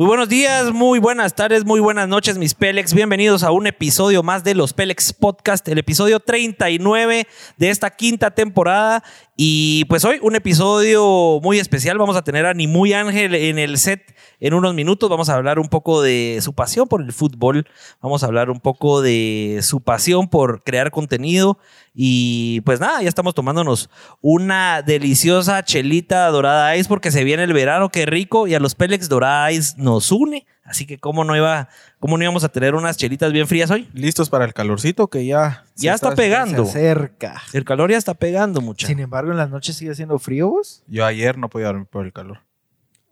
Muy 0.00 0.06
buenos 0.06 0.30
días, 0.30 0.72
muy 0.72 0.98
buenas 0.98 1.34
tardes, 1.34 1.66
muy 1.66 1.78
buenas 1.78 2.08
noches, 2.08 2.38
mis 2.38 2.54
Pélex. 2.54 2.94
Bienvenidos 2.94 3.42
a 3.42 3.50
un 3.50 3.66
episodio 3.66 4.22
más 4.22 4.42
de 4.42 4.54
los 4.54 4.72
Pélex 4.72 5.12
Podcast, 5.12 5.68
el 5.68 5.76
episodio 5.76 6.20
39 6.20 7.26
de 7.58 7.68
esta 7.68 7.90
quinta 7.90 8.30
temporada. 8.30 9.04
Y 9.42 9.86
pues 9.86 10.04
hoy 10.04 10.18
un 10.20 10.34
episodio 10.34 11.40
muy 11.42 11.58
especial. 11.58 11.96
Vamos 11.96 12.14
a 12.14 12.20
tener 12.20 12.44
a 12.44 12.52
Ni 12.52 12.66
Muy 12.66 12.92
Ángel 12.92 13.34
en 13.34 13.58
el 13.58 13.78
set 13.78 14.14
en 14.38 14.52
unos 14.52 14.74
minutos. 14.74 15.08
Vamos 15.08 15.30
a 15.30 15.34
hablar 15.34 15.58
un 15.58 15.68
poco 15.68 16.02
de 16.02 16.40
su 16.42 16.52
pasión 16.52 16.88
por 16.88 17.00
el 17.00 17.10
fútbol. 17.10 17.66
Vamos 18.02 18.22
a 18.22 18.26
hablar 18.26 18.50
un 18.50 18.60
poco 18.60 19.00
de 19.00 19.60
su 19.62 19.80
pasión 19.80 20.28
por 20.28 20.62
crear 20.62 20.90
contenido. 20.90 21.58
Y 21.94 22.60
pues 22.66 22.80
nada, 22.80 23.00
ya 23.00 23.08
estamos 23.08 23.34
tomándonos 23.34 23.88
una 24.20 24.82
deliciosa 24.82 25.64
chelita 25.64 26.26
dorada 26.28 26.76
ice 26.76 26.90
porque 26.90 27.10
se 27.10 27.24
viene 27.24 27.44
el 27.44 27.54
verano, 27.54 27.88
qué 27.88 28.04
rico. 28.04 28.46
Y 28.46 28.52
a 28.52 28.60
los 28.60 28.74
Pélex 28.74 29.08
dorada 29.08 29.50
ice 29.52 29.72
nos 29.78 30.12
une. 30.12 30.44
Así 30.70 30.86
que 30.86 30.98
cómo 30.98 31.24
no 31.24 31.36
iba, 31.36 31.68
cómo 31.98 32.16
no 32.16 32.22
íbamos 32.22 32.44
a 32.44 32.48
tener 32.48 32.76
unas 32.76 32.96
chelitas 32.96 33.32
bien 33.32 33.48
frías 33.48 33.70
hoy. 33.72 33.88
Listos 33.92 34.30
para 34.30 34.44
el 34.44 34.54
calorcito 34.54 35.08
que 35.08 35.26
ya 35.26 35.64
se 35.74 35.86
Ya 35.86 35.94
está 35.94 36.14
pegando. 36.14 36.64
Se 36.64 36.70
acerca. 36.90 37.42
El 37.52 37.64
calor 37.64 37.90
ya 37.90 37.98
está 37.98 38.14
pegando 38.14 38.60
mucho. 38.60 38.86
Sin 38.86 39.00
embargo, 39.00 39.32
en 39.32 39.36
las 39.36 39.50
noches 39.50 39.74
sigue 39.74 39.90
haciendo 39.90 40.16
frío 40.20 40.48
vos. 40.48 40.84
Yo 40.86 41.04
ayer 41.04 41.36
no 41.36 41.50
podía 41.50 41.66
dormir 41.66 41.86
por 41.90 42.06
el 42.06 42.12
calor. 42.12 42.38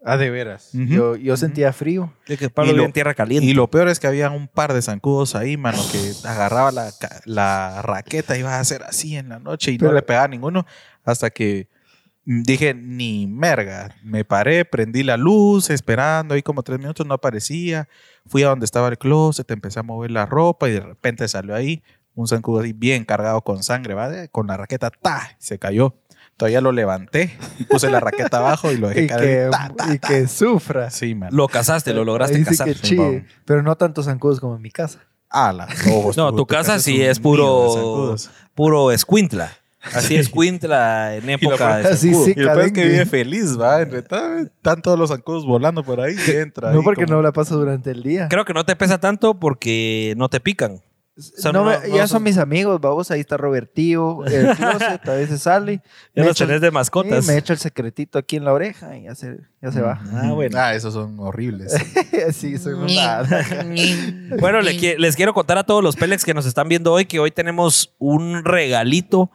Ah, 0.05 0.15
de 0.15 0.29
veras. 0.29 0.69
Yo, 0.71 1.17
yo 1.17 1.35
sentía 1.35 1.73
frío. 1.73 2.13
De 2.25 2.37
que 2.37 2.49
Pablo 2.49 2.71
Y 2.71 2.75
lo- 2.77 2.83
en 2.85 2.93
tierra 2.93 3.13
caliente. 3.13 3.45
Y 3.45 3.53
lo 3.53 3.69
peor 3.69 3.89
es 3.89 3.99
que 3.99 4.07
había 4.07 4.29
un 4.29 4.47
par 4.47 4.71
de 4.73 4.81
zancudos 4.81 5.35
ahí, 5.35 5.57
mano, 5.57 5.77
que 5.91 6.13
agarraba 6.25 6.71
la, 6.71 6.89
la 7.25 7.81
raqueta 7.81 8.37
y 8.37 8.39
iba 8.39 8.55
a 8.55 8.61
hacer 8.61 8.83
así 8.83 9.17
en 9.17 9.27
la 9.27 9.39
noche 9.39 9.71
y 9.71 9.77
Pero- 9.77 9.91
no 9.91 9.95
le 9.95 10.01
pegaba 10.01 10.23
a 10.23 10.29
ninguno 10.29 10.65
hasta 11.03 11.29
que 11.29 11.67
dije, 12.29 12.73
ni 12.73 13.27
merga. 13.27 13.95
Me 14.03 14.23
paré, 14.23 14.63
prendí 14.65 15.03
la 15.03 15.17
luz, 15.17 15.69
esperando 15.69 16.35
ahí 16.35 16.41
como 16.43 16.63
tres 16.63 16.79
minutos, 16.79 17.05
no 17.05 17.15
aparecía. 17.15 17.87
Fui 18.27 18.43
a 18.43 18.49
donde 18.49 18.65
estaba 18.65 18.87
el 18.89 18.97
closet, 18.97 19.49
empecé 19.51 19.79
a 19.79 19.83
mover 19.83 20.11
la 20.11 20.25
ropa 20.25 20.69
y 20.69 20.73
de 20.73 20.81
repente 20.81 21.27
salió 21.27 21.55
ahí 21.55 21.81
un 22.13 22.27
zancudo 22.27 22.59
así 22.59 22.73
bien 22.73 23.05
cargado 23.05 23.41
con 23.41 23.63
sangre, 23.63 23.93
¿vale? 23.93 24.29
Con 24.29 24.47
la 24.47 24.57
raqueta, 24.57 24.91
¡ta! 24.91 25.35
Se 25.39 25.57
cayó. 25.57 25.95
Todavía 26.37 26.61
lo 26.61 26.71
levanté 26.71 27.37
y 27.57 27.63
puse 27.65 27.89
la 27.89 27.99
raqueta 27.99 28.37
abajo 28.37 28.71
y 28.71 28.77
lo 28.77 28.89
dejé 28.89 29.03
Y, 29.05 29.07
caer. 29.07 29.45
que, 29.45 29.51
ta, 29.51 29.73
ta, 29.75 29.93
y 29.93 29.99
ta. 29.99 30.07
que 30.07 30.27
sufra. 30.27 30.89
Sí, 30.89 31.15
man. 31.15 31.29
Lo 31.33 31.47
casaste, 31.47 31.93
lo 31.93 32.05
lograste 32.05 32.37
Ahí 32.37 32.45
sí 32.45 32.63
que 32.63 32.75
chille. 32.75 33.25
Pero 33.45 33.63
no 33.63 33.75
tantos 33.75 34.05
zancudos 34.05 34.39
como 34.39 34.55
en 34.55 34.61
mi 34.61 34.71
casa. 34.71 34.99
Ah, 35.29 35.53
la 35.53 35.67
ojos. 35.91 36.17
No, 36.17 36.33
tu 36.33 36.45
casa 36.45 36.79
sí 36.79 37.01
es 37.01 37.19
puro, 37.19 38.15
puro 38.55 38.91
escuintla. 38.91 39.51
Así 39.81 40.15
escuintla 40.15 41.15
en 41.15 41.29
época 41.29 41.77
de 41.77 41.87
Así 41.89 42.07
zancudo. 42.09 42.25
sí. 42.25 42.33
Y 42.35 42.39
lo 42.41 42.51
peor 42.53 42.65
es 42.65 42.71
que 42.73 42.85
vive 42.85 43.05
feliz, 43.05 43.57
¿va? 43.59 43.81
Están 43.81 44.81
todos 44.81 44.99
los 44.99 45.09
zancudos 45.09 45.45
volando 45.45 45.83
por 45.83 46.01
ahí 46.01 46.15
y 46.27 46.31
entra. 46.31 46.71
no 46.71 46.79
ahí 46.79 46.83
porque 46.83 47.05
como- 47.05 47.17
no 47.17 47.21
la 47.23 47.31
paso 47.31 47.57
durante 47.57 47.91
el 47.91 48.03
día. 48.03 48.27
Creo 48.29 48.43
que 48.45 48.53
no 48.53 48.65
te 48.65 48.75
pesa 48.75 48.99
tanto 48.99 49.39
porque 49.39 50.13
no 50.17 50.27
te 50.29 50.39
pican. 50.39 50.81
sea, 51.17 51.51
No 51.51 51.65
no- 51.65 51.69
me- 51.69 51.87
no 51.89 51.95
ya 51.95 52.01
son- 52.07 52.17
son 52.17 52.23
mis 52.23 52.37
amigos, 52.37 52.79
vamos. 52.81 53.11
Ahí 53.11 53.19
está 53.21 53.35
Robertío, 53.37 54.25
el 54.25 54.47
closet, 54.57 55.07
a 55.07 55.13
veces 55.15 55.41
sale. 55.41 55.81
Ya 56.15 56.23
los 56.25 56.37
tenés 56.37 56.61
de 56.61 56.71
mascotas. 56.71 57.25
Sí, 57.25 57.31
me 57.31 57.37
echa 57.37 57.51
el 57.53 57.59
secretito 57.59 58.19
aquí 58.19 58.35
en 58.37 58.45
la 58.45 58.53
oreja 58.53 58.97
y 58.97 59.03
ya 59.03 59.15
se, 59.15 59.37
ya 59.61 59.71
se 59.71 59.81
va. 59.81 60.01
Ah, 60.13 60.31
bueno. 60.33 60.57
Ah, 60.57 60.73
esos 60.75 60.93
son 60.93 61.17
horribles. 61.19 61.73
sí, 62.33 62.57
soy 62.57 62.73
una... 62.73 63.23
Bueno, 64.39 64.61
les 64.61 65.15
quiero 65.15 65.33
contar 65.33 65.57
a 65.57 65.63
todos 65.63 65.83
los 65.83 65.95
Pélex 65.95 66.23
que 66.23 66.33
nos 66.33 66.45
están 66.45 66.67
viendo 66.69 66.91
hoy 66.93 67.05
que 67.05 67.19
hoy 67.19 67.31
tenemos 67.31 67.95
un 67.97 68.43
regalito 68.45 69.31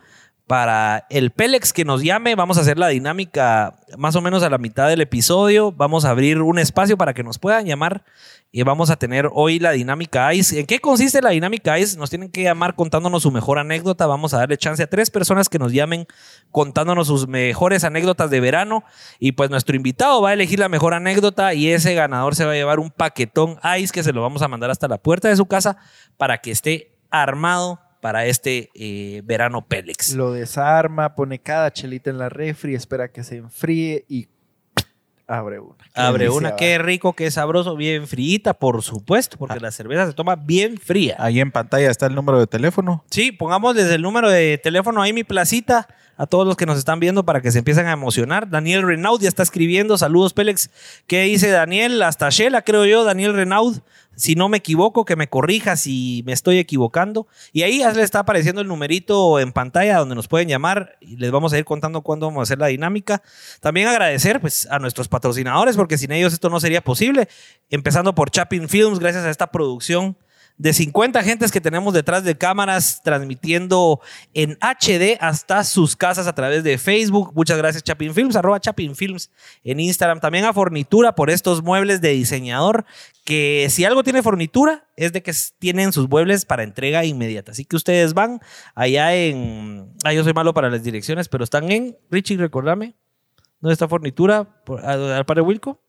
para 0.47 1.07
el 1.09 1.31
Pélex 1.31 1.73
que 1.73 1.85
nos 1.85 2.03
llame. 2.03 2.35
Vamos 2.35 2.59
a 2.59 2.61
hacer 2.61 2.79
la 2.79 2.89
dinámica 2.89 3.77
más 3.97 4.15
o 4.15 4.21
menos 4.21 4.43
a 4.43 4.51
la 4.51 4.59
mitad 4.59 4.89
del 4.89 5.01
episodio. 5.01 5.73
Vamos 5.73 6.05
a 6.05 6.11
abrir 6.11 6.43
un 6.43 6.59
espacio 6.59 6.99
para 6.99 7.15
que 7.15 7.23
nos 7.23 7.39
puedan 7.39 7.65
llamar 7.65 8.05
y 8.53 8.63
vamos 8.63 8.91
a 8.91 8.97
tener 8.97 9.31
hoy 9.33 9.59
la 9.59 9.73
dinámica 9.73 10.33
ICE. 10.35 10.61
¿En 10.61 10.67
qué 10.67 10.81
consiste 10.81 11.23
la 11.23 11.31
dinámica 11.31 11.79
ICE? 11.79 11.97
Nos 11.97 12.11
tienen 12.11 12.31
que 12.31 12.43
llamar 12.43 12.75
contándonos 12.77 13.23
su 13.23 13.31
mejor 13.31 13.59
anécdota. 13.59 14.07
Vamos 14.07 14.35
a 14.35 14.39
darle 14.39 14.59
chance 14.59 14.83
a 14.83 14.87
tres 14.87 15.11
personas 15.11 15.49
que 15.49 15.59
nos 15.59 15.73
llamen 15.73 16.07
contándonos 16.51 17.07
sus 17.07 17.27
mejores 17.27 17.83
anécdotas 17.83 18.31
de 18.31 18.41
verano. 18.41 18.85
Y 19.19 19.33
pues 19.33 19.49
nuestro 19.49 19.77
invitado 19.77 20.21
va 20.21 20.31
a 20.31 20.33
elegir 20.35 20.59
la 20.59 20.69
mejor 20.69 20.93
anécdota 20.93 21.55
y 21.55 21.71
ese 21.71 21.95
ganador 21.95 22.35
se 22.35 22.45
va 22.45 22.53
a 22.53 22.55
llevar 22.55 22.81
un 22.81 22.91
paquetón 22.91 23.59
ICE 23.79 23.93
que 23.93 24.03
se 24.03 24.13
lo 24.13 24.21
vamos 24.21 24.43
a 24.43 24.49
mandar 24.49 24.71
hasta 24.71 24.89
la 24.89 24.99
puerta 24.99 25.29
de 25.29 25.37
su 25.37 25.47
casa 25.47 25.79
para 26.19 26.39
que 26.39 26.51
esté 26.51 26.99
armado 27.11 27.81
para 28.05 28.27
este 28.27 28.69
eh, 28.75 29.23
verano 29.25 29.67
Pélex. 29.67 30.13
Lo 30.15 30.31
desarma, 30.31 31.15
pone 31.15 31.39
cada 31.39 31.73
chelita 31.73 32.11
en 32.11 32.19
la 32.19 32.29
refri, 32.29 32.75
espera 32.75 33.09
que 33.11 33.25
se 33.25 33.39
enfríe 33.39 34.05
y 34.11 34.29
abre 35.27 35.59
una. 35.59 35.77
Qué 35.79 35.91
Abre 35.95 36.25
delicia, 36.25 36.39
una, 36.39 36.51
va. 36.51 36.57
qué 36.57 36.77
rico, 36.77 37.15
qué 37.15 37.31
sabroso, 37.31 37.77
bien 37.77 38.07
frita, 38.07 38.53
por 38.53 38.83
supuesto, 38.83 39.37
Ah. 39.37 39.39
porque 39.39 39.59
la 39.59 39.71
cerveza 39.71 40.07
se 40.07 40.13
toma 40.13 40.37
bien 40.37 40.77
fría. 40.77 41.17
Ahí 41.19 41.41
en 41.41 41.51
pantalla 41.51 41.91
está 41.91 42.05
el 42.05 42.15
número 42.15 42.39
de 42.41 42.47
teléfono. 42.47 43.07
Sí, 43.11 43.33
pongamos 43.33 43.75
desde 43.75 43.95
el 43.95 44.03
número 44.03 44.29
de 44.29 44.59
teléfono 44.59 45.01
ahí 45.01 45.15
mi 45.15 45.25
placita 45.25 45.89
a 46.17 46.27
todos 46.27 46.47
los 46.47 46.57
que 46.57 46.67
nos 46.67 46.79
están 46.79 47.01
viendo 47.01 47.25
para 47.25 47.41
que 47.41 47.51
se 47.51 47.59
empiecen 47.59 47.87
a 47.87 47.93
emocionar. 47.93 48.49
Daniel 48.49 48.83
Renaud 48.83 49.21
ya 49.21 49.29
está 49.29 49.43
escribiendo. 49.43 49.99
Saludos, 49.99 50.33
Pélex. 50.33 50.71
¿Qué 51.07 51.23
dice 51.23 51.51
Daniel? 51.51 52.03
Hasta 52.03 52.29
Shela, 52.31 52.63
creo 52.63 52.85
yo, 52.85 53.05
Daniel 53.05 53.35
Renaud. 53.35 53.81
Si 54.17 54.37
no 54.37 54.49
me 54.49 54.59
equivoco, 54.59 55.05
que 55.05 55.17
me 55.17 55.29
corrija 55.29 55.77
si 55.77 56.23
me 56.25 56.33
estoy 56.33 56.59
equivocando. 56.59 57.27
Y 57.53 57.63
ahí 57.63 57.81
ya 57.81 57.93
le 57.93 58.03
está 58.03 58.21
apareciendo 58.21 58.61
el 58.61 58.69
numerito 58.69 59.41
en 59.41 59.53
pantalla 59.53 59.99
donde 59.99 60.15
nos 60.15 60.29
pueden 60.29 60.49
llamar 60.49 60.97
y 61.01 61.17
les 61.17 61.33
vamos 61.33 61.53
a 61.53 61.59
ir 61.59 61.65
contando 61.65 62.03
cuándo 62.03 62.27
vamos 62.27 62.41
a 62.41 62.43
hacer 62.45 62.59
la 62.59 62.69
dinámica. 62.69 63.23
También 63.61 63.89
agradecer 63.89 64.41
pues, 64.41 64.69
a 64.71 64.79
nuestros 64.79 65.09
patrocinadores 65.09 65.77
porque 65.77 65.99
sin 65.99 66.13
ellos 66.13 66.33
esto 66.33 66.49
no 66.49 66.61
sería 66.61 66.81
posible. 66.81 67.29
Empezando 67.71 68.15
por 68.15 68.31
Chapin 68.31 68.69
Films, 68.69 69.01
gracias 69.01 69.25
a 69.25 69.31
esta 69.31 69.49
producción 69.49 70.17
de 70.57 70.73
50 70.73 71.23
gentes 71.25 71.51
que 71.51 71.61
tenemos 71.61 71.93
detrás 71.93 72.23
de 72.23 72.37
cámaras 72.37 73.01
transmitiendo 73.03 74.01
en 74.35 74.57
HD 74.61 75.17
hasta 75.21 75.65
sus 75.65 75.97
casas 75.97 76.27
a 76.27 76.35
través 76.35 76.63
de 76.63 76.79
Facebook. 76.79 77.33
Muchas 77.35 77.59
gracias 77.59 77.83
Chapin 77.83 78.15
Films, 78.15 78.37
arroba 78.37 78.61
Chapin 78.61 78.95
Films 78.95 79.31
en 79.65 79.81
Instagram. 79.81 80.21
También 80.21 80.45
a 80.45 80.53
Fornitura 80.53 81.15
por 81.15 81.31
estos 81.31 81.63
muebles 81.63 82.01
de 82.01 82.11
diseñador 82.11 82.85
que 83.25 83.67
si 83.71 83.85
algo 83.85 84.05
tiene 84.05 84.23
Fornitura 84.23 84.87
es 84.97 85.13
de 85.13 85.23
que 85.23 85.33
tienen 85.59 85.93
sus 85.93 86.09
muebles 86.09 86.45
para 86.45 86.63
entrega 86.63 87.05
inmediata. 87.05 87.53
Así 87.53 87.65
que 87.65 87.77
ustedes 87.77 88.15
van 88.15 88.41
allá 88.75 89.15
en... 89.15 89.93
Ah, 90.05 90.13
yo 90.13 90.23
soy 90.23 90.35
malo 90.35 90.55
para 90.55 90.71
las 90.71 90.85
direcciones, 90.85 91.29
pero 91.29 91.43
están 91.43 91.71
en... 91.73 91.97
Richie, 92.11 92.37
recordame. 92.37 92.95
¿Dónde 93.61 93.73
está 93.73 93.89
Fornitura? 93.89 94.63
¿Al 94.85 95.25
par 95.25 95.37
de 95.37 95.41
Wilco? 95.41 95.81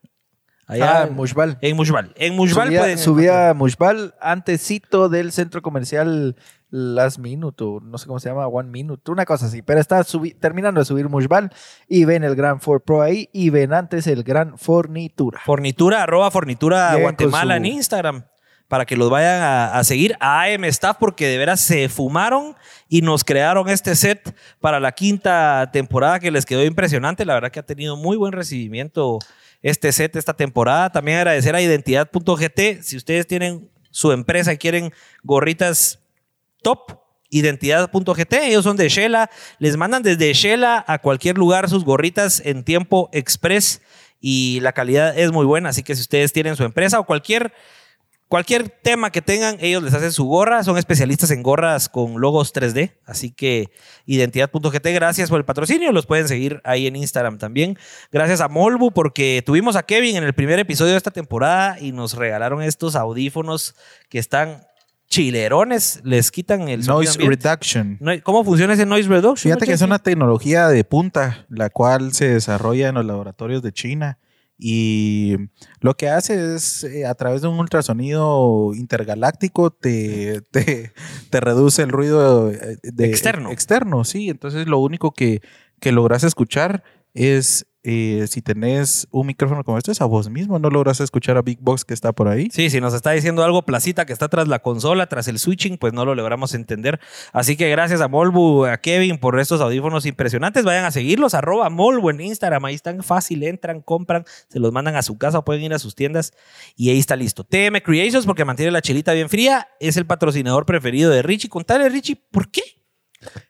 Allá 0.68 1.04
Ah, 1.04 1.06
Mushbal. 1.08 1.58
en 1.62 1.76
Mushbal. 1.76 2.12
En 2.16 2.36
Mushbal 2.36 2.68
Subía, 2.68 2.80
pueden 2.80 2.98
subía 2.98 3.50
a 3.50 3.54
Mushbal 3.54 4.16
antesito 4.20 5.10
del 5.10 5.32
centro 5.32 5.62
comercial 5.62 6.36
Last 6.72 7.20
Minute, 7.20 7.64
o 7.64 7.80
no 7.80 7.98
sé 8.00 8.08
cómo 8.08 8.20
se 8.20 8.30
llama, 8.30 8.48
One 8.48 8.70
Minute, 8.70 9.12
una 9.12 9.26
cosa 9.26 9.46
así. 9.46 9.62
Pero 9.62 9.80
está 9.80 10.00
subi- 10.04 10.36
terminando 10.40 10.80
de 10.80 10.86
subir 10.86 11.08
Mushbal 11.08 11.52
y 11.88 12.06
ven 12.06 12.24
el 12.24 12.36
Gran 12.36 12.60
Ford 12.62 12.82
Pro 12.82 13.02
ahí 13.04 13.30
y 13.32 13.52
ven 13.52 13.74
antes 13.74 14.08
el 14.08 14.24
Gran 14.24 14.58
Fornitura. 14.58 15.40
Fornitura, 15.46 16.02
arroba 16.04 16.32
fornitura 16.32 16.92
Bien, 16.92 17.04
Guatemala 17.04 17.58
en 17.58 17.66
Instagram. 17.66 18.26
Para 18.68 18.86
que 18.88 18.98
los 18.98 19.12
vayan 19.12 19.44
a, 19.44 19.78
a 19.78 19.84
seguir 19.84 20.18
a 20.20 20.42
AM 20.46 20.64
Staff 20.66 20.98
porque 21.00 21.28
de 21.28 21.38
veras 21.38 21.60
se 21.60 21.88
fumaron 21.88 22.56
y 22.90 23.04
nos 23.04 23.24
crearon 23.24 23.70
este 23.70 23.94
set 23.94 24.36
para 24.60 24.80
la 24.80 24.92
quinta 24.94 25.70
temporada 25.72 26.20
que 26.20 26.32
les 26.32 26.48
quedó 26.48 26.64
impresionante. 26.66 27.26
La 27.26 27.36
verdad 27.36 27.52
que 27.52 27.60
ha 27.60 27.64
tenido 27.66 27.96
muy 27.96 28.18
buen 28.18 28.32
recibimiento 28.34 29.20
este 29.62 29.92
set 29.92 30.16
esta 30.16 30.34
temporada. 30.34 30.92
También 30.92 31.18
agradecer 31.18 31.56
a 31.56 31.62
identidad.gt. 31.62 32.82
Si 32.82 32.98
ustedes 32.98 33.28
tienen 33.28 33.70
su 33.92 34.12
empresa 34.12 34.54
y 34.54 34.58
quieren 34.58 34.92
gorritas 35.24 36.00
top, 36.62 37.00
identidad.gt. 37.30 38.34
Ellos 38.34 38.64
son 38.64 38.78
de 38.78 38.90
Shela. 38.90 39.30
Les 39.60 39.78
mandan 39.78 40.04
desde 40.04 40.34
Shela 40.34 40.84
a 40.88 41.00
cualquier 41.00 41.38
lugar 41.38 41.70
sus 41.70 41.84
gorritas 41.84 42.42
en 42.46 42.64
tiempo 42.64 43.10
express 43.12 43.82
y 44.20 44.60
la 44.62 44.74
calidad 44.74 45.18
es 45.18 45.32
muy 45.32 45.46
buena. 45.46 45.70
Así 45.70 45.84
que 45.84 45.96
si 45.96 46.02
ustedes 46.02 46.34
tienen 46.34 46.56
su 46.56 46.64
empresa 46.64 47.00
o 47.00 47.06
cualquier, 47.06 47.54
cualquier 48.28 48.70
tema 48.70 49.12
que 49.12 49.22
tengan, 49.22 49.58
ellos 49.60 49.84
les 49.84 49.94
hacen 49.94 50.12
su 50.12 50.26
gorra. 50.26 50.64
Son 50.64 50.78
especialistas 50.78 51.32
en 51.32 51.44
gorras 51.44 51.90
con 51.90 52.20
logos 52.20 52.54
3D. 52.54 52.98
Así 53.06 53.32
que 53.32 53.70
identidad.gt, 54.06 54.88
gracias 54.94 55.30
por 55.30 55.40
el 55.40 55.46
patrocinio. 55.46 55.92
Los 55.92 56.06
pueden 56.06 56.28
seguir 56.28 56.62
ahí 56.64 56.88
en 56.88 56.96
Instagram 56.96 57.38
también. 57.38 57.78
Gracias 58.12 58.42
a 58.42 58.48
Molbu 58.48 58.92
porque 58.92 59.44
tuvimos 59.46 59.76
a 59.76 59.84
Kevin 59.84 60.18
en 60.18 60.24
el 60.24 60.34
primer 60.34 60.60
episodio 60.60 60.92
de 60.92 60.98
esta 60.98 61.12
temporada 61.12 61.80
y 61.80 61.92
nos 61.92 62.14
regalaron 62.16 62.62
estos 62.62 62.96
audífonos 62.96 63.76
que 64.10 64.20
están 64.20 64.66
chilerones. 65.08 66.02
Les 66.04 66.32
quitan 66.32 66.68
el 66.68 66.86
Noise 66.86 67.12
ambiente. 67.12 67.48
Reduction. 67.48 68.00
¿Cómo 68.24 68.44
funciona 68.44 68.74
ese 68.74 68.86
noise 68.86 69.08
reduction? 69.08 69.52
Fíjate 69.52 69.66
que 69.66 69.74
es 69.74 69.82
una 69.82 70.00
tecnología 70.00 70.68
de 70.68 70.84
punta, 70.84 71.46
la 71.50 71.70
cual 71.70 72.14
se 72.14 72.30
desarrolla 72.30 72.90
en 72.90 72.96
los 72.96 73.06
laboratorios 73.06 73.62
de 73.62 73.72
China. 73.72 74.18
Y 74.58 75.36
lo 75.82 75.96
que 75.96 76.10
hace 76.10 76.56
es, 76.56 76.84
eh, 76.86 77.06
a 77.06 77.14
través 77.16 77.42
de 77.42 77.48
un 77.50 77.60
ultrasonido 77.60 78.72
intergaláctico, 78.74 79.72
te, 79.72 80.42
te, 80.52 80.92
te 81.30 81.40
reduce 81.42 81.82
el 81.84 81.90
ruido 81.90 82.52
eh, 82.52 82.78
de- 82.84 83.06
Externo. 83.10 83.52
Externo, 83.52 84.04
sí. 84.06 84.30
Entonces 84.30 84.68
lo 84.68 84.80
único 84.80 85.12
que, 85.12 85.42
que 85.80 85.92
logras 85.92 86.24
escuchar 86.24 86.84
es 87.14 87.66
eh, 87.88 88.26
si 88.28 88.42
tenés 88.42 89.08
un 89.12 89.28
micrófono 89.28 89.64
como 89.64 89.78
este, 89.78 89.92
es 89.92 90.02
a 90.02 90.06
vos 90.06 90.28
mismo. 90.28 90.58
No 90.58 90.72
logras 90.72 91.00
escuchar 91.00 91.38
a 91.38 91.44
Big 91.44 91.60
Box 91.62 91.86
que 91.86 91.94
está 91.94 92.14
por 92.14 92.28
ahí. 92.28 92.50
Sí, 92.52 92.72
si 92.72 92.82
nos 92.82 92.96
está 92.96 93.12
diciendo 93.12 93.44
algo 93.44 93.62
Placita 93.62 94.08
que 94.08 94.14
está 94.14 94.28
tras 94.28 94.48
la 94.48 94.60
consola, 94.60 95.06
tras 95.06 95.28
el 95.28 95.38
switching, 95.38 95.78
pues 95.78 95.94
no 95.94 96.04
lo 96.04 96.16
logramos 96.16 96.56
entender. 96.56 97.00
Así 97.32 97.56
que 97.56 97.70
gracias 97.70 98.02
a 98.02 98.08
Molbu, 98.08 98.66
a 98.66 98.78
Kevin 98.78 99.20
por 99.20 99.40
estos 99.40 99.62
audífonos 99.62 100.08
impresionantes. 100.08 100.64
Vayan 100.64 100.86
a 100.86 100.90
seguirlos, 100.90 101.36
arroba 101.36 101.70
Molbu 101.70 102.10
en 102.10 102.22
Instagram. 102.22 102.66
Ahí 102.66 102.74
están 102.74 103.04
fácil, 103.04 103.44
entran, 103.44 103.82
compran, 103.82 104.26
se 104.50 104.60
los 104.60 104.72
mandan 104.72 104.96
a 104.96 105.04
su 105.04 105.20
casa 105.20 105.38
o 105.38 105.46
pueden 105.46 105.62
ir 105.62 105.74
a 105.76 105.80
sus 105.80 105.94
tiendas 105.94 106.34
y 106.76 106.90
ahí 106.90 106.98
está 106.98 107.16
listo. 107.16 107.44
TM 107.44 107.82
Creations 107.84 108.26
porque 108.26 108.46
mantiene 108.46 108.72
la 108.72 108.82
chelita 108.82 109.14
bien 109.14 109.30
fría. 109.30 109.68
Es 109.80 109.96
el 109.96 110.08
patrocinador 110.08 110.66
preferido 110.66 111.12
de 111.12 111.22
Richie. 111.22 111.50
Contale, 111.50 111.88
Richie, 111.90 112.16
¿por 112.32 112.50
qué? 112.50 112.64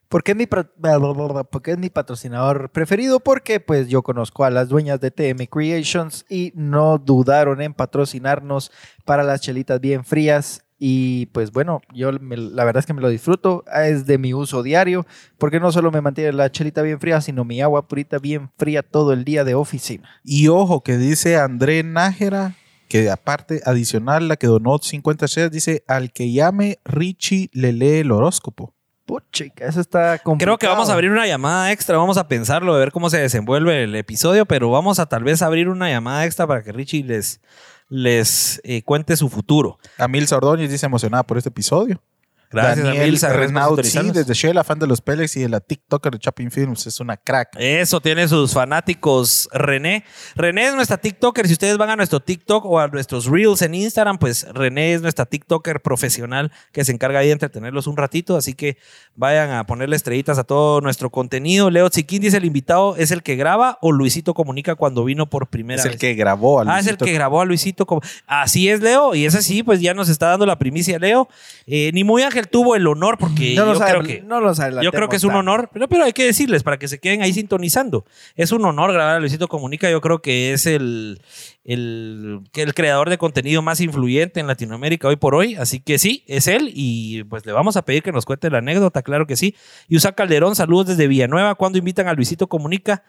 ¿Por 0.09 0.23
qué, 0.23 0.31
es 0.31 0.37
mi, 0.37 0.47
porque 0.47 1.71
es 1.71 1.77
mi 1.77 1.89
patrocinador 1.89 2.69
preferido? 2.69 3.19
Porque 3.19 3.59
pues 3.59 3.87
yo 3.87 4.03
conozco 4.03 4.43
a 4.43 4.49
las 4.49 4.69
dueñas 4.69 4.99
de 5.01 5.11
TM 5.11 5.47
Creations 5.47 6.25
y 6.29 6.51
no 6.55 6.97
dudaron 6.97 7.61
en 7.61 7.73
patrocinarnos 7.73 8.71
para 9.03 9.23
las 9.23 9.41
chelitas 9.41 9.81
bien 9.81 10.05
frías. 10.05 10.61
Y 10.77 11.27
pues 11.27 11.51
bueno, 11.51 11.81
yo 11.93 12.11
me- 12.19 12.35
la 12.37 12.65
verdad 12.65 12.81
es 12.81 12.85
que 12.85 12.93
me 12.93 13.01
lo 13.01 13.09
disfruto, 13.09 13.63
es 13.73 14.05
de 14.05 14.17
mi 14.17 14.33
uso 14.33 14.61
diario, 14.61 15.05
porque 15.37 15.59
no 15.59 15.71
solo 15.71 15.89
me 15.89 16.01
mantiene 16.01 16.33
la 16.33 16.51
chelita 16.51 16.81
bien 16.81 16.99
fría, 16.99 17.21
sino 17.21 17.45
mi 17.45 17.61
agua 17.61 17.87
purita 17.87 18.19
bien 18.19 18.51
fría 18.57 18.83
todo 18.83 19.13
el 19.13 19.23
día 19.23 19.43
de 19.45 19.55
oficina. 19.55 20.09
Y 20.23 20.49
ojo, 20.49 20.83
que 20.83 20.97
dice 20.97 21.37
André 21.37 21.81
Nájera, 21.83 22.55
que 22.89 23.09
aparte, 23.09 23.61
adicional, 23.65 24.27
la 24.27 24.35
que 24.35 24.47
donó 24.47 24.77
50 24.77 25.25
shares, 25.27 25.51
dice: 25.51 25.83
al 25.87 26.11
que 26.11 26.31
llame 26.31 26.79
Richie 26.83 27.49
le 27.53 27.71
lee 27.71 27.99
el 27.99 28.11
horóscopo. 28.11 28.74
Puchica, 29.05 29.65
eso 29.65 29.81
está 29.81 30.17
complicado. 30.17 30.57
Creo 30.57 30.57
que 30.57 30.67
vamos 30.67 30.89
a 30.89 30.93
abrir 30.93 31.11
una 31.11 31.27
llamada 31.27 31.71
extra, 31.71 31.97
vamos 31.97 32.17
a 32.17 32.27
pensarlo, 32.27 32.73
a 32.73 32.79
ver 32.79 32.91
cómo 32.91 33.09
se 33.09 33.19
desenvuelve 33.19 33.83
el 33.83 33.95
episodio, 33.95 34.45
pero 34.45 34.71
vamos 34.71 34.99
a 34.99 35.05
tal 35.05 35.23
vez 35.23 35.41
abrir 35.41 35.69
una 35.69 35.89
llamada 35.89 36.25
extra 36.25 36.47
para 36.47 36.63
que 36.63 36.71
Richie 36.71 37.03
les, 37.03 37.39
les 37.87 38.59
eh, 38.63 38.81
cuente 38.83 39.15
su 39.15 39.29
futuro. 39.29 39.77
A 39.97 40.07
Mil 40.07 40.25
Ordóñez 40.31 40.71
dice 40.71 40.87
emocionada 40.87 41.23
por 41.23 41.37
este 41.37 41.49
episodio. 41.49 42.01
Gracias 42.51 42.85
Daniel 42.85 43.17
a 43.23 43.29
Renaud, 43.29 43.81
sí, 43.83 43.99
desde 44.13 44.33
Shela, 44.33 44.63
fan 44.63 44.79
de 44.79 44.87
los 44.87 45.01
Pelex 45.01 45.35
y 45.37 45.41
de 45.41 45.49
la 45.49 45.59
TikToker 45.59 46.13
de 46.13 46.19
Chapin 46.19 46.51
Films. 46.51 46.87
Es 46.87 46.99
una 46.99 47.17
crack. 47.17 47.55
Eso 47.57 47.99
tiene 48.01 48.27
sus 48.27 48.53
fanáticos 48.53 49.49
René. 49.51 50.03
René 50.35 50.67
es 50.67 50.75
nuestra 50.75 50.97
TikToker. 50.97 51.47
Si 51.47 51.53
ustedes 51.53 51.77
van 51.77 51.89
a 51.89 51.95
nuestro 51.95 52.19
TikTok 52.19 52.65
o 52.65 52.79
a 52.79 52.87
nuestros 52.87 53.25
Reels 53.25 53.61
en 53.61 53.73
Instagram, 53.75 54.17
pues 54.17 54.47
René 54.53 54.93
es 54.93 55.01
nuestra 55.01 55.25
TikToker 55.25 55.81
profesional 55.81 56.51
que 56.71 56.85
se 56.85 56.91
encarga 56.91 57.19
ahí 57.19 57.27
de 57.27 57.33
entretenerlos 57.33 57.87
un 57.87 57.97
ratito. 57.97 58.37
Así 58.37 58.53
que 58.53 58.77
vayan 59.15 59.51
a 59.51 59.65
ponerle 59.65 59.95
estrellitas 59.95 60.37
a 60.37 60.43
todo 60.43 60.81
nuestro 60.81 61.09
contenido. 61.09 61.69
Leo 61.69 61.89
Chiquín 61.89 62.21
dice: 62.21 62.37
el 62.37 62.45
invitado 62.45 62.95
es 62.97 63.11
el 63.11 63.23
que 63.23 63.35
graba 63.35 63.77
o 63.81 63.91
Luisito 63.91 64.33
comunica 64.33 64.75
cuando 64.75 65.03
vino 65.03 65.29
por 65.29 65.47
primera 65.47 65.79
Es 65.79 65.85
el 65.85 65.91
vez. 65.91 65.99
que 65.99 66.13
grabó 66.13 66.59
al 66.59 66.69
Ah, 66.69 66.79
es 66.79 66.87
el 66.87 66.97
que 66.97 67.11
grabó 67.13 67.41
a 67.41 67.45
Luisito. 67.45 67.85
Así 68.27 68.69
es, 68.69 68.81
Leo. 68.81 69.15
Y 69.15 69.25
ese 69.25 69.41
sí, 69.41 69.63
pues 69.63 69.81
ya 69.81 69.93
nos 69.93 70.09
está 70.09 70.27
dando 70.27 70.45
la 70.45 70.57
primicia, 70.57 70.99
Leo. 70.99 71.27
Eh, 71.67 71.91
ni 71.93 72.03
muy 72.03 72.23
Ángel 72.35 72.49
tuvo 72.49 72.75
el 72.75 72.85
honor 72.85 73.17
porque 73.17 73.55
no 73.55 73.73
yo 73.73 73.79
creo 73.79 74.03
que... 74.03 74.21
no 74.21 74.53
Yo 74.81 74.91
creo 74.91 75.07
que 75.07 75.15
es 75.15 75.23
un 75.23 75.33
honor, 75.33 75.69
pero, 75.71 75.87
pero 75.87 76.03
hay 76.03 76.13
que 76.13 76.25
decirles 76.25 76.63
para 76.63 76.77
que 76.77 76.87
se 76.87 76.99
queden 76.99 77.21
ahí 77.21 77.33
sintonizando. 77.33 78.05
Es 78.35 78.51
un 78.51 78.65
honor 78.65 78.91
grabar 78.91 79.15
a 79.15 79.19
Luisito 79.19 79.47
Comunica. 79.47 79.89
Yo 79.89 80.01
creo 80.01 80.21
que 80.21 80.53
es 80.53 80.65
el, 80.65 81.21
el, 81.63 82.41
el 82.53 82.73
creador 82.73 83.09
de 83.09 83.17
contenido 83.17 83.61
más 83.61 83.79
influyente 83.79 84.39
en 84.39 84.47
Latinoamérica 84.47 85.07
hoy 85.07 85.15
por 85.15 85.33
hoy. 85.35 85.55
Así 85.55 85.79
que 85.79 85.97
sí, 85.97 86.23
es 86.27 86.47
él. 86.47 86.71
Y 86.73 87.23
pues 87.23 87.45
le 87.45 87.53
vamos 87.53 87.77
a 87.77 87.85
pedir 87.85 88.03
que 88.03 88.11
nos 88.11 88.25
cuente 88.25 88.49
la 88.49 88.57
anécdota, 88.57 89.01
claro 89.01 89.25
que 89.25 89.37
sí. 89.37 89.55
Y 89.87 89.95
Usa 89.95 90.11
Calderón, 90.11 90.55
saludos 90.55 90.87
desde 90.87 91.07
Villanueva. 91.07 91.55
cuando 91.55 91.77
invitan 91.77 92.07
a 92.07 92.13
Luisito 92.13 92.47
Comunica? 92.47 93.03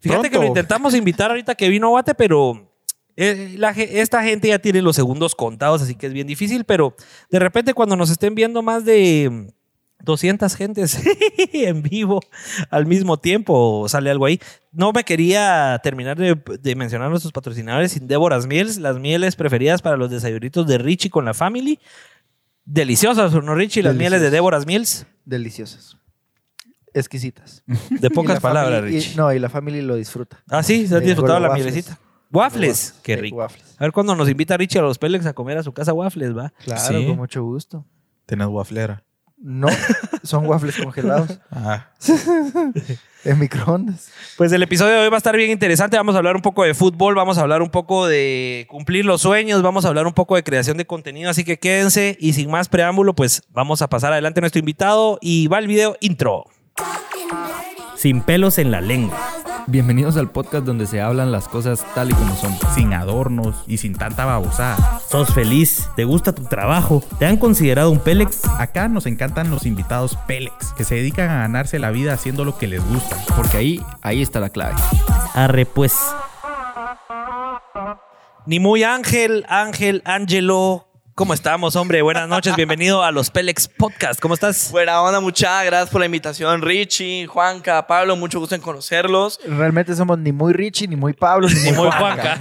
Fíjate 0.00 0.30
que 0.30 0.38
lo 0.38 0.44
intentamos 0.44 0.94
invitar 0.96 1.30
ahorita 1.30 1.54
que 1.54 1.68
vino 1.68 1.86
a 1.86 1.90
Guate, 1.90 2.14
pero 2.14 2.71
eh, 3.30 3.54
la 3.58 3.70
esta 3.70 4.22
gente 4.22 4.48
ya 4.48 4.58
tiene 4.58 4.82
los 4.82 4.96
segundos 4.96 5.34
contados, 5.34 5.82
así 5.82 5.94
que 5.94 6.06
es 6.06 6.12
bien 6.12 6.26
difícil. 6.26 6.64
Pero 6.64 6.94
de 7.30 7.38
repente, 7.38 7.74
cuando 7.74 7.96
nos 7.96 8.10
estén 8.10 8.34
viendo 8.34 8.62
más 8.62 8.84
de 8.84 9.52
200 10.04 10.54
gentes 10.56 10.98
en 11.52 11.82
vivo 11.82 12.20
al 12.70 12.86
mismo 12.86 13.18
tiempo, 13.18 13.86
sale 13.88 14.10
algo 14.10 14.26
ahí. 14.26 14.40
No 14.72 14.92
me 14.92 15.04
quería 15.04 15.78
terminar 15.82 16.18
de, 16.18 16.36
de 16.60 16.74
mencionar 16.74 17.08
nuestros 17.10 17.32
patrocinadores 17.32 17.92
sin 17.92 18.08
Déboras 18.08 18.46
Mieles, 18.46 18.78
las 18.78 18.98
mieles 18.98 19.36
preferidas 19.36 19.80
para 19.82 19.96
los 19.96 20.10
desayunitos 20.10 20.66
de 20.66 20.78
Richie 20.78 21.10
con 21.10 21.24
la 21.24 21.34
family. 21.34 21.78
Deliciosas, 22.64 23.32
¿no, 23.32 23.54
Richie? 23.54 23.82
Las 23.82 23.96
mieles 23.96 24.20
de. 24.20 24.30
Déboras 24.30 24.66
Miels. 24.66 25.06
Deliciosas. 25.24 25.96
Exquisitas. 26.94 27.62
De 27.90 28.10
pocas 28.10 28.34
la 28.34 28.40
palabras, 28.40 28.82
y- 28.82 28.94
Richie. 28.94 29.16
no, 29.16 29.32
y 29.32 29.38
la 29.38 29.48
familia 29.48 29.82
lo 29.82 29.94
disfruta. 29.96 30.42
Ah, 30.48 30.62
sí, 30.62 30.86
¿se 30.86 30.94
has 30.94 31.00
Sí, 31.00 31.06
disfrutado 31.06 31.40
la 31.40 31.52
mielecita? 31.54 31.98
Waffles, 32.32 32.94
qué 33.02 33.16
rico. 33.16 33.36
waffles. 33.36 33.76
A 33.78 33.84
ver 33.84 33.92
cuando 33.92 34.14
nos 34.16 34.28
invita 34.28 34.56
Richie 34.56 34.78
a 34.78 34.82
los 34.82 34.98
Pélex 34.98 35.26
a 35.26 35.32
comer 35.34 35.58
a 35.58 35.62
su 35.62 35.72
casa 35.72 35.92
waffles, 35.92 36.36
¿va? 36.36 36.52
Claro, 36.64 36.98
Sí. 36.98 37.06
con 37.06 37.16
mucho 37.16 37.42
gusto. 37.44 37.84
Tenés 38.26 38.46
waflera. 38.48 39.02
No, 39.44 39.66
son 40.22 40.46
waffles 40.46 40.76
congelados 40.76 41.40
Ah, 41.50 41.88
en 43.24 43.38
microondas. 43.40 44.08
Pues 44.36 44.52
el 44.52 44.62
episodio 44.62 44.92
de 44.94 44.98
hoy 45.00 45.08
va 45.08 45.16
a 45.16 45.18
estar 45.18 45.36
bien 45.36 45.50
interesante. 45.50 45.96
Vamos 45.96 46.14
a 46.14 46.18
hablar 46.18 46.36
un 46.36 46.42
poco 46.42 46.62
de 46.62 46.74
fútbol, 46.74 47.14
vamos 47.16 47.38
a 47.38 47.40
hablar 47.42 47.60
un 47.60 47.70
poco 47.70 48.06
de 48.06 48.66
cumplir 48.70 49.04
los 49.04 49.20
sueños, 49.22 49.60
vamos 49.62 49.84
a 49.84 49.88
hablar 49.88 50.06
un 50.06 50.12
poco 50.12 50.36
de 50.36 50.44
creación 50.44 50.76
de 50.76 50.86
contenido. 50.86 51.28
Así 51.28 51.42
que 51.44 51.58
quédense 51.58 52.16
y 52.20 52.34
sin 52.34 52.50
más 52.50 52.68
preámbulo, 52.68 53.14
pues 53.14 53.42
vamos 53.50 53.82
a 53.82 53.88
pasar 53.88 54.12
adelante 54.12 54.38
a 54.38 54.42
nuestro 54.42 54.60
invitado 54.60 55.18
y 55.20 55.48
va 55.48 55.58
el 55.58 55.66
video 55.66 55.96
intro. 56.00 56.44
Sin 57.96 58.20
pelos 58.22 58.58
en 58.58 58.70
la 58.70 58.80
lengua. 58.80 59.18
Bienvenidos 59.66 60.16
al 60.16 60.30
podcast 60.30 60.64
donde 60.64 60.86
se 60.86 61.00
hablan 61.00 61.30
las 61.30 61.46
cosas 61.46 61.84
tal 61.94 62.10
y 62.10 62.14
como 62.14 62.34
son. 62.36 62.52
sin 62.74 62.92
adornos 62.92 63.62
y 63.66 63.78
sin 63.78 63.94
tanta 63.94 64.24
babosada. 64.24 65.00
¿Sos 65.08 65.32
feliz? 65.32 65.88
¿Te 65.94 66.04
gusta 66.04 66.34
tu 66.34 66.44
trabajo? 66.44 67.02
¿Te 67.18 67.26
han 67.26 67.36
considerado 67.36 67.90
un 67.90 68.00
Pélex? 68.00 68.44
Acá 68.58 68.88
nos 68.88 69.06
encantan 69.06 69.50
los 69.50 69.66
invitados 69.66 70.16
Pélex, 70.26 70.72
que 70.76 70.84
se 70.84 70.96
dedican 70.96 71.30
a 71.30 71.38
ganarse 71.38 71.78
la 71.78 71.90
vida 71.90 72.12
haciendo 72.12 72.44
lo 72.44 72.58
que 72.58 72.66
les 72.66 72.84
gusta. 72.88 73.16
Porque 73.36 73.56
ahí, 73.56 73.82
ahí 74.02 74.20
está 74.20 74.40
la 74.40 74.50
clave. 74.50 74.74
Arre 75.34 75.66
pues. 75.66 75.96
Ni 78.46 78.58
muy 78.58 78.82
Ángel, 78.82 79.46
Ángel, 79.48 80.02
Ángelo. 80.04 80.91
¿Cómo 81.14 81.34
estamos, 81.34 81.76
hombre? 81.76 82.00
Buenas 82.00 82.26
noches, 82.26 82.56
bienvenido 82.56 83.02
a 83.02 83.12
los 83.12 83.30
Pélex 83.30 83.68
Podcast. 83.68 84.18
¿Cómo 84.18 84.32
estás? 84.32 84.70
Buena 84.70 85.02
onda, 85.02 85.20
muchas 85.20 85.62
gracias 85.66 85.90
por 85.90 86.00
la 86.00 86.06
invitación, 86.06 86.62
Richie, 86.62 87.26
Juanca, 87.26 87.86
Pablo, 87.86 88.16
mucho 88.16 88.40
gusto 88.40 88.54
en 88.54 88.62
conocerlos. 88.62 89.38
Realmente 89.44 89.94
somos 89.94 90.18
ni 90.18 90.32
muy 90.32 90.54
Richie, 90.54 90.88
ni 90.88 90.96
muy 90.96 91.12
Pablo, 91.12 91.48
ni, 91.48 91.60
Ni 91.60 91.72
muy 91.72 91.90
Juanca. 91.90 92.38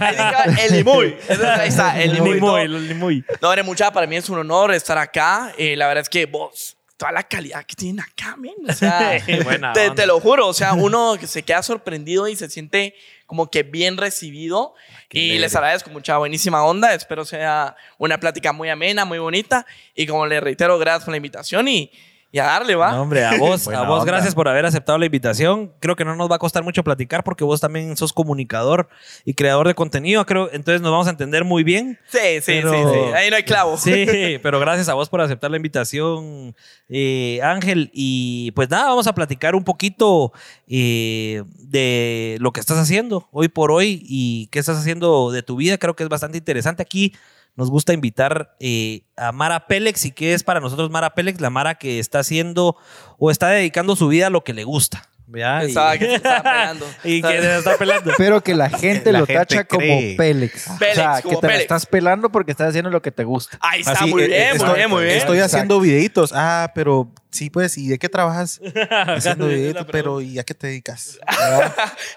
El 0.58 0.72
Nimuy. 0.72 1.18
Entonces, 1.28 1.46
Ahí 1.46 1.68
está, 1.68 2.02
el. 2.02 2.14
Ni 2.14 2.22
muy, 2.22 2.70
ni 2.70 2.94
muy. 2.94 3.26
No, 3.42 3.50
hombre, 3.50 3.64
mucha, 3.64 3.92
para 3.92 4.08
mí 4.08 4.16
es 4.16 4.30
un 4.30 4.38
honor 4.38 4.74
estar 4.74 4.98
acá. 4.98 5.52
Eh, 5.58 5.76
la 5.76 5.88
verdad 5.88 6.04
es 6.04 6.10
que 6.10 6.26
vos, 6.26 6.78
toda 6.96 7.12
la 7.12 7.24
calidad 7.24 7.66
que 7.66 7.76
tienen 7.76 8.00
acá, 8.00 8.38
men. 8.38 8.54
O 8.70 8.74
sea, 8.74 9.22
te, 9.74 9.92
te 9.92 10.06
lo 10.06 10.22
juro. 10.22 10.48
O 10.48 10.54
sea, 10.54 10.74
uno 10.74 11.18
se 11.22 11.44
queda 11.44 11.62
sorprendido 11.62 12.30
y 12.30 12.38
se 12.38 12.50
siente 12.50 12.96
como 13.26 13.52
que 13.52 13.64
bien 13.64 13.98
recibido. 13.98 14.76
Y 15.12 15.38
les 15.40 15.56
agradezco 15.56 15.90
mucha 15.90 16.18
buenísima 16.18 16.64
onda. 16.64 16.94
Espero 16.94 17.26
sea 17.26 17.76
una 17.98 18.20
plática 18.20 18.54
muy 18.54 18.70
amena, 18.70 19.06
muy 19.06 19.20
bonita. 19.20 19.66
Y 19.96 20.06
como 20.08 20.26
les 20.26 20.42
reitero, 20.42 20.78
gracias 20.80 21.04
por 21.06 21.12
la 21.12 21.18
invitación 21.18 21.68
y, 21.68 21.92
y 22.34 22.40
a 22.40 22.46
darle, 22.46 22.76
¿va? 22.76 22.92
No, 22.92 23.02
hombre, 23.02 23.26
a 23.26 23.38
vos, 23.38 23.68
a 23.68 23.84
vos 23.84 24.00
onda. 24.02 24.14
gracias 24.14 24.34
por 24.34 24.48
haber 24.48 24.66
aceptado 24.66 24.98
la 24.98 25.06
invitación. 25.06 25.74
Creo 25.82 25.98
que 25.98 26.06
no 26.06 26.16
nos 26.16 26.32
va 26.32 26.38
a 26.38 26.40
costar 26.40 26.64
mucho 26.64 26.82
platicar 26.82 27.26
porque 27.26 27.44
vos 27.44 27.60
también 27.60 27.98
sos 27.98 28.14
comunicador 28.14 28.88
y 29.26 29.34
creador 29.34 29.68
de 29.68 29.76
contenido. 29.76 30.26
Creo, 30.26 30.50
entonces 30.54 30.80
nos 30.82 30.92
vamos 30.92 31.08
a 31.08 31.10
entender 31.10 31.44
muy 31.44 31.64
bien. 31.64 32.00
Sí, 32.08 32.18
sí, 32.42 32.62
Pero- 32.62 32.72
sí, 32.72 32.78
sí. 32.94 33.14
Ahí 33.14 33.30
no 33.30 33.36
hay 33.36 33.44
clavo. 33.44 33.76
Sí, 33.78 34.40
pero 34.44 34.60
gracias 34.62 34.88
a 34.88 34.94
vos 34.94 35.10
por 35.10 35.20
aceptar 35.20 35.52
la 35.52 35.58
invitación, 35.58 36.56
eh, 36.88 37.42
Ángel. 37.44 37.90
Y 37.94 38.52
pues 38.52 38.70
nada, 38.70 38.86
vamos 38.90 39.08
a 39.08 39.14
platicar 39.14 39.54
un 39.56 39.66
poquito 39.66 40.32
eh, 40.74 41.44
de 41.58 42.38
lo 42.40 42.54
que 42.54 42.62
estás 42.62 42.78
haciendo 42.78 43.28
hoy 43.32 43.50
por 43.50 43.72
hoy 43.72 44.02
y 44.06 44.48
qué 44.48 44.60
estás 44.60 44.78
haciendo 44.78 45.30
de 45.30 45.44
tu 45.44 45.58
vida. 45.58 45.78
Creo 45.78 45.98
que 45.98 46.04
es 46.04 46.10
bastante 46.10 46.38
interesante. 46.38 46.82
Aquí 46.82 47.14
nos 47.58 47.70
gusta 47.70 47.92
invitar 47.92 48.56
eh, 48.62 49.04
a 49.18 49.34
Mara 49.34 49.68
Pélex 49.68 50.06
y 50.06 50.12
qué 50.12 50.34
es 50.34 50.44
para 50.44 50.62
nosotros 50.62 50.90
Mara 50.90 51.14
Pélex, 51.14 51.42
la 51.42 51.50
Mara 51.50 51.76
que 51.76 52.00
está 52.00 52.20
haciendo 52.20 52.78
o 53.18 53.32
está 53.32 53.50
dedicando 53.50 53.98
su 53.98 54.08
vida 54.08 54.28
a 54.28 54.30
lo 54.30 54.46
que 54.46 54.54
le 54.54 54.64
gusta. 54.64 55.10
¿Ya? 55.36 55.64
Y- 55.64 55.66
Pensaba 55.68 55.98
que 55.98 56.06
se 56.06 56.16
estaba 56.16 56.44
peleando. 56.44 56.86
y 57.04 57.22
que 57.22 57.28
se 57.42 57.58
está 57.58 57.78
pelando. 57.78 58.12
Pero 58.18 58.42
que 58.44 58.56
la 58.56 58.70
gente 58.70 59.12
La 59.12 59.20
lo 59.20 59.26
gente 59.26 59.40
tacha 59.40 59.64
cree. 59.66 59.90
como 59.90 60.18
Pélex. 60.18 60.68
Pélex, 60.80 60.98
o 60.98 61.02
sea, 61.02 61.22
que 61.22 61.30
te 61.30 61.36
la 61.36 61.42
Pélex. 61.42 61.62
estás 61.62 61.86
pelando 61.86 62.32
porque 62.32 62.52
estás 62.52 62.70
haciendo 62.70 62.90
lo 62.90 63.02
que 63.02 63.12
te 63.12 63.24
gusta. 63.24 63.58
Ahí 63.62 63.82
está, 63.82 63.94
Así, 63.94 64.06
muy 64.10 64.24
eh, 64.24 64.28
bien, 64.28 64.42
estoy, 64.56 64.68
muy 64.70 64.76
bien, 64.78 64.90
muy 64.90 65.04
bien. 65.04 65.18
Estoy 65.18 65.38
Exacto. 65.38 65.56
haciendo 65.58 65.80
videitos. 65.80 66.32
Ah, 66.36 66.72
pero 66.76 67.12
sí, 67.30 67.50
pues, 67.50 67.78
¿y 67.78 67.88
de 67.88 67.98
qué 68.00 68.10
trabajas? 68.10 68.60
haciendo 69.08 69.48
videitos, 69.48 69.86
pero 69.92 70.22
¿y 70.22 70.40
a 70.40 70.44
qué 70.44 70.54
te 70.54 70.68
dedicas? 70.68 71.20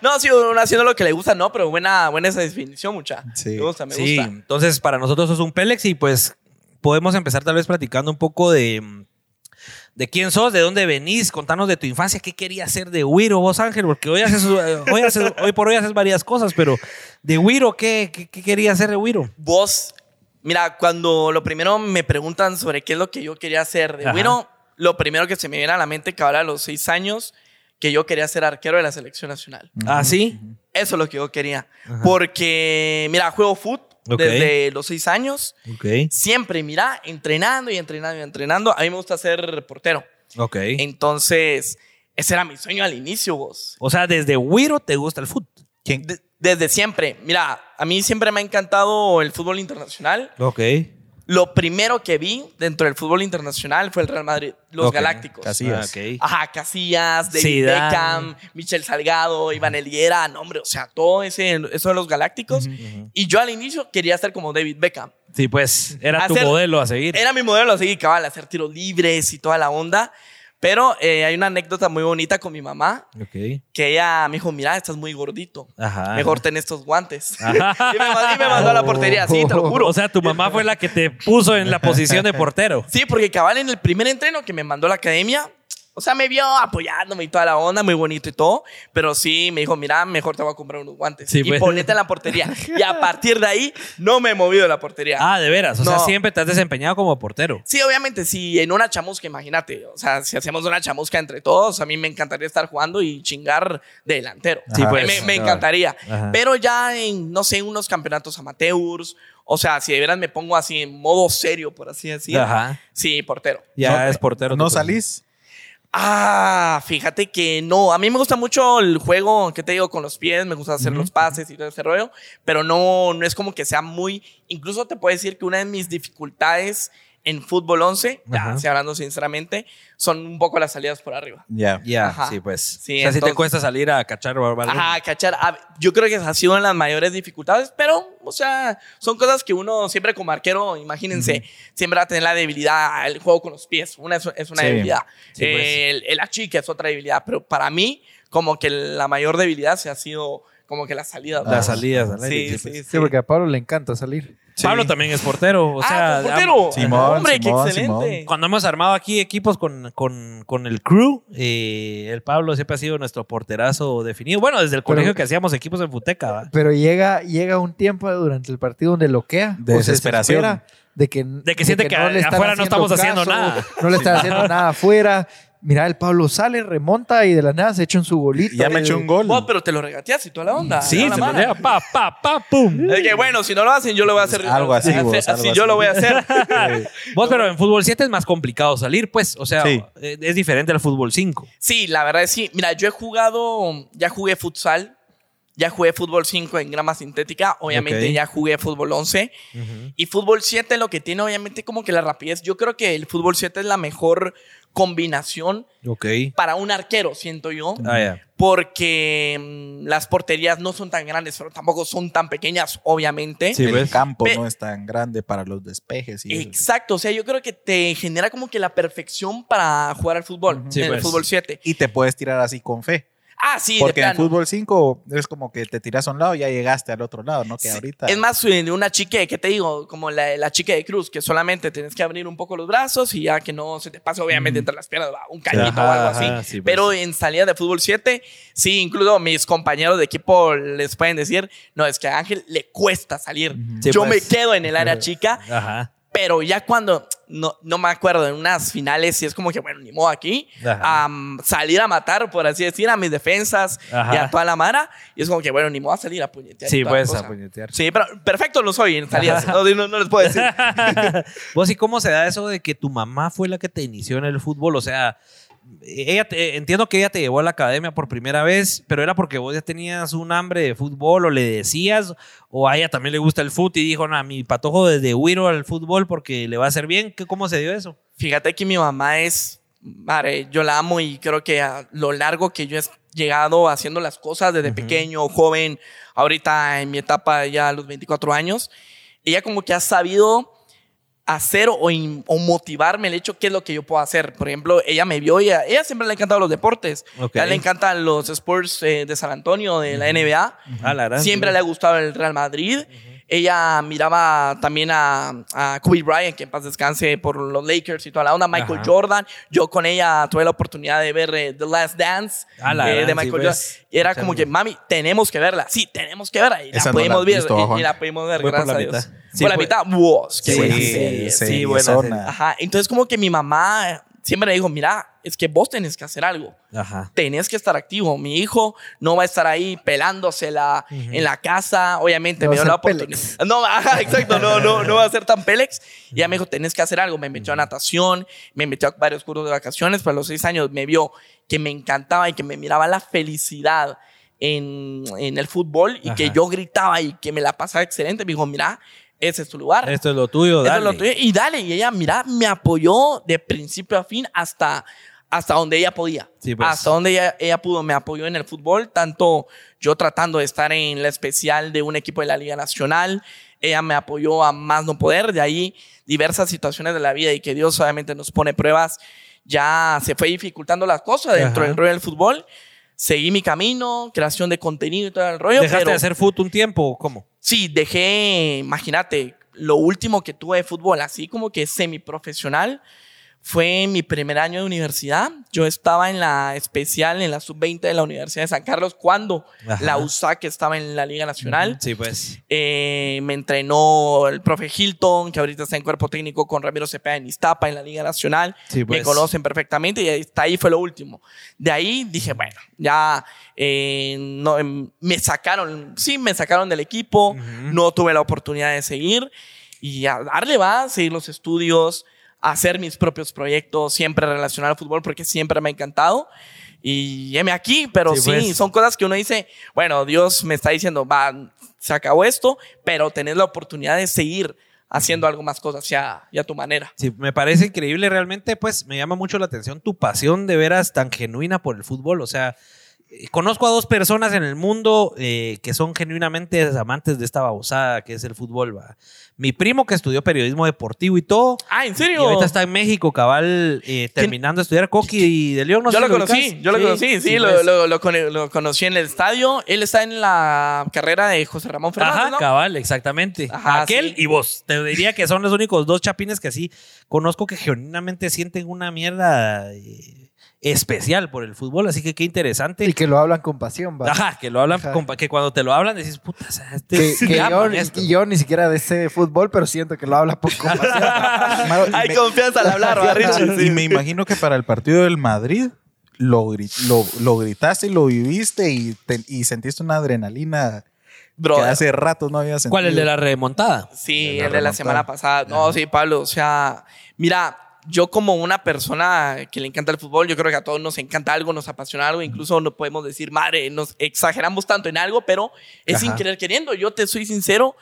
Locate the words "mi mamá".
72.51-73.07, 278.65-279.21, 323.19-324.05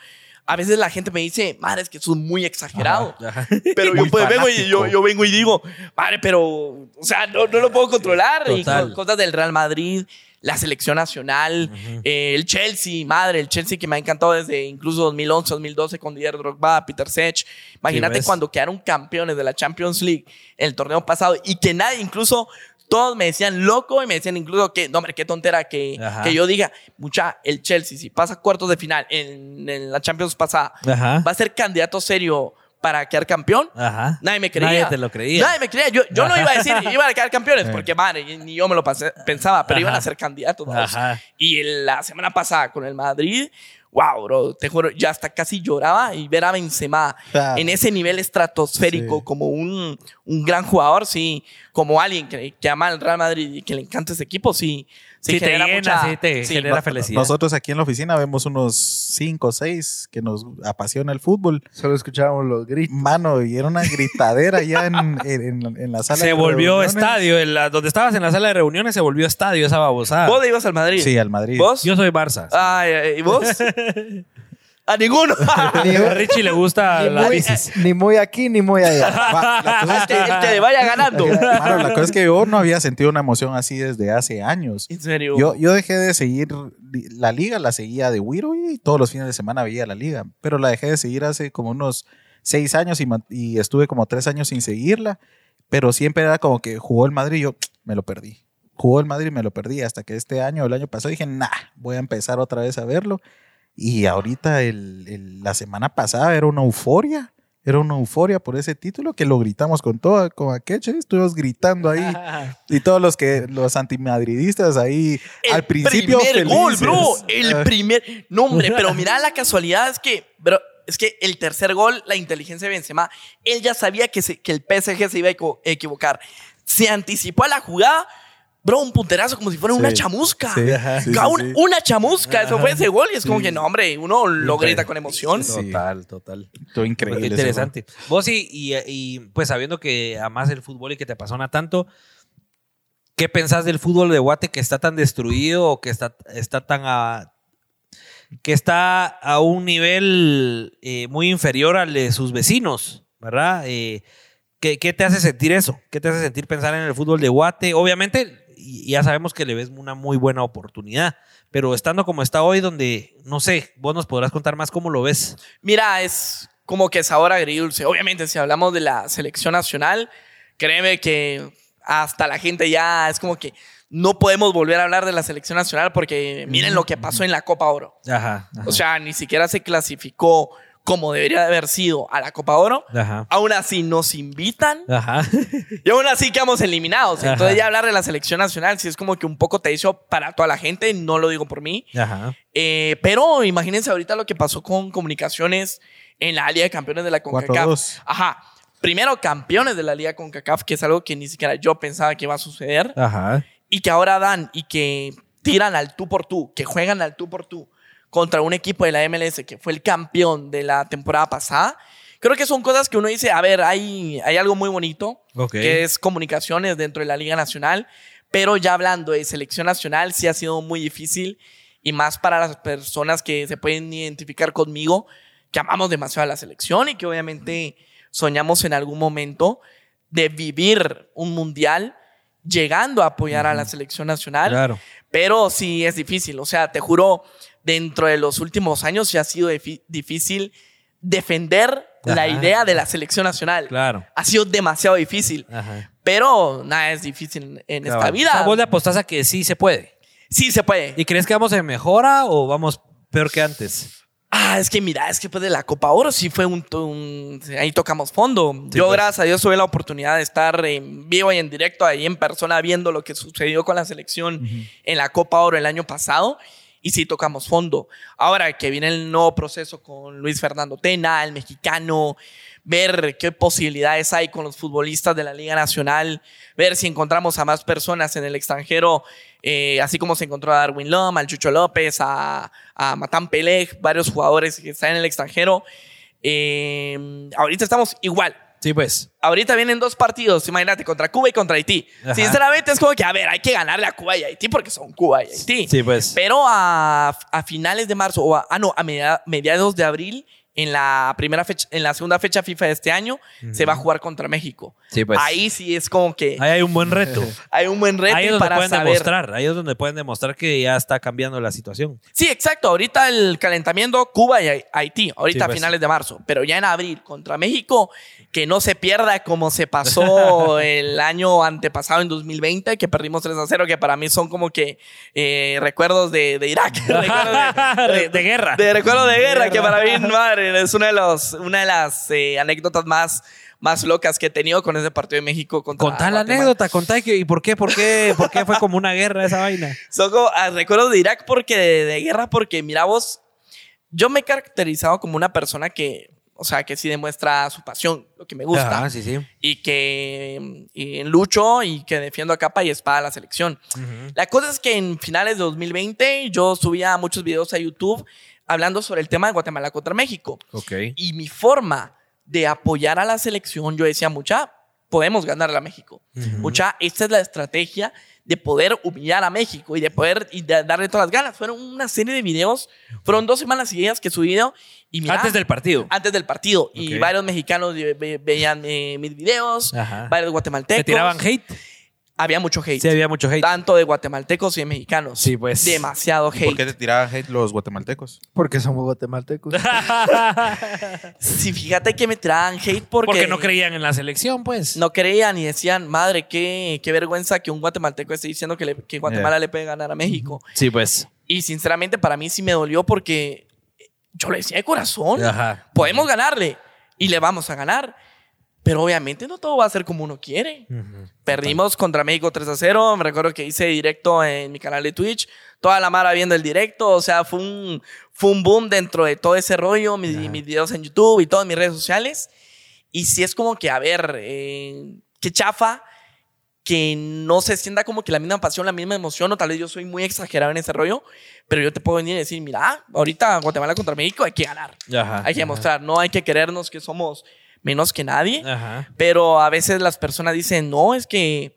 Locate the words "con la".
263.65-263.85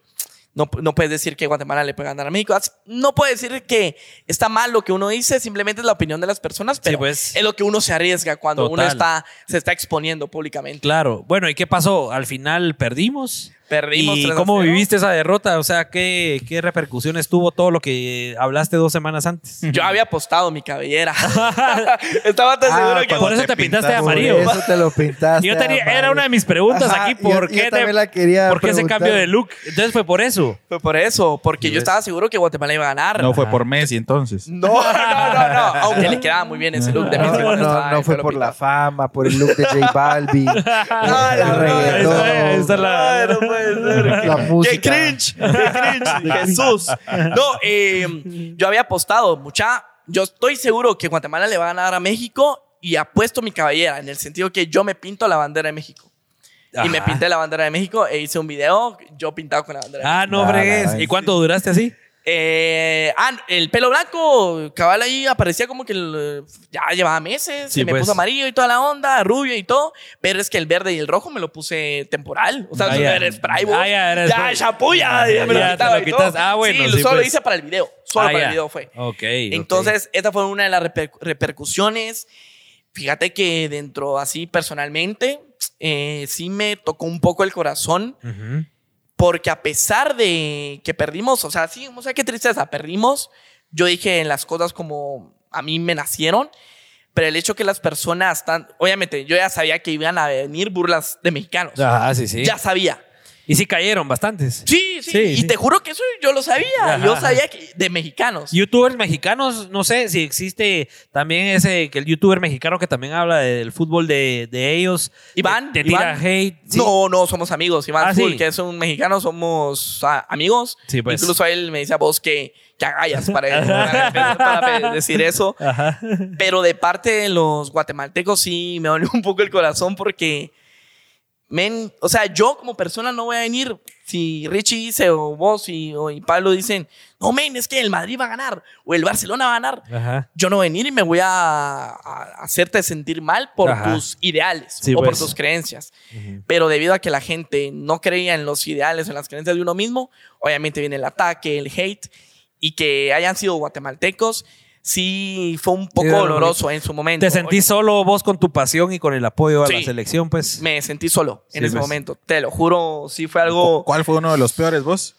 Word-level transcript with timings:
no, 0.55 0.69
no 0.81 0.95
puedes 0.95 1.11
decir 1.11 1.35
que 1.35 1.47
Guatemala 1.47 1.83
le 1.83 1.93
puede 1.93 2.07
ganar 2.07 2.27
a 2.27 2.31
México. 2.31 2.57
No 2.85 3.13
puedes 3.13 3.41
decir 3.41 3.63
que 3.63 3.97
está 4.25 4.47
mal 4.47 4.71
lo 4.71 4.83
que 4.83 4.93
uno 4.93 5.09
dice, 5.09 5.41
simplemente 5.41 5.81
es 5.81 5.85
la 5.85 5.91
opinión 5.91 6.21
de 6.21 6.27
las 6.27 6.39
personas, 6.39 6.79
pero 6.79 6.97
pues. 6.97 7.35
es 7.35 7.43
lo 7.43 7.53
que 7.55 7.63
uno 7.63 7.81
se 7.81 7.93
arriesga 7.93 8.37
cuando 8.37 8.69
uno 8.69 8.81
está, 8.81 9.25
se 9.47 9.57
está 9.57 9.73
exponiendo 9.73 10.29
públicamente. 10.29 10.79
Claro. 10.79 11.25
Bueno, 11.27 11.49
¿y 11.49 11.55
qué 11.55 11.67
pasó? 11.67 12.11
Al 12.11 12.25
final 12.25 12.75
perdimos. 12.75 13.51
Perdimos 13.67 14.17
¿Y 14.17 14.23
3 14.23 14.33
a 14.33 14.35
cómo 14.35 14.59
0. 14.61 14.71
viviste 14.71 14.95
esa 14.97 15.09
derrota? 15.09 15.57
O 15.57 15.63
sea, 15.63 15.89
¿qué, 15.89 16.39
¿qué 16.47 16.61
repercusiones 16.61 17.27
tuvo 17.27 17.51
todo 17.51 17.71
lo 17.71 17.79
que 17.79 18.35
hablaste 18.39 18.77
dos 18.77 18.91
semanas 18.91 19.25
antes? 19.25 19.59
Yo 19.71 19.83
había 19.83 20.03
apostado 20.03 20.51
mi 20.51 20.61
cabellera. 20.61 21.13
Estaba 22.23 22.59
tan 22.59 22.71
Ah, 22.71 22.77
seguro 22.77 23.01
que... 23.07 23.15
Por 23.15 23.33
eso 23.33 23.43
te 23.43 23.57
pintaste 23.57 23.87
de 23.87 23.99
Por 23.99 24.11
amarillo. 24.11 24.37
eso 24.39 24.61
te 24.67 24.77
lo 24.77 24.91
pintaste. 24.91 25.47
Yo 25.47 25.57
tenía, 25.57 25.81
amarillo. 25.83 25.99
era 25.99 26.11
una 26.11 26.23
de 26.23 26.29
mis 26.29 26.45
preguntas 26.45 26.91
Ajá, 26.91 27.05
aquí. 27.05 27.15
¿Por 27.15 27.49
yo- 27.49 27.55
qué, 27.55 27.63
yo 27.65 27.69
te- 27.71 27.93
la 27.93 28.07
quería 28.11 28.49
¿por 28.49 28.61
qué 28.61 28.69
ese 28.69 28.85
cambio 28.85 29.13
de 29.13 29.25
look? 29.27 29.49
Entonces 29.65 29.91
fue 29.91 30.03
por 30.03 30.21
eso. 30.21 30.57
Fue 30.67 30.79
por 30.79 30.95
eso, 30.95 31.39
porque 31.41 31.71
yo 31.71 31.79
estaba 31.79 32.01
seguro 32.01 32.29
que 32.29 32.37
Guatemala 32.37 32.73
iba 32.73 32.83
a 32.85 32.89
ganar. 32.93 33.21
No 33.21 33.33
fue 33.33 33.47
por 33.47 33.65
Messi 33.65 33.95
entonces. 33.97 34.47
No, 34.47 34.67
no, 34.67 35.33
no, 35.33 35.53
no. 35.53 35.59
Aunque 35.81 36.09
le 36.09 36.19
quedaba 36.19 36.45
muy 36.45 36.57
bien 36.59 36.75
ese 36.75 36.91
look 36.91 37.09
de 37.09 37.17
Messi. 37.17 37.37
No, 37.39 37.55
no, 37.55 37.91
no 37.91 38.03
fue 38.03 38.17
por 38.17 38.31
pintado. 38.31 38.51
la 38.51 38.53
fama, 38.53 39.07
por 39.11 39.25
el 39.27 39.37
look 39.39 39.55
de 39.55 39.65
J 39.65 39.91
Balvin, 39.91 40.49
Ah, 40.49 41.35
la- 41.37 43.15
Ay, 43.21 43.27
no 43.27 43.54
puede 43.55 43.93
ser. 43.93 44.05
la 44.05 44.35
¡Qué 44.35 44.41
música. 44.51 44.91
cringe! 44.91 45.35
¡Qué 45.35 45.41
cringe! 45.41 46.33
¡Jesús! 46.45 46.87
No, 47.35 47.43
eh, 47.61 48.53
yo 48.57 48.67
había 48.67 48.81
apostado, 48.81 49.37
mucha. 49.37 49.85
Yo 50.07 50.23
estoy 50.23 50.55
seguro 50.55 50.97
que 50.97 51.07
Guatemala 51.07 51.47
le 51.47 51.57
va 51.57 51.65
a 51.65 51.67
ganar 51.73 51.93
a 51.93 51.99
México 51.99 52.77
y 52.81 52.95
apuesto 52.95 53.41
mi 53.41 53.51
cabellera 53.51 53.99
en 53.99 54.09
el 54.09 54.17
sentido 54.17 54.51
que 54.51 54.67
yo 54.67 54.83
me 54.83 54.93
pinto 54.95 55.27
la 55.27 55.37
bandera 55.37 55.67
de 55.69 55.73
México. 55.73 56.11
Y 56.83 56.89
me 56.89 57.01
pinté 57.01 57.29
la 57.29 57.37
bandera 57.37 57.63
de 57.63 57.71
México 57.71 58.05
e 58.05 58.17
hice 58.19 58.37
un 58.37 58.47
video 58.47 58.97
yo 59.17 59.33
pintado 59.33 59.63
con 59.63 59.75
la 59.75 59.79
bandera 59.79 60.03
de 60.03 60.09
Ah, 60.09 60.27
no, 60.27 60.43
Ah, 60.43 60.49
fregues. 60.49 60.95
¿Y 60.99 61.07
cuánto 61.07 61.33
duraste 61.39 61.69
así? 61.69 61.93
Eh, 62.27 63.13
ah, 63.17 63.37
el 63.47 63.69
pelo 63.69 63.89
blanco, 63.89 64.73
cabal 64.75 65.03
ahí 65.03 65.27
aparecía 65.27 65.67
como 65.67 65.85
que 65.85 65.93
el- 65.93 66.43
ya 66.71 66.81
llevaba 66.95 67.19
meses, 67.19 67.71
Sí, 67.71 67.81
se 67.81 67.85
me 67.85 67.91
pues. 67.91 68.01
puso 68.01 68.13
amarillo 68.13 68.47
y 68.47 68.51
toda 68.51 68.67
la 68.67 68.81
onda, 68.81 69.23
rubio 69.23 69.55
y 69.55 69.61
todo, 69.63 69.93
pero 70.21 70.41
es 70.41 70.49
que 70.49 70.57
el 70.57 70.65
verde 70.65 70.93
y 70.93 70.97
el 70.97 71.07
rojo 71.07 71.29
me 71.29 71.39
lo 71.39 71.53
puse 71.53 72.07
temporal, 72.09 72.67
o 72.71 72.75
sea, 72.75 72.87
Ah, 72.87 72.97
ya. 72.97 73.15
era 73.15 73.31
spray. 73.31 73.65
Ah, 73.71 73.87
ya, 73.87 74.11
era 74.13 74.25
ya, 74.27 74.35
spray. 74.35 74.55
shampoo, 74.55 74.93
ya, 74.95 75.29
ya 75.31 75.45
me 75.45 75.53
lo 75.53 75.59
Ya 75.59 75.67
te 75.67 75.73
quitaba 75.75 75.95
lo 75.97 76.01
y 76.01 76.05
quitas. 76.05 76.33
todo. 76.33 76.41
Ah, 76.43 76.55
bueno, 76.55 76.83
sí, 76.85 76.91
sí, 76.93 77.01
solo 77.03 77.15
lo 77.15 77.17
pues. 77.21 77.27
hice 77.27 77.41
para 77.41 77.55
el 77.57 77.61
video, 77.61 77.91
solo 78.05 78.25
Ah, 78.27 78.31
para 78.31 78.39
ya. 78.39 78.45
el 78.45 78.51
video 78.51 78.69
fue. 78.69 78.85
Ok. 78.95 79.15
ok. 79.17 79.23
Entonces, 79.23 80.09
esta 80.11 80.31
fue 80.31 80.45
una 80.47 80.63
de 80.63 80.69
las 80.69 80.81
reper- 80.81 81.11
repercusiones. 81.21 82.27
Fíjate 82.91 83.33
que 83.33 83.69
dentro, 83.69 84.17
así 84.17 84.47
personalmente, 84.47 85.41
eh, 85.79 86.25
sí 86.27 86.49
me 86.49 86.75
tocó 86.75 87.05
un 87.05 87.19
poco 87.19 87.43
el 87.43 87.51
corazón 87.53 88.17
Ujú. 88.23 88.65
Porque 89.15 89.49
a 89.49 89.61
pesar 89.61 90.15
de 90.15 90.81
que 90.83 90.93
perdimos, 90.93 91.45
o 91.45 91.51
sea, 91.51 91.67
sí, 91.67 91.89
o 91.93 92.01
sea, 92.01 92.13
qué 92.13 92.23
tristeza, 92.23 92.65
perdimos. 92.67 93.29
Yo 93.71 93.85
dije 93.85 94.19
en 94.19 94.27
las 94.27 94.45
cosas 94.45 94.73
como 94.73 95.33
a 95.51 95.61
mí 95.61 95.79
me 95.79 95.95
nacieron, 95.95 96.49
pero 97.13 97.27
el 97.27 97.35
hecho 97.35 97.55
que 97.55 97.63
las 97.63 97.79
personas 97.79 98.39
están, 98.39 98.67
obviamente, 98.77 99.25
yo 99.25 99.37
ya 99.37 99.49
sabía 99.49 99.79
que 99.79 99.91
iban 99.91 100.17
a 100.17 100.27
venir 100.27 100.69
burlas 100.69 101.19
de 101.23 101.31
mexicanos. 101.31 101.79
Ajá, 101.79 102.13
sí, 102.13 102.27
sí. 102.27 102.43
Ya 102.43 102.57
sabía. 102.57 103.01
Y 103.47 103.55
sí 103.55 103.65
cayeron 103.65 104.07
bastantes. 104.07 104.63
Sí, 104.65 104.99
sí, 105.01 105.11
Sí, 105.11 105.17
y 105.19 105.37
sí. 105.37 105.47
te 105.47 105.55
juro 105.55 105.81
que 105.83 105.91
eso 105.91 106.01
yo 106.21 106.33
lo 106.33 106.41
sabía. 106.41 106.65
Ajá, 106.81 107.05
yo 107.05 107.15
sabía 107.19 107.47
que 107.47 107.69
de 107.75 107.89
mexicanos. 107.89 108.51
Youtubers 108.51 108.95
mexicanos, 108.97 109.69
no 109.69 109.83
sé 109.83 110.09
si 110.09 110.23
existe 110.23 110.89
también 111.11 111.47
ese, 111.47 111.89
que 111.89 111.99
el 111.99 112.05
youtuber 112.05 112.39
mexicano 112.39 112.79
que 112.79 112.87
también 112.87 113.13
habla 113.13 113.37
del 113.37 113.71
fútbol 113.71 114.07
de, 114.07 114.47
de 114.51 114.73
ellos. 114.73 115.11
Iván, 115.35 115.71
Te, 115.73 115.83
te 115.83 115.89
tira 115.89 116.13
Iván. 116.13 116.25
hate. 116.25 116.57
sí. 116.67 116.77
No, 116.79 117.07
no, 117.09 117.27
somos 117.27 117.51
amigos. 117.51 117.87
Iván 117.87 118.05
Ah, 118.07 118.13
Full, 118.15 118.35
que 118.35 118.47
es 118.47 118.57
un 118.59 118.77
mexicano, 118.79 119.21
somos 119.21 119.99
ah, 120.03 120.25
amigos. 120.29 120.77
Sí, 120.87 121.01
pues. 121.01 121.21
Incluso 121.21 121.45
él 121.45 121.71
me 121.71 121.79
dice 121.79 121.93
a 121.93 121.97
vos 121.97 122.19
que, 122.19 122.53
que 122.79 122.85
agallas 122.85 123.29
para, 123.29 124.11
para, 124.11 124.37
para 124.37 124.91
decir 124.91 125.21
eso. 125.21 125.55
Ajá. 125.59 125.99
Pero 126.37 126.61
de 126.61 126.73
parte 126.75 127.11
de 127.11 127.29
los 127.29 127.71
guatemaltecos 127.71 128.39
sí 128.39 128.79
me 128.81 128.89
dolió 128.89 129.09
un 129.13 129.21
poco 129.21 129.41
el 129.43 129.49
corazón 129.51 129.95
porque, 129.95 130.51
men, 131.47 131.93
o 132.01 132.09
sea, 132.09 132.25
yo 132.25 132.57
como 132.57 132.75
persona 132.75 133.11
no 133.11 133.25
voy 133.25 133.35
a 133.37 133.41
venir. 133.41 133.77
Si 134.05 134.47
Richie 134.47 134.77
dice 134.77 135.09
o 135.09 135.35
vos 135.35 135.67
y, 135.67 135.93
o 135.95 136.11
y 136.11 136.21
Pablo 136.21 136.51
dicen, 136.51 136.87
no, 137.19 137.31
men, 137.31 137.55
es 137.55 137.67
que 137.67 137.79
el 137.79 137.89
Madrid 137.89 138.19
va 138.19 138.25
a 138.25 138.29
ganar 138.29 138.63
o 138.83 138.93
el 138.93 139.03
Barcelona 139.03 139.45
va 139.45 139.51
a 139.51 139.59
ganar. 139.59 139.83
Ajá. 139.91 140.29
Yo 140.35 140.49
no 140.49 140.57
voy 140.57 140.67
a 140.67 140.69
venir 140.69 140.85
y 140.85 140.91
me 140.91 141.01
voy 141.01 141.19
a, 141.21 141.27
a 141.89 142.23
hacerte 142.43 142.81
sentir 142.83 143.21
mal 143.21 143.51
por 143.55 143.71
Ajá. 143.71 143.93
tus 143.93 144.17
ideales 144.21 144.77
Sí, 144.81 144.93
o 144.93 144.97
por 144.97 145.05
pues. 145.07 145.19
tus 145.19 145.33
creencias. 145.33 145.91
Pero 146.45 146.67
debido 146.67 146.93
a 146.93 146.99
que 146.99 147.09
la 147.09 147.21
gente 147.21 147.71
no 147.73 147.99
creía 148.01 148.35
en 148.35 148.45
los 148.45 148.67
ideales, 148.67 149.07
en 149.07 149.15
las 149.15 149.27
creencias 149.27 149.55
de 149.55 149.61
uno 149.61 149.73
mismo, 149.73 150.11
obviamente 150.39 150.81
viene 150.81 150.97
el 150.97 151.03
ataque, 151.05 151.57
el 151.57 151.71
hate, 151.75 152.07
y 152.59 152.71
que 152.71 153.13
hayan 153.13 153.35
sido 153.35 153.55
guatemaltecos, 153.55 154.45
sí 154.87 155.59
fue 155.61 155.73
un 155.73 155.87
poco 155.87 156.07
Sí, 156.07 156.13
doloroso 156.13 156.69
en 156.69 156.79
su 156.79 156.93
momento. 156.93 157.25
Te 157.25 157.31
sentís 157.31 157.65
solo 157.65 158.03
vos 158.03 158.21
con 158.21 158.37
tu 158.39 158.51
pasión 158.51 158.93
y 158.93 158.99
con 158.99 159.15
el 159.15 159.25
apoyo 159.25 159.63
a 159.65 159.67
la 159.67 159.81
selección, 159.81 160.29
pues. 160.29 160.61
Me 160.61 160.79
sentí 160.83 161.09
solo 161.09 161.43
en 161.53 161.61
Sí, 161.61 161.65
ese 161.65 161.75
pues. 161.75 161.81
momento. 161.81 162.15
Te 162.25 162.39
lo 162.39 162.51
juro, 162.51 163.07
sí 163.09 163.25
fue 163.27 163.41
algo... 163.41 163.83
¿Cuál 163.83 164.05
fue 164.05 164.17
uno 164.17 164.31
de 164.31 164.37
los 164.37 164.53
peores 164.53 164.83
vos? 164.83 165.15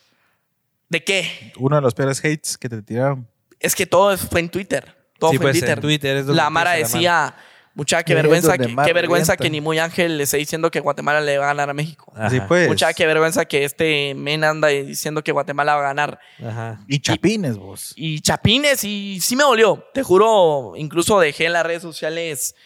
¿De 0.89 1.03
qué? 1.03 1.53
Uno 1.59 1.75
de 1.77 1.83
los 1.83 1.95
peores 1.95 2.21
hates 2.21 2.57
que 2.57 2.69
te 2.69 2.81
tiraron. 2.81 3.27
Es 3.59 3.75
que 3.75 3.87
todo 3.87 4.17
fue 4.17 4.39
en 4.41 4.49
Twitter. 4.51 4.95
Todo 5.19 5.33
Sí, 5.33 5.39
fue 5.39 5.47
pues, 5.47 5.57
en 5.57 5.61
Twitter. 5.63 5.79
en 5.79 5.83
Twitter 5.83 6.17
es 6.19 6.27
donde 6.27 6.41
la 6.43 6.49
Mara 6.51 6.71
la 6.73 6.77
decía, 6.77 7.35
mucha 7.77 8.03
qué 8.03 8.15
vergüenza, 8.15 8.57
que, 8.57 8.75
qué 8.85 8.93
vergüenza 8.95 9.37
que 9.37 9.51
ni 9.51 9.61
muy 9.61 9.79
Ángel 9.79 10.17
le 10.17 10.25
esté 10.25 10.39
diciendo 10.39 10.71
que 10.71 10.81
Guatemala 10.81 11.21
le 11.21 11.37
va 11.37 11.45
a 11.45 11.49
ganar 11.49 11.71
a 11.71 11.75
México. 11.75 12.11
Así 12.17 12.41
pues. 12.41 12.69
Mucha 12.69 12.93
qué 12.95 13.07
vergüenza 13.07 13.45
que 13.45 13.65
este 13.65 14.15
men 14.15 14.43
anda 14.45 14.69
diciendo 14.69 15.23
que 15.23 15.31
Guatemala 15.31 15.75
va 15.75 15.81
a 15.81 15.85
ganar. 15.85 16.19
Ajá. 16.45 16.81
Y 16.89 17.01
chapines 17.01 17.59
vos. 17.59 17.93
Y 17.95 18.21
chapines, 18.21 18.83
y 18.83 19.21
sí 19.21 19.37
me 19.37 19.45
dolió. 19.45 19.85
Te 19.93 20.03
juro, 20.03 20.73
incluso 20.77 21.21
dejé 21.21 21.45
en 21.45 21.53
las 21.53 21.67
redes 21.67 21.83
sociales 21.83 22.57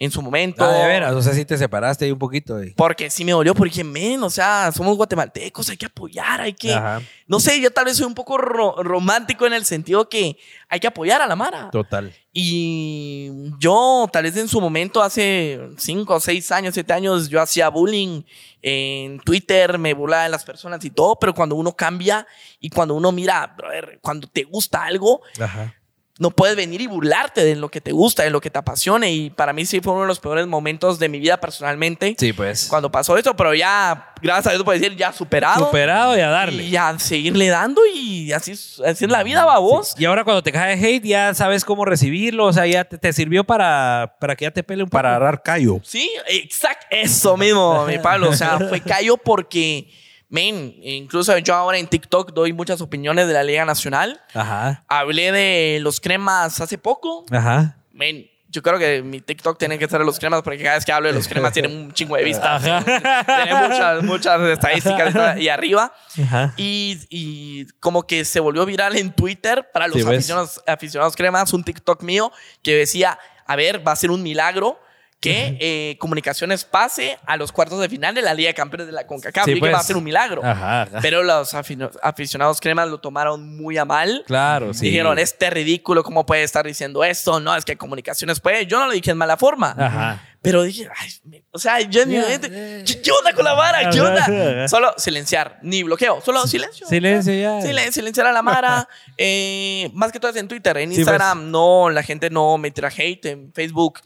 en 0.00 0.10
su 0.10 0.20
momento. 0.22 0.64
Ah, 0.64 0.72
de 0.72 0.86
veras, 0.88 1.12
o 1.14 1.22
sea, 1.22 1.32
sí 1.34 1.44
te 1.44 1.56
separaste 1.56 2.06
ahí 2.06 2.10
un 2.10 2.18
poquito. 2.18 2.56
Porque 2.74 3.10
sí 3.10 3.24
me 3.24 3.32
dolió, 3.32 3.54
porque 3.54 3.70
dije, 3.70 3.84
men, 3.84 4.22
o 4.24 4.30
sea, 4.30 4.72
somos 4.74 4.96
guatemaltecos, 4.96 5.68
hay 5.68 5.76
que 5.76 5.86
apoyar, 5.86 6.40
hay 6.40 6.54
que... 6.54 6.72
Ajá. 6.74 7.02
No 7.26 7.38
sé, 7.38 7.60
yo 7.60 7.70
tal 7.70 7.84
vez 7.84 7.98
soy 7.98 8.06
un 8.06 8.14
poco 8.14 8.36
ro- 8.38 8.82
romántico 8.82 9.46
en 9.46 9.52
el 9.52 9.64
sentido 9.64 10.08
que 10.08 10.36
hay 10.68 10.80
que 10.80 10.86
apoyar 10.88 11.20
a 11.22 11.26
la 11.28 11.36
Mara. 11.36 11.70
Total. 11.70 12.12
Y 12.32 13.30
yo, 13.58 14.08
tal 14.12 14.22
vez 14.24 14.36
en 14.36 14.48
su 14.48 14.60
momento, 14.60 15.02
hace 15.02 15.60
5, 15.76 16.18
6 16.18 16.50
años, 16.52 16.74
7 16.74 16.92
años, 16.92 17.28
yo 17.28 17.40
hacía 17.40 17.68
bullying 17.68 18.22
en 18.62 19.20
Twitter, 19.20 19.78
me 19.78 19.94
burlaba 19.94 20.24
de 20.24 20.28
las 20.30 20.44
personas 20.44 20.84
y 20.84 20.90
todo, 20.90 21.16
pero 21.18 21.34
cuando 21.34 21.54
uno 21.56 21.74
cambia 21.76 22.26
y 22.58 22.70
cuando 22.70 22.94
uno 22.94 23.12
mira, 23.12 23.54
brother, 23.56 23.98
cuando 24.02 24.26
te 24.28 24.44
gusta 24.44 24.84
algo, 24.84 25.22
Ajá. 25.40 25.74
No 26.20 26.30
puedes 26.30 26.54
venir 26.54 26.80
y 26.82 26.86
burlarte 26.86 27.42
de 27.42 27.56
lo 27.56 27.70
que 27.70 27.80
te 27.80 27.92
gusta, 27.92 28.22
de 28.22 28.30
lo 28.30 28.40
que 28.40 28.50
te 28.50 28.58
apasione. 28.58 29.10
Y 29.10 29.30
para 29.30 29.52
mí 29.52 29.64
sí 29.66 29.80
fue 29.80 29.94
uno 29.94 30.02
de 30.02 30.06
los 30.08 30.20
peores 30.20 30.46
momentos 30.46 30.98
de 30.98 31.08
mi 31.08 31.18
vida 31.18 31.40
personalmente 31.40 32.14
Sí, 32.18 32.32
pues. 32.34 32.66
cuando 32.68 32.92
pasó 32.92 33.16
eso, 33.16 33.34
pero 33.34 33.54
ya, 33.54 34.12
gracias 34.22 34.46
a 34.48 34.50
Dios, 34.50 34.62
puedo 34.62 34.78
decir, 34.78 34.94
ya 34.96 35.12
superado. 35.12 35.64
Superado 35.66 36.16
y 36.16 36.20
a 36.20 36.28
darle. 36.28 36.62
Y 36.64 36.76
a 36.76 36.98
seguirle 36.98 37.48
dando 37.48 37.80
y 37.94 38.32
así, 38.32 38.52
es- 38.52 38.80
así 38.86 39.06
es 39.06 39.10
la 39.10 39.22
vida, 39.22 39.44
va 39.46 39.58
vos. 39.58 39.94
Y 39.98 40.04
ahora 40.04 40.22
cuando 40.22 40.42
te 40.42 40.52
cae 40.52 40.74
hate 40.74 41.02
ya 41.04 41.32
sabes 41.34 41.64
cómo 41.64 41.84
recibirlo, 41.86 42.44
o 42.44 42.52
sea, 42.52 42.66
ya 42.66 42.84
te, 42.84 42.98
te 42.98 43.12
sirvió 43.14 43.42
para, 43.44 44.16
para 44.20 44.36
que 44.36 44.44
ya 44.44 44.50
te 44.50 44.62
pele 44.62 44.82
un 44.82 44.90
poco. 44.90 44.98
Para 44.98 45.16
agarrar 45.16 45.42
callo. 45.42 45.80
Sí, 45.82 46.10
exacto. 46.28 46.86
Eso 46.90 47.36
mismo, 47.38 47.86
mi 47.86 47.98
Pablo. 47.98 48.28
O 48.28 48.34
sea, 48.34 48.58
fue 48.68 48.80
callo 48.82 49.16
porque, 49.16 49.88
men, 50.30 50.74
incluso 50.80 51.36
yo 51.38 51.54
ahora 51.54 51.76
en 51.76 51.86
TikTok 51.86 52.32
doy 52.32 52.52
muchas 52.52 52.80
opiniones 52.80 53.26
de 53.26 53.34
la 53.34 53.42
Liga 53.42 53.64
Nacional. 53.64 54.20
Ajá. 54.32 54.84
Hablé 54.88 55.32
de 55.32 55.78
los 55.80 56.00
cremas 56.00 56.60
hace 56.60 56.78
poco. 56.78 57.26
Ajá. 57.30 57.76
Men, 57.92 58.30
yo 58.48 58.62
creo 58.62 58.78
que 58.78 59.02
mi 59.02 59.20
TikTok 59.20 59.58
tiene 59.58 59.78
que 59.78 59.88
ser 59.88 60.00
los 60.00 60.18
cremas 60.18 60.42
porque 60.42 60.62
cada 60.62 60.76
vez 60.76 60.84
que 60.84 60.92
hablo 60.92 61.08
de 61.08 61.14
los 61.14 61.28
cremas 61.28 61.52
tiene 61.52 61.68
un 61.68 61.92
chingo 61.92 62.16
de 62.16 62.24
vistas. 62.24 62.62
tiene 62.62 63.68
muchas, 63.68 64.02
muchas 64.02 64.40
estadísticas 64.40 65.38
y 65.38 65.48
arriba. 65.48 65.92
Ajá. 66.22 66.54
Y, 66.56 66.98
y 67.10 67.66
como 67.80 68.06
que 68.06 68.24
se 68.24 68.40
volvió 68.40 68.64
viral 68.64 68.96
en 68.96 69.12
Twitter 69.12 69.68
para 69.72 69.88
los 69.88 70.04
aficionados, 70.04 70.62
aficionados 70.66 71.16
cremas, 71.16 71.52
un 71.52 71.64
TikTok 71.64 72.02
mío 72.02 72.32
que 72.62 72.76
decía, 72.76 73.18
a 73.46 73.56
ver, 73.56 73.86
va 73.86 73.92
a 73.92 73.96
ser 73.96 74.10
un 74.10 74.22
milagro 74.22 74.80
que 75.20 75.58
eh, 75.60 75.96
Comunicaciones 75.98 76.64
pase 76.64 77.18
a 77.26 77.36
los 77.36 77.52
cuartos 77.52 77.78
de 77.80 77.88
final 77.90 78.14
de 78.14 78.22
la 78.22 78.32
Liga 78.32 78.48
de 78.48 78.54
Campeones 78.54 78.86
de 78.86 78.92
la 78.94 79.06
CONCACAF. 79.06 79.44
Sí, 79.44 79.54
que 79.54 79.60
va 79.60 79.68
a 79.68 79.72
pues. 79.72 79.86
ser 79.86 79.96
un 79.98 80.04
milagro. 80.04 80.42
Ajá, 80.42 80.82
ajá. 80.82 80.98
Pero 81.02 81.22
los 81.22 81.52
aficionados 81.54 82.60
cremas 82.60 82.88
lo 82.88 83.00
tomaron 83.00 83.56
muy 83.56 83.76
a 83.76 83.84
mal. 83.84 84.24
Claro, 84.26 84.72
sí. 84.72 84.86
Dijeron, 84.86 85.18
este 85.18 85.50
ridículo, 85.50 86.02
¿cómo 86.02 86.24
puede 86.24 86.42
estar 86.42 86.64
diciendo 86.66 87.04
esto? 87.04 87.38
No, 87.38 87.54
es 87.54 87.66
que 87.66 87.76
Comunicaciones 87.76 88.40
puede. 88.40 88.66
Yo 88.66 88.78
no 88.78 88.86
lo 88.86 88.92
dije 88.92 89.10
en 89.10 89.18
mala 89.18 89.36
forma. 89.36 89.74
Ajá. 89.78 90.22
Pero 90.42 90.62
dije, 90.62 90.88
ay, 90.96 91.42
o 91.50 91.58
sea, 91.58 91.80
yo 91.82 92.06
ni. 92.06 92.14
¿Qué, 92.14 93.02
qué 93.02 93.10
onda 93.12 93.34
con 93.34 93.44
la 93.44 93.52
vara? 93.52 93.90
¿Qué 93.90 94.00
onda? 94.00 94.66
Solo 94.68 94.94
silenciar, 94.96 95.58
ni 95.62 95.82
bloqueo, 95.82 96.22
solo 96.22 96.46
silencio. 96.46 96.86
Silencio 96.86 97.34
ya. 97.34 97.60
Silen- 97.60 97.92
silenciar 97.92 98.26
a 98.26 98.32
la 98.32 98.40
Mara. 98.40 98.88
eh, 99.18 99.90
más 99.92 100.12
que 100.12 100.18
todo 100.18 100.30
es 100.30 100.36
en 100.38 100.48
Twitter. 100.48 100.78
En 100.78 100.90
Sí, 100.92 100.96
Instagram, 101.00 101.50
no, 101.50 101.90
la 101.90 102.02
gente 102.02 102.30
no 102.30 102.56
me 102.56 102.70
tira 102.70 102.88
hate. 102.88 103.26
En 103.26 103.52
Facebook, 103.52 104.00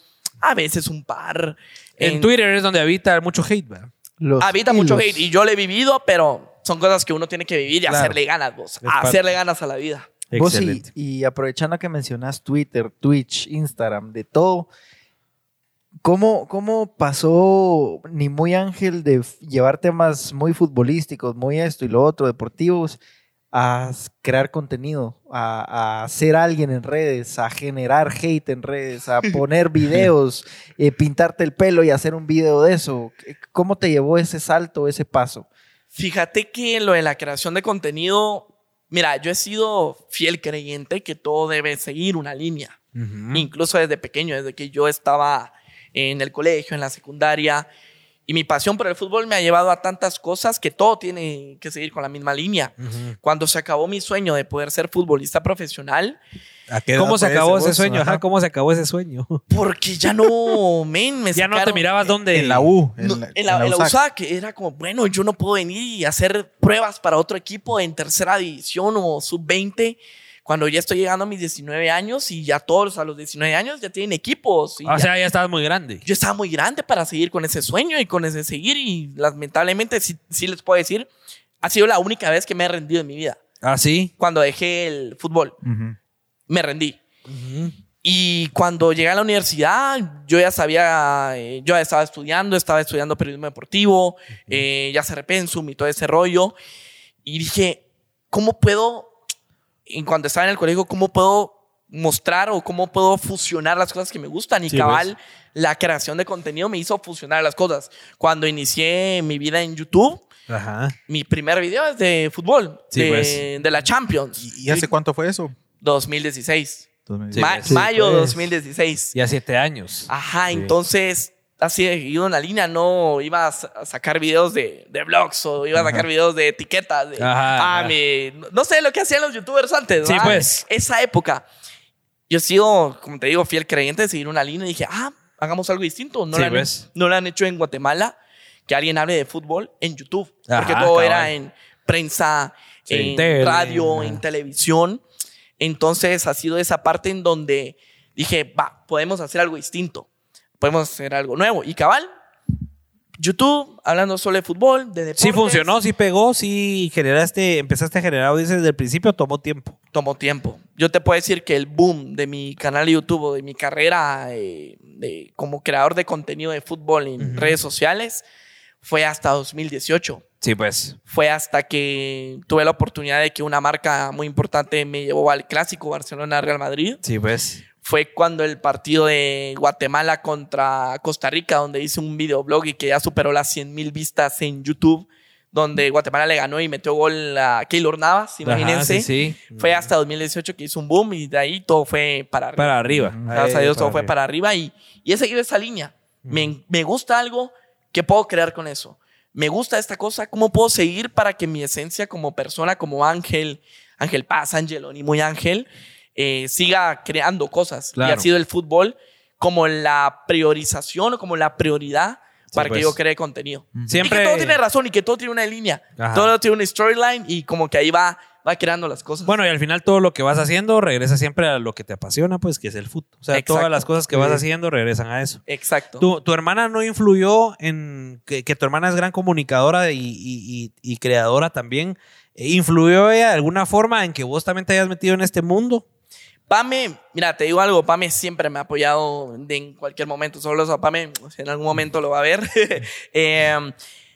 a 0.51 0.55
veces 0.55 0.89
un 0.89 1.05
par. 1.05 1.57
En 1.97 2.21
Twitter 2.21 2.49
es 2.55 2.63
donde 2.63 2.81
habita 2.81 3.21
mucho 3.21 3.43
hate, 3.49 3.69
¿verdad? 3.69 3.89
Los 4.19 4.43
Habita 4.43 4.73
mucho 4.73 4.97
hate 4.97 5.17
y 5.19 5.31
yo 5.31 5.45
lo 5.45 5.51
he 5.51 5.57
vivido, 5.57 6.03
pero 6.07 6.55
son 6.63 6.79
cosas 6.79 7.05
que 7.05 7.13
uno 7.13 7.27
tiene 7.27 7.45
que 7.45 7.57
vivir 7.59 7.77
y 7.83 7.87
Claro. 7.87 7.97
hacerle 7.99 8.25
ganas, 8.25 8.57
vos. 8.57 8.81
Hacerle 8.87 9.33
ganas 9.33 9.61
a 9.63 9.67
la 9.67 9.77
vida. 9.77 10.09
Vos 10.39 10.55
y, 10.55 10.57
Excelente. 10.57 10.93
y 10.95 11.25
aprovechando 11.25 11.79
que 11.79 11.89
mencionas 11.89 12.43
Twitter, 12.43 12.91
Twitch, 13.01 13.47
Instagram, 13.49 14.13
de 14.13 14.25
todo, 14.25 14.69
¿cómo, 16.03 16.49
cómo 16.49 16.97
pasó 16.97 18.01
ni 18.11 18.29
muy 18.29 18.55
ángel 18.55 19.03
de 19.05 19.23
llevar 19.41 19.79
temas 19.79 20.33
muy 20.33 20.53
futbolísticos, 20.55 21.37
muy 21.37 21.61
esto 21.61 21.85
y 21.85 21.89
lo 21.89 22.03
otro, 22.03 22.27
deportivos, 22.27 22.99
a 23.57 23.93
crear 24.21 24.51
contenido, 24.51 25.23
a, 25.31 26.03
a 26.03 26.09
ser 26.09 26.35
alguien 26.35 26.73
en 26.73 26.83
redes, 26.83 27.39
a 27.39 27.49
generar 27.49 28.13
hate 28.13 28.49
en 28.49 28.65
redes, 28.65 29.09
a 29.09 29.23
poner 29.33 29.69
videos, 29.69 30.45
eh, 30.77 30.91
pintarte 30.91 31.45
el 31.45 31.55
pelo 31.55 31.85
y 31.85 31.91
hacer 31.91 32.17
un 32.17 32.27
video 32.27 32.63
de 32.63 32.75
eso? 32.75 33.13
¿Cómo 33.53 33.79
te 33.79 33.91
llevó 33.91 34.19
ese 34.19 34.41
salto, 34.41 34.89
ese 34.89 35.05
paso? 35.05 35.47
Fíjate 35.89 36.51
que 36.51 36.81
lo 36.81 36.95
de 36.95 37.03
la 37.03 37.15
creación 37.15 37.55
de 37.55 37.63
contenido, 37.63 38.49
mira, 38.89 39.19
yo 39.19 39.31
he 39.31 39.37
sido 39.37 40.09
fiel 40.11 40.41
creyente 40.41 41.05
que 41.05 41.15
todo 41.15 41.49
debe 41.49 41.77
seguir 41.77 42.17
una 42.17 42.35
línea. 42.35 42.81
Incluso 42.93 43.79
desde 43.79 43.97
pequeño, 43.99 44.37
desde 44.37 44.55
que 44.55 44.71
yo 44.71 44.89
estaba 44.89 45.53
en 45.93 46.21
el 46.21 46.33
colegio, 46.33 46.75
en 46.75 46.81
la 46.81 46.91
secundaria. 46.91 47.69
Y 48.27 48.33
mi 48.35 48.45
pasión 48.45 48.77
por 48.77 48.87
el 48.87 48.95
fútbol 48.95 49.27
me 49.27 49.37
ha 49.37 49.41
llevado 49.41 49.71
a 49.71 49.83
tantas 49.83 50.19
cosas 50.19 50.59
que 50.59 50.71
todo 50.71 50.99
tiene 50.99 51.59
que 51.61 51.71
seguir 51.71 51.93
con 51.93 52.03
la 52.03 52.09
misma 52.09 52.33
línea. 52.33 52.75
Cuando 53.21 53.47
se 53.47 53.59
acabó 53.59 53.87
mi 53.87 54.01
sueño 54.01 54.35
de 54.35 54.45
poder 54.45 54.71
ser 54.71 54.89
futbolista 54.89 55.43
profesional, 55.43 56.19
¿A 56.69 56.81
qué 56.81 56.97
¿Cómo 56.97 57.19
se 57.19 57.27
acabó 57.27 57.59
ese 57.59 57.69
vos? 57.69 57.77
sueño? 57.77 58.01
Ajá. 58.01 58.19
¿cómo 58.19 58.41
se 58.41 58.47
acabó 58.47 58.73
ese 58.73 58.87
sueño? 58.87 59.27
porque 59.55 59.97
ya 59.97 60.13
no, 60.13 60.85
men, 60.87 61.23
me 61.23 61.33
ya 61.35 61.47
no 61.47 61.63
te 61.63 61.73
mirabas 61.73 62.07
dónde. 62.07 62.39
En 62.39 62.49
la 62.49 62.61
U. 62.61 62.93
No, 62.97 63.15
en 63.15 63.21
la, 63.47 63.65
en 63.65 63.71
la 63.71 63.77
USAC 63.77 64.23
era 64.23 64.53
como, 64.55 64.71
bueno, 64.71 65.07
yo 65.07 65.23
no 65.25 65.35
puedo 65.35 65.55
venir 65.55 65.83
y 65.83 66.05
hacer 66.05 66.55
pruebas 66.61 67.01
para 67.01 67.19
otro 67.19 67.37
equipo 67.37 67.79
en 67.81 67.95
tercera 67.95 68.39
división 68.39 68.95
o 68.97 69.21
sub-20 69.21 69.99
cuando 70.45 70.69
ya 70.69 70.79
estoy 70.79 70.99
llegando 70.99 71.25
a 71.25 71.27
mis 71.27 71.41
19 71.41 71.91
años 71.91 72.31
y 72.31 72.45
ya 72.45 72.61
todos 72.61 72.99
a 72.99 73.05
los 73.05 73.17
19 73.17 73.55
años 73.57 73.81
ya 73.81 73.91
tienen 73.91 74.13
equipos. 74.13 74.81
y 74.81 74.85
O 74.85 74.91
ya- 74.91 74.99
sea, 75.01 75.19
ya 75.19 75.27
estabas 75.27 75.51
muy 75.51 75.65
grande. 75.65 76.01
yo 76.05 76.13
estaba 76.13 76.35
muy 76.35 76.49
grande 76.51 76.83
para 76.85 77.05
seguir 77.05 77.31
con 77.33 77.45
ese 77.45 77.61
sueño 77.63 77.99
y 77.99 78.07
con 78.07 78.25
ese 78.25 78.45
seguir 78.45 78.77
y 78.77 79.11
lamentablemente 79.17 79.99
sí, 80.01 80.17
sí 80.31 80.47
les 80.47 80.63
puedo 80.63 80.77
decir, 80.79 81.09
ha 81.61 81.69
sido 81.71 81.87
la 81.89 81.99
única 81.99 82.31
vez 82.31 82.47
que 82.47 82.55
me 82.55 82.65
he 82.65 82.69
rendido 82.69 83.01
en 83.01 83.07
mi 83.09 83.17
vida. 83.17 83.37
Ah, 83.63 83.77
sí. 83.79 84.15
Cuando 84.19 84.43
dejé 84.43 84.87
el 84.87 85.17
fútbol, 85.19 85.55
Ujú. 85.63 85.97
me 86.47 86.63
rendí. 86.63 87.01
Y 88.03 88.49
cuando 88.49 88.93
llegué 88.93 89.09
a 89.09 89.15
la 89.15 89.23
universidad, 89.23 89.99
yo 90.27 90.39
ya 90.39 90.51
sabía, 90.51 91.33
eh, 91.39 91.63
yo 91.65 91.75
ya 91.75 91.81
estaba 91.81 92.03
estudiando, 92.03 92.55
estaba 92.55 92.83
estudiando 92.83 93.17
periodismo 93.17 93.47
deportivo, 93.47 94.17
eh, 94.47 94.91
ya 94.95 95.03
se 95.03 95.15
repensum 95.15 95.71
y 95.71 95.75
todo 95.75 95.89
ese 95.89 96.07
rollo. 96.07 96.55
Y 97.23 97.39
dije, 97.39 97.87
¿cómo 98.29 98.61
puedo, 98.61 99.09
en 99.87 100.05
cuando 100.05 100.27
estaba 100.29 100.45
en 100.47 100.51
el 100.51 100.57
colegio, 100.59 100.85
cómo 100.85 101.13
puedo 101.13 101.53
mostrar 101.89 102.49
o 102.51 102.61
cómo 102.63 102.91
puedo 102.91 103.17
fusionar 103.19 103.77
las 103.77 103.93
cosas 103.93 104.11
que 104.11 104.19
me 104.19 104.27
gustan? 104.29 104.65
Y 104.65 104.71
Sí, 104.71 104.77
cabal, 104.79 105.17
la 105.53 105.75
creación 105.77 106.17
de 106.19 106.25
contenido 106.25 106.69
me 106.69 106.79
hizo 106.79 106.99
fusionar 106.99 107.43
las 107.43 107.55
cosas. 107.55 107.91
Cuando 108.19 108.47
inicié 108.47 109.21
mi 109.23 109.39
vida 109.39 109.61
en 109.63 109.77
YouTube, 109.77 110.21
Ajá. 110.49 110.89
mi 111.09 111.23
primer 111.25 111.61
video 111.61 111.87
es 111.87 111.99
de 111.99 112.31
fútbol, 112.33 112.81
Sí, 112.91 113.03
de, 113.03 113.09
pues. 113.09 113.63
de 113.63 113.71
la 113.71 113.83
Champions. 113.83 114.43
¿Y, 114.59 114.67
y 114.69 114.71
hace 114.71 114.89
cuánto 114.89 115.13
fue 115.15 115.29
eso? 115.29 115.55
2016. 115.81 116.89
Sí, 117.31 117.41
Ma- 117.41 117.57
pues. 117.57 117.71
mayo 117.71 118.07
pues. 118.11 118.21
2016. 118.35 119.13
Ya 119.15 119.29
siete 119.29 119.57
años. 119.59 120.07
Ajá, 120.09 120.49
Sí. 120.49 120.55
entonces, 120.55 121.34
así 121.59 121.87
en 121.87 122.31
la 122.31 122.41
línea, 122.41 122.67
no 122.69 123.21
iba 123.21 123.47
a 123.47 123.53
sa- 123.53 123.73
a 123.75 123.87
sacar 123.87 124.19
videos 124.21 124.53
de, 124.55 124.87
de 124.91 125.05
blogs 125.05 125.47
o 125.47 125.67
iba 125.67 125.81
a 125.81 125.85
sacar 125.85 126.07
videos 126.07 126.35
de 126.35 126.49
etiquetas. 126.49 127.11
De, 127.11 127.17
Ajá, 127.17 127.79
ah, 127.81 127.83
mi- 127.85 128.33
no- 128.53 128.65
sé 128.65 128.83
lo 128.83 128.93
que 128.93 129.01
hacían 129.01 129.23
los 129.23 129.33
youtubers 129.35 129.73
antes. 129.73 130.07
Sí, 130.09 130.15
pues. 130.23 130.67
Esa 130.69 131.01
época. 131.03 131.47
Yo 132.29 132.39
he 132.39 132.41
sido, 132.41 132.99
como 133.03 133.19
te 133.19 133.27
digo, 133.29 133.45
fiel 133.45 133.67
creyente 133.67 134.03
de 134.03 134.09
seguir 134.09 134.29
una 134.29 134.43
línea 134.43 134.67
y 134.67 134.71
dije, 134.71 134.87
ah, 134.91 135.13
hagamos 135.39 135.69
algo 135.71 135.83
distinto. 135.83 136.25
No, 136.27 136.37
Sí, 136.37 136.41
lo, 136.41 136.47
han, 136.47 136.53
pues. 136.53 136.91
no 136.95 137.09
lo 137.09 137.15
han 137.15 137.27
hecho 137.27 137.45
en 137.47 137.59
Guatemala, 137.59 138.19
que 138.67 138.75
alguien 138.75 138.97
hable 138.99 139.15
de 139.15 139.25
fútbol 139.25 139.71
en 139.81 139.95
YouTube. 139.97 140.35
porque 140.49 140.75
todo 140.75 141.01
era 141.03 141.31
en 141.31 141.53
prensa, 141.87 142.55
Sí, 142.83 143.11
en 143.11 143.17
tele, 143.17 143.45
radio, 143.45 144.01
ajá. 144.01 144.09
en 144.09 144.21
televisión. 144.21 145.03
Entonces 145.59 146.27
ha 146.27 146.35
sido 146.35 146.59
esa 146.59 146.83
parte 146.83 147.11
en 147.11 147.23
donde 147.23 147.77
dije, 148.15 148.45
va, 148.59 148.85
podemos 148.87 149.21
hacer 149.21 149.41
algo 149.41 149.57
distinto. 149.57 150.11
Podemos 150.65 150.91
hacer 150.91 151.15
algo 151.15 151.37
nuevo. 151.37 151.63
Y 151.63 151.75
cabal, 151.75 152.09
YouTube, 153.19 153.79
hablando 153.85 154.17
solo 154.17 154.37
de 154.37 154.43
fútbol, 154.43 154.95
de 154.95 155.05
deportes. 155.05 155.21
Sí 155.21 155.31
funcionó, 155.31 155.83
sí 155.83 155.93
pegó, 155.93 156.33
sí 156.33 156.91
generaste, 156.95 157.59
empezaste 157.59 157.99
a 157.99 158.01
generar 158.01 158.29
audiencias 158.29 158.61
desde 158.61 158.71
el 158.71 158.75
principio, 158.75 159.13
tomó 159.13 159.39
tiempo. 159.39 159.79
Tomó 159.93 160.15
tiempo. 160.15 160.59
Yo 160.75 160.91
te 160.91 161.03
puedo 161.03 161.17
decir 161.17 161.45
que 161.45 161.55
el 161.55 161.67
boom 161.67 162.17
de 162.17 162.27
mi 162.27 162.55
canal 162.55 162.87
de 162.87 162.93
YouTube, 162.93 163.23
o 163.25 163.35
de 163.35 163.43
mi 163.43 163.53
carrera 163.53 164.29
eh, 164.31 164.79
de, 164.81 165.35
como 165.37 165.63
creador 165.63 165.95
de 165.95 166.07
contenido 166.07 166.51
de 166.51 166.63
fútbol 166.63 167.09
en 167.09 167.37
redes 167.37 167.61
sociales, 167.61 168.25
fue 168.81 169.05
hasta 169.05 169.33
2018. 169.33 170.23
Sí, 170.41 170.55
pues. 170.55 170.97
Fue 171.05 171.29
hasta 171.29 171.65
que 171.65 172.41
tuve 172.47 172.65
la 172.65 172.71
oportunidad 172.71 173.21
de 173.21 173.35
que 173.35 173.43
una 173.43 173.61
marca 173.61 174.13
muy 174.13 174.27
importante 174.27 174.83
me 174.87 175.05
llevó 175.05 175.31
al 175.31 175.47
clásico 175.47 175.91
Barcelona-Real 175.91 176.59
Madrid. 176.59 176.97
Sí, 177.03 177.19
pues. 177.19 177.65
Fue 177.87 178.15
cuando 178.15 178.45
el 178.45 178.59
partido 178.59 179.05
de 179.05 179.55
Guatemala 179.59 180.23
contra 180.23 180.99
Costa 181.03 181.29
Rica, 181.29 181.57
donde 181.57 181.83
hice 181.83 182.01
un 182.01 182.17
videoblog 182.17 182.65
y 182.65 182.73
que 182.73 182.87
ya 182.87 182.99
superó 182.99 183.31
las 183.31 183.53
100 183.53 183.75
mil 183.75 183.93
vistas 183.93 184.41
en 184.41 184.65
YouTube, 184.65 185.07
donde 185.53 185.91
Guatemala 185.91 186.25
le 186.25 186.37
ganó 186.37 186.59
y 186.63 186.69
metió 186.71 186.95
gol 186.95 187.37
a 187.37 187.67
Keylor 187.69 187.99
Navas, 187.99 188.41
imagínense. 188.41 188.95
Ajá, 188.95 189.03
sí, 189.03 189.37
sí. 189.37 189.57
Fue 189.59 189.75
hasta 189.75 189.97
2018 189.97 190.57
que 190.57 190.65
hizo 190.65 190.81
un 190.81 190.89
boom 190.89 191.13
y 191.13 191.27
de 191.27 191.37
ahí 191.37 191.61
todo 191.61 191.85
fue 191.85 192.27
para 192.31 192.49
arriba. 192.49 192.65
Para 192.65 192.79
arriba. 192.79 193.13
Gracias 193.15 193.55
a 193.57 193.61
Dios 193.61 193.77
todo 193.77 193.93
fue 193.93 194.03
para 194.03 194.25
arriba 194.25 194.55
y, 194.55 194.73
y 195.05 195.13
he 195.13 195.19
seguido 195.19 195.43
esa 195.43 195.59
línea. 195.59 195.95
Me, 196.23 196.65
me 196.69 196.85
gusta 196.85 197.19
algo 197.19 197.53
que 197.93 198.03
puedo 198.03 198.27
crear 198.27 198.55
con 198.55 198.67
eso. 198.67 198.99
Me 199.35 199.49
gusta 199.49 199.79
esta 199.79 199.99
cosa, 199.99 200.27
¿cómo 200.27 200.51
puedo 200.51 200.71
seguir 200.71 201.13
para 201.13 201.35
que 201.35 201.47
mi 201.47 201.63
esencia 201.63 202.07
como 202.07 202.35
persona, 202.35 202.77
como 202.77 203.05
Ángel, 203.05 203.61
Ángel 203.99 204.25
Paz, 204.25 204.55
Angeloni, 204.55 205.03
muy 205.03 205.21
Ángel, 205.21 205.69
eh, 206.15 206.47
siga 206.49 207.03
creando 207.05 207.49
cosas? 207.49 207.93
Y 207.97 208.03
ha 208.03 208.19
sido 208.19 208.37
el 208.37 208.47
fútbol 208.47 208.97
como 209.39 209.67
la 209.69 210.23
priorización 210.27 211.15
o 211.15 211.19
como 211.19 211.37
la 211.37 211.57
prioridad 211.57 212.21
para 212.55 212.69
pues. 212.69 212.79
que 212.79 212.83
yo 212.83 212.95
cree 212.95 213.17
contenido. 213.17 213.67
Siempre- 213.87 214.19
Y 214.19 214.23
que 214.23 214.29
todo 214.29 214.37
tiene 214.37 214.57
razón 214.57 214.87
y 214.87 214.91
que 214.91 215.03
todo 215.03 215.17
tiene 215.17 215.33
una 215.33 215.45
línea. 215.45 215.83
Ajá. 215.99 216.15
Todo 216.15 216.39
tiene 216.39 216.55
una 216.57 216.65
storyline 216.67 217.25
y 217.27 217.43
como 217.43 217.69
que 217.69 217.79
ahí 217.79 217.91
va, 217.91 218.17
va 218.47 218.55
creando 218.55 218.87
las 218.87 219.03
cosas. 219.03 219.27
Bueno, 219.27 219.45
y 219.45 219.49
al 219.49 219.59
final 219.59 219.83
todo 219.83 219.99
lo 219.99 220.15
que 220.15 220.23
vas 220.23 220.39
haciendo 220.39 220.81
regresa 220.81 221.17
siempre 221.17 221.49
a 221.49 221.59
lo 221.59 221.73
que 221.73 221.83
te 221.83 221.93
apasiona, 221.95 222.39
pues, 222.39 222.61
que 222.61 222.69
es 222.69 222.77
el 222.77 222.87
fútbol. 222.87 223.19
O 223.21 223.25
sea, 223.25 223.35
Exacto. 223.35 223.55
todas 223.55 223.71
las 223.73 223.85
cosas 223.85 224.07
que 224.07 224.15
vas 224.15 224.31
haciendo 224.31 224.71
regresan 224.71 225.09
a 225.09 225.21
eso. 225.21 225.43
Exacto. 225.47 225.99
¿Tu, 225.99 226.21
tu 226.21 226.33
hermana 226.33 226.69
no 226.69 226.81
influyó 226.85 227.57
en 227.59 228.23
que, 228.25 228.45
que 228.45 228.55
tu 228.55 228.65
hermana 228.65 228.89
es 228.89 228.95
gran 228.95 229.11
comunicadora 229.11 229.91
y, 229.91 229.99
y- 229.99 230.15
y- 230.65 230.73
y 230.81 230.97
creadora 230.99 231.51
también? 231.51 231.99
Eh, 232.37 232.51
¿Influyó 232.51 233.11
ella 233.11 233.29
de 233.31 233.35
alguna 233.35 233.67
forma 233.67 234.05
en 234.05 234.13
que 234.13 234.23
vos 234.23 234.45
también 234.45 234.65
te 234.65 234.75
hayas 234.75 234.87
metido 234.89 235.15
en 235.15 235.23
este 235.23 235.43
mundo? 235.43 235.89
Pame, 236.49 236.95
mira, 237.15 237.37
te 237.37 237.45
digo 237.45 237.61
algo, 237.61 237.85
Pame 237.85 238.11
siempre 238.11 238.51
me 238.51 238.59
ha 238.59 238.63
apoyado 238.63 239.35
de- 239.39 239.57
en 239.57 239.75
cualquier 239.75 240.07
momento, 240.07 240.41
solo 240.41 240.63
eso, 240.63 240.81
Pame 240.81 241.11
en 241.39 241.49
algún 241.49 241.65
momento 241.67 242.01
lo 242.01 242.11
va 242.11 242.19
a 242.21 242.23
ver. 242.23 242.41
Eh, 243.13 243.57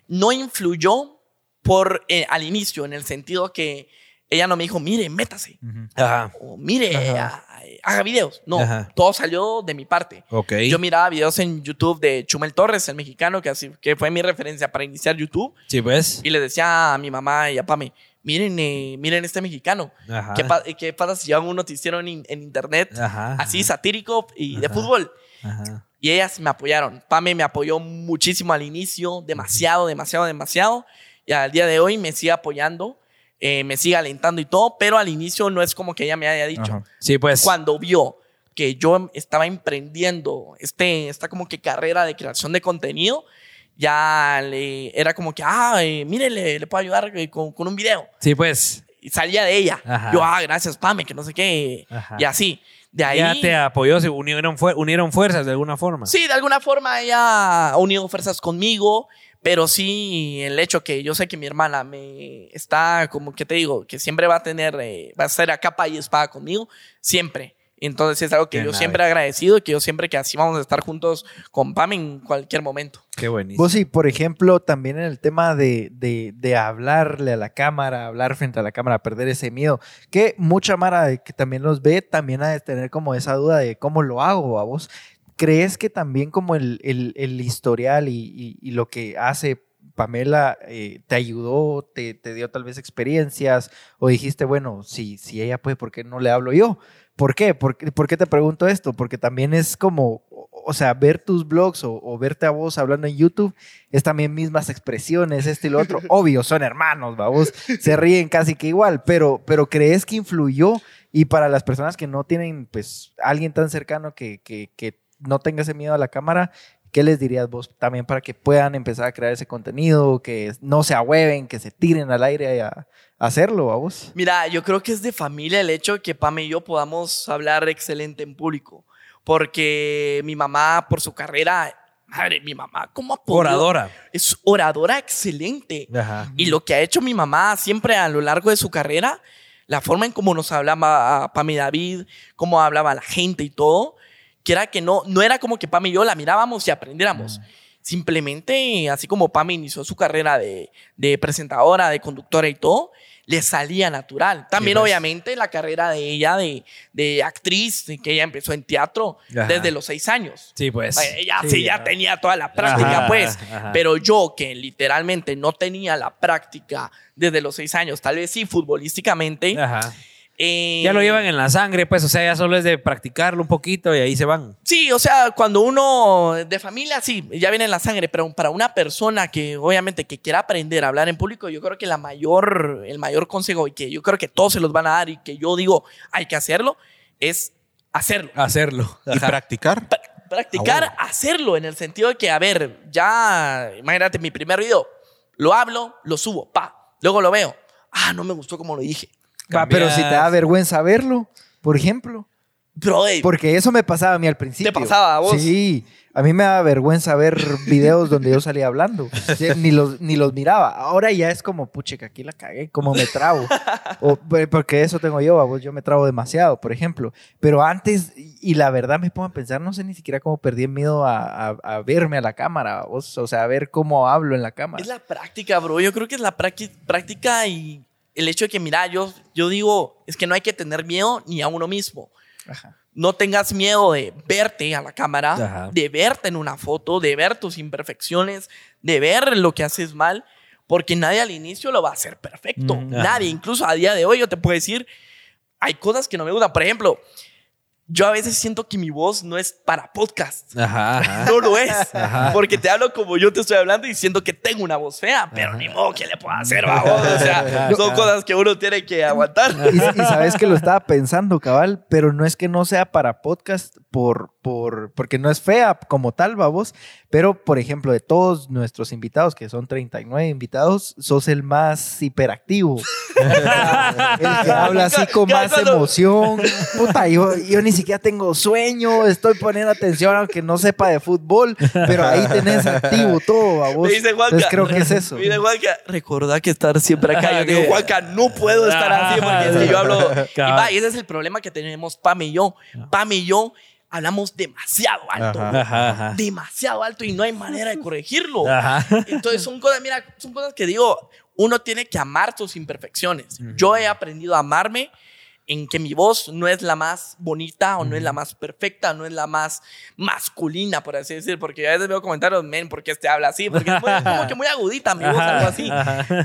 no 0.08 0.32
influyó 0.32 1.20
por, 1.62 2.04
eh, 2.08 2.26
al 2.28 2.42
inicio, 2.42 2.84
en 2.84 2.92
el 2.92 3.04
sentido 3.04 3.52
que 3.52 3.88
ella 4.30 4.46
no 4.46 4.56
me 4.56 4.64
dijo, 4.64 4.78
mire, 4.78 5.08
métase, 5.08 5.58
Ajá. 5.94 6.32
o 6.40 6.56
mire, 6.58 6.94
Ajá. 6.94 7.44
haga 7.82 8.02
videos. 8.02 8.42
No, 8.44 8.60
Ajá. 8.60 8.88
todo 8.94 9.12
salió 9.14 9.62
de 9.62 9.72
mi 9.74 9.86
parte. 9.86 10.22
Ok. 10.30 10.52
Yo 10.68 10.78
miraba 10.78 11.08
videos 11.08 11.38
en 11.38 11.62
YouTube 11.62 11.98
de 12.00 12.24
Chumel 12.26 12.52
Torres, 12.52 12.88
el 12.90 12.94
mexicano, 12.94 13.40
que, 13.40 13.48
así, 13.48 13.70
que 13.80 13.96
fue 13.96 14.10
mi 14.10 14.20
referencia 14.20 14.70
para 14.70 14.84
iniciar 14.84 15.16
YouTube. 15.16 15.54
sí, 15.66 15.80
pues. 15.80 16.20
Y 16.24 16.28
le 16.30 16.40
decía 16.40 16.92
a 16.94 16.98
mi 16.98 17.10
mamá 17.10 17.50
y 17.50 17.56
a 17.58 17.64
Pame, 17.64 17.92
miren, 18.22 18.58
eh, 18.58 18.96
miren 18.98 19.24
este 19.24 19.40
mexicano. 19.40 19.90
¿Qué, 20.36 20.44
pa- 20.44 20.62
qué 20.62 20.92
pasa 20.92 21.16
si 21.16 21.28
llevan 21.28 21.46
un 21.46 21.56
noticiero 21.56 22.00
en, 22.00 22.08
in- 22.08 22.24
en 22.28 22.42
internet 22.42 22.98
Ajá, 22.98 23.34
así 23.38 23.58
ajá. 23.60 23.66
satírico 23.68 24.26
y 24.36 24.56
de 24.60 24.66
Ajá. 24.66 24.74
fútbol? 24.74 25.12
Ajá. 25.42 25.86
Y 26.00 26.10
ellas 26.10 26.38
me 26.38 26.50
apoyaron. 26.50 27.02
Pame 27.08 27.34
me 27.34 27.42
apoyó 27.42 27.78
muchísimo 27.80 28.52
al 28.52 28.62
inicio, 28.62 29.22
demasiado, 29.26 29.86
demasiado, 29.86 30.26
demasiado. 30.26 30.86
Y 31.26 31.32
al 31.32 31.50
día 31.50 31.66
de 31.66 31.80
hoy 31.80 31.98
me 31.98 32.12
sigue 32.12 32.30
apoyando, 32.32 33.00
eh, 33.40 33.64
me 33.64 33.76
sigue 33.76 33.96
alentando 33.96 34.40
y 34.40 34.44
todo, 34.44 34.76
pero 34.78 34.96
al 34.98 35.08
inicio 35.08 35.50
no 35.50 35.60
es 35.62 35.74
como 35.74 35.94
que 35.94 36.04
ella 36.04 36.16
me 36.16 36.28
haya 36.28 36.46
dicho. 36.46 36.82
Sí, 37.00 37.18
pues. 37.18 37.42
Cuando 37.42 37.78
vio 37.78 38.16
que 38.54 38.74
yo 38.76 39.10
estaba 39.14 39.46
emprendiendo 39.46 40.54
este, 40.58 41.08
esta 41.08 41.28
como 41.28 41.48
que 41.48 41.60
carrera 41.60 42.04
de 42.04 42.16
creación 42.16 42.52
de 42.52 42.60
contenido, 42.60 43.24
ya 43.78 44.42
le, 44.44 44.90
era 44.98 45.14
como 45.14 45.32
que, 45.32 45.42
ah, 45.42 45.76
mire, 46.04 46.28
le, 46.28 46.58
le 46.58 46.66
puedo 46.66 46.80
ayudar 46.80 47.12
con, 47.30 47.52
con 47.52 47.68
un 47.68 47.76
video. 47.76 48.06
Sí, 48.20 48.34
pues. 48.34 48.84
Y 49.00 49.08
salía 49.08 49.44
de 49.44 49.56
ella. 49.56 49.80
Ajá. 49.86 50.10
Yo, 50.12 50.22
ah, 50.22 50.42
gracias, 50.42 50.76
Pame, 50.76 51.04
que 51.04 51.14
no 51.14 51.22
sé 51.22 51.32
qué. 51.32 51.86
Ajá. 51.88 52.16
Y 52.18 52.24
así. 52.24 52.60
De 52.90 53.04
ahí. 53.04 53.18
Ya 53.18 53.34
te 53.40 53.54
apoyó, 53.54 54.00
se 54.00 54.08
unieron, 54.08 54.56
unieron 54.76 55.12
fuerzas 55.12 55.46
de 55.46 55.52
alguna 55.52 55.76
forma. 55.76 56.06
Sí, 56.06 56.26
de 56.26 56.32
alguna 56.32 56.58
forma 56.58 57.00
ella 57.00 57.70
ha 57.70 57.76
unido 57.76 58.08
fuerzas 58.08 58.40
conmigo, 58.40 59.08
pero 59.42 59.68
sí 59.68 60.40
el 60.42 60.58
hecho 60.58 60.82
que 60.82 61.02
yo 61.02 61.14
sé 61.14 61.28
que 61.28 61.36
mi 61.36 61.46
hermana 61.46 61.84
me 61.84 62.46
está, 62.46 63.08
como 63.10 63.32
que 63.32 63.44
te 63.44 63.54
digo, 63.54 63.86
que 63.86 63.98
siempre 64.00 64.26
va 64.26 64.36
a 64.36 64.42
tener, 64.42 64.76
eh, 64.80 65.12
va 65.20 65.24
a 65.24 65.28
ser 65.28 65.50
a 65.50 65.58
capa 65.58 65.86
y 65.86 65.98
espada 65.98 66.28
conmigo, 66.28 66.68
siempre. 67.00 67.54
Entonces 67.80 68.22
es 68.22 68.32
algo 68.32 68.50
que 68.50 68.58
Qué 68.58 68.64
yo 68.64 68.70
nave. 68.72 68.78
siempre 68.78 69.02
he 69.02 69.06
agradecido 69.06 69.62
que 69.62 69.72
yo 69.72 69.80
siempre 69.80 70.08
que 70.08 70.16
así 70.18 70.36
vamos 70.36 70.58
a 70.58 70.60
estar 70.60 70.80
juntos 70.80 71.24
con 71.50 71.74
Pam 71.74 71.92
en 71.92 72.20
cualquier 72.20 72.62
momento. 72.62 73.00
Qué 73.16 73.28
buenísimo. 73.28 73.64
Vos 73.64 73.72
sí, 73.72 73.84
por 73.84 74.06
ejemplo, 74.06 74.60
también 74.60 74.96
en 74.98 75.04
el 75.04 75.18
tema 75.20 75.54
de, 75.54 75.90
de, 75.92 76.32
de 76.36 76.56
hablarle 76.56 77.32
a 77.32 77.36
la 77.36 77.50
cámara, 77.50 78.06
hablar 78.06 78.36
frente 78.36 78.60
a 78.60 78.62
la 78.62 78.72
cámara, 78.72 79.02
perder 79.02 79.28
ese 79.28 79.50
miedo, 79.50 79.80
que 80.10 80.34
mucha 80.38 80.76
Mara 80.76 81.16
que 81.18 81.32
también 81.32 81.62
los 81.62 81.82
ve, 81.82 82.02
también 82.02 82.42
ha 82.42 82.48
de 82.48 82.60
tener 82.60 82.90
como 82.90 83.14
esa 83.14 83.34
duda 83.34 83.58
de 83.58 83.76
cómo 83.76 84.02
lo 84.02 84.22
hago 84.22 84.58
a 84.60 84.64
vos. 84.64 84.88
¿Crees 85.36 85.78
que 85.78 85.88
también 85.88 86.30
como 86.32 86.56
el, 86.56 86.80
el- 86.82 87.12
el 87.16 87.40
historial 87.40 88.08
y, 88.08 88.12
y- 88.34 88.58
y 88.60 88.70
lo 88.72 88.88
que 88.88 89.16
hace 89.18 89.64
Pamela 89.94 90.56
eh, 90.68 91.00
te 91.06 91.14
ayudó, 91.16 91.82
te, 91.94 92.14
te 92.14 92.34
dio 92.34 92.50
tal 92.50 92.62
vez 92.64 92.78
experiencias 92.78 93.70
o 93.98 94.08
dijiste, 94.08 94.44
bueno, 94.44 94.82
si, 94.84 95.18
si 95.18 95.42
ella 95.42 95.58
puede, 95.60 95.76
¿por 95.76 95.90
qué 95.90 96.04
no 96.04 96.20
le 96.20 96.30
hablo 96.30 96.52
yo? 96.52 96.78
¿Por 97.18 97.34
qué? 97.34 97.52
¿Por, 97.52 97.76
qué? 97.76 97.92
por 97.92 98.08
qué 98.08 98.16
te 98.16 98.26
pregunto 98.26 98.66
esto? 98.66 98.94
Porque 98.94 99.18
también 99.18 99.52
es 99.52 99.76
como, 99.76 100.22
o 100.30 100.48
o 100.68 100.74
sea, 100.74 100.92
ver 100.92 101.18
tus 101.18 101.48
blogs 101.48 101.82
o, 101.82 101.98
o 102.02 102.18
verte 102.18 102.44
a 102.44 102.50
vos 102.50 102.76
hablando 102.76 103.06
en 103.06 103.16
YouTube 103.16 103.54
es 103.90 104.02
también 104.02 104.34
mismas 104.34 104.68
expresiones, 104.68 105.46
esto 105.46 105.66
y 105.66 105.70
lo 105.70 105.80
otro. 105.80 105.98
Obvio, 106.10 106.42
son 106.42 106.62
hermanos, 106.62 107.16
vamos, 107.16 107.54
se 107.80 107.96
ríen 107.96 108.28
casi 108.28 108.54
que 108.54 108.66
igual, 108.66 109.02
pero, 109.02 109.40
pero 109.46 109.70
¿crees 109.70 110.04
que 110.04 110.16
influyó? 110.16 110.74
Y 111.10 111.24
para 111.24 111.48
las 111.48 111.62
personas 111.62 111.96
que 111.96 112.06
no 112.06 112.24
tienen, 112.24 112.66
pues, 112.66 113.14
alguien 113.22 113.54
tan 113.54 113.70
cercano 113.70 114.14
que, 114.14 114.42
que, 114.42 114.70
que 114.76 115.00
no 115.20 115.38
tenga 115.38 115.62
ese 115.62 115.72
miedo 115.72 115.94
a 115.94 115.98
la 115.98 116.08
cámara, 116.08 116.52
¿qué 116.92 117.02
les 117.02 117.18
dirías 117.18 117.48
vos 117.48 117.70
también 117.78 118.04
para 118.04 118.20
que 118.20 118.34
puedan 118.34 118.74
empezar 118.74 119.06
a 119.06 119.12
crear 119.12 119.32
ese 119.32 119.46
contenido, 119.46 120.22
que 120.22 120.52
no 120.60 120.82
se 120.82 120.94
ahueven, 120.94 121.46
que 121.46 121.58
se 121.58 121.70
tiren 121.70 122.10
al 122.10 122.22
aire 122.22 122.62
a, 122.62 122.86
a 123.18 123.26
hacerlo, 123.26 123.66
vamos? 123.66 124.12
Mira, 124.14 124.46
yo 124.48 124.62
creo 124.62 124.82
que 124.82 124.92
es 124.92 125.02
de 125.02 125.12
familia 125.12 125.60
el 125.60 125.70
hecho 125.70 125.94
de 125.94 126.00
que 126.00 126.14
Pam 126.14 126.38
y 126.38 126.48
yo 126.48 126.62
podamos 126.62 127.28
hablar 127.28 127.68
excelente 127.68 128.22
en 128.22 128.34
público, 128.34 128.84
porque 129.24 130.20
mi 130.24 130.36
mamá 130.36 130.86
por 130.88 131.00
su 131.00 131.12
carrera, 131.12 131.74
madre, 132.06 132.40
mi 132.40 132.54
mamá, 132.54 132.90
¿cómo 132.92 133.14
ha 133.14 133.22
podido? 133.22 133.40
Oradora. 133.40 133.90
Es 134.12 134.38
oradora 134.44 134.98
excelente. 134.98 135.88
Ajá. 135.94 136.32
Y 136.36 136.46
lo 136.46 136.64
que 136.64 136.74
ha 136.74 136.80
hecho 136.80 137.00
mi 137.00 137.14
mamá 137.14 137.56
siempre 137.56 137.96
a 137.96 138.08
lo 138.08 138.20
largo 138.20 138.50
de 138.50 138.56
su 138.56 138.70
carrera, 138.70 139.20
la 139.66 139.82
forma 139.82 140.06
en 140.06 140.12
cómo 140.12 140.34
nos 140.34 140.50
hablaba 140.50 141.24
a 141.24 141.32
Pam 141.34 141.50
y 141.50 141.56
David, 141.56 142.06
cómo 142.36 142.60
hablaba 142.60 142.92
a 142.92 142.94
la 142.94 143.02
gente 143.02 143.44
y 143.44 143.50
todo, 143.50 143.96
que 144.44 144.52
era 144.52 144.66
que 144.66 144.80
no, 144.80 145.02
no 145.06 145.22
era 145.22 145.38
como 145.38 145.58
que 145.58 145.68
Pam 145.68 145.86
y 145.86 145.92
yo 145.92 146.04
la 146.04 146.14
mirábamos 146.14 146.66
y 146.66 146.70
aprendiéramos. 146.70 147.40
Simplemente, 147.80 148.90
así 148.90 149.06
como 149.06 149.30
Pam 149.30 149.50
inició 149.50 149.82
su 149.82 149.96
carrera 149.96 150.38
de, 150.38 150.70
de 150.96 151.16
presentadora, 151.18 151.88
de 151.88 152.00
conductora 152.00 152.46
y 152.48 152.54
todo, 152.54 152.92
le 153.24 153.40
salía 153.42 153.88
natural. 153.90 154.46
También, 154.50 154.74
pues. 154.76 154.82
obviamente, 154.84 155.36
la 155.36 155.48
carrera 155.48 155.90
de 155.90 155.98
ella 155.98 156.36
de, 156.36 156.64
de 156.92 157.22
actriz, 157.22 157.86
que 158.02 158.12
ella 158.12 158.24
empezó 158.24 158.52
en 158.52 158.62
teatro 158.62 159.18
Ajá. 159.30 159.46
desde 159.46 159.70
los 159.70 159.84
seis 159.86 160.08
años. 160.08 160.52
Sí, 160.54 160.70
pues. 160.70 160.96
Ella 161.16 161.38
Sí, 161.42 161.50
sí, 161.50 161.62
ya 161.62 161.78
ya. 161.78 161.84
tenía 161.84 162.16
toda 162.18 162.36
la 162.36 162.52
práctica, 162.52 162.90
Ajá, 162.98 163.06
pues. 163.06 163.36
ajá. 163.36 163.70
Pero 163.72 163.96
yo, 163.96 164.34
que 164.36 164.54
literalmente 164.54 165.34
no 165.36 165.52
tenía 165.52 165.96
la 165.96 166.18
práctica 166.18 166.90
desde 167.16 167.40
los 167.40 167.56
seis 167.56 167.74
años, 167.74 168.00
tal 168.00 168.16
vez 168.16 168.30
sí 168.30 168.44
futbolísticamente. 168.46 169.58
Ajá. 169.60 169.94
Eh, 170.38 170.82
Ya 170.84 170.92
lo 170.92 171.00
llevan 171.02 171.24
en 171.26 171.36
la 171.36 171.50
sangre, 171.50 171.84
pues, 171.86 172.04
o 172.04 172.08
sea, 172.08 172.24
ya 172.24 172.36
solo 172.36 172.56
es 172.56 172.62
de 172.64 172.78
practicarlo 172.78 173.42
un 173.42 173.48
poquito 173.48 173.94
y 173.94 173.98
ahí 173.98 174.16
se 174.16 174.24
van. 174.24 174.56
Sí, 174.62 174.92
o 174.92 174.98
sea, 174.98 175.32
cuando 175.32 175.60
uno 175.62 176.34
de 176.46 176.58
familia, 176.58 177.00
sí, 177.00 177.28
ya 177.32 177.50
viene 177.50 177.64
en 177.64 177.70
la 177.72 177.78
sangre, 177.80 178.08
pero 178.08 178.32
para 178.32 178.50
una 178.50 178.72
persona 178.72 179.28
que 179.28 179.56
obviamente 179.56 180.06
que 180.06 180.18
quiera 180.20 180.38
aprender 180.40 180.84
a 180.84 180.88
hablar 180.88 181.08
en 181.08 181.16
público, 181.16 181.48
yo 181.48 181.60
creo 181.60 181.76
que 181.76 181.86
la 181.86 181.98
mayor, 181.98 182.84
el 182.86 182.98
mayor 182.98 183.26
consejo 183.26 183.66
y 183.66 183.72
que 183.72 183.90
yo 183.90 184.00
creo 184.02 184.16
que 184.18 184.28
todos 184.28 184.52
se 184.52 184.60
los 184.60 184.70
van 184.72 184.86
a 184.86 184.90
dar 184.90 185.08
y 185.08 185.16
que 185.18 185.36
yo 185.36 185.56
digo 185.56 185.84
hay 186.12 186.26
que 186.26 186.36
hacerlo, 186.36 186.76
es 187.20 187.52
hacerlo. 187.92 188.30
Hacerlo. 188.34 189.00
Y 189.06 189.18
practicar. 189.18 189.88
pra- 189.88 190.00
practicar, 190.30 190.94
Ah, 190.98 191.06
hacerlo 191.06 191.56
en 191.56 191.64
el 191.64 191.74
sentido 191.74 192.10
de 192.10 192.14
que, 192.16 192.30
a 192.30 192.38
ver, 192.38 192.80
ya, 192.92 193.72
imagínate, 193.78 194.18
mi 194.18 194.30
primer 194.30 194.60
video, 194.60 194.86
lo 195.36 195.54
hablo, 195.54 195.96
lo 196.04 196.16
subo, 196.18 196.52
pa, 196.52 196.92
luego 197.00 197.20
lo 197.22 197.30
veo, 197.30 197.56
ah, 197.92 198.12
no 198.12 198.24
me 198.24 198.34
gustó 198.34 198.58
como 198.58 198.76
lo 198.76 198.82
dije. 198.82 199.08
Va, 199.54 199.66
pero 199.66 199.88
si 199.90 200.02
te 200.02 200.14
da 200.14 200.28
vergüenza 200.30 200.82
verlo, 200.82 201.28
por 201.60 201.76
ejemplo. 201.76 202.26
Pero, 202.80 203.06
hey, 203.08 203.20
Porque 203.22 203.56
eso 203.56 203.72
me 203.72 203.82
pasaba 203.82 204.14
a 204.14 204.18
mí 204.20 204.28
al 204.28 204.36
principio. 204.36 204.72
¿Te 204.72 204.78
pasaba 204.80 205.16
a 205.16 205.18
vos? 205.18 205.40
Sí. 205.40 205.84
A 206.14 206.22
mí 206.22 206.32
me 206.32 206.42
da 206.44 206.62
vergüenza 206.62 207.14
ver 207.16 207.38
videos 207.66 208.08
donde 208.10 208.30
yo 208.30 208.40
salía 208.40 208.66
hablando. 208.66 209.08
Ni 209.56 209.70
los, 209.70 210.00
ni 210.00 210.16
los 210.16 210.32
miraba. 210.32 210.70
Ahora 210.70 211.10
ya 211.12 211.30
es 211.30 211.42
como, 211.42 211.66
puche, 211.70 211.96
que 211.98 212.04
aquí 212.06 212.24
la 212.24 212.32
cagué, 212.32 212.70
como 212.70 212.92
me 212.94 213.06
trabo. 213.06 213.46
O, 214.00 214.16
porque 214.50 214.82
eso 214.82 214.98
tengo 214.98 215.20
yo, 215.20 215.36
babos, 215.36 215.60
yo 215.62 215.72
me 215.72 215.82
trabo 215.82 216.06
demasiado, 216.06 216.60
por 216.60 216.72
ejemplo. 216.72 217.12
Pero 217.40 217.62
antes, 217.64 218.12
y 218.16 218.54
la 218.54 218.70
verdad 218.70 218.98
me 219.00 219.10
pongo 219.10 219.26
a 219.26 219.32
pensar, 219.32 219.60
no 219.60 219.72
sé 219.72 219.82
ni 219.84 219.94
siquiera 219.94 220.18
cómo 220.20 220.38
perdí 220.38 220.64
el 220.64 220.70
miedo 220.70 221.04
a, 221.04 221.48
a- 221.50 221.56
a 221.62 221.82
verme 221.82 222.18
a 222.18 222.20
la 222.20 222.32
cámara, 222.32 222.76
babos. 222.76 223.16
o 223.18 223.26
sea, 223.26 223.42
a 223.42 223.46
ver 223.46 223.70
cómo 223.70 224.08
hablo 224.08 224.34
en 224.34 224.42
la 224.42 224.52
cámara. 224.52 224.82
es 224.82 224.88
la 224.88 224.98
práctica, 225.00 225.58
bro, 225.60 225.78
yo 225.80 225.92
creo 225.92 226.06
que 226.08 226.14
es 226.16 226.20
la 226.20 226.36
práctica 226.36 227.46
y 227.46 227.84
el 228.18 228.28
hecho 228.28 228.44
de 228.44 228.48
que, 228.48 228.58
mira, 228.60 228.86
yo, 228.88 229.12
yo 229.34 229.48
digo, 229.48 230.02
es 230.06 230.16
que 230.16 230.26
no 230.26 230.34
hay 230.34 230.40
que 230.40 230.52
tener 230.52 230.84
miedo 230.84 231.22
ni 231.26 231.40
a 231.40 231.48
uno 231.48 231.68
mismo. 231.68 232.10
Ajá. 232.48 232.76
No 232.92 233.12
tengas 233.12 233.52
miedo 233.52 233.92
de 233.92 234.12
verte 234.26 234.74
a 234.74 234.82
la 234.82 234.92
cámara, 234.92 235.34
Ajá. 235.34 235.70
de 235.72 235.88
verte 235.88 236.26
en 236.26 236.34
una 236.36 236.56
foto, 236.56 236.98
de 236.98 237.14
ver 237.14 237.36
tus 237.36 237.58
imperfecciones, 237.58 238.50
de 238.82 238.98
ver 238.98 239.36
lo 239.36 239.54
que 239.54 239.62
haces 239.62 239.94
mal, 239.94 240.24
porque 240.66 240.96
nadie 240.96 241.20
al 241.20 241.30
inicio 241.30 241.70
lo 241.70 241.80
va 241.80 241.90
a 241.90 241.92
hacer 241.92 242.18
perfecto. 242.18 242.74
Ujú. 242.74 242.94
Ajá. 242.94 243.02
Nadie, 243.04 243.28
incluso 243.28 243.64
a 243.64 243.74
día 243.74 243.94
de 243.94 244.04
hoy 244.04 244.18
yo 244.18 244.28
te 244.28 244.36
puedo 244.36 244.54
decir, 244.54 244.84
hay 245.60 245.74
cosas 245.74 246.08
que 246.08 246.18
no 246.18 246.24
me 246.24 246.32
gustan. 246.32 246.52
Por 246.52 246.62
ejemplo, 246.62 247.00
yo 247.88 248.06
a 248.06 248.10
veces 248.10 248.36
siento 248.36 248.68
que 248.68 248.76
mi 248.76 248.90
voz 248.90 249.24
no 249.24 249.38
es 249.38 249.52
para 249.64 249.92
podcast. 249.92 250.56
Ajá, 250.56 250.98
ajá. 250.98 251.24
No 251.28 251.40
lo 251.40 251.58
es. 251.58 251.94
Ajá. 251.94 252.32
Porque 252.32 252.58
te 252.58 252.68
hablo 252.70 252.92
como 252.92 253.16
yo 253.16 253.32
te 253.32 253.40
estoy 253.40 253.56
hablando 253.56 253.86
y 253.86 253.94
siento 253.94 254.22
que 254.22 254.32
tengo 254.32 254.62
una 254.62 254.76
voz 254.76 255.00
fea, 255.00 255.30
pero 255.34 255.54
ni 255.54 255.68
modo 255.68 255.92
que 255.94 256.06
le 256.06 256.16
puedo 256.16 256.34
hacer, 256.36 256.64
babos. 256.64 257.00
O 257.00 257.18
sea, 257.18 257.70
son 257.76 257.94
cosas 257.94 258.24
que 258.24 258.34
uno 258.34 258.58
tiene 258.58 258.84
que 258.84 259.04
aguantar. 259.04 259.54
Y, 259.72 259.76
y 259.76 260.04
sabes 260.04 260.36
que 260.36 260.46
lo 260.46 260.54
estaba 260.54 260.80
pensando, 260.80 261.40
cabal, 261.40 261.84
pero 261.88 262.12
no 262.12 262.24
es 262.24 262.36
que 262.36 262.48
no 262.48 262.64
sea 262.64 262.92
para 262.92 263.20
podcast 263.22 263.76
por, 263.90 264.34
por, 264.42 264.92
porque 264.92 265.18
no 265.18 265.30
es 265.30 265.40
fea 265.40 265.78
como 265.88 266.12
tal, 266.12 266.36
babos, 266.36 266.74
pero 267.10 267.44
por 267.44 267.58
ejemplo, 267.58 267.92
de 267.92 268.00
todos 268.00 268.50
nuestros 268.50 268.92
invitados, 268.92 269.34
que 269.34 269.48
son 269.48 269.66
39 269.66 270.28
invitados, 270.28 270.94
sos 270.98 271.28
el 271.28 271.42
más 271.42 272.00
hiperactivo. 272.02 272.80
el 273.16 274.44
que 274.44 274.50
habla 274.52 274.86
así 274.86 275.06
con 275.08 275.28
más 275.28 275.56
emoción. 275.58 276.40
Puta, 276.76 277.08
yo, 277.08 277.36
yo 277.36 277.62
ni 277.62 277.72
siquiera 277.72 277.98
tengo 277.98 278.34
sueño, 278.34 279.06
estoy 279.06 279.34
poniendo 279.34 279.72
atención 279.72 280.14
aunque 280.14 280.40
no 280.42 280.56
sepa 280.58 280.88
de 280.88 281.00
fútbol, 281.00 281.56
pero 281.72 282.06
ahí 282.06 282.26
tenés 282.28 282.66
activo 282.66 283.18
todo, 283.26 283.58
babos. 283.58 283.88
Me 283.88 283.94
dice 283.94 284.12
Juanca. 284.12 284.36
Entonces 284.36 284.50
creo 284.50 284.66
que 284.68 284.78
es 284.78 284.90
eso. 284.90 285.16
Dice 285.16 285.36
Juanca, 285.38 285.78
recordá 285.86 286.40
que 286.40 286.50
estar 286.50 286.80
siempre 286.80 287.16
acá. 287.16 287.40
Yo 287.40 287.44
digo. 287.44 287.68
Juanca, 287.68 288.00
no 288.00 288.28
puedo 288.30 288.68
estar 288.68 288.92
así 288.92 289.20
porque 289.20 289.48
es 289.48 289.56
que 289.56 289.68
yo 289.68 289.78
hablo. 289.78 290.10
Y 290.12 290.40
va, 290.40 290.70
y 290.70 290.76
ese 290.76 290.88
es 290.88 290.94
el 290.94 291.04
problema 291.04 291.40
que 291.40 291.50
tenemos 291.50 291.96
Pam 291.96 292.22
y 292.22 292.32
yo. 292.32 292.54
Pam 292.90 293.12
y 293.12 293.24
yo 293.24 293.52
hablamos 293.90 294.36
demasiado 294.36 295.02
alto. 295.10 295.40
Ajá. 295.40 295.60
Ajá, 295.60 295.90
ajá. 295.90 296.14
Demasiado 296.16 296.82
alto 296.82 297.04
y 297.04 297.12
no 297.12 297.22
hay 297.22 297.32
manera 297.32 297.70
de 297.70 297.78
corregirlo. 297.78 298.48
Ajá. 298.48 298.86
Entonces 299.06 299.42
son 299.42 299.60
cosas, 299.60 299.80
mira, 299.80 300.04
son 300.18 300.32
cosas 300.32 300.54
que 300.54 300.66
digo, 300.66 301.10
uno 301.36 301.60
tiene 301.60 301.86
que 301.86 301.98
amar 301.98 302.34
sus 302.36 302.56
imperfecciones. 302.56 303.38
Yo 303.56 303.76
he 303.76 303.86
aprendido 303.86 304.34
a 304.34 304.40
amarme 304.40 304.90
en 305.50 305.66
que 305.66 305.78
mi 305.78 305.94
voz 305.94 306.28
no 306.28 306.46
es 306.46 306.60
la 306.60 306.76
más 306.76 307.16
bonita 307.18 307.78
o 307.78 307.84
no 307.84 307.96
es 307.96 308.02
la 308.02 308.12
más 308.12 308.34
perfecta, 308.34 308.92
no 308.92 309.06
es 309.06 309.12
la 309.12 309.26
más 309.26 309.62
masculina, 309.96 310.82
por 310.82 310.94
así 310.94 311.14
decir, 311.14 311.38
porque 311.38 311.66
a 311.66 311.72
veces 311.72 311.88
veo 311.88 312.02
comentarios, 312.02 312.44
men, 312.44 312.68
¿por 312.68 312.82
qué 312.82 312.90
este 312.90 313.08
habla 313.08 313.28
así? 313.28 313.48
Porque 313.48 313.70
es 313.70 313.80
como 313.80 314.26
que 314.26 314.34
muy 314.34 314.46
agudita 314.46 314.94
mi 314.94 315.06
voz, 315.06 315.18
algo 315.18 315.48
así. 315.48 315.70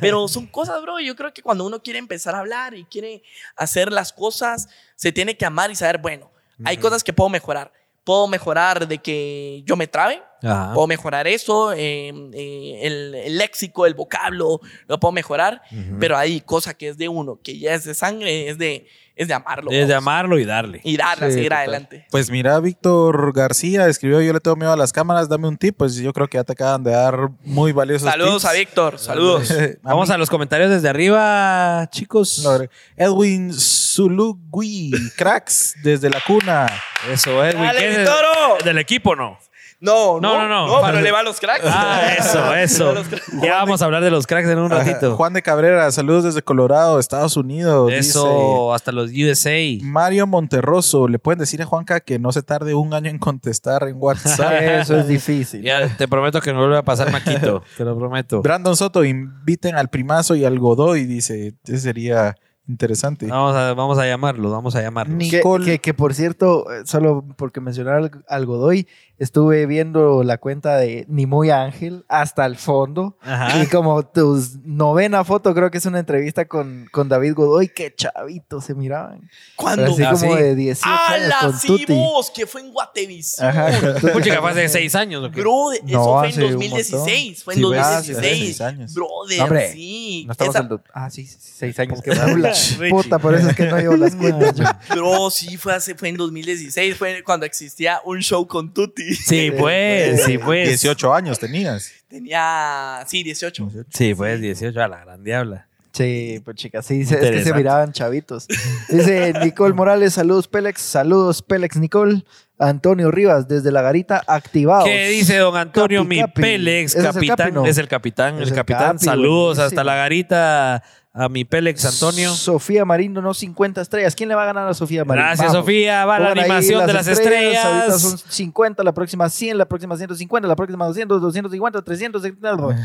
Pero 0.02 0.28
son 0.28 0.46
cosas, 0.48 0.82
bro, 0.82 1.00
yo 1.00 1.16
creo 1.16 1.34
que 1.34 1.42
cuando 1.42 1.66
uno 1.66 1.82
quiere 1.82 2.00
empezar 2.00 2.36
a 2.36 2.40
hablar 2.40 2.74
y 2.74 2.84
quiere 2.84 3.24
hacer 3.56 3.94
las 3.94 4.12
cosas, 4.12 4.68
se 4.98 5.14
tiene 5.14 5.38
que 5.38 5.46
amar 5.46 5.72
y 5.72 5.76
saber, 5.76 6.00
bueno, 6.00 6.33
hay 6.64 6.78
cosas 6.78 7.04
que 7.04 7.14
puedo 7.14 7.30
mejorar. 7.30 7.72
Puedo 8.04 8.28
mejorar 8.28 8.88
de 8.88 8.98
que 8.98 9.64
yo 9.66 9.76
me 9.76 9.88
trabe, 9.88 10.22
Ajá. 10.44 10.74
puedo 10.74 10.88
mejorar 10.88 11.28
eso, 11.28 11.72
eh, 11.74 12.10
eh, 12.34 12.80
el, 12.84 13.16
el 13.16 13.38
léxico, 13.38 13.86
el 13.86 13.94
vocablo, 13.94 14.60
lo 14.88 15.00
puedo 15.00 15.12
mejorar, 15.14 15.62
pero 16.00 16.18
hay 16.18 16.42
cosa 16.42 16.74
que 16.74 16.90
es 16.90 16.98
de 16.98 17.08
uno, 17.10 17.40
que 17.44 17.58
ya 17.58 17.74
es 17.74 17.86
de 17.86 17.94
sangre, 17.94 18.50
es 18.50 18.58
de, 18.58 18.88
es 19.16 19.28
de 19.28 19.34
amarlo. 19.36 19.72
Es 19.72 19.88
de 19.88 19.94
vamos. 19.94 20.08
amarlo 20.08 20.40
y 20.40 20.46
darle. 20.46 20.82
Y 20.84 20.98
darle, 20.98 21.28
Sí, 21.28 21.34
seguir 21.36 21.50
total. 21.50 21.60
adelante. 21.64 22.06
Pues 22.12 22.30
mira, 22.32 22.60
Víctor 22.60 23.32
García 23.34 23.88
escribió, 23.88 24.20
yo 24.22 24.34
le 24.34 24.40
tengo 24.40 24.56
miedo 24.58 24.72
a 24.74 24.76
las 24.78 24.92
cámaras, 24.92 25.30
dame 25.30 25.48
un 25.48 25.56
tip, 25.58 25.78
pues 25.78 25.96
yo 25.96 26.12
creo 26.14 26.28
que 26.28 26.38
ya 26.38 26.44
te 26.44 26.54
acaban 26.54 26.84
de 26.84 26.92
dar 26.92 27.30
muy 27.44 27.72
valiosos 27.72 28.10
Saludos 28.10 28.42
tips. 28.42 28.46
a 28.46 28.58
Víctor, 28.58 29.00
saludos. 29.00 29.54
Vamos 29.84 30.10
a 30.10 30.18
los 30.18 30.30
comentarios 30.30 30.70
desde 30.72 30.90
arriba, 30.90 31.88
chicos. 31.92 32.42
No, 32.44 32.68
Edwin 32.98 33.54
Zulugui, 33.54 34.92
cracks, 35.16 35.76
desde 35.84 36.10
la 36.10 36.20
cuna. 36.26 36.68
Eso 37.12 37.44
es, 37.46 37.56
güey. 37.56 37.68
¡Dale, 37.68 37.80
¿Qué 37.80 38.04
es? 38.04 38.66
¿Del 38.66 38.78
equipo 38.80 39.16
no? 39.16 39.38
No, 39.84 40.20
No, 40.22 40.48
no, 40.48 40.68
no, 40.68 40.82
pero 40.86 41.02
le 41.02 41.12
va 41.12 41.20
a 41.20 41.24
los 41.24 41.40
cracks. 41.40 41.62
Ah, 41.66 42.02
eso, 42.18 42.56
eso. 42.56 42.94
Ya 43.42 43.56
vamos 43.58 43.82
a 43.82 43.86
hablar 43.86 44.02
de 44.04 44.10
los 44.12 44.26
cracks 44.26 44.48
en 44.48 44.58
un 44.58 44.70
ratito. 44.70 45.16
Juan 45.18 45.34
de 45.34 45.42
Cabrera, 45.42 45.92
saludos 45.92 46.24
desde 46.24 46.42
Colorado, 46.42 47.00
Estados 47.00 47.36
Unidos. 47.38 47.90
dice. 47.90 48.00
Eso, 48.12 48.74
hasta 48.74 48.92
los 48.92 49.12
USA. 49.12 49.52
Mario 49.84 50.26
Monterroso, 50.26 51.08
le 51.08 51.20
pueden 51.20 51.40
decir 51.40 51.62
a 51.62 51.66
Juanca 51.66 52.00
que 52.00 52.18
no 52.18 52.32
se 52.32 52.44
tarde 52.44 52.74
un 52.74 52.94
año 52.94 53.10
en 53.10 53.20
contestar 53.20 53.84
en 53.88 53.98
WhatsApp. 53.98 54.54
Eso 54.62 54.98
es 54.98 55.08
difícil. 55.08 55.62
Ya 55.62 55.96
te 55.98 56.08
prometo 56.08 56.40
que 56.42 56.54
no 56.54 56.60
vuelve 56.60 56.78
a 56.78 56.84
pasar 56.84 57.12
Maquito. 57.12 57.62
Te 57.78 57.84
lo 57.84 57.98
prometo. 57.98 58.42
Brandon 58.42 58.76
Soto, 58.78 59.04
inviten 59.04 59.76
al 59.76 59.90
primazo 59.90 60.36
y 60.36 60.46
al 60.46 60.60
Godoy, 60.60 61.06
dice, 61.06 61.56
ese 61.66 61.78
sería 61.80 62.36
interesante. 62.68 63.28
Vamos 63.28 63.56
a, 63.56 63.74
vamos 63.74 63.98
a 64.00 64.06
llamarlos, 64.06 64.52
vamos 64.52 64.76
a 64.76 64.82
llamarlos. 64.82 65.18
Ni- 65.18 65.30
Que, 65.30 65.42
Nicole- 65.42 65.66
que, 65.66 65.80
que, 65.80 65.94
por 65.94 66.14
cierto, 66.14 66.72
eh, 66.72 66.84
solo 66.86 67.26
porque 67.38 67.60
mencionar 67.60 67.96
al, 67.96 68.12
al 68.28 68.46
Godoy, 68.46 68.88
estuve 69.20 69.66
viendo 69.68 70.24
la 70.24 70.38
cuenta 70.38 70.78
de 70.78 71.06
Nimoy 71.08 71.50
Ángel 71.52 72.04
hasta 72.10 72.46
el 72.46 72.58
fondo. 72.58 73.18
Ajá. 73.22 73.62
Y 73.64 73.68
como 73.68 74.06
tu 74.06 74.42
novena 74.66 75.24
foto, 75.24 75.54
creo 75.54 75.72
que 75.72 75.78
es 75.78 75.86
una 75.86 76.00
entrevista 76.00 76.46
con, 76.46 76.88
con 76.92 77.08
David 77.10 77.34
Godoy, 77.36 77.70
qué 77.70 77.94
chavitos 77.96 78.66
se 78.66 78.74
miraban. 78.76 79.30
¿Cuándo? 79.56 79.86
Así 79.92 80.04
Ah, 80.04 80.12
como 80.20 80.36
sí. 80.36 80.42
de 80.42 80.56
18 80.56 80.90
años 80.90 81.26
¡Hala, 81.26 81.38
con 81.42 81.60
sí, 81.60 81.68
Tuti. 81.68 81.94
vos! 81.94 82.32
Que 82.32 82.46
fue 82.48 82.62
en 82.62 82.72
Guatevisión. 82.74 83.48
Ajá. 83.48 83.70
Pucha, 84.14 84.42
fue 84.42 84.52
hace 84.52 84.70
seis 84.70 84.96
años. 84.96 85.24
¿o 85.24 85.32
qué? 85.32 85.40
Bro, 85.42 85.72
eso 85.74 85.84
No, 85.86 86.04
fue 86.20 86.28
en 86.28 86.32
hace 86.34 86.46
un 86.46 86.52
2016. 86.54 87.44
Fue 87.44 87.54
en 87.54 87.60
Sí, 87.60 87.66
pues, 87.66 87.80
hace 87.80 88.14
2016. 88.14 88.46
seis 88.46 88.62
años. 88.62 88.94
Brother, 88.94 89.38
No, 89.38 89.44
hombre, 89.46 89.72
sí. 89.74 90.24
No 90.26 90.32
estamos 90.34 90.56
Esa- 90.56 90.64
en 90.64 90.70
do- 90.70 90.82
Ah, 90.94 91.10
sí, 91.10 91.26
sí, 91.26 91.38
seis 91.40 91.80
años 91.80 92.02
que 92.02 92.12
habla. 92.20 92.50
Richie. 92.50 92.90
Puta, 92.90 93.20
por 93.20 93.36
eso 93.36 93.50
es 93.50 93.56
que 93.56 93.66
no 93.68 93.78
llevo 93.78 93.96
las 93.96 94.16
cuentas. 94.18 94.56
Bro, 94.90 95.30
sí, 95.30 95.56
fue, 95.58 95.74
hace, 95.76 95.96
fue 95.96 96.10
en 96.10 96.18
2016. 96.18 96.98
Fue 96.98 97.24
cuando 97.24 97.46
existía 97.46 98.02
un 98.06 98.20
show 98.20 98.46
con 98.48 98.74
Tuti. 98.74 99.03
Sí, 99.26 99.52
pues, 99.58 100.24
sí, 100.24 100.38
pues. 100.38 100.68
18 100.70 101.14
años 101.14 101.40
tenías. 101.40 101.92
Tenía, 102.08 103.04
sí, 103.08 103.24
18. 103.24 103.70
Sí, 103.90 104.14
pues, 104.16 104.40
18 104.42 104.82
a 104.82 104.88
la 104.88 105.00
gran 105.06 105.24
diabla. 105.24 105.68
Sí, 105.92 106.42
pues 106.44 106.56
chicas, 106.58 106.86
sí, 106.88 107.06
se- 107.06 107.16
es 107.24 107.30
que 107.32 107.44
se 107.44 107.54
miraban 107.54 107.92
chavitos. 107.92 108.48
Dice 108.90 109.32
Nicole 109.44 109.76
Morales, 109.76 110.14
saludos 110.14 110.48
Pélex, 110.48 110.82
saludos 110.82 111.42
Pélex 111.44 111.78
Nicole. 111.78 112.24
Antonio 112.60 113.12
Rivas, 113.12 113.48
desde 113.48 113.72
la 113.72 113.82
garita, 113.82 114.24
activados. 114.26 114.86
¿Qué 114.86 115.10
dice 115.10 115.38
don 115.38 115.56
Antonio, 115.58 116.02
Capi, 116.04 116.08
mi 116.16 116.22
Capi. 116.22 116.42
Pélex, 116.42 116.96
¿Ese 116.96 117.00
es 117.00 117.06
el 117.06 117.14
capitán? 117.14 117.66
Es 117.66 117.78
el 117.78 117.88
capitán, 117.88 118.36
Es 118.36 118.42
el 118.44 118.48
el 118.50 118.54
capitán. 118.56 118.94
Capi, 118.94 119.06
Saludos 119.06 119.58
buenísimo. 119.58 119.66
hasta 119.66 119.84
la 119.84 119.96
garita 119.96 120.84
a 121.16 121.30
mi 121.30 121.46
Pélex 121.46 121.86
Antonio. 121.86 122.32
Sofía 122.34 122.86
Marindo, 122.86 123.22
no 123.22 123.34
50 123.36 123.82
estrellas. 123.82 124.16
¿Quién 124.16 124.30
le 124.30 124.36
va 124.36 124.44
a 124.44 124.46
ganar 124.48 124.68
a 124.68 124.74
Sofía 124.74 125.06
Marindo? 125.06 125.28
Gracias, 125.28 125.48
Vamos. 125.50 125.64
Sofía. 125.66 126.06
Va 126.06 126.18
la 126.20 126.30
Pongan 126.30 126.38
ahí 126.40 126.44
animación 126.46 126.88
de 126.88 126.94
las 126.94 127.08
Ahorita 127.08 127.24
estrellas. 127.24 128.02
son 128.02 128.18
50, 128.18 128.84
la 128.84 128.94
próxima 128.94 129.30
100, 129.30 129.58
la 129.60 129.66
próxima 129.66 129.96
150, 129.96 130.48
la 130.48 130.56
próxima 130.56 130.86
200, 130.88 131.22
250, 131.22 131.82
300. 131.84 132.24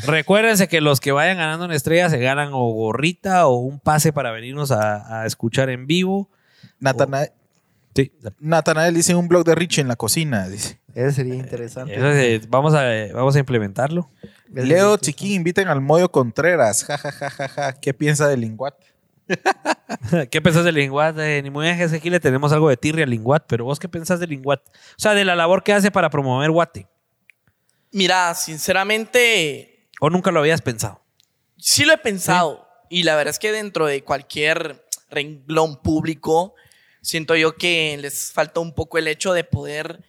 Recuérdense 0.06 0.68
que 0.68 0.80
los 0.80 1.00
que 1.00 1.12
vayan 1.12 1.38
ganando 1.38 1.64
en 1.64 1.72
estrellas 1.72 2.10
se 2.10 2.18
ganan 2.18 2.50
o 2.52 2.70
gorrita 2.72 3.46
o 3.46 3.56
un 3.56 3.80
pase 3.80 4.12
para 4.12 4.30
venirnos 4.30 4.70
a, 4.72 5.22
a 5.22 5.26
escuchar 5.26 5.70
en 5.70 5.86
vivo. 5.86 6.28
Natana- 6.80 7.28
Sí. 8.04 8.12
Natanael 8.38 8.94
dice 8.94 9.14
un 9.14 9.26
blog 9.28 9.44
de 9.44 9.54
Richie 9.54 9.80
en 9.82 9.88
la 9.88 9.96
cocina. 9.96 10.48
Dice. 10.48 10.80
Ese 10.94 11.12
sería 11.12 11.34
interesante. 11.34 11.94
Eso 11.94 12.06
es- 12.08 12.48
vamos, 12.48 12.74
a, 12.74 12.84
vamos 13.12 13.34
a 13.34 13.38
implementarlo. 13.40 14.10
Leo 14.52 14.96
Chiquín, 14.98 15.32
inviten 15.32 15.68
al 15.68 15.80
Moyo 15.80 16.10
Contreras. 16.10 16.84
Ja, 16.84 16.96
ja, 16.98 17.10
ja, 17.10 17.28
ja, 17.30 17.48
ja. 17.48 17.72
¿Qué 17.72 17.92
piensa 17.92 18.28
de 18.28 18.36
Linguat? 18.36 18.74
¿Qué 20.30 20.40
pensás 20.40 20.64
de 20.64 20.72
Linguat? 20.72 21.18
Eh, 21.18 21.42
ni 21.42 21.50
muy 21.50 21.66
bien, 21.66 21.78
es 21.80 21.90
que 21.90 21.96
aquí 21.98 22.08
le 22.10 22.20
tenemos 22.20 22.52
algo 22.52 22.68
de 22.70 22.76
tirria 22.76 23.04
a 23.04 23.08
Linguat, 23.08 23.44
pero 23.46 23.64
vos 23.64 23.78
qué 23.78 23.88
pensás 23.88 24.20
de 24.20 24.26
Linguat? 24.26 24.60
O 24.66 24.72
sea, 24.96 25.12
de 25.14 25.24
la 25.24 25.36
labor 25.36 25.62
que 25.62 25.72
hace 25.72 25.90
para 25.90 26.08
promover 26.08 26.50
Guate. 26.50 26.86
Mira, 27.92 28.34
sinceramente, 28.34 29.88
¿O 30.00 30.08
nunca 30.10 30.30
lo 30.30 30.40
habías 30.40 30.62
pensado? 30.62 31.02
sí 31.56 31.84
lo 31.84 31.92
he 31.92 31.98
pensado. 31.98 32.66
Y 32.88 33.02
la 33.02 33.16
verdad 33.16 33.30
es 33.32 33.38
que 33.38 33.52
dentro 33.52 33.86
de 33.86 34.02
cualquier 34.02 34.86
renglón 35.10 35.82
público, 35.82 36.54
siento 37.02 37.36
yo 37.36 37.56
que 37.56 37.96
les 38.00 38.32
falta 38.32 38.60
un 38.60 38.74
poco 38.74 38.98
el 38.98 39.08
hecho 39.08 39.32
de 39.32 39.44
poder 39.44 40.02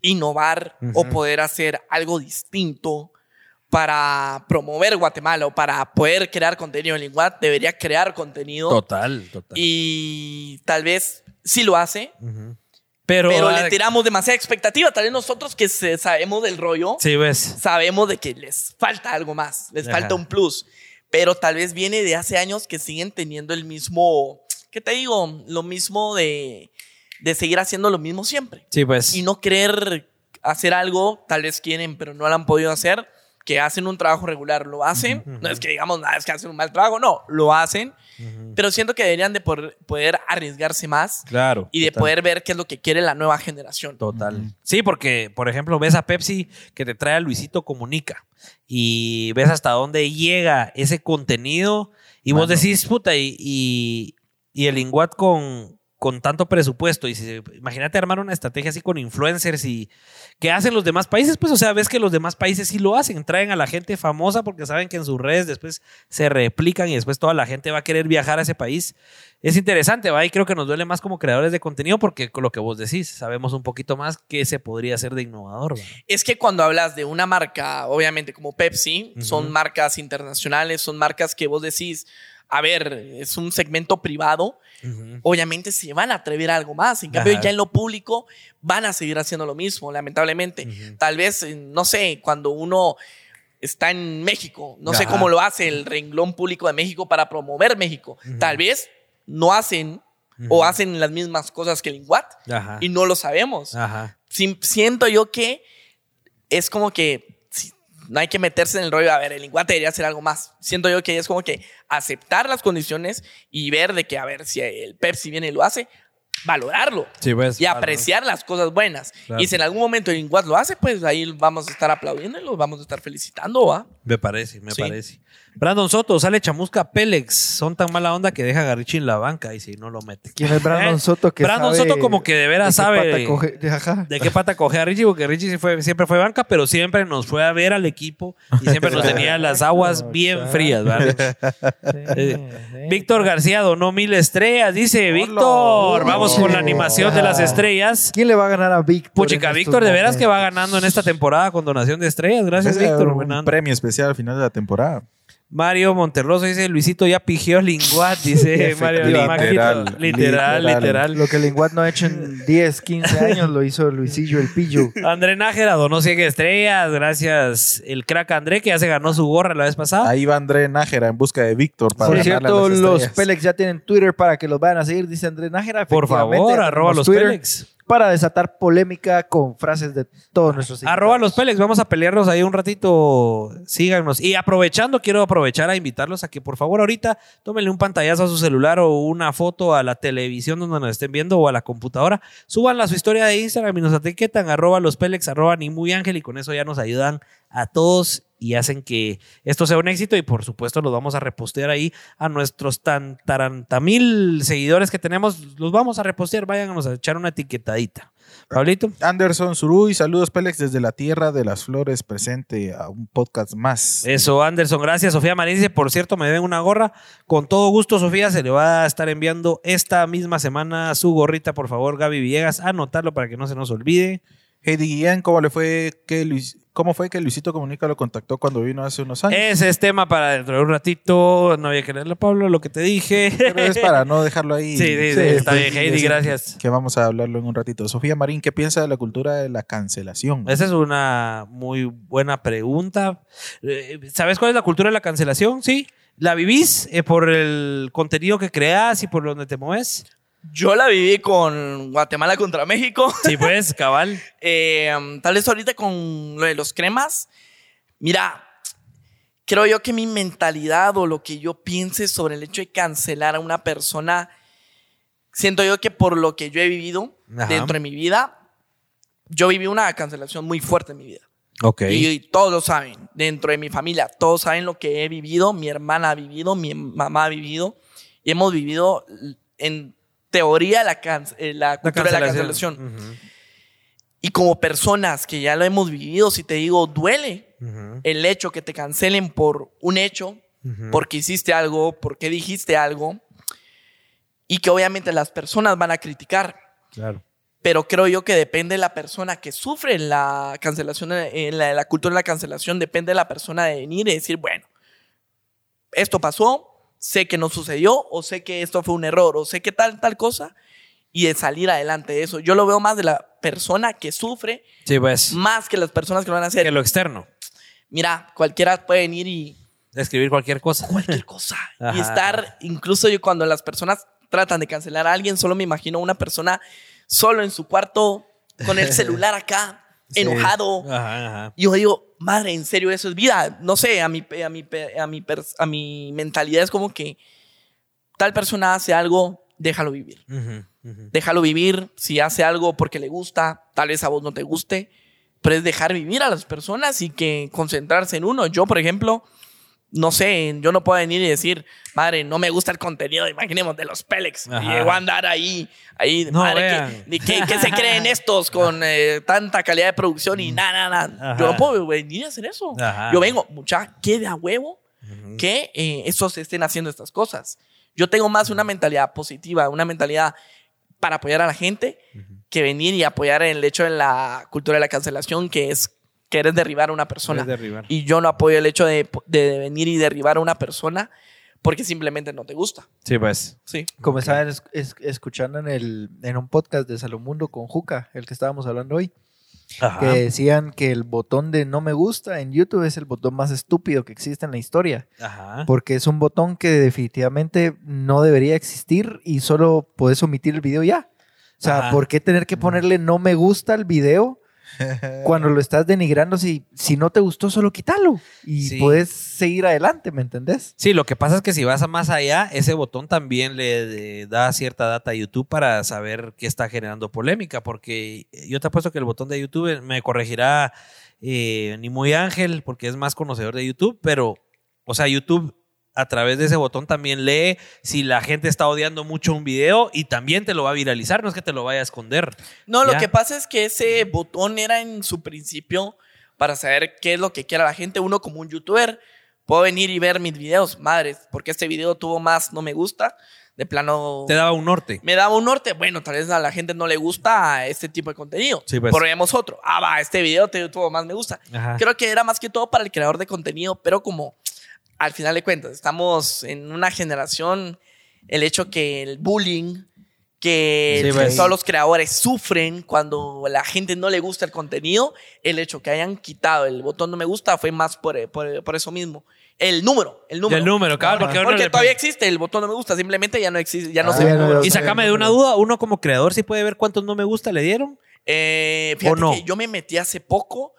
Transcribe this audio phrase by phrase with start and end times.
[0.00, 1.10] innovar o Ujú.
[1.10, 3.10] poder hacer algo distinto
[3.70, 7.40] para promover Guatemala o para poder crear contenido en Linguat.
[7.40, 8.68] Debería crear contenido.
[8.68, 9.58] Total, total.
[9.58, 12.56] Y tal vez sí lo hace, Ujú.
[13.06, 14.90] Pero, pero ah, le tiramos demasiada expectativa.
[14.90, 17.38] Tal vez nosotros que sabemos del rollo, Sí, ves.
[17.38, 19.98] sabemos de que les falta algo más, les Ajá.
[20.00, 20.66] falta un plus.
[21.08, 24.40] Pero tal vez viene de hace años que siguen teniendo el mismo,
[24.76, 25.42] ¿qué te digo?
[25.48, 26.70] Lo mismo de,
[27.22, 28.66] de seguir haciendo lo mismo siempre.
[28.70, 29.14] Sí, pues.
[29.14, 30.06] Y no querer
[30.42, 33.08] hacer algo, tal vez quieren, pero no lo han podido hacer,
[33.46, 35.22] que hacen un trabajo regular, lo hacen.
[35.24, 37.94] No es que digamos, nada, es que hacen un mal trabajo, no, lo hacen.
[38.54, 41.70] Pero siento que deberían de por- poder arriesgarse más Claro.
[41.72, 42.00] y de total.
[42.00, 43.96] poder ver qué es lo que quiere la nueva generación.
[43.96, 44.54] Total.
[44.62, 48.26] Sí, porque, por ejemplo, ves a Pepsi que te trae a Luisito Comunica
[48.66, 54.15] y ves hasta dónde llega ese contenido y vos decís, puta, y, y,
[54.56, 57.08] y el Inguat con, con tanto presupuesto.
[57.08, 59.90] Y si- imagínate armar una estrategia así con influencers y
[60.38, 62.96] que hacen los demás países, pues, o sea, ves que los demás países sí lo
[62.96, 66.88] hacen, traen a la gente famosa porque saben que en sus redes después se replican
[66.88, 68.94] y después toda la gente va a querer viajar a ese país.
[69.42, 70.24] Es interesante, ¿va?
[70.24, 72.78] Y creo que nos duele más como creadores de contenido porque con lo que vos
[72.78, 75.82] decís, sabemos un poquito más qué se podría hacer de innovador, ¿va?
[76.06, 81.34] Es que cuando hablas de una marca, obviamente como Pepsi, son marcas internacionales, son marcas
[81.34, 82.06] que vos decís,
[82.48, 84.58] a ver, es un segmento privado,
[85.22, 87.02] obviamente se van a atrever a algo más.
[87.02, 87.42] En cambio, Ajá.
[87.42, 88.26] ya en lo público
[88.60, 90.68] van a seguir haciendo lo mismo, lamentablemente.
[90.98, 92.96] Tal vez, eh, no sé, cuando uno
[93.60, 97.76] está en México, no sé cómo lo hace el renglón público de México para promover
[97.76, 98.16] México.
[98.38, 98.88] Tal vez
[99.26, 100.00] no hacen
[100.50, 102.26] o hacen las mismas cosas que el Inguat
[102.80, 103.74] y no lo sabemos.
[103.74, 104.18] Ajá.
[104.28, 105.64] Si- siento yo que
[106.50, 107.35] es como que
[108.08, 110.54] no hay que meterse en el rollo, a ver, el linguate debería hacer algo más.
[110.60, 114.46] Siento yo que es como que aceptar las condiciones y ver de que, a ver,
[114.46, 115.88] si el Pepsi viene y lo hace,
[116.44, 117.60] valorarlo Sí, pues.
[117.60, 119.12] y apreciar las cosas buenas.
[119.26, 119.42] Claro.
[119.42, 122.40] Y si en algún momento el Linguat lo hace, pues ahí vamos a estar aplaudiendo
[122.40, 123.86] y lo vamos a estar felicitando, ¿va?
[124.04, 124.82] Me parece, me Sí.
[124.82, 125.20] parece.
[125.58, 127.34] Brandon Soto, sale chamusca Pélex.
[127.34, 130.02] Son tan mala onda que deja a Garrichi en la banca y si no lo
[130.02, 130.30] mete.
[130.34, 131.32] ¿Quién es Brandon Eh, Soto?
[131.32, 134.30] Que Brandon sabe Soto como que de veras qué sabe pata coge- de- de qué
[134.30, 137.52] pata coge a Richie, porque Richie fue, siempre fue banca, pero siempre nos fue a
[137.52, 140.84] ver al equipo y siempre nos tenía las aguas bien frías.
[140.84, 141.36] ¿verdad?
[142.16, 146.04] Eh, Víctor García donó mil estrellas, dice Víctor.
[146.04, 148.10] Vamos con la animación de las estrellas.
[148.12, 149.12] ¿Quién le va a ganar a Víctor?
[149.14, 152.44] Puchica, Víctor, de veras que va ganando en esta temporada con donación de estrellas.
[152.46, 153.08] Gracias, Víctor.
[153.08, 155.02] un premio especial al final de la temporada.
[155.48, 159.04] Mario Monterroso dice, Luisito ya pigió linguat, dice Mario.
[159.06, 160.82] Literal, Literal, literal, literal.
[160.82, 161.14] literal.
[161.14, 164.90] Lo que Linguat no ha hecho en 10, 15 años lo hizo Luisillo el Pillo.
[165.04, 169.54] André Nájera donó 100 estrellas, gracias el crack André que ya se ganó su gorra
[169.54, 170.08] la vez pasada.
[170.10, 173.08] Ahí va André Nájera en busca de Víctor para Por cierto, las los.
[173.10, 175.86] Pelex ya tienen Twitter para que los vayan a seguir, dice Andrés Nájera.
[175.86, 177.75] Por favor, arroba los Twitter Pélex.
[177.86, 181.34] Para desatar polémica con frases de todos nuestros Arroba los invitados.
[181.36, 184.20] Pélex, vamos a pelearnos ahí un ratito, síganos.
[184.20, 188.28] Y aprovechando, quiero aprovechar a invitarlos a que por favor ahorita tómenle un pantallazo a
[188.28, 191.62] su celular o una foto a la televisión donde nos estén viendo o a la
[191.62, 192.20] computadora.
[192.46, 195.92] Súbanla a su historia de Instagram y nos etiquetan arroba los Pélex, arroba ni muy
[195.92, 197.20] ángel y con eso ya nos ayudan
[197.50, 201.20] a todos y hacen que esto sea un éxito y por supuesto los vamos a
[201.20, 206.86] repostear ahí a nuestros tan taranta mil seguidores que tenemos, los vamos a repostear, váyanos
[206.86, 208.12] a echar una etiquetadita.
[208.48, 208.90] Pablito.
[209.00, 214.04] Anderson Suruy, saludos Pélex desde la Tierra de las Flores, presente a un podcast más.
[214.04, 215.12] Eso, Anderson, gracias.
[215.12, 216.92] Sofía Marín dice, por cierto, me deben una gorra.
[217.26, 221.54] Con todo gusto, Sofía, se le va a estar enviando esta misma semana su gorrita,
[221.54, 224.22] por favor, Gaby Villegas, anotarlo para que no se nos olvide.
[224.62, 228.60] Heidi Guillén, ¿cómo le fue que Luis, cómo fue que Luisito Comunica lo contactó cuando
[228.60, 229.40] vino hace unos años?
[229.40, 231.56] Ese es tema para dentro de un ratito.
[231.58, 233.32] No había que leerlo, Pablo, lo que te dije.
[233.38, 234.76] Pero es para no dejarlo ahí.
[234.76, 236.58] Sí, sí, sí, está bien, Heidi, gracias.
[236.60, 237.88] Que vamos a hablarlo en un ratito.
[237.88, 240.44] Sofía Marín, ¿qué piensa de la cultura de la cancelación?
[240.48, 243.22] Esa es una muy buena pregunta.
[243.62, 245.62] Eh, ¿Sabes cuál es la cultura de la cancelación?
[245.62, 245.86] Sí.
[246.18, 250.04] ¿La vivís eh, por el contenido que creas y por donde te mueves?
[250.52, 253.12] Yo la viví con Guatemala contra México.
[253.24, 254.20] Sí, pues, cabal.
[254.40, 254.92] Eh,
[255.22, 257.28] tal vez ahorita con lo de los cremas.
[257.98, 258.46] Mira,
[259.44, 263.36] creo yo que mi mentalidad o lo que yo piense sobre el hecho de cancelar
[263.36, 264.28] a una persona,
[265.32, 267.46] siento yo que por lo que yo he vivido Ajá.
[267.46, 268.50] dentro de mi vida,
[269.28, 271.20] yo viví una cancelación muy fuerte en mi vida.
[271.62, 271.82] Ok.
[271.82, 275.52] Y, y todos lo saben, dentro de mi familia, todos saben lo que he vivido,
[275.52, 277.78] mi hermana ha vivido, mi mamá ha vivido,
[278.22, 279.06] y hemos vivido
[279.56, 279.95] en
[280.38, 282.74] teoría la, can- eh, la cultura de la cancelación.
[282.74, 283.14] Ujú,
[284.20, 288.50] Y como personas que ya lo hemos vivido, si te digo, duele ujú, el hecho
[288.50, 290.90] que te cancelen por un hecho, ujú.
[290.90, 293.18] porque hiciste algo, porque dijiste algo,
[294.48, 296.56] y que obviamente las personas van a criticar.
[296.92, 297.22] Claro.
[297.62, 301.84] Pero creo yo que depende de la persona que sufre la cancelación, en la, la
[301.86, 304.66] cultura de la cancelación, depende de la persona de venir y decir, bueno,
[305.92, 309.60] esto pasó, sé que no sucedió, o sé que esto fue un error, o sé
[309.62, 310.54] que tal, tal cosa,
[311.12, 312.40] y de salir adelante de eso.
[312.40, 315.32] Yo lo veo más de la persona que sufre, Sí, pues.
[315.32, 316.64] más que las personas que lo van a hacer.
[316.64, 317.26] Que lo externo.
[317.88, 319.56] Mira, cualquiera puede venir y
[319.94, 320.86] Escribir cualquier cosa.
[320.88, 321.56] cualquier cosa.
[321.94, 326.00] Y estar, incluso yo cuando las personas tratan de cancelar a alguien, solo me imagino
[326.00, 326.60] una persona
[327.06, 328.26] solo en su cuarto,
[328.66, 330.82] con el celular acá, enojado.
[330.90, 331.52] Ajá, ajá.
[331.56, 333.58] Y yo digo, madre, en serio, eso es vida.
[333.62, 334.64] No sé, a mi, a mi,
[334.98, 335.24] a mi,
[335.58, 337.18] a mi mentalidad es como que
[338.16, 340.24] tal persona hace algo, déjalo vivir.
[340.82, 341.90] Déjalo vivir.
[341.96, 344.90] Si hace algo porque le gusta, tal vez a vos no te guste,
[345.42, 348.46] pero es dejar vivir a las personas y que concentrarse en uno.
[348.46, 349.24] Yo, por ejemplo,
[349.96, 353.76] no sé, yo no puedo venir y decir, madre, no me gusta el contenido, imaginemos,
[353.76, 354.46] de los Pélex.
[354.46, 354.74] Y Ajá.
[354.74, 355.68] llego a andar ahí,
[355.98, 360.38] ahí, No, madre, que, ¿qué, qué se creen estos con eh, tanta calidad de producción
[360.40, 361.32] y nada, nada?
[361.32, 361.40] Ajá.
[361.40, 362.74] Yo no puedo venir a hacer eso.
[362.78, 363.10] Ajá.
[363.12, 365.36] Yo vengo, mucha, quede a huevo Ujú.
[365.36, 367.58] que eh, estos estén haciendo estas cosas.
[367.94, 370.34] Yo tengo más una mentalidad positiva, una mentalidad
[371.00, 371.98] para apoyar a la gente,
[372.50, 375.95] que venir y apoyar el hecho de la cultura de la cancelación, que es
[376.28, 377.44] querer derribar a una persona.
[377.44, 377.84] Derribar.
[377.88, 381.10] Y yo no apoyo el hecho de, de venir y derribar a una persona
[381.62, 382.86] porque simplemente no te gusta.
[383.04, 383.58] Sí, pues.
[383.64, 383.86] Sí.
[384.00, 388.24] Como estaban es- es- escuchando en, el, en un podcast de Salomundo con Juca, el
[388.26, 389.10] que estábamos hablando hoy,
[389.80, 389.98] Ajá.
[389.98, 393.50] que decían que el botón de no me gusta en YouTube es el botón más
[393.50, 395.64] estúpido que existe en la historia, Ajá.
[395.66, 400.84] porque es un botón que definitivamente no debería existir y solo puedes omitir el video
[400.84, 401.08] ya.
[401.58, 401.90] O sea, Ajá.
[401.90, 404.40] ¿por qué tener que ponerle no me gusta al video
[405.24, 408.20] cuando lo estás denigrando, si, si no te gustó, solo quítalo.
[408.44, 408.78] Y Sí.
[408.78, 410.74] puedes seguir adelante, ¿me entendés?
[410.76, 414.26] Sí, lo que pasa es que si vas a más allá, ese botón también le
[414.26, 418.92] da cierta data a YouTube para saber qué está generando polémica, porque yo te apuesto
[418.92, 420.72] que el botón de YouTube me corregirá
[421.20, 424.34] eh, ni muy ángel, porque es más conocedor de YouTube, pero,
[424.84, 425.54] o sea, YouTube
[425.96, 429.90] a través de ese botón también lee si la gente está odiando mucho un video
[429.92, 432.36] y también te lo va a viralizar, no es que te lo vaya a esconder.
[432.66, 435.96] No, lo que pasa es que ese botón era en su principio
[436.36, 437.98] para saber qué es lo que quiere la gente.
[437.98, 439.00] Uno como un youtuber
[439.46, 443.16] puedo venir y ver mis videos, madres, porque este video tuvo más no me gusta.
[443.56, 445.00] De plano Te daba un norte.
[445.02, 445.72] me daba un norte.
[445.72, 448.62] Bueno, tal vez a la gente no le gusta este tipo de contenido.
[448.66, 448.94] Sí, pues.
[448.94, 449.58] Probemos otro.
[449.64, 451.40] Ah, va, este video te- tuvo más me gusta.
[451.54, 451.76] Ajá.
[451.78, 454.36] Creo que era más que todo para el creador de contenido, pero como
[454.98, 457.78] al final de cuentas estamos en una generación,
[458.28, 459.84] el hecho que el bullying,
[460.40, 461.36] que Sí, el- pues.
[461.36, 465.90] todos los creadores sufren cuando la gente no le gusta el contenido, el hecho que
[465.90, 469.24] hayan quitado el botón no me gusta fue más por, por, por eso mismo.
[469.58, 470.58] El número, el número.
[470.58, 473.50] El número, cabal, porque Porque le- todavía existe el botón no me gusta, simplemente ya
[473.50, 476.34] no existe, ya no Ah, se no Y sacame de una duda, uno como creador
[476.34, 477.98] sí puede ver cuántos no me gusta le dieron.
[478.26, 479.32] Eh, fíjate no?
[479.32, 480.74] que yo me metí hace poco.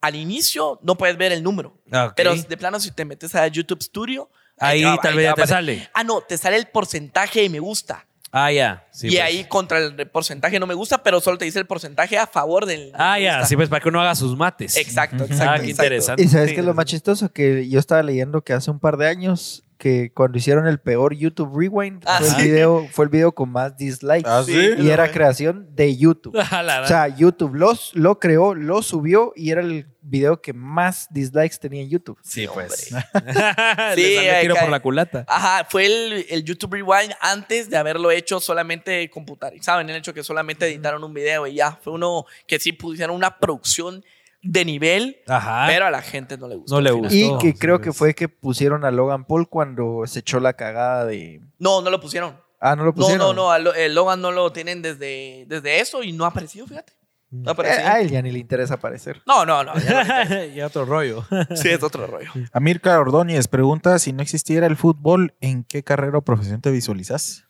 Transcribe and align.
Al 0.00 0.14
inicio 0.14 0.78
no 0.82 0.96
puedes 0.96 1.16
ver 1.16 1.32
el 1.32 1.42
número. 1.42 1.76
Ah. 1.90 2.12
Pero 2.16 2.34
de 2.34 2.56
plano, 2.56 2.78
si 2.80 2.90
te 2.90 3.04
metes 3.04 3.34
a 3.34 3.46
YouTube 3.48 3.82
Studio. 3.82 4.30
Ahí 4.60 4.82
va- 4.82 4.98
tal 5.00 5.14
vez 5.14 5.24
ya 5.24 5.34
te 5.34 5.46
sale. 5.46 5.88
Ah, 5.94 6.02
no, 6.04 6.20
te 6.20 6.36
sale 6.36 6.56
el 6.56 6.66
porcentaje 6.66 7.42
de 7.42 7.48
me 7.48 7.60
gusta. 7.60 8.04
Ah, 8.30 8.52
ya. 8.52 8.86
Sí, 8.90 9.06
y 9.06 9.10
pues. 9.12 9.22
ahí 9.22 9.44
contra 9.44 9.78
el 9.78 10.08
porcentaje 10.10 10.60
no 10.60 10.66
me 10.66 10.74
gusta, 10.74 11.02
pero 11.02 11.20
solo 11.20 11.38
te 11.38 11.44
dice 11.46 11.58
el 11.60 11.66
porcentaje 11.66 12.18
a 12.18 12.26
favor 12.26 12.66
del. 12.66 12.92
Ah, 12.94 13.18
ya. 13.18 13.46
Sí, 13.46 13.56
pues 13.56 13.68
para 13.68 13.80
que 13.82 13.88
uno 13.88 14.00
haga 14.00 14.14
sus 14.14 14.36
mates. 14.36 14.76
Exacto, 14.76 15.24
exacto. 15.24 15.44
Ah, 15.44 15.54
qué 15.58 15.70
exacto. 15.70 15.84
interesante. 15.84 16.22
Y 16.24 16.28
sabes 16.28 16.48
Sí, 16.50 16.54
qué 16.54 16.60
es 16.60 16.66
lo 16.66 16.74
más 16.74 16.84
chistoso, 16.86 17.32
que 17.32 17.68
yo 17.68 17.78
estaba 17.78 18.02
leyendo 18.02 18.42
que 18.42 18.52
hace 18.52 18.70
un 18.70 18.80
par 18.80 18.96
de 18.98 19.08
años 19.08 19.62
que 19.78 20.12
cuando 20.12 20.36
hicieron 20.38 20.66
el 20.66 20.80
peor 20.80 21.14
YouTube 21.14 21.56
Rewind 21.56 22.02
Ah, 22.04 22.18
fue, 22.18 22.26
el 22.28 22.34
sí. 22.34 22.42
video, 22.42 22.88
fue 22.90 23.04
el 23.04 23.10
video 23.10 23.32
con 23.32 23.50
más 23.50 23.76
dislikes. 23.76 24.28
¿Ah, 24.28 24.42
sí? 24.44 24.70
Y 24.76 24.90
era 24.90 25.10
creación 25.12 25.68
de 25.74 25.96
YouTube. 25.96 26.34
La- 26.64 26.82
O 26.82 26.86
sea, 26.86 27.06
YouTube 27.08 27.54
los, 27.54 27.94
lo 27.94 28.18
creó, 28.18 28.54
lo 28.54 28.82
subió 28.82 29.32
y 29.36 29.50
era 29.50 29.60
el 29.60 29.86
video 30.02 30.40
que 30.40 30.52
más 30.52 31.06
dislikes 31.10 31.58
tenía 31.60 31.82
en 31.82 31.90
YouTube. 31.90 32.18
sí, 32.22 32.46
pues. 32.52 32.90
Le 32.90 32.98
Sí, 33.94 34.16
tiro 34.40 34.56
por 34.56 34.68
la 34.68 34.80
culata. 34.80 35.24
Ajá, 35.28 35.66
fue 35.70 35.86
el, 35.86 36.26
el 36.28 36.44
YouTube 36.44 36.74
Rewind 36.74 37.12
antes 37.20 37.70
de 37.70 37.76
haberlo 37.76 38.10
hecho 38.10 38.40
solamente 38.40 39.08
computarizado. 39.10 39.80
En 39.80 39.90
el 39.90 39.96
hecho 39.96 40.12
que 40.12 40.24
solamente 40.24 40.66
editaron 40.66 41.04
un 41.04 41.14
video 41.14 41.46
y 41.46 41.54
ya. 41.54 41.78
Fue 41.82 41.92
uno 41.92 42.24
que 42.46 42.58
sí 42.58 42.72
pusieron 42.72 43.14
una 43.14 43.38
producción 43.38 44.04
de 44.50 44.64
nivel, 44.64 45.18
Ajá. 45.26 45.64
pero 45.66 45.84
a 45.86 45.90
la 45.90 46.00
gente 46.00 46.38
no 46.38 46.48
le. 46.48 46.56
No 46.56 46.62
gustó. 46.96 47.08
Y 47.14 47.36
que 47.38 47.54
creo 47.54 47.80
que 47.80 47.92
fue 47.92 48.14
que 48.14 48.28
pusieron 48.28 48.84
a 48.84 48.90
Logan 48.90 49.24
Paul 49.26 49.48
cuando 49.48 50.02
se 50.06 50.20
echó 50.20 50.40
la 50.40 50.54
cagada 50.54 51.04
de... 51.04 51.42
No, 51.58 51.82
no 51.82 51.90
lo 51.90 52.00
pusieron. 52.00 52.40
Ah, 52.60 52.74
no 52.74 52.84
lo 52.84 52.90
No, 52.90 52.94
pusieron. 52.94 53.18
no, 53.18 53.32
no. 53.34 53.50
a 53.52 53.58
Lo- 53.58 53.74
El 53.74 53.94
Logan 53.94 54.20
no 54.22 54.32
lo 54.32 54.50
tienen 54.52 54.80
desde, 54.82 55.44
desde 55.48 55.80
eso 55.80 56.02
y 56.02 56.12
no 56.12 56.24
ha 56.24 56.28
aparecido, 56.28 56.66
fíjate. 56.66 56.94
No 57.30 57.50
ha 57.50 57.52
Eh, 57.52 57.52
aparecido. 57.52 57.88
a 57.88 58.00
él 58.00 58.10
ya 58.10 58.22
ni 58.22 58.32
le 58.32 58.38
interesa 58.38 58.74
aparecer. 58.74 59.20
No, 59.26 59.44
no, 59.44 59.62
no. 59.62 59.74
no 59.74 59.80
ya 60.54 60.66
otro 60.66 60.86
rollo. 60.86 61.26
sí, 61.54 61.68
es 61.68 61.82
otro 61.82 62.06
rollo. 62.06 62.30
Amílcar 62.52 62.98
Ordóñez 63.00 63.48
pregunta 63.48 63.98
si 63.98 64.14
no 64.14 64.22
existiera 64.22 64.66
el 64.66 64.76
fútbol, 64.78 65.34
¿en 65.42 65.62
qué 65.64 65.82
carrera 65.84 66.16
o 66.18 66.22
profesión 66.22 66.62
te 66.62 66.70
visualizas? 66.70 67.44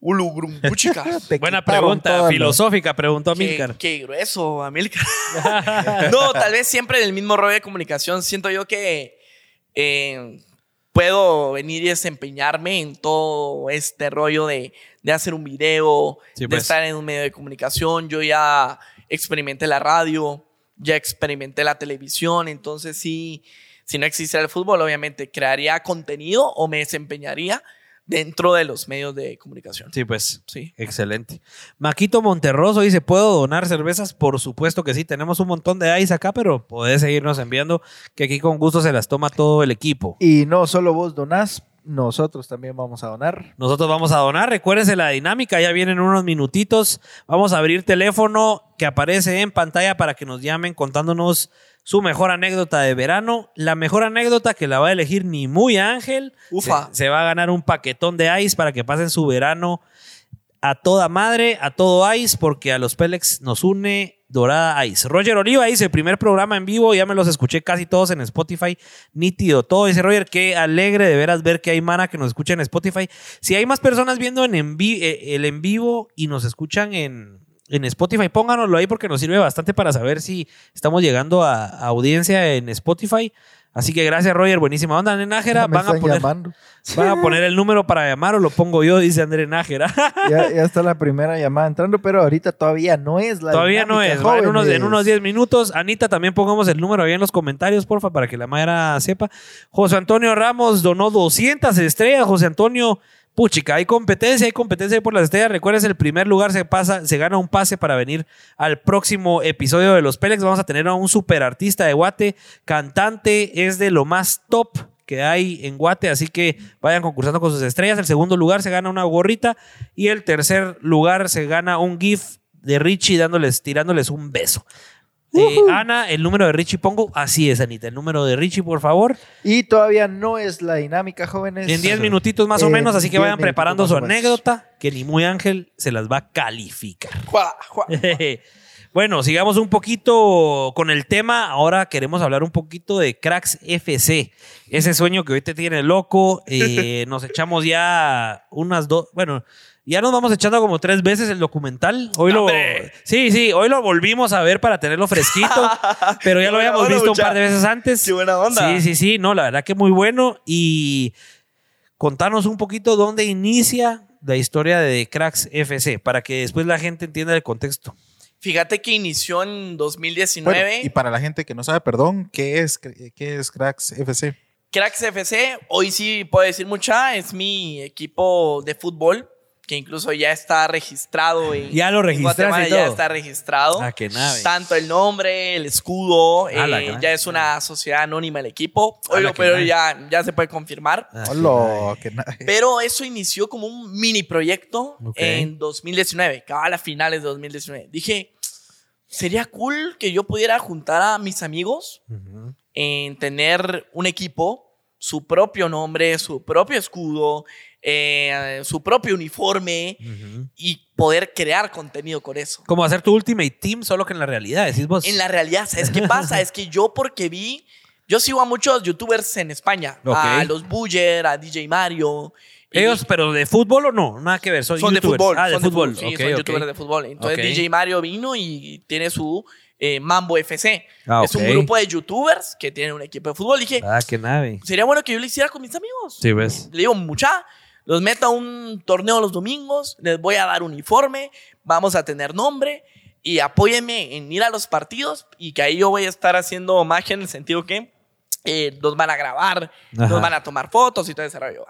Ulugrum, 0.00 0.60
Buena 1.40 1.62
pregunta, 1.62 2.26
filosófica, 2.28 2.96
preguntó 2.96 3.34
Qué, 3.34 3.44
Milcar. 3.44 3.76
qué 3.76 3.98
grueso, 3.98 4.62
Amilcar. 4.62 5.04
no, 6.10 6.32
tal 6.32 6.52
vez 6.52 6.66
siempre 6.66 6.98
en 6.98 7.04
el 7.04 7.12
mismo 7.12 7.36
rollo 7.36 7.52
de 7.52 7.60
comunicación. 7.60 8.22
Siento 8.22 8.50
yo 8.50 8.66
que 8.66 9.18
eh, 9.74 10.40
puedo 10.92 11.52
venir 11.52 11.82
y 11.82 11.88
desempeñarme 11.88 12.80
en 12.80 12.96
todo 12.96 13.68
este 13.68 14.08
rollo 14.08 14.46
de, 14.46 14.72
de 15.02 15.12
hacer 15.12 15.34
un 15.34 15.44
video, 15.44 16.18
Sí, 16.34 16.44
de 16.44 16.48
pues. 16.48 16.62
estar 16.62 16.82
en 16.82 16.96
un 16.96 17.04
medio 17.04 17.20
de 17.20 17.30
comunicación. 17.30 18.08
Yo 18.08 18.22
ya 18.22 18.78
experimenté 19.10 19.66
la 19.66 19.80
radio, 19.80 20.46
ya 20.76 20.96
experimenté 20.96 21.62
la 21.62 21.78
televisión, 21.78 22.48
entonces 22.48 22.96
sí, 22.96 23.44
si 23.84 23.98
no 23.98 24.06
existiera 24.06 24.42
el 24.42 24.48
fútbol, 24.48 24.80
obviamente 24.80 25.30
crearía 25.30 25.80
contenido 25.82 26.48
o 26.52 26.68
me 26.68 26.78
desempeñaría 26.78 27.62
dentro 28.10 28.52
de 28.52 28.64
los 28.64 28.88
medios 28.88 29.14
de 29.14 29.38
comunicación. 29.38 29.92
Sí, 29.92 30.04
pues. 30.04 30.42
Sí. 30.46 30.74
Excelente. 30.76 31.40
Maquito 31.78 32.20
Monterroso 32.20 32.80
dice, 32.80 33.00
¿puedo 33.00 33.32
donar 33.40 33.66
cervezas? 33.66 34.12
Por 34.12 34.38
supuesto 34.40 34.82
que 34.84 34.92
sí. 34.92 35.04
Tenemos 35.04 35.38
un 35.40 35.48
montón 35.48 35.78
de 35.78 35.98
ice 36.00 36.12
acá, 36.12 36.32
pero 36.32 36.66
podés 36.66 37.00
seguirnos 37.00 37.38
enviando, 37.38 37.80
que 38.14 38.24
aquí 38.24 38.40
con 38.40 38.58
gusto 38.58 38.82
se 38.82 38.92
las 38.92 39.08
toma 39.08 39.30
todo 39.30 39.62
el 39.62 39.70
equipo. 39.70 40.16
Y 40.18 40.44
no 40.46 40.66
solo 40.66 40.92
vos 40.92 41.14
donás, 41.14 41.62
nosotros 41.84 42.48
también 42.48 42.76
vamos 42.76 43.02
a 43.04 43.08
donar. 43.08 43.54
Nosotros 43.56 43.88
vamos 43.88 44.12
a 44.12 44.18
donar. 44.18 44.50
Recuérdense 44.50 44.96
la 44.96 45.08
dinámica, 45.08 45.60
ya 45.60 45.72
vienen 45.72 46.00
unos 46.00 46.24
minutitos. 46.24 47.00
Vamos 47.26 47.52
a 47.52 47.58
abrir 47.58 47.84
teléfono 47.84 48.74
que 48.78 48.86
aparece 48.86 49.40
en 49.40 49.50
pantalla 49.50 49.96
para 49.96 50.14
que 50.14 50.26
nos 50.26 50.42
llamen 50.42 50.74
contándonos 50.74 51.50
su 51.82 52.02
mejor 52.02 52.30
anécdota 52.30 52.80
de 52.80 52.94
verano. 52.94 53.50
La 53.54 53.74
mejor 53.74 54.04
anécdota 54.04 54.54
que 54.54 54.68
la 54.68 54.78
va 54.78 54.88
a 54.88 54.92
elegir 54.92 55.24
ni 55.24 55.48
muy 55.48 55.78
Ángel. 55.78 56.34
Ufa. 56.50 56.88
Se, 56.88 57.04
se 57.04 57.08
va 57.08 57.22
a 57.22 57.24
ganar 57.24 57.50
un 57.50 57.62
paquetón 57.62 58.16
de 58.16 58.42
ice 58.42 58.56
para 58.56 58.72
que 58.72 58.84
pasen 58.84 59.10
su 59.10 59.26
verano 59.26 59.80
a 60.60 60.74
toda 60.74 61.08
madre, 61.08 61.58
a 61.60 61.70
todo 61.70 62.12
ice, 62.14 62.36
porque 62.38 62.72
a 62.72 62.78
los 62.78 62.94
Pélex 62.94 63.40
nos 63.40 63.64
une 63.64 64.19
Dorada 64.30 64.86
Ice. 64.86 65.08
Roger 65.08 65.36
Oliva 65.36 65.66
dice, 65.66 65.90
primer 65.90 66.16
programa 66.16 66.56
en 66.56 66.64
vivo, 66.64 66.94
ya 66.94 67.04
me 67.04 67.14
los 67.14 67.28
escuché 67.28 67.62
casi 67.62 67.84
todos 67.84 68.10
en 68.12 68.20
Spotify, 68.20 68.78
nítido 69.12 69.64
todo. 69.64 69.86
Dice 69.86 70.02
Roger, 70.02 70.24
qué 70.26 70.56
alegre 70.56 71.06
de 71.06 71.16
veras 71.16 71.42
ver 71.42 71.60
que 71.60 71.72
hay 71.72 71.80
mana 71.80 72.08
que 72.08 72.16
nos 72.16 72.28
escucha 72.28 72.52
en 72.52 72.60
Spotify. 72.60 73.08
Si 73.40 73.56
hay 73.56 73.66
más 73.66 73.80
personas 73.80 74.18
viendo 74.18 74.44
en 74.44 74.76
eh, 74.80 75.34
el 75.34 75.44
en 75.44 75.60
vivo 75.60 76.08
y 76.14 76.28
nos 76.28 76.44
escuchan 76.44 76.94
en, 76.94 77.40
en 77.68 77.84
Spotify, 77.84 78.28
pónganoslo 78.28 78.78
ahí 78.78 78.86
porque 78.86 79.08
nos 79.08 79.20
sirve 79.20 79.38
bastante 79.38 79.74
para 79.74 79.92
saber 79.92 80.20
si 80.20 80.48
estamos 80.74 81.02
llegando 81.02 81.42
a 81.42 81.66
audiencia 81.66 82.54
en 82.54 82.68
Spotify. 82.68 83.32
Así 83.72 83.92
que 83.92 84.04
gracias, 84.04 84.34
Roger. 84.34 84.58
Buenísima 84.58 84.98
onda, 84.98 85.12
André 85.12 85.26
Nájera. 85.26 85.68
Van 85.68 85.86
a, 85.86 85.92
poner, 85.94 86.20
llamando. 86.20 86.52
van 86.96 87.08
a 87.08 87.22
poner 87.22 87.44
el 87.44 87.54
número 87.54 87.86
para 87.86 88.08
llamar 88.08 88.34
o 88.34 88.40
lo 88.40 88.50
pongo 88.50 88.82
yo, 88.82 88.98
dice 88.98 89.22
André 89.22 89.46
Nájera. 89.46 89.94
Ya, 90.28 90.50
ya 90.50 90.62
está 90.64 90.82
la 90.82 90.96
primera 90.96 91.38
llamada 91.38 91.66
entrando, 91.66 91.98
pero 91.98 92.22
ahorita 92.22 92.52
todavía 92.52 92.96
no 92.96 93.18
es 93.18 93.42
la 93.42 93.52
Todavía 93.52 93.84
no 93.84 94.02
es. 94.02 94.24
va 94.24 94.38
en, 94.38 94.46
unos, 94.48 94.64
en 94.66 94.72
jóvenes. 94.72 94.86
unos 94.86 95.04
10 95.04 95.20
minutos. 95.22 95.72
Anita, 95.74 96.08
también 96.08 96.34
pongamos 96.34 96.68
el 96.68 96.78
número 96.78 97.02
ahí 97.02 97.12
en 97.12 97.20
los 97.20 97.32
comentarios, 97.32 97.86
porfa, 97.86 98.10
para 98.10 98.28
que 98.28 98.36
la 98.36 98.46
Mayra 98.46 98.98
sepa. 99.00 99.30
José 99.70 99.96
Antonio 99.96 100.34
Ramos 100.34 100.82
donó 100.82 101.10
200 101.10 101.76
estrellas. 101.78 102.26
José 102.26 102.46
Antonio, 102.46 102.98
puchica, 103.34 103.76
hay 103.76 103.86
competencia, 103.86 104.46
hay 104.46 104.52
competencia 104.52 105.00
por 105.00 105.14
las 105.14 105.24
estrellas. 105.24 105.50
Recuerdes, 105.50 105.84
el 105.84 105.96
primer 105.96 106.26
lugar 106.26 106.52
se 106.52 106.64
pasa, 106.64 107.06
se 107.06 107.18
gana 107.18 107.38
un 107.38 107.48
pase 107.48 107.78
para 107.78 107.96
venir 107.96 108.26
al 108.56 108.80
próximo 108.80 109.42
episodio 109.42 109.94
de 109.94 110.02
Los 110.02 110.18
Pélex. 110.18 110.42
Vamos 110.42 110.58
a 110.58 110.64
tener 110.64 110.86
a 110.88 110.94
un 110.94 111.08
super 111.08 111.42
artista 111.42 111.86
de 111.86 111.92
Guate, 111.92 112.36
cantante, 112.64 113.66
es 113.66 113.78
de 113.78 113.90
lo 113.90 114.04
más 114.04 114.42
top 114.48 114.78
que 115.06 115.22
hay 115.22 115.60
en 115.66 115.76
Guate, 115.76 116.08
así 116.08 116.28
que 116.28 116.58
vayan 116.80 117.02
concursando 117.02 117.40
con 117.40 117.50
sus 117.50 117.62
estrellas. 117.62 117.98
El 117.98 118.06
segundo 118.06 118.36
lugar 118.36 118.62
se 118.62 118.70
gana 118.70 118.90
una 118.90 119.02
gorrita 119.04 119.56
y 119.96 120.08
el 120.08 120.22
tercer 120.22 120.76
lugar 120.80 121.28
se 121.28 121.46
gana 121.46 121.78
un 121.78 121.98
GIF 121.98 122.36
de 122.52 122.78
Richie 122.78 123.18
dándoles, 123.18 123.62
tirándoles 123.62 124.10
un 124.10 124.30
beso. 124.30 124.64
Eh, 125.32 125.58
Ana, 125.70 126.10
el 126.10 126.22
número 126.22 126.46
de 126.46 126.52
Richie 126.52 126.78
pongo. 126.78 127.10
Así 127.14 127.50
es, 127.50 127.60
Anita. 127.60 127.88
El 127.88 127.94
número 127.94 128.24
de 128.24 128.36
Richie, 128.36 128.62
por 128.62 128.80
favor. 128.80 129.16
Y 129.44 129.62
todavía 129.64 130.08
no 130.08 130.38
es 130.38 130.60
la 130.60 130.76
dinámica, 130.76 131.26
jóvenes. 131.26 131.68
En 131.68 131.82
10 131.82 132.00
minutitos 132.00 132.48
más 132.48 132.62
o 132.62 132.66
En 132.66 132.72
menos. 132.72 132.94
Así 132.94 133.08
que 133.08 133.18
10 133.18 133.22
vayan 133.22 133.38
preparando 133.38 133.86
su 133.86 133.96
anécdota. 133.96 134.70
Que 134.80 134.90
ni 134.90 135.04
muy 135.04 135.24
ángel 135.24 135.72
se 135.76 135.92
las 135.92 136.08
va 136.08 136.16
a 136.16 136.32
calificar. 136.32 137.12
Juá, 137.26 137.54
juá. 137.68 137.86
Bueno, 138.92 139.22
sigamos 139.22 139.56
un 139.56 139.68
poquito 139.68 140.72
con 140.74 140.90
el 140.90 141.06
tema. 141.06 141.48
Ahora 141.48 141.86
queremos 141.86 142.22
hablar 142.22 142.42
un 142.42 142.50
poquito 142.50 142.98
de 142.98 143.20
Cracks 143.20 143.60
FC. 143.62 144.32
Ese 144.68 144.94
sueño 144.94 145.24
que 145.24 145.34
hoy 145.34 145.42
te 145.42 145.54
tiene 145.54 145.84
loco. 145.84 146.42
Eh, 146.48 147.04
nos 147.08 147.22
echamos 147.22 147.64
ya 147.64 148.46
unas 148.50 148.88
dos. 148.88 149.06
Bueno, 149.12 149.44
ya 149.90 150.00
nos 150.00 150.12
vamos 150.12 150.32
echando 150.32 150.60
como 150.60 150.78
tres 150.78 151.02
veces 151.02 151.28
el 151.30 151.40
documental. 151.40 152.12
Hoy 152.16 152.32
lo. 152.32 152.42
¡Hombre! 152.42 152.92
Sí, 153.02 153.32
sí, 153.32 153.52
hoy 153.52 153.68
lo 153.68 153.82
volvimos 153.82 154.32
a 154.32 154.40
ver 154.42 154.60
para 154.60 154.78
tenerlo 154.78 155.08
fresquito. 155.08 155.70
pero 156.24 156.40
ya 156.40 156.52
lo 156.52 156.58
habíamos 156.58 156.82
onda, 156.82 156.94
visto 156.94 157.10
un 157.10 157.16
par 157.16 157.34
de 157.34 157.40
veces 157.40 157.64
antes. 157.64 158.04
Qué 158.04 158.12
buena 158.12 158.38
onda. 158.38 158.68
Sí, 158.68 158.80
sí, 158.80 158.94
sí. 158.94 159.18
No, 159.18 159.34
la 159.34 159.42
verdad 159.44 159.64
que 159.64 159.74
muy 159.74 159.90
bueno. 159.90 160.40
Y 160.46 161.12
contanos 161.98 162.46
un 162.46 162.56
poquito 162.56 162.94
dónde 162.94 163.24
inicia 163.24 164.06
la 164.22 164.36
historia 164.36 164.78
de 164.78 165.08
Cracks 165.08 165.48
FC 165.50 165.98
para 165.98 166.22
que 166.22 166.42
después 166.42 166.66
la 166.66 166.78
gente 166.78 167.06
entienda 167.06 167.34
el 167.34 167.42
contexto. 167.42 167.96
Fíjate 168.38 168.80
que 168.80 168.92
inició 168.92 169.42
en 169.42 169.76
2019. 169.76 170.60
Bueno, 170.60 170.84
y 170.84 170.88
para 170.88 171.10
la 171.10 171.20
gente 171.20 171.44
que 171.44 171.54
no 171.54 171.64
sabe, 171.64 171.80
perdón, 171.80 172.30
¿qué 172.32 172.60
es, 172.60 172.78
qué 172.78 173.12
es 173.16 173.50
Cracks 173.50 173.92
FC? 173.92 174.36
Cracks 174.70 175.02
FC, 175.02 175.58
hoy 175.68 175.90
sí 175.90 176.24
puedo 176.24 176.46
decir 176.46 176.64
mucha, 176.64 177.16
es 177.16 177.34
mi 177.34 177.82
equipo 177.82 178.62
de 178.64 178.76
fútbol, 178.76 179.28
que 179.70 179.76
incluso 179.76 180.12
ya 180.12 180.32
está 180.32 180.66
registrado 180.66 181.54
en, 181.54 181.70
Ya 181.70 181.92
lo 181.92 182.02
registraste 182.02 182.42
Guatemala, 182.42 182.66
y 182.66 182.70
ya 182.72 182.76
todo. 182.82 182.90
está 182.90 183.06
registrado. 183.06 183.80
Ah, 183.80 183.92
qué 183.92 184.08
nave. 184.08 184.42
Tanto 184.42 184.74
el 184.74 184.88
nombre, 184.88 185.54
el 185.54 185.64
escudo, 185.64 186.46
Ah, 186.48 186.66
eh, 186.80 186.96
ya 187.00 187.12
es 187.12 187.28
una 187.28 187.60
sociedad 187.60 188.02
anónima 188.02 188.40
el 188.40 188.46
equipo. 188.46 188.98
Ah, 189.12 189.32
pero 189.36 189.52
nave. 189.52 189.66
ya, 189.66 190.08
ya 190.10 190.24
se 190.24 190.32
puede 190.32 190.48
confirmar. 190.48 191.08
Ah, 191.12 191.22
qué 191.24 191.30
Hola, 191.30 191.96
qué 192.02 192.10
na- 192.10 192.24
Pero 192.44 192.80
eso 192.80 193.04
inició 193.04 193.48
como 193.48 193.68
un 193.68 193.92
mini 193.96 194.24
proyecto 194.24 194.98
en 195.14 195.56
2019, 195.56 196.42
cabal 196.44 196.74
a 196.74 196.78
finales 196.78 197.22
de 197.22 197.28
2019. 197.28 197.88
Dije, 197.92 198.34
sería 199.06 199.44
cool 199.44 199.96
que 200.00 200.10
yo 200.10 200.24
pudiera 200.24 200.58
juntar 200.58 201.00
a 201.00 201.16
mis 201.18 201.44
amigos 201.44 202.02
en 202.74 203.16
tener 203.20 203.88
un 203.92 204.06
equipo, 204.06 204.66
su 204.98 205.26
propio 205.28 205.68
nombre, 205.68 206.18
su 206.18 206.44
propio 206.44 206.76
escudo, 206.76 207.44
eh, 207.82 208.60
su 208.64 208.82
propio 208.82 209.14
uniforme 209.14 209.96
y 210.56 210.86
poder 210.96 211.32
crear 211.34 211.70
contenido 211.70 212.20
con 212.20 212.36
eso. 212.36 212.62
Como 212.66 212.84
hacer 212.84 213.00
tu 213.02 213.14
Ultimate 213.14 213.50
Team, 213.50 213.82
solo 213.82 214.04
que 214.04 214.12
en 214.12 214.18
la 214.18 214.26
realidad, 214.26 214.66
decís 214.66 214.86
vos. 214.86 215.06
En 215.06 215.16
la 215.18 215.28
realidad, 215.28 215.66
¿sabes 215.68 215.90
qué 215.90 216.02
pasa? 216.02 216.40
es 216.40 216.52
que 216.52 216.66
yo 216.68 216.92
porque 216.94 217.28
vi, 217.28 217.64
yo 218.06 218.20
sigo 218.20 218.40
a 218.40 218.44
muchos 218.44 218.82
youtubers 218.82 219.36
en 219.38 219.50
España, 219.50 219.98
a 220.04 220.44
los 220.44 220.66
Buller, 220.68 221.26
a 221.26 221.38
DJ 221.38 221.68
Mario. 221.68 222.32
y 222.70 222.80
Ellos, 222.80 223.04
pero 223.08 223.32
de 223.32 223.46
fútbol 223.46 223.86
o 223.86 223.92
no, 223.92 224.20
nada 224.20 224.38
que 224.38 224.50
ver, 224.50 224.64
son, 224.64 224.78
son 224.78 224.92
de 224.94 225.00
fútbol. 225.00 225.36
Ah, 225.38 225.48
de 225.48 225.54
son 225.54 225.62
fútbol. 225.62 225.96
sí, 225.96 226.04
Ok, 226.06 226.20
son 226.20 226.30
youtubers 226.30 226.66
de 226.66 226.74
fútbol. 226.74 227.06
Entonces. 227.06 227.38
DJ 227.38 227.68
Mario 227.70 228.00
vino 228.00 228.36
y 228.36 228.82
tiene 228.86 229.08
su 229.10 229.42
eh, 229.78 229.98
Mambo 230.00 230.36
FC. 230.36 230.84
Ah, 231.06 231.22
Es 231.24 231.34
un 231.34 231.48
grupo 231.48 231.74
de 231.76 231.86
youtubers 231.86 232.54
que 232.60 232.70
tienen 232.70 232.94
un 232.94 233.00
equipo 233.00 233.30
de 233.30 233.34
fútbol. 233.34 233.58
Dije, 233.58 233.80
Ah, 233.82 234.00
qué 234.06 234.18
nave. 234.18 234.60
sería 234.64 234.84
bueno 234.84 235.02
que 235.02 235.12
yo 235.14 235.18
lo 235.18 235.24
hiciera 235.24 235.48
con 235.48 235.62
mis 235.62 235.74
amigos. 235.74 236.18
Sí, 236.20 236.32
ves. 236.34 236.68
Le 236.72 236.80
digo, 236.80 236.94
mucha, 236.94 237.46
los 237.90 238.00
meto 238.02 238.26
a 238.26 238.28
un 238.28 238.80
torneo 238.86 239.20
los 239.20 239.32
domingos, 239.32 239.96
les 239.98 240.20
voy 240.20 240.36
a 240.36 240.46
dar 240.46 240.62
uniforme, 240.62 241.32
vamos 241.64 241.96
a 241.96 242.04
tener 242.04 242.36
nombre 242.36 242.84
y 243.20 243.40
apóyenme 243.40 244.16
en 244.16 244.30
ir 244.30 244.44
a 244.44 244.50
los 244.50 244.68
partidos 244.68 245.26
y 245.38 245.54
que 245.54 245.62
ahí 245.62 245.78
yo 245.78 245.90
voy 245.90 246.04
a 246.04 246.08
estar 246.08 246.36
haciendo 246.36 246.84
magia 246.84 247.14
en 247.14 247.22
el 247.22 247.28
sentido 247.28 247.66
que 247.66 247.92
eh, 248.44 248.78
nos 248.80 248.94
van 248.94 249.10
a 249.10 249.16
grabar, 249.16 249.72
Ajá. 249.98 250.06
nos 250.06 250.20
van 250.22 250.34
a 250.34 250.40
tomar 250.44 250.70
fotos 250.70 251.08
y 251.08 251.14
todo 251.14 251.26
ese 251.26 251.40
rollo. 251.40 251.66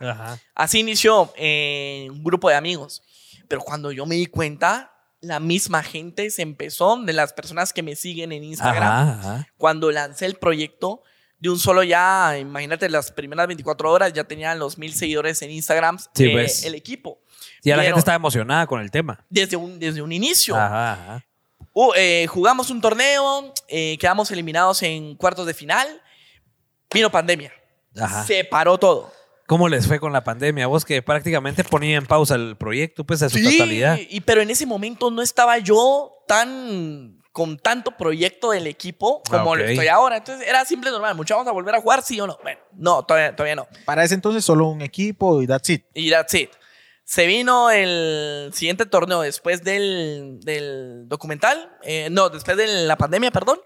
Así 0.54 0.80
inició 0.80 1.32
eh, 1.36 2.08
un 2.10 2.22
grupo 2.22 2.50
de 2.50 2.56
amigos. 2.56 3.02
Pero 3.48 3.62
cuando 3.62 3.90
yo 3.90 4.04
me 4.04 4.16
di 4.16 4.26
cuenta, 4.26 4.92
la 5.22 5.40
misma 5.40 5.82
gente 5.82 6.28
se 6.28 6.42
empezó, 6.42 6.98
de 7.02 7.14
las 7.14 7.32
personas 7.32 7.72
que 7.72 7.82
me 7.82 7.96
siguen 7.96 8.32
en 8.32 8.44
Instagram, 8.44 8.92
Ajá, 8.92 9.18
ajá. 9.20 9.48
cuando 9.56 9.90
lancé 9.90 10.26
el 10.26 10.34
proyecto, 10.34 11.02
de 11.40 11.48
un 11.48 11.58
solo 11.58 11.82
ya, 11.82 12.36
imagínate, 12.38 12.88
las 12.88 13.10
primeras 13.10 13.46
24 13.46 13.90
horas 13.90 14.12
ya 14.12 14.24
tenían 14.24 14.58
los 14.58 14.76
mil 14.76 14.92
seguidores 14.94 15.40
en 15.42 15.50
Instagram, 15.50 15.98
Sí, 16.14 16.26
eh, 16.26 16.32
pues. 16.32 16.64
el 16.64 16.74
equipo. 16.74 17.20
Ya 17.62 17.76
la 17.76 17.82
gente 17.82 17.98
estaba 17.98 18.16
emocionada 18.16 18.66
con 18.66 18.80
el 18.80 18.90
tema. 18.90 19.24
Desde 19.28 19.56
un, 19.56 19.78
desde 19.78 20.02
un 20.02 20.12
inicio. 20.12 20.54
Ajá, 20.54 20.92
ajá. 20.92 21.24
Uh, 21.72 21.92
eh, 21.96 22.26
jugamos 22.26 22.70
un 22.70 22.80
torneo, 22.80 23.54
eh, 23.68 23.96
quedamos 23.98 24.30
eliminados 24.30 24.82
en 24.82 25.14
cuartos 25.14 25.46
de 25.46 25.54
final, 25.54 25.86
vino 26.92 27.10
pandemia. 27.10 27.52
Ajá. 27.98 28.24
Se 28.24 28.44
paró 28.44 28.78
todo. 28.78 29.12
¿Cómo 29.46 29.68
les 29.68 29.86
fue 29.86 29.98
con 29.98 30.12
la 30.12 30.22
pandemia? 30.22 30.66
Vos 30.66 30.84
que 30.84 31.02
prácticamente 31.02 31.64
ponía 31.64 31.96
en 31.96 32.06
pausa 32.06 32.34
el 32.34 32.56
proyecto, 32.56 33.04
pues, 33.04 33.22
a 33.22 33.28
su 33.28 33.42
totalidad. 33.42 33.98
y, 34.08 34.20
pero 34.20 34.42
en 34.42 34.50
ese 34.50 34.66
momento 34.66 35.10
no 35.10 35.22
estaba 35.22 35.58
yo 35.58 36.12
tan 36.28 37.19
con 37.32 37.58
tanto 37.58 37.92
proyecto 37.96 38.50
del 38.50 38.66
equipo 38.66 39.22
como 39.28 39.50
Ah, 39.50 39.52
ok. 39.54 39.58
lo 39.58 39.64
estoy 39.64 39.88
ahora. 39.88 40.16
Entonces 40.16 40.46
era 40.48 40.64
simple 40.64 40.90
normal. 40.90 41.14
Muchachos, 41.14 41.38
vamos 41.38 41.50
a 41.50 41.54
volver 41.54 41.74
a 41.74 41.80
jugar, 41.80 42.02
sí 42.02 42.20
o 42.20 42.26
no. 42.26 42.38
Bueno, 42.42 42.60
no, 42.72 43.02
todavía, 43.04 43.36
todavía 43.36 43.54
no. 43.56 43.68
Para 43.84 44.02
ese 44.04 44.14
entonces 44.14 44.44
solo 44.44 44.66
un 44.66 44.82
equipo 44.82 45.40
y 45.42 45.46
that's 45.46 45.68
it. 45.70 45.84
Y 45.94 46.10
that's 46.10 46.34
it. 46.34 46.50
Se 47.04 47.26
vino 47.26 47.70
el 47.70 48.50
siguiente 48.54 48.86
torneo 48.86 49.20
después 49.22 49.64
del, 49.64 50.38
del 50.42 51.08
documental, 51.08 51.76
eh, 51.82 52.08
no, 52.10 52.28
después 52.28 52.56
de 52.56 52.66
la 52.86 52.96
pandemia, 52.96 53.32
perdón, 53.32 53.58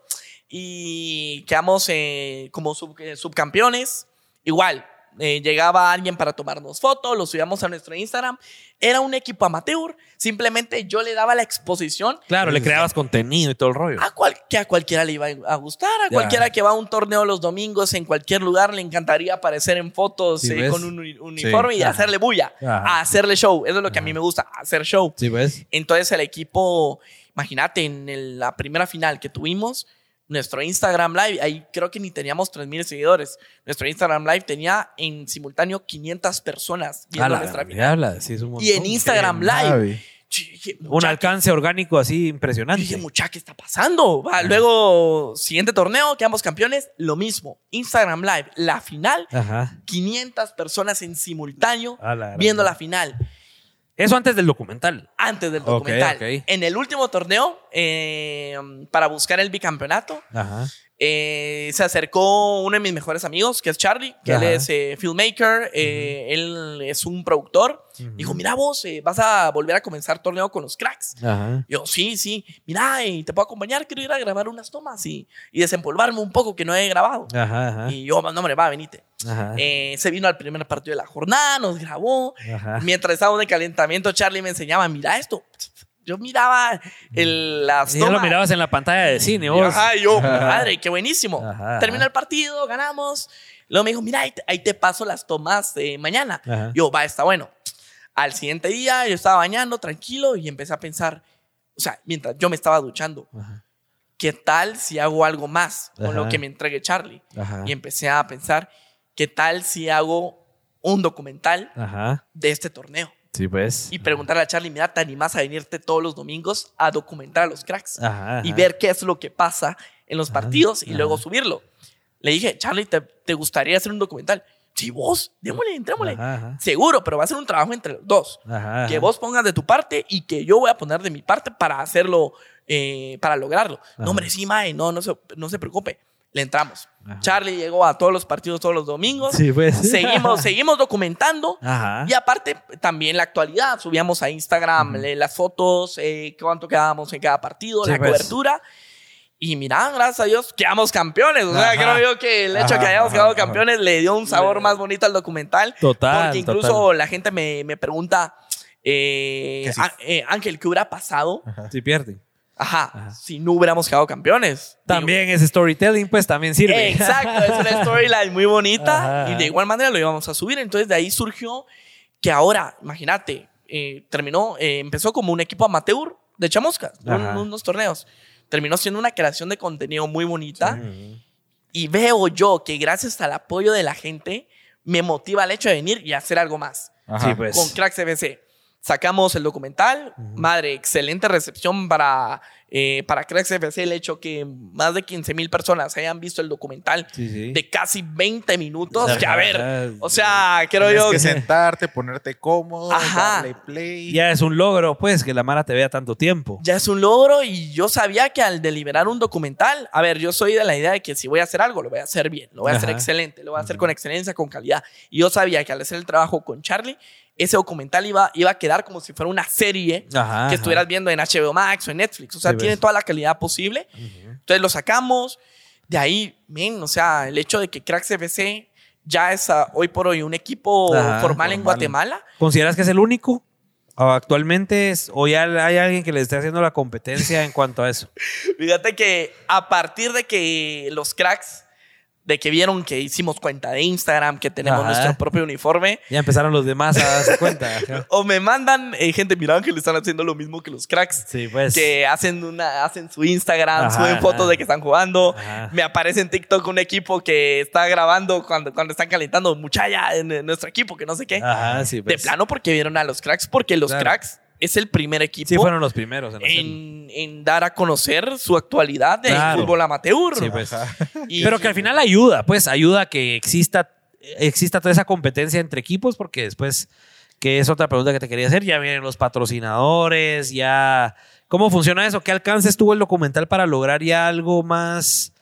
y 0.49 1.45
quedamos 1.47 1.87
eh, 1.89 2.49
como 2.53 2.75
sub- 2.75 2.99
eh, 3.01 3.17
subcampeones. 3.17 4.07
Igual, 4.45 4.87
eh, 5.19 5.41
llegaba 5.43 5.93
alguien 5.93 6.17
para 6.17 6.33
tomarnos 6.33 6.81
fotos, 6.81 7.17
lo 7.19 7.27
subíamos 7.27 7.63
a 7.63 7.69
nuestro 7.69 7.95
Instagram. 7.95 8.39
Era 8.81 9.01
un 9.01 9.15
equipo 9.15 9.45
amateur, 9.45 9.97
simplemente 10.25 10.85
yo 10.87 11.03
le 11.03 11.15
daba 11.15 11.35
la 11.35 11.43
exposición 11.43 12.19
Claro, 12.27 12.51
le 12.51 12.63
creabas 12.63 12.93
contenido 12.95 13.51
y 13.51 13.55
todo 13.55 13.69
el 13.69 13.75
rollo. 13.75 14.03
a 14.03 14.11
cual, 14.13 14.35
que 14.49 14.59
a 14.59 14.65
cualquiera 14.65 15.05
le 15.05 15.13
iba 15.13 15.27
a 15.47 15.55
gustar, 15.57 15.89
a 16.01 16.05
Ya. 16.11 16.15
cualquiera 16.15 16.51
que 16.51 16.63
va 16.63 16.71
a 16.71 16.73
un 16.73 16.89
torneo 16.89 17.25
los 17.25 17.41
domingos 17.41 17.93
en 17.95 18.05
cualquier 18.05 18.41
lugar 18.43 18.75
le 18.75 18.81
encantaría 18.81 19.35
aparecer 19.35 19.77
en 19.77 19.93
fotos 19.93 20.41
Sí, 20.41 20.53
eh, 20.53 20.69
con 20.71 20.83
un 20.83 20.99
uni- 20.99 21.19
uniforme 21.19 21.77
y 21.77 21.83
Ajá. 21.83 21.91
hacerle 21.93 22.17
bulla, 22.17 22.53
Ajá. 22.61 22.79
a 22.79 23.01
hacerle 23.03 23.37
show. 23.37 23.65
Eso 23.67 23.77
es 23.77 23.83
lo 23.83 23.93
que 23.93 23.99
a 23.99 24.03
mí 24.03 24.13
me 24.13 24.21
gusta, 24.21 24.47
hacer 24.61 24.83
show. 24.85 25.13
Sí, 25.17 25.29
¿ves? 25.29 25.67
Entonces 25.71 26.11
el 26.13 26.21
equipo, 26.21 27.01
imagínate, 27.37 27.85
en 27.85 28.09
el- 28.09 28.39
la 28.39 28.57
primera 28.57 28.87
final 28.87 29.21
que 29.21 29.29
tuvimos, 29.29 29.87
nuestro 30.27 30.63
Instagram 30.63 31.13
Live, 31.15 31.39
ahí 31.43 31.67
creo 31.71 31.91
que 31.91 32.01
ni 32.01 32.11
teníamos 32.11 32.51
3.000 32.51 32.83
seguidores. 32.85 33.39
Nuestro 33.67 33.87
Instagram 33.87 34.25
Live 34.25 34.41
tenía 34.41 34.91
en 34.97 35.29
simultáneo 35.29 35.85
500 35.85 36.41
personas 36.41 37.07
viendo 37.11 37.29
la 37.29 37.39
nuestra 37.41 37.59
gran 37.65 37.69
final. 37.69 37.99
diabla, 38.01 38.21
sí, 38.23 38.33
es 38.33 38.41
un 38.41 38.57
Y 38.63 38.71
en. 38.71 38.87
Instagram 38.87 39.43
Live, 39.43 40.03
dije, 40.43 40.77
Un 40.81 40.89
"Mucha, 40.89 41.09
alcance 41.11 41.51
orgánico 41.51 41.99
así 41.99 42.29
impresionante. 42.29 42.83
dije, 42.83 42.97
mucha, 42.97 43.29
¿qué 43.29 43.39
está 43.39 43.55
pasando? 43.55 44.23
Va, 44.23 44.43
luego, 44.43 45.35
siguiente 45.37 45.73
torneo, 45.73 46.17
quedamos 46.17 46.43
campeones, 46.43 46.91
lo 46.99 47.17
mismo. 47.17 47.61
Instagram 47.71 48.23
Live, 48.23 48.51
la 48.57 48.81
final, 48.81 49.27
Ajá. 49.33 49.81
500 49.85 50.53
personas 50.53 51.01
en 51.03 51.17
simultáneo 51.17 51.99
la 52.03 52.37
viendo 52.37 52.63
la 52.63 52.75
final. 52.75 53.17
Eso 53.97 54.17
antes 54.17 54.35
del 54.35 54.47
documental. 54.47 55.09
Antes 55.17 55.53
del 55.53 55.63
documental. 55.65 56.17
En 56.21 56.63
el 56.65 56.77
último 56.77 57.09
torneo, 57.09 57.61
eh, 57.71 58.57
para 58.91 59.07
buscar 59.07 59.39
el 59.39 59.51
bicampeonato, 59.51 60.21
Ajá. 60.33 60.67
Eh, 60.99 61.71
se 61.75 61.83
acercó 61.83 62.63
uno 62.63 62.75
de 62.75 62.81
mis 62.81 62.93
mejores 62.93 63.25
amigos, 63.25 63.61
que 63.61 63.71
es 63.71 63.79
Charlie, 63.79 64.15
que 64.25 64.33
Ajá. 64.33 64.45
él 64.45 64.53
es 64.55 64.69
eh, 64.69 64.97
filmmaker, 64.99 65.71
eh, 65.75 66.29
él 66.31 66.81
es 66.83 67.05
un 67.05 67.25
productor. 67.25 67.83
Dijo, 68.17 68.35
mira 68.35 68.55
vos, 68.55 68.85
vas 69.05 69.21
a 69.21 69.53
volver 69.53 69.77
a 69.77 69.81
comenzar 69.81 70.21
torneo 70.21 70.51
con 70.51 70.63
los 70.63 70.77
cracks. 70.77 71.15
Ajá. 71.23 71.65
Yo, 71.69 71.87
sí, 71.87 72.17
sí, 72.17 72.45
mira, 72.67 72.99
te 73.25 73.33
puedo 73.33 73.45
acompañar, 73.45 73.87
quiero 73.87 74.03
ir 74.03 74.11
a 74.11 74.19
grabar 74.19 74.49
unas 74.49 74.69
tomas 74.69 75.07
y, 75.07 75.29
y 75.53 75.61
desempolvarme 75.61 76.19
un 76.19 76.33
poco 76.33 76.57
que 76.57 76.65
no 76.65 76.75
he 76.75 76.89
grabado. 76.89 77.29
Ajá. 77.33 77.87
Y 77.91 78.05
yo, 78.05 78.21
no, 78.21 78.29
hombre, 78.31 78.57
va, 78.57 78.69
venite. 78.69 79.05
Se 79.97 80.11
vino 80.11 80.27
al 80.27 80.37
primer 80.37 80.67
partido 80.67 80.97
de 80.97 81.03
la 81.03 81.07
jornada, 81.07 81.59
nos 81.61 81.79
grabó. 81.79 82.35
Mientras 82.83 83.15
estábamos 83.15 83.39
de 83.41 83.47
calentamiento, 83.47 84.11
Charlie 84.13 84.43
me 84.43 84.49
enseñaba, 84.49 84.89
mira 84.89 85.17
esto. 85.19 85.45
Yo 86.05 86.19
miraba 86.19 86.81
el, 87.13 87.67
las 87.67 87.95
Y 87.95 88.01
ya 88.01 88.11
lo 88.11 88.21
mirabas 88.21 88.51
en 88.51 88.59
la 88.59 88.69
pantalla 88.69 89.07
de 89.07 89.21
cine, 89.21 89.51
vos. 89.51 89.75
Ajá, 89.75 89.97
yo, 89.97 90.21
madre, 90.23 90.79
qué 90.79 90.89
buenísimo. 90.89 91.43
Ajá, 91.47 91.79
Terminó 91.79 92.03
ajá. 92.03 92.07
el 92.07 92.13
partido, 92.13 92.67
ganamos. 92.67 93.31
Luego 93.69 93.85
me 93.85 93.91
dijo, 93.91 94.03
mira, 94.03 94.21
ahí 94.21 94.31
te, 94.31 94.45
ahí 94.47 94.59
te 94.59 94.75
paso 94.75 95.05
las 95.05 95.27
tomas 95.27 95.75
de 95.75 95.97
mañana. 95.99 96.41
Ajá. 96.45 96.73
Yo, 96.75 96.91
va, 96.91 97.05
está 97.05 97.25
bueno. 97.25 97.49
Al 98.15 98.33
siguiente 98.33 98.69
día 98.69 99.09
yo 99.09 99.15
estaba 99.15 99.37
bañando 99.37 99.79
tranquilo 99.79 100.37
y 100.37 100.47
empecé 100.47 100.73
a 100.73 100.79
pensar, 100.79 101.23
o 101.77 101.81
sea, 101.81 101.99
mientras 102.05 102.37
yo 102.39 102.49
me 102.49 102.57
estaba 102.57 102.81
duchando. 102.81 103.29
¿qué 104.17 104.33
tal 104.33 104.79
si 104.79 104.99
hago 104.99 105.25
algo 105.25 105.49
más 105.49 105.93
con 105.97 106.15
lo 106.15 106.29
que 106.29 106.39
me 106.39 106.47
entregue 106.47 106.81
Charlie? 106.81 107.23
Y 107.67 107.73
empecé 107.73 108.09
a 108.09 108.27
pensar, 108.27 108.71
¿qué 109.15 109.29
tal 109.29 109.63
si 109.63 109.91
hago 109.91 110.47
un 110.81 111.03
documental 111.03 111.71
de 112.33 112.51
este 112.51 112.71
torneo? 112.71 113.13
Sí, 113.35 113.49
pues. 113.49 113.89
Y 113.91 113.99
preguntarle 113.99 114.43
a 114.43 114.47
Charlie, 114.47 114.71
mira, 114.71 114.95
¿te 114.95 115.01
animas 115.01 115.35
a 115.35 115.41
venirte 115.41 115.79
todos 115.81 116.03
los 116.03 116.15
domingos 116.15 116.73
a 116.79 116.91
documentar 116.91 117.43
a 117.45 117.47
los 117.49 117.65
cracks? 117.65 118.01
Ajá, 118.03 118.41
y 118.45 118.49
ajá. 118.49 118.57
ver 118.57 118.79
qué 118.79 118.89
es 118.91 119.03
lo 119.03 119.19
que 119.19 119.31
pasa 119.31 119.77
en 120.07 120.17
los 120.19 120.31
partidos 120.31 120.83
y 120.83 120.91
ajá. 120.91 120.99
luego 120.99 121.19
subirlo. 121.19 121.61
Le 122.21 122.31
dije, 122.31 122.57
Charlie, 122.57 122.87
¿te, 122.87 123.01
te 123.01 123.35
gustaría 123.35 123.77
hacer 123.77 123.93
un 123.93 123.99
documental? 123.99 124.45
Sí, 124.75 124.91
vos, 124.91 125.33
démosle, 125.41 125.75
entrémosle. 125.77 126.13
Ajá, 126.15 126.35
ajá. 126.35 126.59
Seguro, 126.61 127.05
pero 127.05 127.19
va 127.19 127.25
a 127.25 127.27
ser 127.27 127.37
un 127.37 127.47
trabajo 127.47 127.73
entre 127.73 127.93
los 127.95 128.07
dos. 128.07 128.41
Ajá, 128.47 128.87
Que 128.87 128.95
ajá. 128.95 129.01
vos 129.01 129.19
pongas 129.19 129.45
de 129.45 129.53
tu 129.53 129.65
parte 129.67 130.05
y 130.09 130.23
que 130.23 130.45
yo 130.45 130.59
voy 130.61 130.71
a 130.71 130.77
poner 130.77 131.03
de 131.03 131.11
mi 131.11 131.23
parte 131.23 131.51
para 131.51 131.81
hacerlo 131.81 132.33
eh, 132.67 133.19
para 133.21 133.37
lograrlo. 133.37 133.79
Ajá. 133.83 133.95
No, 134.05 134.11
hombre, 134.11 134.31
sí, 134.31 134.47
mae, 134.47 134.73
no, 134.75 134.91
no 134.93 135.03
se, 135.03 135.17
no 135.37 135.49
se 135.49 135.59
preocupe. 135.59 135.99
Le 136.35 136.43
entramos. 136.43 136.87
Ajá. 137.07 137.21
Charlie 137.21 137.57
llegó 137.57 137.85
a 137.87 137.97
todos 137.97 138.13
los 138.13 138.27
partidos 138.27 138.61
todos 138.61 138.75
los 138.75 138.85
domingos. 138.87 139.35
Sí, 139.37 139.53
pues. 139.53 139.77
Seguimos, 139.77 140.41
seguimos 140.43 140.77
documentando. 140.77 141.59
Ajá. 141.63 142.05
Y 142.09 142.13
aparte, 142.13 142.57
también 142.81 143.17
la 143.17 143.23
actualidad. 143.23 143.79
Subíamos 143.81 144.23
a 144.23 144.29
Instagram 144.31 144.97
eh, 144.97 145.15
las 145.15 145.35
fotos, 145.35 145.97
eh, 145.99 146.37
cuánto 146.41 146.69
quedábamos 146.69 147.11
en 147.13 147.21
cada 147.21 147.41
partido, 147.41 147.85
Sí, 147.85 147.93
la 147.93 147.99
pues. 147.99 148.11
cobertura. 148.11 148.61
Y 149.39 149.57
mira, 149.57 149.91
gracias 149.93 150.21
a 150.21 150.25
Dios, 150.25 150.53
quedamos 150.55 150.91
campeones. 150.91 151.45
O 151.45 151.53
sea, 151.53 151.71
Ajá. 151.73 151.77
creo 151.95 151.99
yo 152.13 152.19
que 152.19 152.47
el 152.47 152.57
hecho 152.57 152.75
de 152.75 152.81
que 152.81 152.87
hayamos 152.87 153.13
quedado 153.13 153.35
campeones 153.35 153.79
le 153.81 154.01
dio 154.01 154.15
un 154.17 154.27
sabor 154.27 154.61
más 154.61 154.77
bonito 154.79 155.07
al 155.07 155.13
documental. 155.13 155.75
Total, 155.81 156.25
Porque 156.27 156.39
incluso 156.39 156.69
total. 156.69 156.99
la 156.99 157.07
gente 157.07 157.31
me, 157.31 157.63
me 157.65 157.77
pregunta, 157.77 158.35
eh, 158.83 159.71
sí. 159.75 159.81
"Á- 159.81 159.95
eh, 160.01 160.25
Ángel, 160.29 160.59
¿qué 160.59 160.67
hubiera 160.69 160.89
pasado? 160.89 161.43
Si 161.71 161.81
pierden. 161.83 162.21
Ajá, 162.57 163.11
si 163.11 163.41
no 163.41 163.53
hubiéramos 163.53 163.89
quedado 163.89 164.07
campeones. 164.07 164.79
También 164.87 165.29
ese 165.29 165.47
storytelling, 165.49 166.07
pues 166.09 166.27
también 166.27 166.55
sirve. 166.55 166.91
Exacto, 166.93 167.43
es 167.53 167.59
una 167.61 167.83
storyline 167.83 168.33
muy 168.33 168.45
bonita 168.45 169.23
Ajá. 169.25 169.33
y 169.33 169.37
de 169.37 169.47
igual 169.47 169.67
manera 169.67 169.91
lo 169.91 169.99
íbamos 169.99 170.29
a 170.29 170.35
subir. 170.35 170.59
Entonces 170.59 170.87
de 170.87 170.95
ahí 170.95 171.11
surgió 171.11 171.67
que 172.21 172.31
ahora, 172.31 172.77
imagínate, 172.81 173.49
eh, 173.67 174.07
terminó, 174.09 174.57
eh, 174.59 174.79
empezó 174.79 175.13
como 175.13 175.33
un 175.33 175.41
equipo 175.41 175.65
amateur 175.65 176.17
de 176.39 176.49
chamusca, 176.49 176.93
un- 177.05 177.37
unos 177.39 177.63
torneos. 177.63 178.07
Terminó 178.49 178.77
siendo 178.77 179.01
una 179.01 179.11
creación 179.11 179.49
de 179.49 179.57
contenido 179.57 180.07
muy 180.07 180.25
bonita 180.25 180.79
y 181.73 181.89
veo 181.89 182.29
yo 182.29 182.63
que 182.65 182.77
gracias 182.79 183.21
al 183.21 183.33
apoyo 183.33 183.73
de 183.73 183.83
la 183.83 183.95
gente 183.95 184.47
me 184.85 185.03
motiva 185.03 185.43
el 185.45 185.51
hecho 185.51 185.71
de 185.71 185.77
venir 185.77 186.07
y 186.07 186.13
hacer 186.13 186.39
algo 186.39 186.57
más. 186.59 186.93
Sí, 187.21 187.35
pues. 187.35 187.57
Con 187.57 187.69
Cracks 187.71 187.99
FC. 187.99 188.41
Sacamos 188.89 189.35
el 189.35 189.43
documental. 189.45 190.13
Madre, 190.37 190.75
excelente 190.75 191.27
recepción 191.27 191.89
para, 191.89 192.43
eh, 192.69 193.03
para 193.09 193.25
Cracks 193.25 193.51
FC. 193.51 193.83
El 193.83 193.93
hecho 193.93 194.21
que 194.21 194.45
más 194.45 194.93
de 194.93 195.03
15 195.03 195.33
mil 195.33 195.49
personas 195.49 195.97
hayan 195.97 196.21
visto 196.21 196.43
el 196.43 196.51
documental 196.51 197.07
Sí, 197.13 197.31
sí. 197.31 197.53
de 197.55 197.71
casi 197.71 198.03
20 198.03 198.59
minutos. 198.59 199.09
Ajá. 199.09 199.19
Que 199.19 199.25
a 199.27 199.37
ver, 199.37 199.95
o 200.01 200.11
sea, 200.11 200.61
creo 200.69 200.89
Tienes 200.89 201.03
yo. 201.03 201.11
que 201.13 201.19
sentarte, 201.19 201.89
ponerte 201.89 202.35
cómodo, 202.35 202.93
Ajá. 202.93 203.37
darle 203.37 203.55
play. 203.65 204.13
Ya 204.13 204.31
es 204.31 204.43
un 204.43 204.55
logro, 204.59 204.99
pues, 204.99 205.25
que 205.25 205.33
la 205.33 205.43
Mara 205.43 205.65
te 205.65 205.73
vea 205.73 205.89
tanto 205.89 206.15
tiempo. 206.15 206.59
Ya 206.63 206.77
es 206.77 206.87
un 206.87 207.01
logro 207.01 207.43
y 207.43 207.73
yo 207.73 207.89
sabía 207.89 208.29
que 208.29 208.43
al 208.43 208.61
deliberar 208.61 209.09
un 209.09 209.19
documental, 209.19 209.89
a 209.95 210.03
ver, 210.03 210.19
yo 210.19 210.31
soy 210.31 210.53
de 210.53 210.63
la 210.63 210.77
idea 210.77 210.93
de 210.93 211.01
que 211.01 211.15
si 211.15 211.27
voy 211.27 211.41
a 211.41 211.45
hacer 211.45 211.63
algo, 211.63 211.83
lo 211.83 211.89
voy 211.89 212.01
a 212.01 212.05
hacer 212.05 212.29
bien, 212.29 212.51
lo 212.53 212.61
voy 212.65 212.73
a 212.73 212.77
hacer 212.77 212.91
excelente, 212.91 213.43
lo 213.45 213.53
voy 213.53 213.61
a 213.61 213.63
hacer 213.65 213.79
con 213.79 213.89
excelencia, 213.89 214.35
con 214.35 214.49
calidad. 214.51 214.85
Y 215.09 215.21
yo 215.21 215.31
sabía 215.31 215.65
que 215.65 215.73
al 215.73 215.81
hacer 215.81 215.97
el 215.97 216.05
trabajo 216.05 216.45
con 216.45 216.61
Charlie, 216.61 216.99
ese 217.37 217.57
documental 217.57 218.07
iba, 218.07 218.31
iba 218.35 218.51
a 218.51 218.59
quedar 218.59 218.85
como 218.85 219.01
si 219.01 219.13
fuera 219.13 219.29
una 219.29 219.45
serie 219.45 220.07
Ajá. 220.15 220.49
que 220.49 220.55
estuvieras 220.55 220.87
viendo 220.87 221.11
en 221.11 221.19
HBO 221.19 221.53
Max 221.53 221.89
o 221.89 221.91
en 221.91 221.97
Netflix. 221.99 222.37
O 222.37 222.41
sea, 222.41 222.53
Sí, 222.53 222.59
tiene 222.59 222.75
ves. 222.75 222.81
toda 222.81 222.93
la 222.93 223.03
calidad 223.03 223.39
posible. 223.39 223.89
Entonces 223.95 224.61
lo 224.61 224.69
sacamos. 224.69 225.39
De 225.89 225.99
ahí, 225.99 226.39
men, 226.49 226.83
o 226.83 226.89
sea, 226.89 227.29
el 227.29 227.37
hecho 227.37 227.61
de 227.61 227.69
que 227.69 227.83
Cracks 227.83 228.11
FC 228.11 228.71
ya 229.05 229.33
es 229.33 229.51
ah, 229.51 229.71
hoy 229.75 229.89
por 229.89 230.07
hoy 230.09 230.23
un 230.23 230.33
equipo 230.33 230.95
Ajá, 230.95 231.21
formal 231.21 231.53
en. 231.53 231.63
Guatemala. 231.63 232.25
¿Consideras 232.39 232.75
que 232.77 232.83
es 232.83 232.89
el 232.89 232.99
único? 232.99 233.43
¿O 233.97 234.05
actualmente 234.11 234.91
es, 234.91 235.11
o 235.15 235.29
ya 235.29 235.43
hay 235.45 235.77
alguien 235.77 236.03
que 236.03 236.13
le 236.13 236.21
esté 236.21 236.37
haciendo 236.37 236.61
la 236.63 236.73
competencia 236.73 237.45
en 237.45 237.53
cuanto 237.53 237.83
a 237.83 237.91
eso? 237.91 238.09
Fíjate 238.59 238.97
que 238.97 239.33
a 239.47 239.69
partir 239.69 240.13
de 240.13 240.25
que 240.25 240.89
los 240.93 241.15
cracks, 241.15 241.64
de 242.25 242.39
que 242.39 242.51
vieron 242.51 242.85
que 242.85 242.99
hicimos 243.01 243.39
cuenta 243.39 243.71
de 243.71 243.83
Instagram, 243.83 244.39
que 244.39 244.51
tenemos 244.51 244.81
Ajá. 244.81 244.89
nuestro 244.89 245.15
propio 245.19 245.45
uniforme, 245.45 246.01
Ya 246.09 246.21
empezaron 246.21 246.53
los 246.53 246.65
demás 246.65 246.97
a 246.97 247.07
darse 247.07 247.37
cuenta. 247.39 247.77
Ajá. 247.77 248.07
o 248.09 248.25
me 248.25 248.41
mandan 248.41 248.95
eh, 248.99 249.13
gente, 249.13 249.37
mira 249.37 249.61
que 249.61 249.71
le 249.73 249.79
están 249.79 249.95
haciendo 249.97 250.25
lo 250.25 250.35
mismo 250.35 250.63
que 250.63 250.71
los 250.71 250.87
cracks. 250.87 251.25
Sí, 251.29 251.49
pues. 251.49 251.75
Que 251.75 252.07
hacen, 252.07 252.43
una, 252.43 252.85
hacen 252.85 253.11
su 253.11 253.25
Instagram, 253.25 253.87
Ajá, 253.87 253.91
suben 253.91 254.21
fotos 254.21 254.49
de 254.49 254.57
que 254.57 254.63
están 254.63 254.81
jugando. 254.81 255.35
Me 255.73 255.83
aparece 255.83 256.21
en 256.23 256.31
TikTok 256.31 256.67
un 256.67 256.79
equipo 256.79 257.23
que 257.23 257.61
está 257.61 257.87
grabando 257.89 258.43
cuando, 258.47 258.73
cuando 258.73 258.93
están 258.93 259.09
calentando 259.09 259.55
muchacha 259.55 260.17
en, 260.17 260.33
en 260.33 260.47
nuestro 260.47 260.69
equipo, 260.69 260.97
que 260.97 261.05
no 261.07 261.15
sé 261.17 261.27
qué. 261.27 261.37
Ajá, 261.37 261.85
sí, 261.85 261.97
de 261.97 262.03
pues. 262.05 262.23
plano 262.23 262.47
porque 262.47 262.73
vieron 262.73 262.97
a 262.97 263.05
los 263.05 263.21
cracks, 263.21 263.47
porque 263.47 263.77
los 263.77 263.91
Claro. 263.91 264.03
cracks 264.05 264.41
es 264.65 264.77
el 264.77 264.89
primer 264.89 265.23
equipo 265.23 265.49
Sí, 265.49 265.57
fueron 265.57 265.81
los 265.81 265.93
primeros 265.93 266.35
en 266.35 266.43
hacerlo. 266.45 266.61
en, 266.61 267.07
en 267.11 267.45
dar 267.45 267.63
a 267.65 267.75
conocer 267.75 268.39
su 268.39 268.57
actualidad 268.57 269.21
Claro. 269.23 269.61
fútbol 269.63 269.81
amateur. 269.81 270.35
Sí, 270.37 270.51
pues. 270.51 270.75
Y- 271.29 271.45
Pero 271.45 271.59
que 271.59 271.69
al 271.69 271.75
final 271.75 271.99
ayuda, 271.99 272.45
pues 272.45 272.67
ayuda 272.69 273.03
a 273.03 273.07
que 273.07 273.37
exista, 273.37 273.91
exista 274.39 274.81
toda 274.81 274.93
esa 274.93 275.05
competencia 275.05 275.61
entre 275.61 275.81
equipos, 275.81 276.17
porque 276.17 276.43
después, 276.43 276.89
que 277.39 277.59
es 277.59 277.69
otra 277.69 277.89
pregunta 277.89 278.13
que 278.13 278.21
te 278.21 278.29
quería 278.29 278.47
hacer, 278.49 278.65
ya 278.65 278.79
vienen 278.79 279.03
los 279.03 279.17
patrocinadores, 279.17 280.51
ya... 280.51 281.15
¿Cómo 281.49 281.71
funciona 281.71 282.07
eso? 282.07 282.21
¿Qué 282.23 282.33
alcances 282.33 282.77
tuvo 282.77 282.95
el 282.95 282.99
documental 282.99 283.47
para 283.47 283.67
lograr 283.67 284.03
ya 284.03 284.27
algo 284.27 284.63
más 284.63 285.33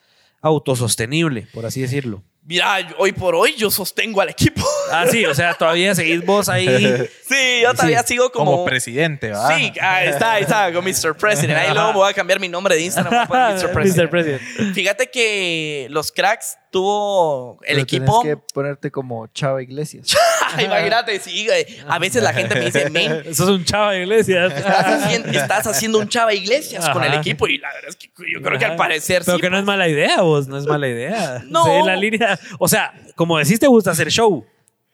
autosostenible, 0.42 1.46
por 1.54 1.64
así 1.64 1.80
decirlo? 1.80 2.22
Mira, 2.44 2.76
hoy 2.98 3.12
por 3.12 3.36
hoy 3.36 3.54
yo 3.56 3.70
sostengo 3.70 4.20
al 4.20 4.30
equipo. 4.30 4.66
Ah, 4.90 5.06
sí, 5.08 5.24
o 5.24 5.34
sea, 5.34 5.54
todavía 5.54 5.94
seguís 5.94 6.26
vos 6.26 6.48
ahí. 6.48 6.66
sí, 7.28 7.60
yo 7.62 7.72
todavía 7.72 8.02
sigo 8.02 8.32
como... 8.32 8.50
Como 8.50 8.64
presidente, 8.64 9.30
¿va? 9.30 9.56
Sí, 9.56 9.72
ahí 9.80 10.08
está, 10.08 10.32
ahí 10.32 10.42
está, 10.42 10.72
con 10.72 10.84
Mr. 10.84 11.16
President. 11.16 11.56
Ahí 11.56 11.72
luego 11.72 11.92
voy 11.92 12.10
a 12.10 12.12
cambiar 12.12 12.40
mi 12.40 12.48
nombre 12.48 12.74
de 12.74 12.82
Instagram 12.82 13.28
por 13.28 13.38
Mr. 13.38 13.70
President. 13.72 13.96
Mr. 13.96 14.10
President. 14.10 14.74
Fíjate 14.74 15.08
que 15.08 15.86
los 15.90 16.10
cracks 16.10 16.58
tuvo 16.70 17.60
el 17.62 17.74
Pero 17.76 17.82
equipo. 17.82 18.20
Tienes 18.22 18.40
que 18.40 18.44
ponerte 18.52 18.90
como 18.90 19.28
Chava 19.28 19.62
Iglesias. 19.62 20.08
Imagínate, 20.64 21.18
sí, 21.18 21.46
güey. 21.46 21.66
A 21.88 21.98
veces 21.98 22.22
la 22.22 22.32
gente 22.32 22.54
me 22.54 22.66
dice, 22.66 22.90
men, 22.90 23.12
Eso 23.26 23.44
es 23.44 23.48
un 23.48 23.64
chavo 23.64 23.90
de 23.90 24.00
iglesia. 24.02 24.46
estás 24.46 24.86
haciendo, 24.86 25.28
estás 25.30 25.66
haciendo 25.66 25.98
un 25.98 26.08
Chava 26.08 26.34
Iglesias 26.34 26.88
con 26.90 27.04
el 27.04 27.14
equipo. 27.14 27.46
Y 27.46 27.58
la 27.58 27.72
verdad 27.72 27.90
es 27.90 27.96
que 27.96 28.10
yo 28.32 28.42
creo 28.42 28.58
que 28.58 28.64
al 28.64 28.76
parecer 28.76 29.22
Pero 29.24 29.36
sí. 29.36 29.42
que 29.42 29.50
no 29.50 29.58
es 29.58 29.64
mala 29.64 29.88
idea, 29.88 30.22
vos, 30.22 30.48
no 30.48 30.58
es 30.58 30.66
mala 30.66 30.88
idea. 30.88 31.42
No. 31.46 31.64
Sí, 31.64 31.86
la 31.86 31.96
línea. 31.96 32.38
O 32.58 32.68
sea, 32.68 32.92
como 33.14 33.38
decís, 33.38 33.58
te 33.58 33.66
gusta 33.66 33.90
hacer 33.92 34.10
show. 34.10 34.44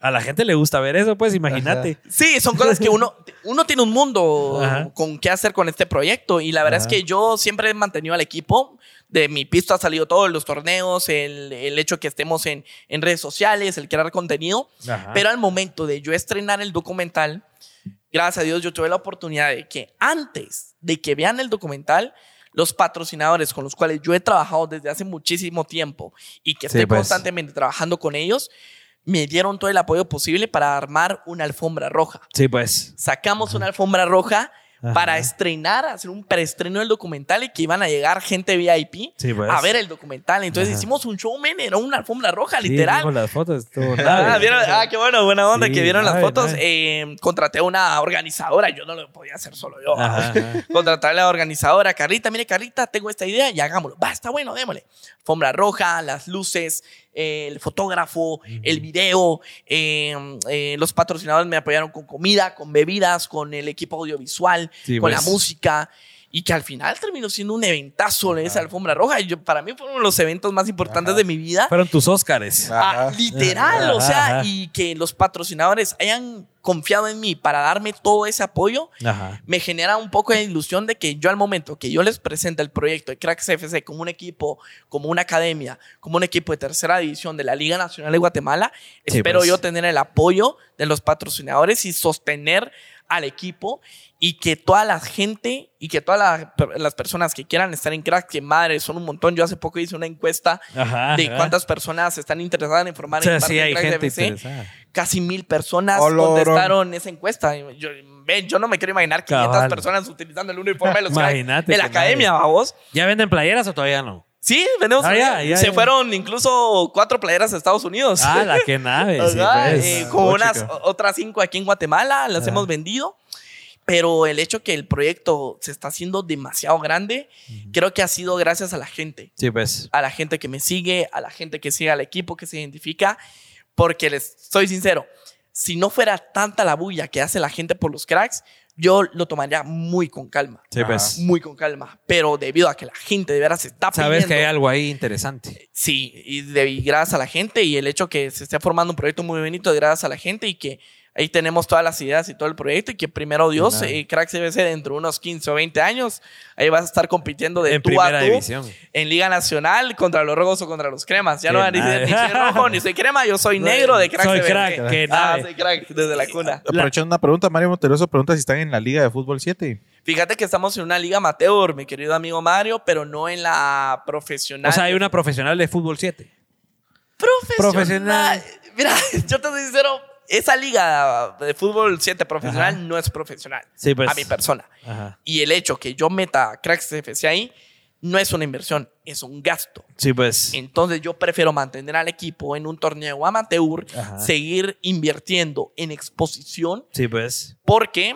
A 0.01 0.11
la 0.11 0.21
gente 0.21 0.45
le 0.45 0.53
gusta 0.55 0.79
ver 0.79 0.95
eso, 0.95 1.17
pues 1.17 1.35
imagínate. 1.35 1.97
Sí, 2.09 2.39
son 2.39 2.55
cosas 2.55 2.79
que 2.79 2.87
uno, 2.87 3.13
uno 3.43 3.65
tiene 3.65 3.81
un 3.81 3.89
mundo 3.91 4.61
Ajá. 4.63 4.93
con 4.93 5.19
qué 5.19 5.29
hacer 5.29 5.51
con 5.51 5.67
este 5.67 5.85
proyecto. 5.85 6.39
Y 6.39 6.53
la 6.53 6.63
verdad 6.63 6.79
Ajá. 6.79 6.87
es 6.87 6.93
que 6.93 7.03
yo 7.03 7.37
siempre 7.37 7.69
he 7.69 7.73
mantenido 7.73 8.15
al 8.15 8.21
equipo. 8.21 8.77
De 9.09 9.27
mi 9.27 9.43
pisto 9.43 9.73
ha 9.73 9.77
salido 9.77 10.05
todos 10.07 10.29
los 10.29 10.45
torneos, 10.45 11.09
el, 11.09 11.51
el 11.51 11.77
hecho 11.79 11.99
que 11.99 12.07
estemos 12.07 12.45
en, 12.45 12.63
en 12.87 13.01
redes 13.01 13.19
sociales, 13.19 13.77
el 13.77 13.89
crear 13.89 14.09
contenido. 14.11 14.69
Ajá. 14.87 15.11
Pero 15.13 15.29
al 15.29 15.37
momento 15.37 15.85
de 15.85 15.99
yo 16.01 16.13
estrenar 16.13 16.61
el 16.61 16.71
documental, 16.71 17.43
gracias 18.13 18.37
a 18.37 18.45
Dios 18.45 18.61
yo 18.61 18.71
tuve 18.71 18.87
la 18.87 18.95
oportunidad 18.95 19.49
de 19.49 19.67
que 19.67 19.93
antes 19.99 20.75
de 20.79 21.01
que 21.01 21.15
vean 21.15 21.39
el 21.41 21.49
documental, 21.49 22.13
los 22.53 22.71
patrocinadores 22.73 23.53
con 23.53 23.63
los 23.63 23.75
cuales 23.75 23.99
yo 24.01 24.13
he 24.13 24.19
trabajado 24.19 24.65
desde 24.67 24.89
hace 24.89 25.03
muchísimo 25.03 25.63
tiempo 25.65 26.13
y 26.43 26.53
que 26.55 26.69
Sí, 26.69 26.77
estoy 26.77 26.85
pues. 26.85 26.99
constantemente 26.99 27.51
trabajando 27.51 27.99
con 27.99 28.15
ellos, 28.15 28.49
me 29.09 29.25
dieron 29.27 29.57
todo 29.59 29.69
el 29.69 29.77
apoyo 29.77 30.07
posible 30.07 30.47
para 30.47 30.77
armar 30.77 31.21
una 31.25 31.43
alfombra 31.43 31.89
roja. 31.89 32.21
Sí, 32.33 32.47
pues. 32.47 32.93
Sacamos 32.97 33.53
una 33.53 33.65
alfombra 33.67 34.05
roja 34.05 34.51
Ajá. 34.81 34.93
para 34.93 35.17
estrenar, 35.17 35.83
hacer 35.85 36.09
un 36.09 36.23
preestreno 36.23 36.79
del 36.79 36.87
documental 36.87 37.43
y 37.43 37.49
que 37.49 37.63
iban 37.63 37.81
a 37.83 37.89
llegar 37.89 38.21
gente 38.21 38.55
VIP 38.55 39.11
Sí, 39.17 39.33
pues. 39.33 39.49
a 39.49 39.59
ver 39.59 39.75
el 39.75 39.89
documental. 39.89 40.41
Entonces 40.45 40.69
Ajá. 40.69 40.77
hicimos 40.77 41.03
un 41.05 41.17
show, 41.17 41.37
men, 41.37 41.59
era 41.59 41.75
una 41.75 41.97
alfombra 41.97 42.31
roja, 42.31 42.61
Sí, 42.61 42.69
literal. 42.69 42.99
vimos 42.99 43.13
las 43.13 43.29
fotos, 43.29 43.65
estuvo 43.65 43.93
Ah. 43.99 44.39
Ah, 44.69 44.87
qué 44.89 44.95
bueno, 44.95 45.25
buena 45.25 45.49
onda 45.49 45.67
Sí, 45.67 45.73
que 45.73 45.81
vieron 45.81 46.05
las 46.05 46.21
fotos. 46.21 46.51
Eh, 46.57 47.17
contraté 47.19 47.59
a 47.59 47.63
una 47.63 47.99
organizadora, 47.99 48.69
yo 48.69 48.85
no 48.85 48.95
lo 48.95 49.11
podía 49.11 49.35
hacer 49.35 49.53
solo 49.53 49.75
yo. 49.85 49.95
Contraté 50.71 51.07
a 51.07 51.13
la 51.13 51.27
organizadora, 51.27 51.93
Carlita, 51.93 52.31
mire 52.31 52.45
Carlita, 52.45 52.87
tengo 52.87 53.09
esta 53.09 53.25
idea 53.25 53.49
y 53.51 53.59
hagámoslo. 53.59 53.97
Va, 54.01 54.11
está 54.13 54.29
bueno, 54.29 54.53
démosle. 54.53 54.85
Alfombra 55.19 55.51
roja, 55.51 56.01
las 56.03 56.29
luces, 56.29 56.83
eh, 57.19 57.47
el 57.47 57.59
fotógrafo, 57.59 58.39
el 58.63 58.79
video, 58.79 59.41
eh, 59.65 60.15
eh, 60.49 60.77
los 60.79 60.93
patrocinadores 60.93 61.47
me 61.47 61.57
apoyaron 61.57 61.91
con 61.91 62.05
comida, 62.05 62.55
con 62.55 62.71
bebidas, 62.71 63.27
con 63.27 63.53
el 63.53 63.67
equipo 63.67 63.97
audiovisual, 63.97 64.71
Sí, 64.83 64.99
con 64.99 65.11
pues. 65.11 65.15
la 65.15 65.29
música. 65.29 65.89
Y 66.31 66.43
que 66.43 66.53
al 66.53 66.61
final 66.61 66.99
terminó 66.99 67.27
siendo 67.27 67.55
un 67.55 67.63
eventazo 67.63 68.37
esa 68.37 68.59
alfombra 68.59 68.93
roja. 68.93 69.19
Y 69.19 69.25
yo, 69.25 69.43
para 69.43 69.63
mí 69.63 69.73
fueron 69.75 70.03
los 70.03 70.19
eventos 70.19 70.53
más 70.53 70.69
importantes 70.69 71.15
de 71.15 71.23
mi 71.23 71.37
vida. 71.37 71.67
Fueron 71.69 71.87
tus 71.87 72.07
Óscares. 72.07 72.69
Ah, 72.69 73.07
Ajá. 73.07 73.11
literal, 73.17 73.89
o 73.91 73.97
Ajá, 73.97 74.07
sea, 74.07 74.25
ajá. 74.25 74.41
y 74.45 74.67
que 74.67 74.93
los 74.93 75.11
patrocinadores 75.13 75.95
hayan 75.99 76.47
confiado 76.61 77.07
en 77.07 77.19
mí 77.19 77.33
para 77.35 77.61
darme 77.61 77.93
todo 77.93 78.27
ese 78.27 78.43
apoyo, 78.43 78.91
Ajá. 79.03 79.41
me 79.47 79.59
genera 79.59 79.97
un 79.97 80.11
poco 80.11 80.33
de 80.33 80.43
ilusión 80.43 80.85
de 80.85 80.97
que 80.97 81.15
yo 81.15 81.31
al 81.31 81.35
momento 81.37 81.79
que 81.79 81.89
yo 81.89 82.03
les 82.03 82.19
presente 82.19 82.61
el 82.61 82.69
proyecto 82.69 83.11
de 83.11 83.17
Cracks 83.17 83.49
FC 83.49 83.83
como 83.83 84.01
un 84.03 84.07
equipo, 84.09 84.59
como 84.87 85.07
una 85.09 85.23
academia, 85.23 85.79
como 85.99 86.17
un 86.17 86.23
equipo 86.23 86.51
de 86.51 86.57
tercera 86.57 86.99
división 86.99 87.37
de 87.37 87.43
la 87.45 87.55
Liga 87.55 87.77
Nacional 87.79 88.11
de 88.11 88.17
Guatemala, 88.19 88.71
Sí, 89.07 89.17
espero 89.17 89.39
pues. 89.39 89.47
yo 89.49 89.57
tener 89.57 89.83
el 89.85 89.97
apoyo 89.97 90.57
de 90.77 90.85
los 90.85 91.01
patrocinadores 91.01 91.85
y 91.85 91.93
sostener 91.93 92.71
al 93.07 93.23
equipo 93.23 93.81
y 94.21 94.37
que 94.37 94.57
toda 94.57 94.83
la 94.83 94.99
gente 94.99 95.71
y 95.79 95.87
que 95.87 96.01
todas 96.01 96.19
la- 96.19 96.53
las 96.77 96.93
personas 96.93 97.33
que 97.33 97.45
quieran 97.45 97.73
estar 97.73 97.93
en 97.93 98.01
Cracks, 98.01 98.27
que 98.29 98.41
madre, 98.41 98.79
son 98.81 98.97
un 98.97 99.05
montón. 99.05 99.33
Yo 99.35 99.45
hace 99.45 99.55
poco 99.55 99.79
hice 99.79 99.95
una 99.95 100.07
encuesta 100.07 100.59
Ajá. 100.75 101.15
de 101.15 101.27
ajá. 101.27 101.37
cuántas 101.37 101.65
personas 101.65 102.17
están 102.17 102.41
interesadas 102.41 102.85
en 102.85 102.93
formar 102.93 103.21
O 103.21 103.23
sea, 103.23 103.35
en 103.35 103.39
parte 103.39 103.53
sí 103.53 103.57
de 103.57 103.63
hay 103.63 103.73
Cracks 103.73 103.89
gente 103.89 104.05
interesada. 104.07 104.73
Casi 104.91 105.21
mil 105.21 105.45
personas 105.45 106.01
Olorón. 106.01 106.35
contestaron 106.35 106.93
esa 106.93 107.09
encuesta. 107.09 107.55
Yo, 107.55 107.89
ven, 108.25 108.45
yo 108.47 108.59
no 108.59 108.67
me 108.67 108.77
quiero 108.77 108.91
imaginar 108.91 109.23
500 109.23 109.53
Cabal. 109.55 109.69
personas 109.69 110.09
utilizando 110.09 110.51
el 110.51 110.59
uniforme 110.59 110.95
de 110.95 111.01
los 111.03 111.11
Imagínate 111.13 111.71
de 111.71 111.77
la 111.77 111.85
academia, 111.85 112.31
nadie- 112.31 112.41
vamos. 112.41 112.75
¿Ya 112.91 113.05
venden 113.05 113.29
playeras 113.29 113.67
o 113.67 113.73
todavía 113.73 114.01
no? 114.01 114.25
Sí, 114.41 114.65
vendemos. 114.79 115.05
Ah, 115.05 115.15
ya, 115.15 115.43
ya, 115.43 115.57
se 115.57 115.67
ya. 115.67 115.73
fueron 115.73 116.13
incluso 116.13 116.91
cuatro 116.93 117.19
playeras 117.19 117.53
a 117.53 117.57
Estados 117.57 117.83
Unidos. 117.83 118.21
Ah, 118.23 118.43
la 118.45 118.59
que 118.61 118.79
nave. 118.79 119.19
sí, 119.29 119.37
pues. 119.37 119.85
eh, 119.85 120.07
como 120.09 120.31
Puchica. 120.31 120.51
unas 120.51 120.65
otras 120.83 121.15
cinco 121.15 121.41
aquí 121.41 121.57
en 121.57 121.65
Guatemala, 121.65 122.27
las 122.29 122.41
Ajá. 122.43 122.49
hemos 122.51 122.65
vendido. 122.65 123.17
Pero 123.89 124.27
el 124.27 124.37
hecho 124.37 124.61
que 124.61 124.75
el 124.75 124.85
proyecto 124.85 125.57
se 125.61 125.71
está 125.71 125.87
haciendo 125.87 126.21
demasiado 126.21 126.77
grande, 126.79 127.27
creo 127.73 127.91
que 127.91 128.03
ha 128.03 128.07
sido 128.07 128.35
gracias 128.35 128.71
a 128.71 128.77
la 128.77 128.85
gente. 128.85 129.31
Sí, 129.35 129.49
pues. 129.49 129.89
A 129.91 130.03
la 130.03 130.11
gente 130.11 130.37
que 130.37 130.47
me 130.47 130.59
sigue, 130.59 131.09
a 131.11 131.19
la 131.21 131.31
gente 131.31 131.59
que 131.59 131.71
sigue 131.71 131.89
al 131.89 131.99
equipo, 131.99 132.37
que 132.37 132.45
se 132.45 132.59
identifica. 132.59 133.17
Porque 133.73 134.11
les 134.11 134.35
soy 134.51 134.67
sincero, 134.67 135.07
si 135.51 135.75
no 135.75 135.89
fuera 135.89 136.19
tanta 136.19 136.63
la 136.63 136.75
bulla 136.75 137.07
que 137.07 137.19
hace 137.19 137.39
la 137.39 137.49
gente 137.49 137.73
por 137.73 137.91
los 137.91 138.05
cracks, 138.05 138.43
yo 138.75 139.03
lo 139.11 139.27
tomaría 139.27 139.63
muy 139.63 140.07
con 140.07 140.29
calma. 140.29 140.61
Sí, 140.69 140.83
pues. 140.85 141.17
Muy 141.17 141.41
con 141.41 141.55
calma. 141.55 141.99
Pero 142.05 142.37
debido 142.37 142.69
a 142.69 142.75
que 142.75 142.85
la 142.85 142.93
gente 142.93 143.33
de 143.33 143.39
veras 143.39 143.61
se 143.61 143.69
está 143.69 143.91
Sabes 143.91 144.27
que 144.27 144.35
hay 144.35 144.43
algo 144.43 144.69
ahí 144.69 144.91
interesante. 144.91 145.69
Sí, 145.73 146.13
y, 146.13 146.41
de, 146.41 146.69
y 146.69 146.81
gracias 146.83 147.15
a 147.15 147.17
la 147.17 147.25
gente 147.25 147.63
y 147.63 147.75
el 147.75 147.87
hecho 147.87 148.07
que 148.07 148.29
se 148.29 148.43
esté 148.43 148.59
formando 148.59 148.91
un 148.91 148.95
proyecto 148.95 149.23
muy 149.23 149.39
bonito, 149.39 149.73
gracias 149.73 150.03
a 150.03 150.09
la 150.09 150.17
gente 150.17 150.47
y 150.47 150.53
que 150.53 150.79
ahí 151.15 151.27
tenemos 151.29 151.67
todas 151.67 151.83
las 151.83 151.99
ideas 152.01 152.29
y 152.29 152.33
todo 152.35 152.47
el 152.47 152.55
proyecto 152.55 152.91
y 152.91 152.95
que 152.95 153.07
primero 153.09 153.49
Dios, 153.49 153.73
nada. 153.75 153.87
eh, 153.89 154.07
Crack 154.07 154.29
CBC 154.29 154.55
dentro 154.63 154.93
de 154.93 154.99
unos 154.99 155.19
15 155.19 155.51
o 155.51 155.53
20 155.55 155.81
años, 155.81 156.21
ahí 156.55 156.69
vas 156.69 156.81
a 156.81 156.85
estar 156.85 157.07
compitiendo 157.07 157.61
de 157.63 157.75
En 157.75 157.81
tú 157.81 157.87
primera 157.89 158.19
a 158.19 158.21
tú 158.21 158.25
división. 158.27 158.65
en 158.93 159.09
Liga 159.09 159.27
Nacional 159.29 159.95
contra 159.95 160.23
los 160.23 160.35
rojos 160.35 160.61
o 160.61 160.67
contra 160.67 160.89
los 160.89 161.05
cremas. 161.05 161.41
Ya 161.41 161.49
Qué 161.49 161.53
no 161.53 161.59
van 161.59 161.75
a 161.75 161.99
decir 161.99 162.07
ni 162.15 162.17
soy 162.21 162.33
rojo 162.39 162.69
ni 162.69 162.79
soy 162.79 162.93
crema, 162.93 163.25
yo 163.25 163.37
soy 163.37 163.59
negro 163.59 163.97
de 163.97 164.09
Crack 164.09 164.25
Soy 164.25 164.39
CBC. 164.39 164.47
crack, 164.49 165.09
Ah, 165.11 165.37
soy 165.41 165.55
crack 165.55 165.87
desde 165.89 166.15
la 166.15 166.27
cuna. 166.27 166.61
Aprovechando 166.65 167.07
una 167.07 167.19
pregunta, 167.19 167.49
Mario 167.49 167.69
Monteroso 167.69 168.07
pregunta 168.07 168.33
si 168.33 168.39
están 168.39 168.57
en 168.57 168.71
la 168.71 168.79
Liga 168.79 169.03
de 169.03 169.09
Fútbol 169.09 169.39
7. 169.41 169.81
Fíjate 170.03 170.35
que 170.37 170.45
estamos 170.45 170.75
en 170.77 170.83
una 170.83 170.97
liga 170.97 171.17
amateur, 171.17 171.75
mi 171.75 171.85
querido 171.85 172.15
amigo 172.15 172.41
Mario, 172.41 172.81
pero 172.85 173.05
no 173.05 173.27
en 173.29 173.43
la 173.43 174.03
profesional. 174.05 174.69
O 174.69 174.71
sea, 174.73 174.85
hay 174.85 174.93
una 174.93 175.11
profesional 175.11 175.57
de 175.57 175.67
fútbol 175.67 175.97
7. 175.97 176.31
profesional. 177.17 177.71
Profesional. 177.73 178.43
Mira, 178.77 178.91
yo 179.27 179.39
te 179.41 179.47
soy 179.49 179.61
sincero, 179.63 179.99
esa 180.29 180.55
liga 180.55 181.35
de 181.39 181.53
fútbol 181.53 181.99
7 181.99 182.25
profesional 182.25 182.87
no 182.87 182.97
es 182.97 183.09
profesional 183.09 183.63
Sí, 183.75 183.93
pues. 183.95 184.09
a 184.09 184.13
mi 184.13 184.25
persona. 184.25 184.69
Ajá. 184.85 185.19
Y 185.23 185.41
el 185.41 185.51
hecho 185.51 185.77
que 185.77 185.95
yo 185.95 186.09
meta 186.09 186.59
Cracks 186.61 186.91
FC 186.91 187.27
ahí 187.27 187.51
no 188.01 188.17
es 188.17 188.31
una 188.31 188.45
inversión, 188.45 188.89
es 189.03 189.23
un 189.23 189.41
gasto. 189.43 189.83
Sí, 189.97 190.13
pues. 190.13 190.53
Entonces 190.53 191.01
yo 191.01 191.19
prefiero 191.19 191.51
mantener 191.51 191.95
al 191.97 192.07
equipo 192.07 192.55
en 192.55 192.65
un 192.65 192.77
torneo 192.77 193.25
amateur, 193.25 193.85
Ajá. 193.97 194.19
seguir 194.19 194.77
invirtiendo 194.81 195.73
en 195.75 195.91
exposición, 195.91 196.85
Sí, 196.93 197.07
pues. 197.09 197.57
porque 197.65 198.15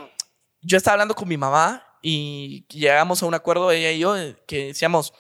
yo 0.62 0.78
estaba 0.78 0.94
hablando 0.94 1.16
con 1.16 1.28
mi 1.28 1.36
mamá 1.36 1.86
y 2.02 2.66
llegamos 2.70 3.22
a 3.24 3.26
un 3.26 3.34
acuerdo, 3.34 3.72
ella 3.72 3.92
y 3.92 4.00
yo, 4.00 4.16
que 4.48 4.68
decíamos, 4.68 5.14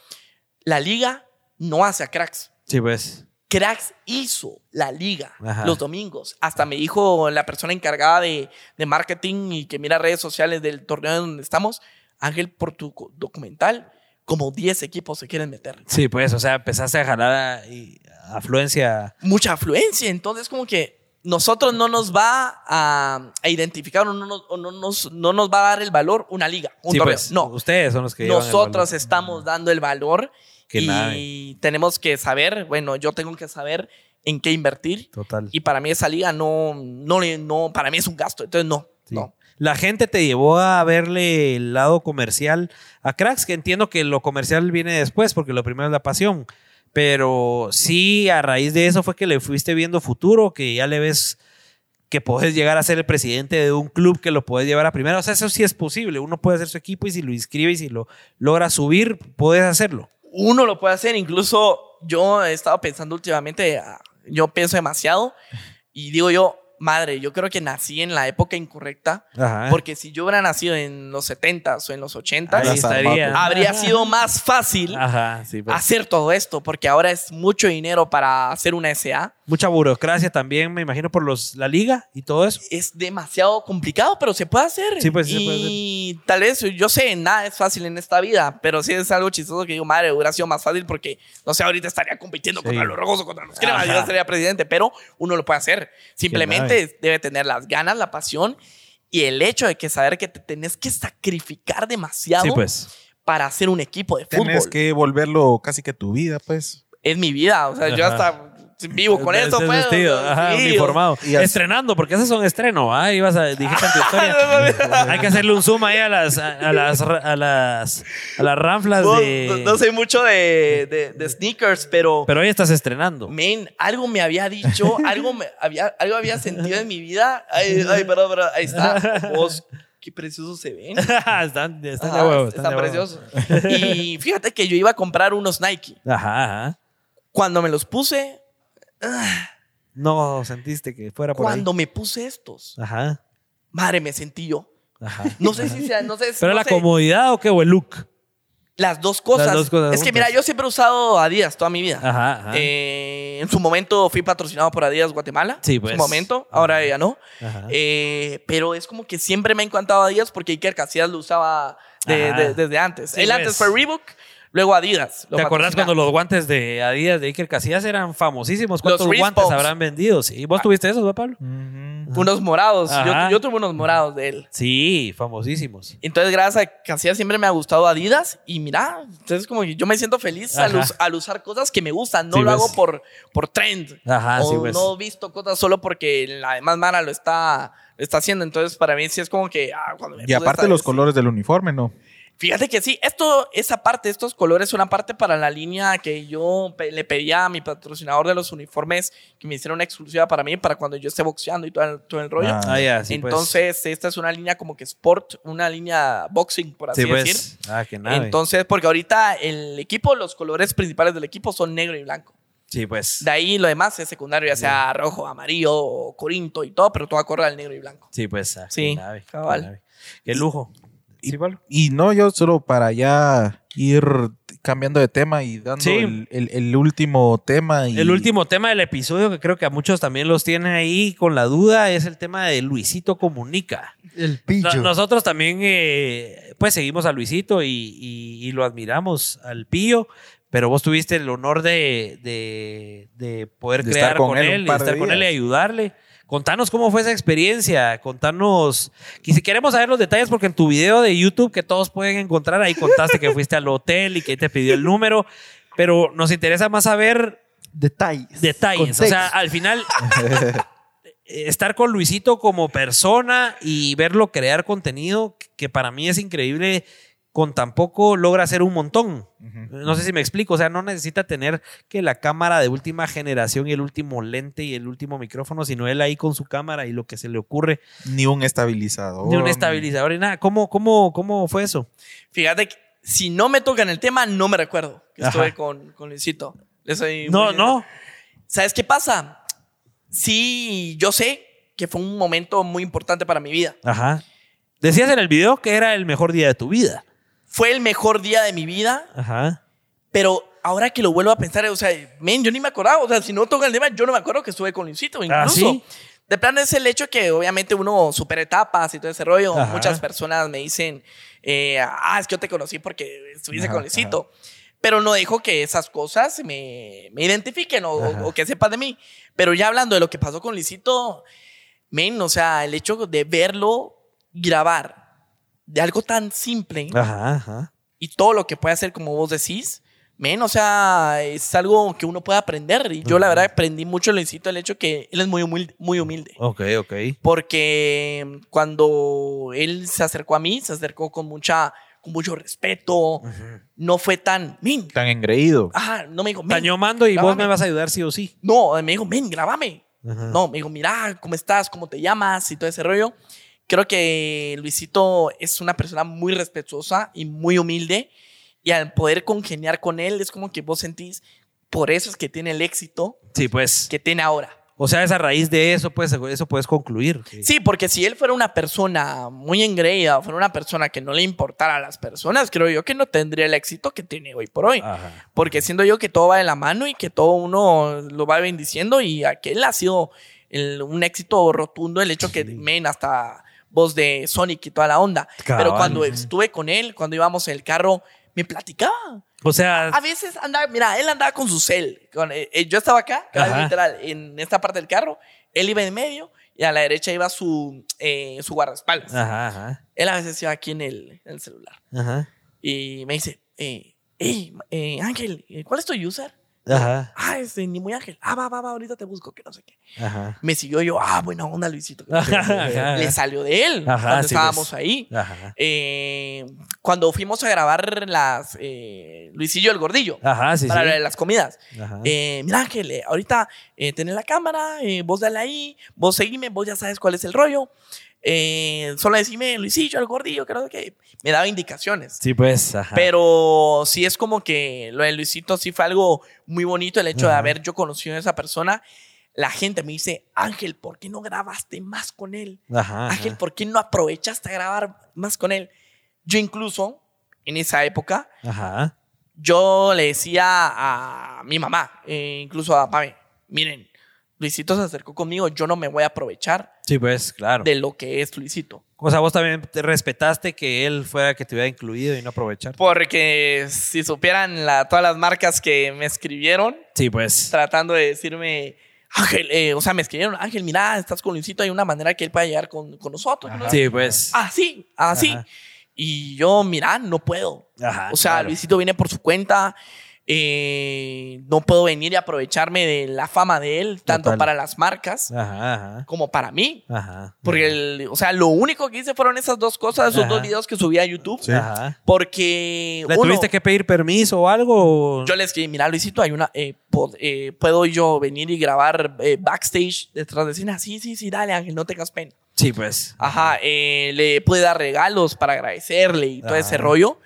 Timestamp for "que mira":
9.66-9.97, 150.04-150.32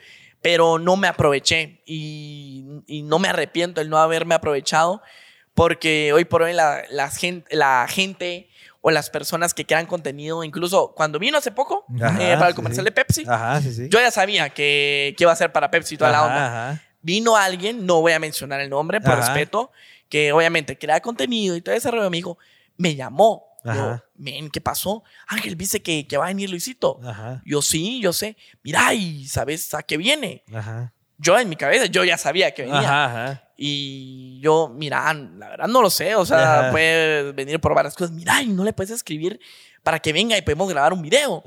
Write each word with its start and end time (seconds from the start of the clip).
pero 0.41 0.79
no 0.79 0.95
me 0.97 1.07
aproveché 1.07 1.81
y, 1.85 2.65
y 2.87 3.01
no 3.03 3.19
me 3.19 3.27
arrepiento 3.27 3.81
el 3.81 3.89
no 3.89 3.97
haberme 3.97 4.35
aprovechado 4.35 5.01
porque 5.53 6.13
hoy 6.13 6.25
por 6.25 6.43
hoy 6.43 6.53
la, 6.53 6.83
las 6.91 7.17
gen- 7.17 7.43
la 7.49 7.87
gente 7.89 8.49
o 8.81 8.91
las 8.91 9.09
personas 9.09 9.53
que 9.53 9.65
crean 9.65 9.87
contenido, 9.87 10.43
incluso 10.43 10.93
cuando 10.95 11.17
vino 11.19 11.37
hace 11.39 11.51
poco 11.51 11.85
Ajá, 11.99 12.21
eh, 12.21 12.35
para 12.37 12.49
el 12.49 12.55
comercial 12.55 12.83
sí. 12.83 12.85
de 12.85 12.91
Pepsi, 12.91 13.23
Ajá, 13.27 13.59
sí, 13.61 13.73
sí. 13.73 13.89
yo 13.89 13.99
ya 13.99 14.11
sabía 14.11 14.49
que, 14.49 15.15
que 15.17 15.23
iba 15.23 15.31
a 15.31 15.35
ser 15.35 15.51
para 15.51 15.71
Pepsi 15.71 15.95
y 15.95 15.97
toda 15.97 16.11
la 16.11 16.23
onda. 16.25 16.81
Vino 17.01 17.35
alguien, 17.35 17.85
no 17.85 18.01
voy 18.01 18.11
a 18.13 18.19
mencionar 18.19 18.59
el 18.61 18.69
nombre 18.69 19.01
por 19.01 19.15
respeto, 19.15 19.71
que 20.09 20.31
obviamente 20.31 20.77
crea 20.77 20.99
contenido 21.01 21.55
y 21.55 21.61
todo 21.61 21.73
ese 21.75 21.89
rollo, 21.89 22.09
me 22.09 22.17
dijo, 22.17 22.37
me 22.77 22.95
llamó. 22.95 23.46
Yo, 23.63 24.01
men, 24.15 24.49
¿qué 24.49 24.61
pasó? 24.61 25.03
Ángel, 25.27 25.57
dice 25.57 25.81
que, 25.81 26.07
que 26.07 26.17
va 26.17 26.25
a 26.25 26.27
venir 26.29 26.49
Luisito. 26.49 26.99
Ajá. 27.03 27.41
Yo 27.45 27.61
sí, 27.61 27.99
yo 28.01 28.13
sé. 28.13 28.37
Mira, 28.63 28.93
y 28.93 29.27
sabes 29.27 29.73
a 29.73 29.83
qué 29.83 29.97
viene. 29.97 30.43
Ajá. 30.53 30.93
Yo 31.17 31.37
en 31.37 31.49
mi 31.49 31.55
cabeza, 31.55 31.87
yo 31.87 32.03
ya 32.03 32.17
sabía 32.17 32.53
que 32.53 32.63
venía. 32.63 33.05
Ajá. 33.05 33.43
Y 33.57 34.39
yo, 34.39 34.69
mira, 34.69 35.11
la 35.13 35.49
verdad 35.49 35.67
no 35.67 35.81
lo 35.81 35.89
sé. 35.89 36.15
O 36.15 36.25
sea, 36.25 36.69
puede 36.71 37.31
venir 37.31 37.59
por 37.59 37.73
varias 37.73 37.95
cosas. 37.95 38.11
Mira, 38.11 38.41
y 38.41 38.47
no 38.47 38.63
le 38.63 38.71
puedes 38.71 38.91
escribir 38.91 39.39
para 39.81 39.99
que 39.99 40.13
venga 40.13 40.37
y 40.37 40.41
podemos 40.41 40.69
grabar 40.69 40.93
un 40.93 41.01
video. 41.01 41.43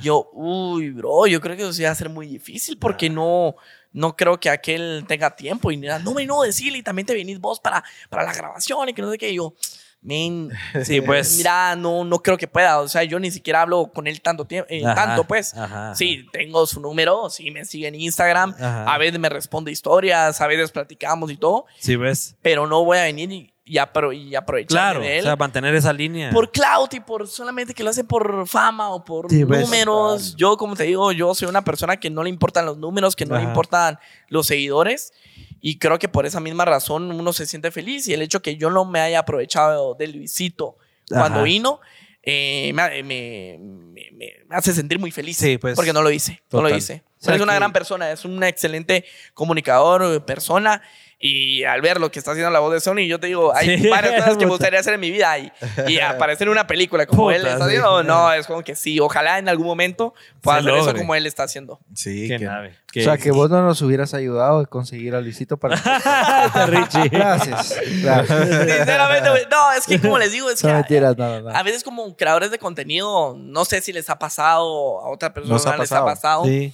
Yo, 0.00 0.30
uy, 0.32 0.90
bro, 0.90 1.26
yo 1.26 1.40
creo 1.40 1.56
que 1.56 1.62
eso 1.62 1.72
sí 1.72 1.82
va 1.82 1.90
a 1.90 1.94
ser 1.94 2.08
muy 2.08 2.26
difícil 2.26 2.78
porque 2.78 3.10
no, 3.10 3.56
no 3.92 4.14
creo 4.16 4.38
que 4.38 4.48
aquel 4.48 5.04
tenga 5.08 5.34
tiempo. 5.34 5.72
Y 5.72 5.76
mira, 5.76 5.98
no 5.98 6.14
me 6.14 6.24
no 6.24 6.42
decirle 6.42 6.78
y 6.78 6.82
también 6.82 7.06
te 7.06 7.14
venís 7.14 7.40
vos 7.40 7.58
para, 7.58 7.82
para 8.08 8.22
la 8.22 8.32
grabación 8.32 8.88
y 8.88 8.94
que 8.94 9.02
no 9.02 9.10
sé 9.10 9.18
qué. 9.18 9.30
Y 9.30 9.36
yo, 9.36 9.54
men, 10.02 10.50
Sí, 10.84 11.00
pues. 11.00 11.36
mira, 11.36 11.76
no, 11.76 12.04
no 12.04 12.18
creo 12.20 12.36
que 12.38 12.48
pueda. 12.48 12.80
O 12.80 12.88
sea, 12.88 13.04
yo 13.04 13.18
ni 13.18 13.30
siquiera 13.30 13.62
hablo 13.62 13.90
con 13.92 14.06
él 14.06 14.20
tanto 14.22 14.44
tiempo, 14.46 14.68
Ajá, 14.84 14.94
tanto 14.94 15.24
pues. 15.24 15.54
ajá, 15.54 15.94
Sí, 15.94 16.26
tengo 16.32 16.66
su 16.66 16.80
número, 16.80 17.28
sí 17.30 17.50
me 17.50 17.64
sigue 17.64 17.88
en 17.88 17.94
Instagram. 17.94 18.54
A 18.60 18.96
veces 18.98 19.18
me 19.18 19.28
responde 19.28 19.70
historias, 19.70 20.40
a 20.40 20.46
veces 20.46 20.70
platicamos 20.72 21.30
y 21.30 21.36
todo, 21.36 21.66
Sí, 21.78 21.96
ves. 21.96 22.36
pero 22.42 22.66
no 22.66 22.84
voy 22.84 22.98
a 22.98 23.02
venir 23.02 23.30
y, 23.30 23.52
y, 23.64 23.74
apro- 23.76 24.12
y 24.16 24.34
aprovecharme 24.34 24.66
Claro, 24.66 25.00
de 25.00 25.18
él 25.18 25.20
o 25.20 25.28
sea, 25.28 25.36
mantener 25.36 25.74
esa 25.74 25.92
línea. 25.92 26.30
por 26.30 26.50
clout 26.50 26.92
y 26.94 27.00
por 27.00 27.28
solamente 27.28 27.72
que 27.74 27.84
lo 27.84 27.90
hacen 27.90 28.06
por 28.06 28.48
fama 28.48 28.88
o 28.90 29.04
por 29.04 29.30
Sí, 29.30 29.44
ves. 29.44 29.60
números. 29.60 30.34
Yo, 30.36 30.56
como 30.56 30.74
te 30.76 30.84
digo, 30.84 31.12
yo 31.12 31.34
soy 31.34 31.48
una 31.48 31.62
persona 31.62 31.98
que 31.98 32.10
no 32.10 32.22
le 32.24 32.30
importan 32.30 32.64
los 32.66 32.78
números, 32.78 33.14
que 33.14 33.26
no 33.26 33.36
le 33.36 33.42
importan 33.44 33.98
los 34.28 34.46
seguidores. 34.46 35.12
Y 35.60 35.78
creo 35.78 35.98
que 35.98 36.08
por 36.08 36.26
esa 36.26 36.40
misma 36.40 36.64
razón 36.64 37.10
uno 37.12 37.32
se 37.32 37.46
siente 37.46 37.70
feliz. 37.70 38.08
Y 38.08 38.14
el 38.14 38.22
hecho 38.22 38.40
que 38.42 38.56
yo 38.56 38.70
no 38.70 38.84
me 38.84 39.00
haya 39.00 39.18
aprovechado 39.20 39.94
de 39.94 40.08
Luisito 40.08 40.76
cuando 41.08 41.38
Ajá. 41.38 41.42
vino, 41.44 41.80
eh, 42.22 42.72
me, 42.74 43.02
me- 43.02 43.58
me- 43.60 44.10
me 44.12 44.56
hace 44.56 44.72
sentir 44.72 44.98
muy 44.98 45.10
feliz. 45.10 45.36
Sí, 45.36 45.58
pues. 45.58 45.76
Porque 45.76 45.92
no 45.92 46.02
lo 46.02 46.10
hice. 46.10 46.42
No 46.52 46.62
lo 46.62 46.74
hice. 46.74 47.02
O 47.20 47.24
sea 47.24 47.34
es 47.34 47.40
una 47.42 47.54
gran 47.54 47.72
persona, 47.72 48.10
es 48.10 48.24
un 48.24 48.42
excelente 48.42 49.04
comunicador, 49.34 50.24
persona. 50.24 50.82
Y 51.22 51.64
al 51.64 51.82
ver 51.82 52.00
lo 52.00 52.10
que 52.10 52.18
está 52.18 52.30
haciendo 52.30 52.50
la 52.50 52.60
voz 52.60 52.72
de 52.72 52.80
Sony, 52.80 53.06
yo 53.06 53.20
te 53.20 53.26
digo, 53.26 53.54
hay 53.54 53.78
Sí, 53.78 53.88
varias 53.90 54.14
cosas 54.22 54.38
que 54.38 54.46
me 54.46 54.52
gustaría 54.52 54.80
hacer 54.80 54.94
en 54.94 55.00
mi 55.00 55.10
vida. 55.10 55.36
Y, 55.38 55.52
y 55.86 56.00
aparecer 56.00 56.46
en 56.48 56.52
una 56.52 56.66
película 56.66 57.04
como 57.04 57.24
Puta, 57.24 57.36
él 57.36 57.42
está 57.46 57.58
sí. 57.58 57.62
haciendo, 57.64 58.02
no, 58.02 58.32
es 58.32 58.46
como 58.46 58.62
que 58.64 58.74
sí. 58.74 58.98
Ojalá 59.00 59.38
en 59.38 59.46
algún 59.50 59.66
momento 59.66 60.14
pueda 60.40 60.58
hacer 60.60 60.72
eso 60.72 60.86
logre. 60.86 60.98
como 60.98 61.14
él 61.14 61.26
está 61.26 61.42
haciendo. 61.42 61.78
Sí, 61.94 62.26
Qué 62.26 62.38
que- 62.38 62.44
nave. 62.46 62.74
O 62.96 63.00
sea, 63.02 63.18
que 63.18 63.30
vos 63.30 63.50
no 63.50 63.62
nos 63.62 63.82
hubieras 63.82 64.14
ayudado 64.14 64.60
a 64.60 64.66
conseguir 64.66 65.14
a 65.14 65.20
Luisito 65.20 65.58
para... 65.58 65.76
Richie. 66.66 67.08
Gracias. 67.10 67.76
Gracias. 68.02 68.48
Sinceramente, 68.48 69.28
no, 69.50 69.72
es 69.72 69.86
que 69.86 70.00
como 70.00 70.18
les 70.18 70.32
digo, 70.32 70.50
es 70.50 70.60
que 70.62 70.66
No 70.68 70.74
mentiras, 70.74 71.16
no, 71.16 71.40
no. 71.42 71.50
a 71.50 71.62
veces 71.62 71.84
como 71.84 72.16
creadores 72.16 72.50
de 72.50 72.58
contenido, 72.58 73.36
no 73.38 73.64
sé 73.66 73.80
si 73.82 73.92
les 73.92 74.08
ha 74.10 74.18
pasado, 74.18 75.00
a 75.02 75.10
otra 75.10 75.32
persona 75.34 75.54
ha 75.56 75.76
les 75.76 75.92
ha 75.92 76.04
pasado. 76.04 76.06
pasado, 76.06 76.44
Sí. 76.46 76.72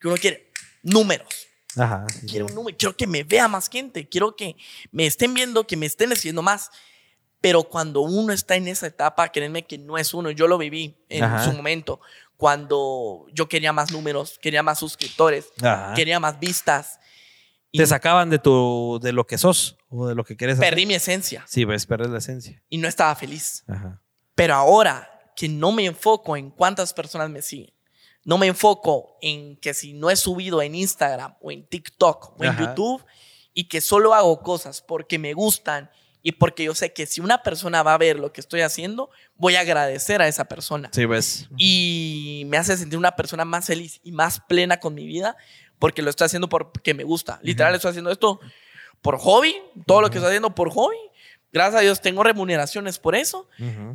que 0.00 0.06
uno 0.08 0.16
quiere 0.18 0.50
números. 0.82 1.45
Ajá. 1.78 2.06
sí, 2.08 2.26
quiero 2.26 2.46
un 2.46 2.54
número, 2.54 2.76
quiero 2.76 2.96
que 2.96 3.06
me 3.06 3.22
vea 3.24 3.48
más 3.48 3.68
gente, 3.68 4.08
quiero 4.08 4.34
que 4.36 4.56
me 4.92 5.06
estén 5.06 5.34
viendo, 5.34 5.66
que 5.66 5.76
me 5.76 5.86
estén 5.86 6.12
haciendo 6.12 6.42
más. 6.42 6.70
Pero 7.40 7.64
cuando 7.64 8.00
uno 8.00 8.32
está 8.32 8.56
en 8.56 8.66
esa 8.66 8.86
etapa, 8.86 9.28
créanme 9.30 9.64
que 9.66 9.76
no 9.78 9.98
es 9.98 10.14
uno. 10.14 10.30
Yo 10.30 10.48
lo 10.48 10.56
viví 10.58 10.96
en 11.08 11.22
Ajá. 11.24 11.44
su 11.44 11.52
momento, 11.52 12.00
cuando 12.36 13.26
yo 13.32 13.48
quería 13.48 13.72
más 13.72 13.92
números, 13.92 14.38
quería 14.40 14.62
más 14.62 14.78
suscriptores, 14.78 15.46
Ajá. 15.62 15.92
quería 15.94 16.18
más 16.20 16.38
vistas. 16.40 16.98
Y 17.72 17.78
Te 17.78 17.86
sacaban 17.86 18.30
de 18.30 18.38
tu 18.38 18.98
de 19.02 19.12
lo 19.12 19.26
que 19.26 19.36
sos 19.36 19.76
o 19.90 20.06
de 20.08 20.14
lo 20.14 20.24
que 20.24 20.36
quieres 20.36 20.56
hacer. 20.58 20.70
perdí 20.70 20.86
mi 20.86 20.94
esencia 20.94 21.44
Sí, 21.46 21.64
ves, 21.64 21.84
perdes 21.84 22.08
la 22.08 22.18
esencia. 22.18 22.62
y 22.70 22.78
no 22.78 22.88
estaba 22.88 23.14
feliz. 23.14 23.64
Ajá. 23.68 24.00
Pero 24.34 24.54
ahora 24.54 25.10
que 25.36 25.48
no 25.48 25.72
me 25.72 25.84
enfoco 25.84 26.36
en 26.38 26.50
cuántas 26.50 26.94
personas 26.94 27.28
me 27.28 27.42
siguen, 27.42 27.74
no 28.26 28.38
me 28.38 28.48
enfoco 28.48 29.16
en 29.22 29.56
que 29.56 29.72
si 29.72 29.92
no 29.92 30.10
he 30.10 30.16
subido 30.16 30.60
en 30.60 30.74
Instagram 30.74 31.36
o 31.40 31.52
en 31.52 31.64
TikTok 31.64 32.38
o 32.38 32.44
en 32.44 32.50
Ajá. 32.50 32.60
YouTube 32.60 33.02
y 33.54 33.68
que 33.68 33.80
solo 33.80 34.14
hago 34.14 34.42
cosas 34.42 34.82
porque 34.82 35.18
me 35.18 35.32
gustan 35.32 35.88
y 36.22 36.32
porque 36.32 36.64
yo 36.64 36.74
sé 36.74 36.92
que 36.92 37.06
si 37.06 37.20
una 37.20 37.44
persona 37.44 37.84
va 37.84 37.94
a 37.94 37.98
ver 37.98 38.18
lo 38.18 38.32
que 38.32 38.40
estoy 38.40 38.62
haciendo, 38.62 39.10
voy 39.36 39.54
a 39.54 39.60
agradecer 39.60 40.20
a 40.20 40.26
esa 40.26 40.46
persona. 40.46 40.90
Sí, 40.92 41.06
ves. 41.06 41.48
Y 41.56 42.42
me 42.48 42.56
hace 42.56 42.76
sentir 42.76 42.98
una 42.98 43.14
persona 43.14 43.44
más 43.44 43.66
feliz 43.66 44.00
y 44.02 44.10
más 44.10 44.40
plena 44.40 44.80
con 44.80 44.92
mi 44.92 45.06
vida 45.06 45.36
porque 45.78 46.02
lo 46.02 46.10
estoy 46.10 46.24
haciendo 46.24 46.48
porque 46.48 46.94
me 46.94 47.04
gusta. 47.04 47.38
Literal, 47.42 47.76
estoy 47.76 47.90
haciendo 47.90 48.10
esto 48.10 48.40
por 49.02 49.18
hobby, 49.18 49.54
todo 49.86 50.00
lo 50.00 50.10
que 50.10 50.18
estoy 50.18 50.30
haciendo 50.30 50.52
por 50.52 50.70
hobby. 50.70 50.96
Gracias 51.52 51.76
a 51.76 51.80
Dios 51.82 52.00
tengo 52.00 52.24
remuneraciones 52.24 52.98
por 52.98 53.14
eso 53.14 53.48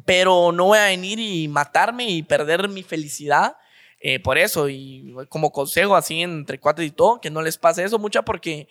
pero 0.06 0.54
no 0.54 0.68
voy 0.68 0.80
a 0.80 0.86
venir 0.86 1.20
y 1.20 1.50
matarme 1.50 2.10
y 2.10 2.24
perder 2.24 2.70
mi 2.70 2.82
felicidad 2.82 3.58
eh, 4.02 4.20
por 4.20 4.38
eso. 4.38 4.68
Y 4.70 5.14
como 5.30 5.52
consejo, 5.52 5.96
así 5.96 6.22
entre 6.22 6.60
cuates 6.60 6.86
y 6.88 6.92
todo, 6.92 7.20
que 7.22 7.30
no 7.30 7.42
les 7.42 7.58
pase 7.58 7.84
eso 7.84 8.00
mucho 8.00 8.24
porque 8.24 8.68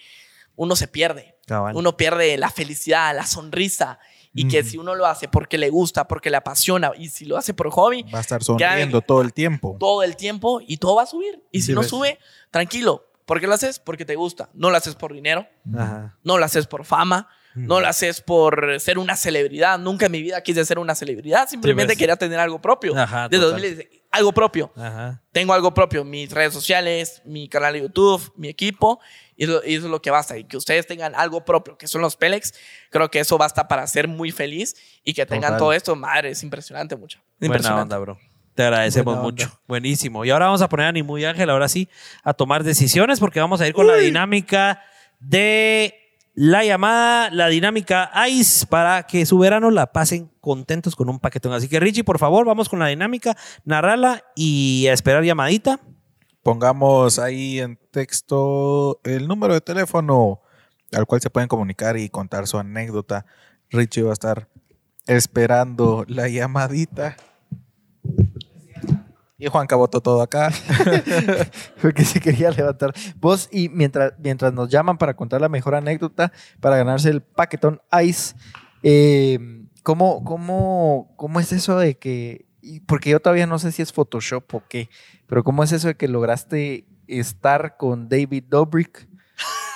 uno 0.56 0.76
se 0.76 0.88
pierde. 0.88 1.36
Cabal. 1.46 1.76
Uno 1.76 1.96
pierde 1.96 2.36
la 2.36 2.50
felicidad, 2.50 3.14
la 3.14 3.26
sonrisa. 3.26 3.98
Y 4.32 4.46
que 4.46 4.62
si 4.62 4.78
uno 4.78 4.94
lo 4.94 5.06
hace 5.06 5.26
porque 5.26 5.58
le 5.58 5.70
gusta, 5.70 6.06
porque 6.06 6.30
le 6.30 6.36
apasiona, 6.36 6.92
y 6.96 7.08
si 7.08 7.24
lo 7.24 7.36
hace 7.36 7.52
por 7.52 7.68
hobby, 7.70 8.04
va 8.14 8.18
a 8.18 8.20
estar 8.20 8.44
sonriendo 8.44 9.00
todo 9.00 9.22
el 9.22 9.32
tiempo. 9.32 9.76
todo 9.80 10.04
el 10.04 10.14
tiempo 10.14 10.60
y 10.64 10.76
todo 10.76 10.94
va 10.94 11.02
a 11.02 11.06
subir. 11.06 11.42
Y 11.50 11.62
si 11.62 11.66
Sí, 11.68 11.72
no 11.72 11.80
ves. 11.80 11.90
sube, 11.90 12.18
tranquilo. 12.52 13.08
¿Por 13.26 13.40
qué 13.40 13.48
lo 13.48 13.54
haces? 13.54 13.80
Porque 13.80 14.04
te 14.04 14.14
gusta. 14.14 14.48
No 14.54 14.70
lo 14.70 14.76
haces 14.76 14.94
por 14.94 15.12
dinero, 15.12 15.48
Ajá. 15.76 16.16
no 16.22 16.38
lo 16.38 16.44
haces 16.44 16.68
por 16.68 16.84
fama, 16.84 17.28
no 17.54 17.80
lo 17.80 17.86
haces 17.86 18.20
por 18.20 18.78
ser 18.80 18.98
una 18.98 19.16
celebridad. 19.16 19.78
Nunca 19.78 20.06
en 20.06 20.12
mi 20.12 20.22
vida 20.22 20.40
quise 20.42 20.64
ser 20.64 20.78
una 20.78 20.94
celebridad, 20.94 21.48
simplemente 21.48 21.92
ves. 21.92 21.98
quería 21.98 22.16
tener 22.16 22.38
algo 22.38 22.60
propio. 22.60 22.96
Ajá, 22.96 23.28
de 23.28 23.36
total. 23.38 23.52
2016, 23.52 24.02
algo 24.12 24.32
propio. 24.32 24.72
Ajá. 24.76 25.22
Tengo 25.32 25.52
algo 25.52 25.72
propio, 25.72 26.04
mis 26.04 26.30
redes 26.30 26.52
sociales, 26.52 27.22
mi 27.24 27.48
canal 27.48 27.74
de 27.74 27.82
YouTube, 27.82 28.32
mi 28.36 28.48
equipo, 28.48 29.00
y 29.36 29.44
eso, 29.44 29.62
y 29.64 29.74
eso 29.74 29.86
es 29.86 29.90
lo 29.90 30.02
que 30.02 30.10
basta. 30.10 30.36
Y 30.36 30.44
que 30.44 30.56
ustedes 30.56 30.86
tengan 30.86 31.14
algo 31.14 31.44
propio, 31.44 31.78
que 31.78 31.86
son 31.88 32.00
los 32.02 32.16
Pelex, 32.16 32.54
creo 32.90 33.10
que 33.10 33.20
eso 33.20 33.38
basta 33.38 33.68
para 33.68 33.86
ser 33.86 34.08
muy 34.08 34.32
feliz 34.32 34.74
y 35.04 35.14
que 35.14 35.24
tengan 35.26 35.50
Total. 35.52 35.58
todo 35.58 35.72
esto. 35.72 35.96
Madre, 35.96 36.30
es 36.30 36.42
impresionante 36.42 36.96
mucho. 36.96 37.20
Buena 37.38 37.54
Impresionante. 37.54 37.82
onda, 37.82 37.98
bro. 37.98 38.18
Te 38.54 38.64
agradecemos 38.64 39.16
mucho. 39.18 39.60
Buenísimo. 39.66 40.24
Y 40.24 40.30
ahora 40.30 40.46
vamos 40.46 40.60
a 40.60 40.68
poner 40.68 40.86
a 40.86 40.92
Ni 40.92 41.02
Muy 41.02 41.24
Ángel, 41.24 41.48
ahora 41.48 41.68
sí, 41.68 41.88
a 42.22 42.34
tomar 42.34 42.64
decisiones 42.64 43.20
porque 43.20 43.40
vamos 43.40 43.60
a 43.60 43.66
ir 43.66 43.72
con 43.72 43.86
la 43.86 43.94
dinámica 43.94 44.82
de 45.20 45.99
la 46.34 46.64
llamada, 46.64 47.30
la 47.30 47.48
dinámica 47.48 48.10
ICE 48.28 48.66
para 48.66 49.02
que 49.04 49.26
su 49.26 49.38
verano 49.38 49.70
la 49.70 49.92
pasen 49.92 50.30
contentos 50.40 50.96
con 50.96 51.08
un 51.08 51.18
paquetón. 51.18 51.52
Así 51.52 51.68
que 51.68 51.80
Richie, 51.80 52.04
por 52.04 52.18
favor, 52.18 52.46
vamos 52.46 52.68
con 52.68 52.78
la 52.78 52.86
dinámica, 52.86 53.36
narrala 53.64 54.22
y 54.34 54.86
a 54.88 54.92
esperar 54.92 55.24
llamadita. 55.24 55.80
Pongamos 56.42 57.18
ahí 57.18 57.60
en 57.60 57.78
texto 57.90 59.00
el 59.04 59.28
número 59.28 59.54
de 59.54 59.60
teléfono 59.60 60.40
al 60.92 61.06
cual 61.06 61.20
se 61.20 61.30
pueden 61.30 61.48
comunicar 61.48 61.96
y 61.96 62.08
contar 62.08 62.46
su 62.46 62.58
anécdota. 62.58 63.26
Richie 63.70 64.02
va 64.02 64.10
a 64.10 64.14
estar 64.14 64.48
esperando 65.06 66.04
la 66.08 66.28
llamadita. 66.28 67.16
Y 69.40 69.46
Juanca 69.48 69.74
votó 69.74 70.02
todo 70.02 70.20
acá. 70.20 70.52
Porque 71.82 72.04
se 72.04 72.20
quería 72.20 72.50
levantar. 72.50 72.92
Vos, 73.16 73.48
y 73.50 73.70
mientras, 73.70 74.12
mientras 74.18 74.52
nos 74.52 74.68
llaman 74.68 74.98
para 74.98 75.14
contar 75.14 75.40
la 75.40 75.48
mejor 75.48 75.74
anécdota, 75.74 76.30
para 76.60 76.76
ganarse 76.76 77.08
el 77.08 77.22
paquetón 77.22 77.80
Ice, 78.04 78.34
eh, 78.82 79.38
¿cómo, 79.82 80.22
cómo, 80.24 81.14
¿cómo 81.16 81.40
es 81.40 81.52
eso 81.52 81.78
de 81.78 81.96
que.? 81.96 82.46
Porque 82.86 83.08
yo 83.08 83.20
todavía 83.20 83.46
no 83.46 83.58
sé 83.58 83.72
si 83.72 83.80
es 83.80 83.94
Photoshop 83.94 84.54
o 84.54 84.62
qué, 84.68 84.90
pero 85.26 85.42
¿cómo 85.42 85.64
es 85.64 85.72
eso 85.72 85.88
de 85.88 85.96
que 85.96 86.06
lograste 86.06 86.86
estar 87.06 87.78
con 87.78 88.10
David 88.10 88.44
Dobrik? 88.48 89.08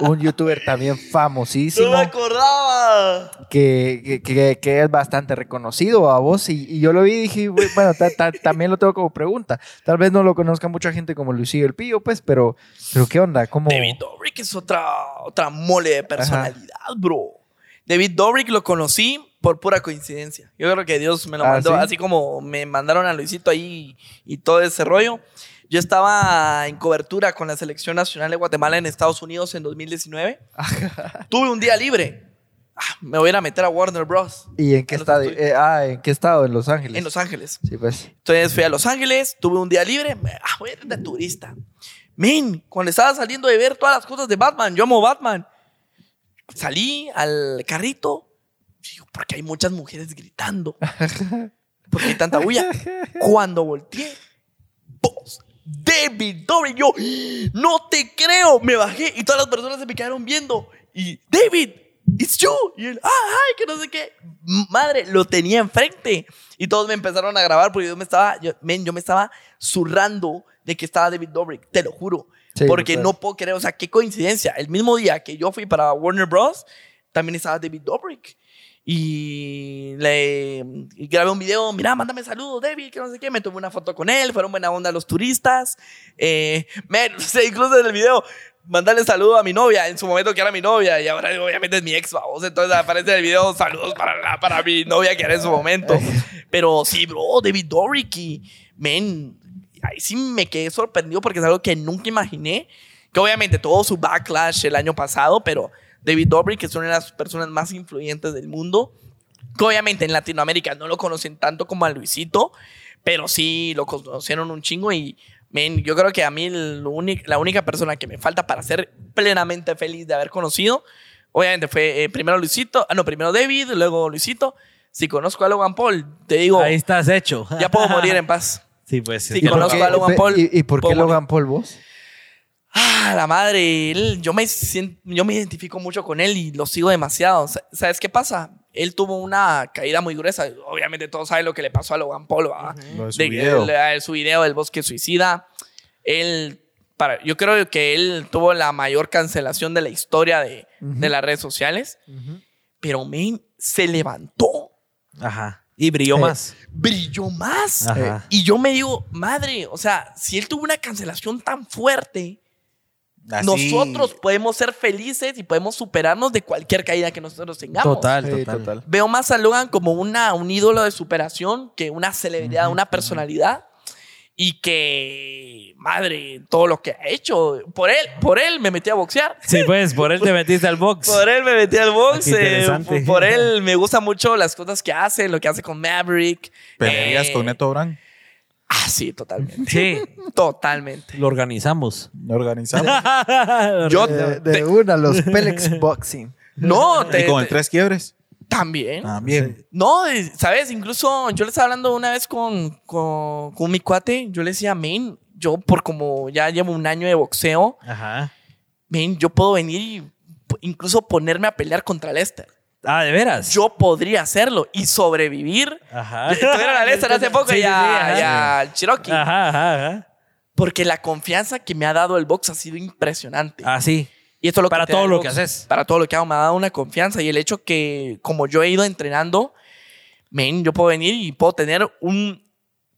un 0.00 0.18
youtuber 0.20 0.62
también 0.64 0.96
No 0.96 1.10
famosísimo. 1.10 1.90
me 1.90 1.98
acordaba. 1.98 3.30
que, 3.50 4.02
que, 4.04 4.22
que- 4.22 4.58
que 4.60 4.82
es 4.82 4.90
bastante 4.90 5.34
reconocido 5.34 6.10
a 6.10 6.18
vos 6.18 6.48
y, 6.48 6.66
y 6.68 6.80
yo 6.80 6.92
lo 6.92 7.02
vi 7.02 7.12
y 7.12 7.20
dije, 7.22 7.48
"Güey, 7.48 7.68
bueno, 7.74 7.94
ta- 7.94 8.10
ta- 8.10 8.32
también 8.32 8.70
lo 8.70 8.76
tengo 8.76 8.94
como 8.94 9.10
pregunta. 9.10 9.58
Tal 9.84 9.96
vez 9.98 10.12
no 10.12 10.22
lo 10.22 10.34
conozca 10.34 10.68
mucha 10.68 10.92
gente 10.92 11.14
como 11.14 11.32
Lucio 11.32 11.64
el 11.66 11.74
Pío, 11.74 12.00
pues, 12.00 12.20
pero, 12.22 12.56
pero 12.92 13.06
¿qué 13.06 13.20
onda? 13.20 13.46
¿Cómo? 13.46 13.70
David 13.70 13.94
Dobrik 13.98 14.38
es 14.40 14.54
otra, 14.54 14.84
otra 15.24 15.50
mole 15.50 15.90
de 15.90 16.02
personalidad, 16.04 16.76
bro. 16.96 17.32
David 17.86 18.10
Dobrik 18.14 18.50
lo 18.50 18.62
conocí 18.62 19.24
por 19.40 19.60
pura 19.60 19.80
coincidencia. 19.80 20.52
Yo 20.58 20.70
creo 20.70 20.84
que 20.84 20.98
Dios 20.98 21.26
me 21.28 21.38
lo 21.38 21.44
Ah, 21.44 21.52
mandó, 21.52 21.70
¿sí? 21.70 21.76
así 21.80 21.96
como 21.96 22.40
me 22.42 22.66
mandaron 22.66 23.06
a 23.06 23.14
Luisito 23.14 23.50
ahí 23.50 23.96
y, 24.26 24.36
todo 24.38 24.60
ese 24.60 24.84
rollo. 24.84 25.20
Yo 25.70 25.78
estaba 25.78 26.66
en 26.66 26.76
cobertura 26.76 27.34
con 27.34 27.48
la 27.48 27.56
selección 27.56 27.96
nacional 27.96 28.30
de 28.30 28.36
Guatemala 28.36 28.78
en 28.78 28.86
Estados 28.86 29.20
Unidos 29.22 29.54
en 29.54 29.62
2019. 29.62 30.38
Tuve 31.28 31.50
un 31.50 31.60
día 31.60 31.76
libre. 31.76 32.24
Ah, 32.74 32.82
me 33.00 33.18
voy 33.18 33.28
a 33.28 33.30
ir 33.30 33.36
a 33.36 33.40
meter 33.40 33.64
a 33.64 33.68
Warner 33.68 34.04
Bros. 34.04 34.46
¿Y 34.56 34.74
en 34.76 34.86
qué, 34.86 34.94
estado? 34.94 35.22
Eh, 35.24 35.52
ah, 35.54 35.84
¿en 35.84 36.00
qué 36.00 36.10
estado? 36.10 36.44
En 36.46 36.52
Los 36.52 36.68
Ángeles. 36.68 36.96
En 36.96 37.04
Los 37.04 37.16
Ángeles. 37.16 37.58
Sí, 37.68 37.76
pues. 37.76 38.04
Entonces 38.06 38.54
fui 38.54 38.62
a 38.62 38.68
Los 38.68 38.86
Ángeles, 38.86 39.36
tuve 39.40 39.58
un 39.58 39.68
día 39.68 39.84
libre. 39.84 40.14
me- 40.14 40.32
Ah, 40.42 40.56
voy 40.60 40.70
a 40.70 40.72
ir 40.74 40.84
de 40.86 40.96
turista. 40.96 41.54
Men, 42.16 42.64
cuando 42.68 42.90
estaba 42.90 43.14
saliendo 43.14 43.48
de 43.48 43.58
ver 43.58 43.76
todas 43.76 43.96
las 43.96 44.06
cosas 44.06 44.26
de 44.28 44.36
Batman, 44.36 44.74
yo 44.74 44.84
amo 44.84 45.00
Batman. 45.00 45.46
Salí 46.54 47.10
al 47.14 47.62
carrito. 47.66 48.28
Digo, 48.92 49.06
porque 49.12 49.34
hay 49.36 49.42
muchas 49.42 49.72
mujeres 49.72 50.14
gritando. 50.14 50.76
Porque 51.90 52.08
hay 52.08 52.14
tanta 52.16 52.38
bulla. 52.38 52.66
Cuando 53.18 53.64
volteé, 53.64 54.12
vos, 55.00 55.40
David 55.70 56.46
Dobrik, 56.46 56.76
yo, 56.76 56.94
no 57.52 57.88
te 57.90 58.14
creo. 58.14 58.58
Me 58.60 58.76
bajé 58.76 59.12
y 59.16 59.24
todas 59.24 59.42
las 59.42 59.48
personas 59.48 59.78
se 59.78 59.84
me 59.84 59.94
quedaron 59.94 60.24
viendo. 60.24 60.70
Y, 60.94 61.20
David, 61.28 61.70
it's 62.18 62.38
you. 62.38 62.50
Y 62.78 62.86
él, 62.86 63.00
ah, 63.02 63.08
ay, 63.08 63.54
que 63.58 63.66
no 63.66 63.78
sé 63.78 63.88
qué. 63.88 64.12
Madre, 64.70 65.04
lo 65.06 65.26
tenía 65.26 65.58
enfrente. 65.58 66.26
Y 66.56 66.66
todos 66.68 66.88
me 66.88 66.94
empezaron 66.94 67.36
a 67.36 67.42
grabar 67.42 67.70
porque 67.70 67.88
yo 67.88 67.96
me 67.96 68.04
estaba, 68.04 68.40
yo, 68.40 68.52
men, 68.62 68.82
yo 68.84 68.94
me 68.94 69.00
estaba 69.00 69.30
zurrando 69.58 70.44
de 70.64 70.74
que 70.74 70.86
estaba 70.86 71.10
David 71.10 71.28
Dobrik, 71.28 71.70
te 71.70 71.82
lo 71.82 71.92
juro. 71.92 72.28
Sí, 72.54 72.64
porque 72.64 72.96
no 72.96 73.12
puedo 73.12 73.36
creer, 73.36 73.54
o 73.54 73.60
sea, 73.60 73.72
qué 73.72 73.90
coincidencia. 73.90 74.52
El 74.52 74.68
mismo 74.68 74.96
día 74.96 75.22
que 75.22 75.36
yo 75.36 75.52
fui 75.52 75.66
para 75.66 75.92
Warner 75.92 76.26
Bros., 76.26 76.64
también 77.12 77.36
estaba 77.36 77.58
David 77.58 77.82
Dobrik. 77.82 78.36
Y 78.90 79.96
le 79.98 80.64
y 80.96 81.08
grabé 81.08 81.30
un 81.30 81.38
video, 81.38 81.70
mira, 81.74 81.94
mándame 81.94 82.24
saludos, 82.24 82.62
David, 82.62 82.90
que 82.90 82.98
no 83.00 83.10
sé 83.12 83.18
qué. 83.18 83.30
Me 83.30 83.42
tomé 83.42 83.58
una 83.58 83.70
foto 83.70 83.94
con 83.94 84.08
él, 84.08 84.32
fueron 84.32 84.50
buena 84.50 84.70
onda 84.70 84.90
los 84.90 85.06
turistas. 85.06 85.76
Eh, 86.16 86.66
me, 86.88 87.10
incluso 87.46 87.78
en 87.78 87.84
el 87.84 87.92
video, 87.92 88.24
mandarle 88.64 89.04
saludo 89.04 89.36
a 89.36 89.42
mi 89.42 89.52
novia, 89.52 89.88
en 89.88 89.98
su 89.98 90.06
momento 90.06 90.32
que 90.32 90.40
era 90.40 90.50
mi 90.50 90.62
novia, 90.62 91.02
y 91.02 91.08
ahora 91.08 91.28
obviamente 91.44 91.76
es 91.76 91.82
mi 91.82 91.94
ex, 91.94 92.12
vamos. 92.14 92.42
Entonces 92.42 92.74
aparece 92.74 93.10
en 93.10 93.16
el 93.18 93.22
video, 93.24 93.52
saludos 93.52 93.92
para, 93.92 94.16
la- 94.22 94.40
para 94.40 94.62
mi 94.62 94.86
novia 94.86 95.14
que 95.14 95.22
era 95.22 95.34
en 95.34 95.42
su 95.42 95.50
momento. 95.50 95.94
Pero 96.50 96.82
sí, 96.86 97.04
bro, 97.04 97.42
David 97.42 97.66
Dobrik 97.66 98.16
y, 98.16 98.42
men, 98.78 99.38
ahí 99.82 100.00
sí 100.00 100.16
me 100.16 100.46
quedé 100.46 100.70
sorprendido 100.70 101.20
porque 101.20 101.40
es 101.40 101.44
algo 101.44 101.60
que 101.60 101.76
nunca 101.76 102.08
imaginé. 102.08 102.66
Que 103.12 103.20
obviamente 103.20 103.58
tuvo 103.58 103.84
su 103.84 103.98
backlash 103.98 104.64
el 104.64 104.76
año 104.76 104.94
pasado, 104.94 105.42
pero 105.44 105.70
David 106.08 106.28
Dobrik 106.28 106.62
es 106.64 106.74
una 106.74 106.86
de 106.86 106.92
las 106.92 107.12
personas 107.12 107.48
más 107.48 107.72
influyentes 107.72 108.34
del 108.34 108.48
mundo. 108.48 108.92
Que 109.56 109.64
obviamente 109.64 110.04
en 110.04 110.12
Latinoamérica 110.12 110.74
no 110.74 110.88
lo 110.88 110.96
conocen 110.96 111.36
tanto 111.36 111.66
como 111.66 111.84
a 111.84 111.90
Luisito, 111.90 112.52
pero 113.04 113.28
sí 113.28 113.72
lo 113.76 113.86
conocieron 113.86 114.50
un 114.50 114.62
chingo 114.62 114.92
y 114.92 115.16
men, 115.50 115.82
yo 115.82 115.96
creo 115.96 116.12
que 116.12 116.24
a 116.24 116.30
mí 116.30 116.48
la 116.50 117.38
única 117.38 117.64
persona 117.64 117.96
que 117.96 118.06
me 118.06 118.18
falta 118.18 118.46
para 118.46 118.62
ser 118.62 118.92
plenamente 119.14 119.74
feliz 119.76 120.06
de 120.06 120.14
haber 120.14 120.30
conocido, 120.30 120.84
obviamente 121.32 121.66
fue 121.68 122.04
eh, 122.04 122.08
primero 122.10 122.38
Luisito, 122.38 122.86
ah 122.88 122.94
no, 122.94 123.04
primero 123.04 123.32
David, 123.32 123.70
luego 123.74 124.08
Luisito. 124.10 124.54
Si 124.90 125.06
conozco 125.08 125.44
a 125.44 125.48
Logan 125.48 125.74
Paul, 125.74 126.04
te 126.26 126.36
digo, 126.36 126.60
Ahí 126.60 126.74
estás 126.74 127.08
hecho. 127.08 127.46
ya 127.60 127.70
puedo 127.70 127.88
morir 127.88 128.14
en 128.16 128.26
paz. 128.26 128.62
Sí, 128.88 129.02
pues. 129.02 129.22
Sí, 129.24 129.42
que 129.42 129.50
conozco 129.50 129.76
no- 129.76 129.84
a 129.84 129.90
Logan 129.90 130.16
Paul. 130.16 130.38
¿Y, 130.38 130.48
y 130.50 130.62
por 130.62 130.80
qué 130.80 130.94
Logan 130.94 131.26
Paul 131.26 131.44
vos? 131.44 131.76
Ah, 132.72 133.14
la 133.16 133.26
madre, 133.26 133.90
él- 133.90 134.20
yo 134.20 134.32
me 134.32 134.44
sien- 134.46 135.00
yo 135.04 135.24
me 135.24 135.34
identifico 135.34 135.78
mucho 135.80 136.04
con 136.04 136.20
él 136.20 136.36
y 136.36 136.52
lo 136.52 136.66
sigo 136.66 136.90
demasiado. 136.90 137.48
Sa- 137.48 137.62
¿Sabes 137.72 137.98
qué 137.98 138.08
pasa? 138.08 138.50
Él 138.72 138.94
tuvo 138.94 139.16
una 139.22 139.70
caída 139.74 140.00
muy 140.00 140.14
gruesa. 140.14 140.46
Obviamente 140.66 141.08
todos 141.08 141.28
saben 141.28 141.44
lo 141.46 141.54
que 141.54 141.62
le 141.62 141.70
pasó 141.70 141.94
a 141.94 141.98
Logan 141.98 142.26
Paul, 142.26 142.50
¿va? 142.50 142.74
Lo 142.96 143.06
de 143.06 143.12
su 143.12 143.18
De- 143.18 143.28
video. 143.30 143.66
su 144.00 144.12
del 144.42 144.54
bosque 144.54 144.82
suicida. 144.82 145.48
Él, 146.04 146.62
para, 146.96 147.22
yo 147.24 147.36
creo 147.36 147.68
que 147.70 147.94
él 147.94 148.26
tuvo 148.30 148.52
la 148.54 148.72
mayor 148.72 149.08
cancelación 149.10 149.74
de 149.74 149.80
la 149.80 149.88
historia 149.88 150.40
de, 150.40 150.66
de 150.80 151.08
las 151.08 151.22
redes 151.22 151.40
sociales. 151.40 151.98
Pero, 152.80 153.04
men, 153.06 153.42
se 153.58 153.88
levantó, 153.88 154.70
Ajá. 155.20 155.64
Y 155.76 155.90
brilló 155.90 156.16
Eh, 156.18 156.20
más. 156.20 156.54
brilló 156.70 157.30
más. 157.30 157.86
Ajá. 157.88 158.24
Y 158.28 158.42
yo 158.44 158.58
me 158.58 158.70
digo, 158.70 159.06
madre, 159.10 159.66
o 159.68 159.76
sea, 159.76 160.12
si 160.16 160.36
él 160.38 160.46
tuvo 160.48 160.62
una 160.62 160.76
cancelación 160.76 161.40
tan 161.40 161.66
fuerte, 161.66 162.40
Así- 163.30 163.70
nosotros 163.72 164.14
podemos 164.20 164.56
ser 164.56 164.72
felices 164.72 165.36
y 165.38 165.42
podemos 165.42 165.74
superarnos 165.74 166.32
de 166.32 166.42
cualquier 166.42 166.84
caída 166.84 167.10
que 167.10 167.20
nosotros 167.20 167.58
tengamos. 167.58 167.94
Total, 167.96 168.24
Sí, 168.24 168.30
total. 168.44 168.58
total. 168.58 168.82
Veo 168.86 169.06
más 169.08 169.30
a 169.30 169.38
Logan 169.38 169.68
como 169.68 169.92
una, 169.92 170.32
un 170.34 170.50
ídolo 170.50 170.82
de 170.82 170.90
superación 170.90 171.72
que 171.76 171.90
una 171.90 172.12
celebridad, 172.12 172.70
una 172.70 172.86
personalidad. 172.86 173.64
Y 174.40 174.60
que, 174.60 175.74
madre, 175.78 176.42
todo 176.48 176.68
lo 176.68 176.80
que 176.80 176.92
ha 176.92 177.08
hecho. 177.08 177.58
Por 177.74 177.90
él, 177.90 177.96
por 178.20 178.38
él 178.38 178.60
me 178.60 178.70
metí 178.70 178.88
a 178.88 178.94
boxear. 178.94 179.36
Sí, 179.44 179.62
pues, 179.66 179.94
por 179.94 180.12
él 180.12 180.20
te 180.20 180.32
metiste 180.32 180.68
al 180.68 180.76
box. 180.76 181.08
Por 181.10 181.28
él 181.28 181.42
me 181.42 181.54
metí 181.56 181.76
al 181.76 181.90
box. 181.90 182.28
Eh, 182.28 182.30
interesante. 182.30 183.00
por, 183.00 183.24
él 183.24 183.62
me 183.62 183.74
gustan 183.74 184.04
mucho 184.04 184.36
las 184.36 184.54
cosas 184.54 184.80
que 184.82 184.92
hace, 184.92 185.28
lo 185.28 185.40
que 185.40 185.48
hace 185.48 185.60
con 185.60 185.80
Maverick. 185.80 186.52
¿Pelearías 186.78 187.26
Eh, 187.28 187.32
con 187.32 187.46
Neto 187.46 187.68
Brand? 187.70 187.98
Ah, 188.68 188.88
sí, 188.88 189.12
totalmente. 189.12 189.70
Sí, 189.70 189.98
Totalmente. 190.34 191.16
lo 191.16 191.26
organizamos. 191.26 192.10
Organizado. 192.28 192.84
Yo 193.88 194.06
De, 194.06 194.40
de 194.40 194.52
te- 194.52 194.64
una, 194.64 194.96
los 194.96 195.22
Pelex 195.22 195.78
Boxing. 195.80 196.34
no, 196.56 197.06
te, 197.06 197.22
¿Y 197.22 197.26
con 197.26 197.40
el 197.42 197.48
tres 197.48 197.68
quiebres? 197.70 198.14
también. 198.48 199.02
También. 199.02 199.66
No, 199.70 200.02
¿sabes? 200.36 200.70
Incluso 200.70 201.28
yo 201.30 201.44
le 201.44 201.50
estaba 201.50 201.66
hablando 201.66 201.94
una 201.94 202.10
vez 202.12 202.26
con, 202.26 202.70
con, 202.86 203.52
con 203.52 203.70
mi 203.70 203.78
cuate. 203.80 204.28
Yo 204.30 204.42
le 204.42 204.50
decía, 204.52 204.74
men, 204.74 205.18
yo 205.34 205.58
por 205.58 205.82
como 205.82 206.30
ya 206.30 206.48
llevo 206.50 206.72
un 206.72 206.86
año 206.86 207.06
de 207.06 207.14
boxeo, 207.14 207.76
Ajá. 207.82 208.32
men, 208.88 209.18
yo 209.18 209.28
puedo 209.28 209.52
venir 209.52 209.80
y 209.80 210.10
incluso 210.62 211.02
ponerme 211.02 211.46
a 211.46 211.56
pelear 211.56 211.84
contra 211.84 212.12
Lester. 212.12 212.48
Ah, 212.84 213.02
¿de 213.04 213.10
veras? 213.12 213.52
Yo 213.52 213.74
podría 213.76 214.22
hacerlo 214.22 214.68
y 214.72 214.86
sobrevivir. 214.86 215.80
Ajá. 215.92 216.28
Tuvieron 216.34 216.76
a 216.76 216.84
Lester 216.84 217.12
hace 217.12 217.30
poco 217.30 217.50
Sí, 217.50 217.58
y 217.58 217.62
a, 217.64 218.60
al 218.60 218.72
Cherokee. 218.72 219.10
Ajá, 219.12 219.48
ajá, 219.48 219.74
ajá. 219.74 220.06
Porque 220.54 220.84
la 220.84 221.00
confianza 221.02 221.58
que 221.58 221.74
me 221.74 221.86
ha 221.86 221.92
dado 221.92 222.16
el 222.18 222.24
box 222.24 222.50
ha 222.50 222.54
sido 222.54 222.76
impresionante. 222.76 223.64
Ah, 223.66 223.80
sí. 223.80 224.08
Y 224.40 224.48
esto 224.48 224.60
es 224.60 224.62
lo 224.62 224.68
Para 224.68 224.86
todo 224.86 225.06
lo 225.08 225.16
box. 225.16 225.22
que 225.22 225.28
haces. 225.28 225.66
Para 225.68 225.84
todo 225.84 225.98
lo 225.98 226.06
que 226.06 226.14
hago 226.16 226.26
me 226.26 226.34
ha 226.34 226.38
dado 226.38 226.54
una 226.54 226.70
confianza. 226.70 227.20
Y 227.22 227.28
el 227.28 227.36
hecho 227.36 227.62
que, 227.64 228.18
como 228.22 228.46
yo 228.46 228.62
he 228.62 228.68
ido 228.68 228.84
entrenando, 228.84 229.54
men, 230.30 230.64
yo 230.64 230.72
puedo 230.72 230.88
venir 230.88 231.14
y 231.14 231.32
puedo 231.32 231.52
tener 231.52 231.88
un. 232.00 232.44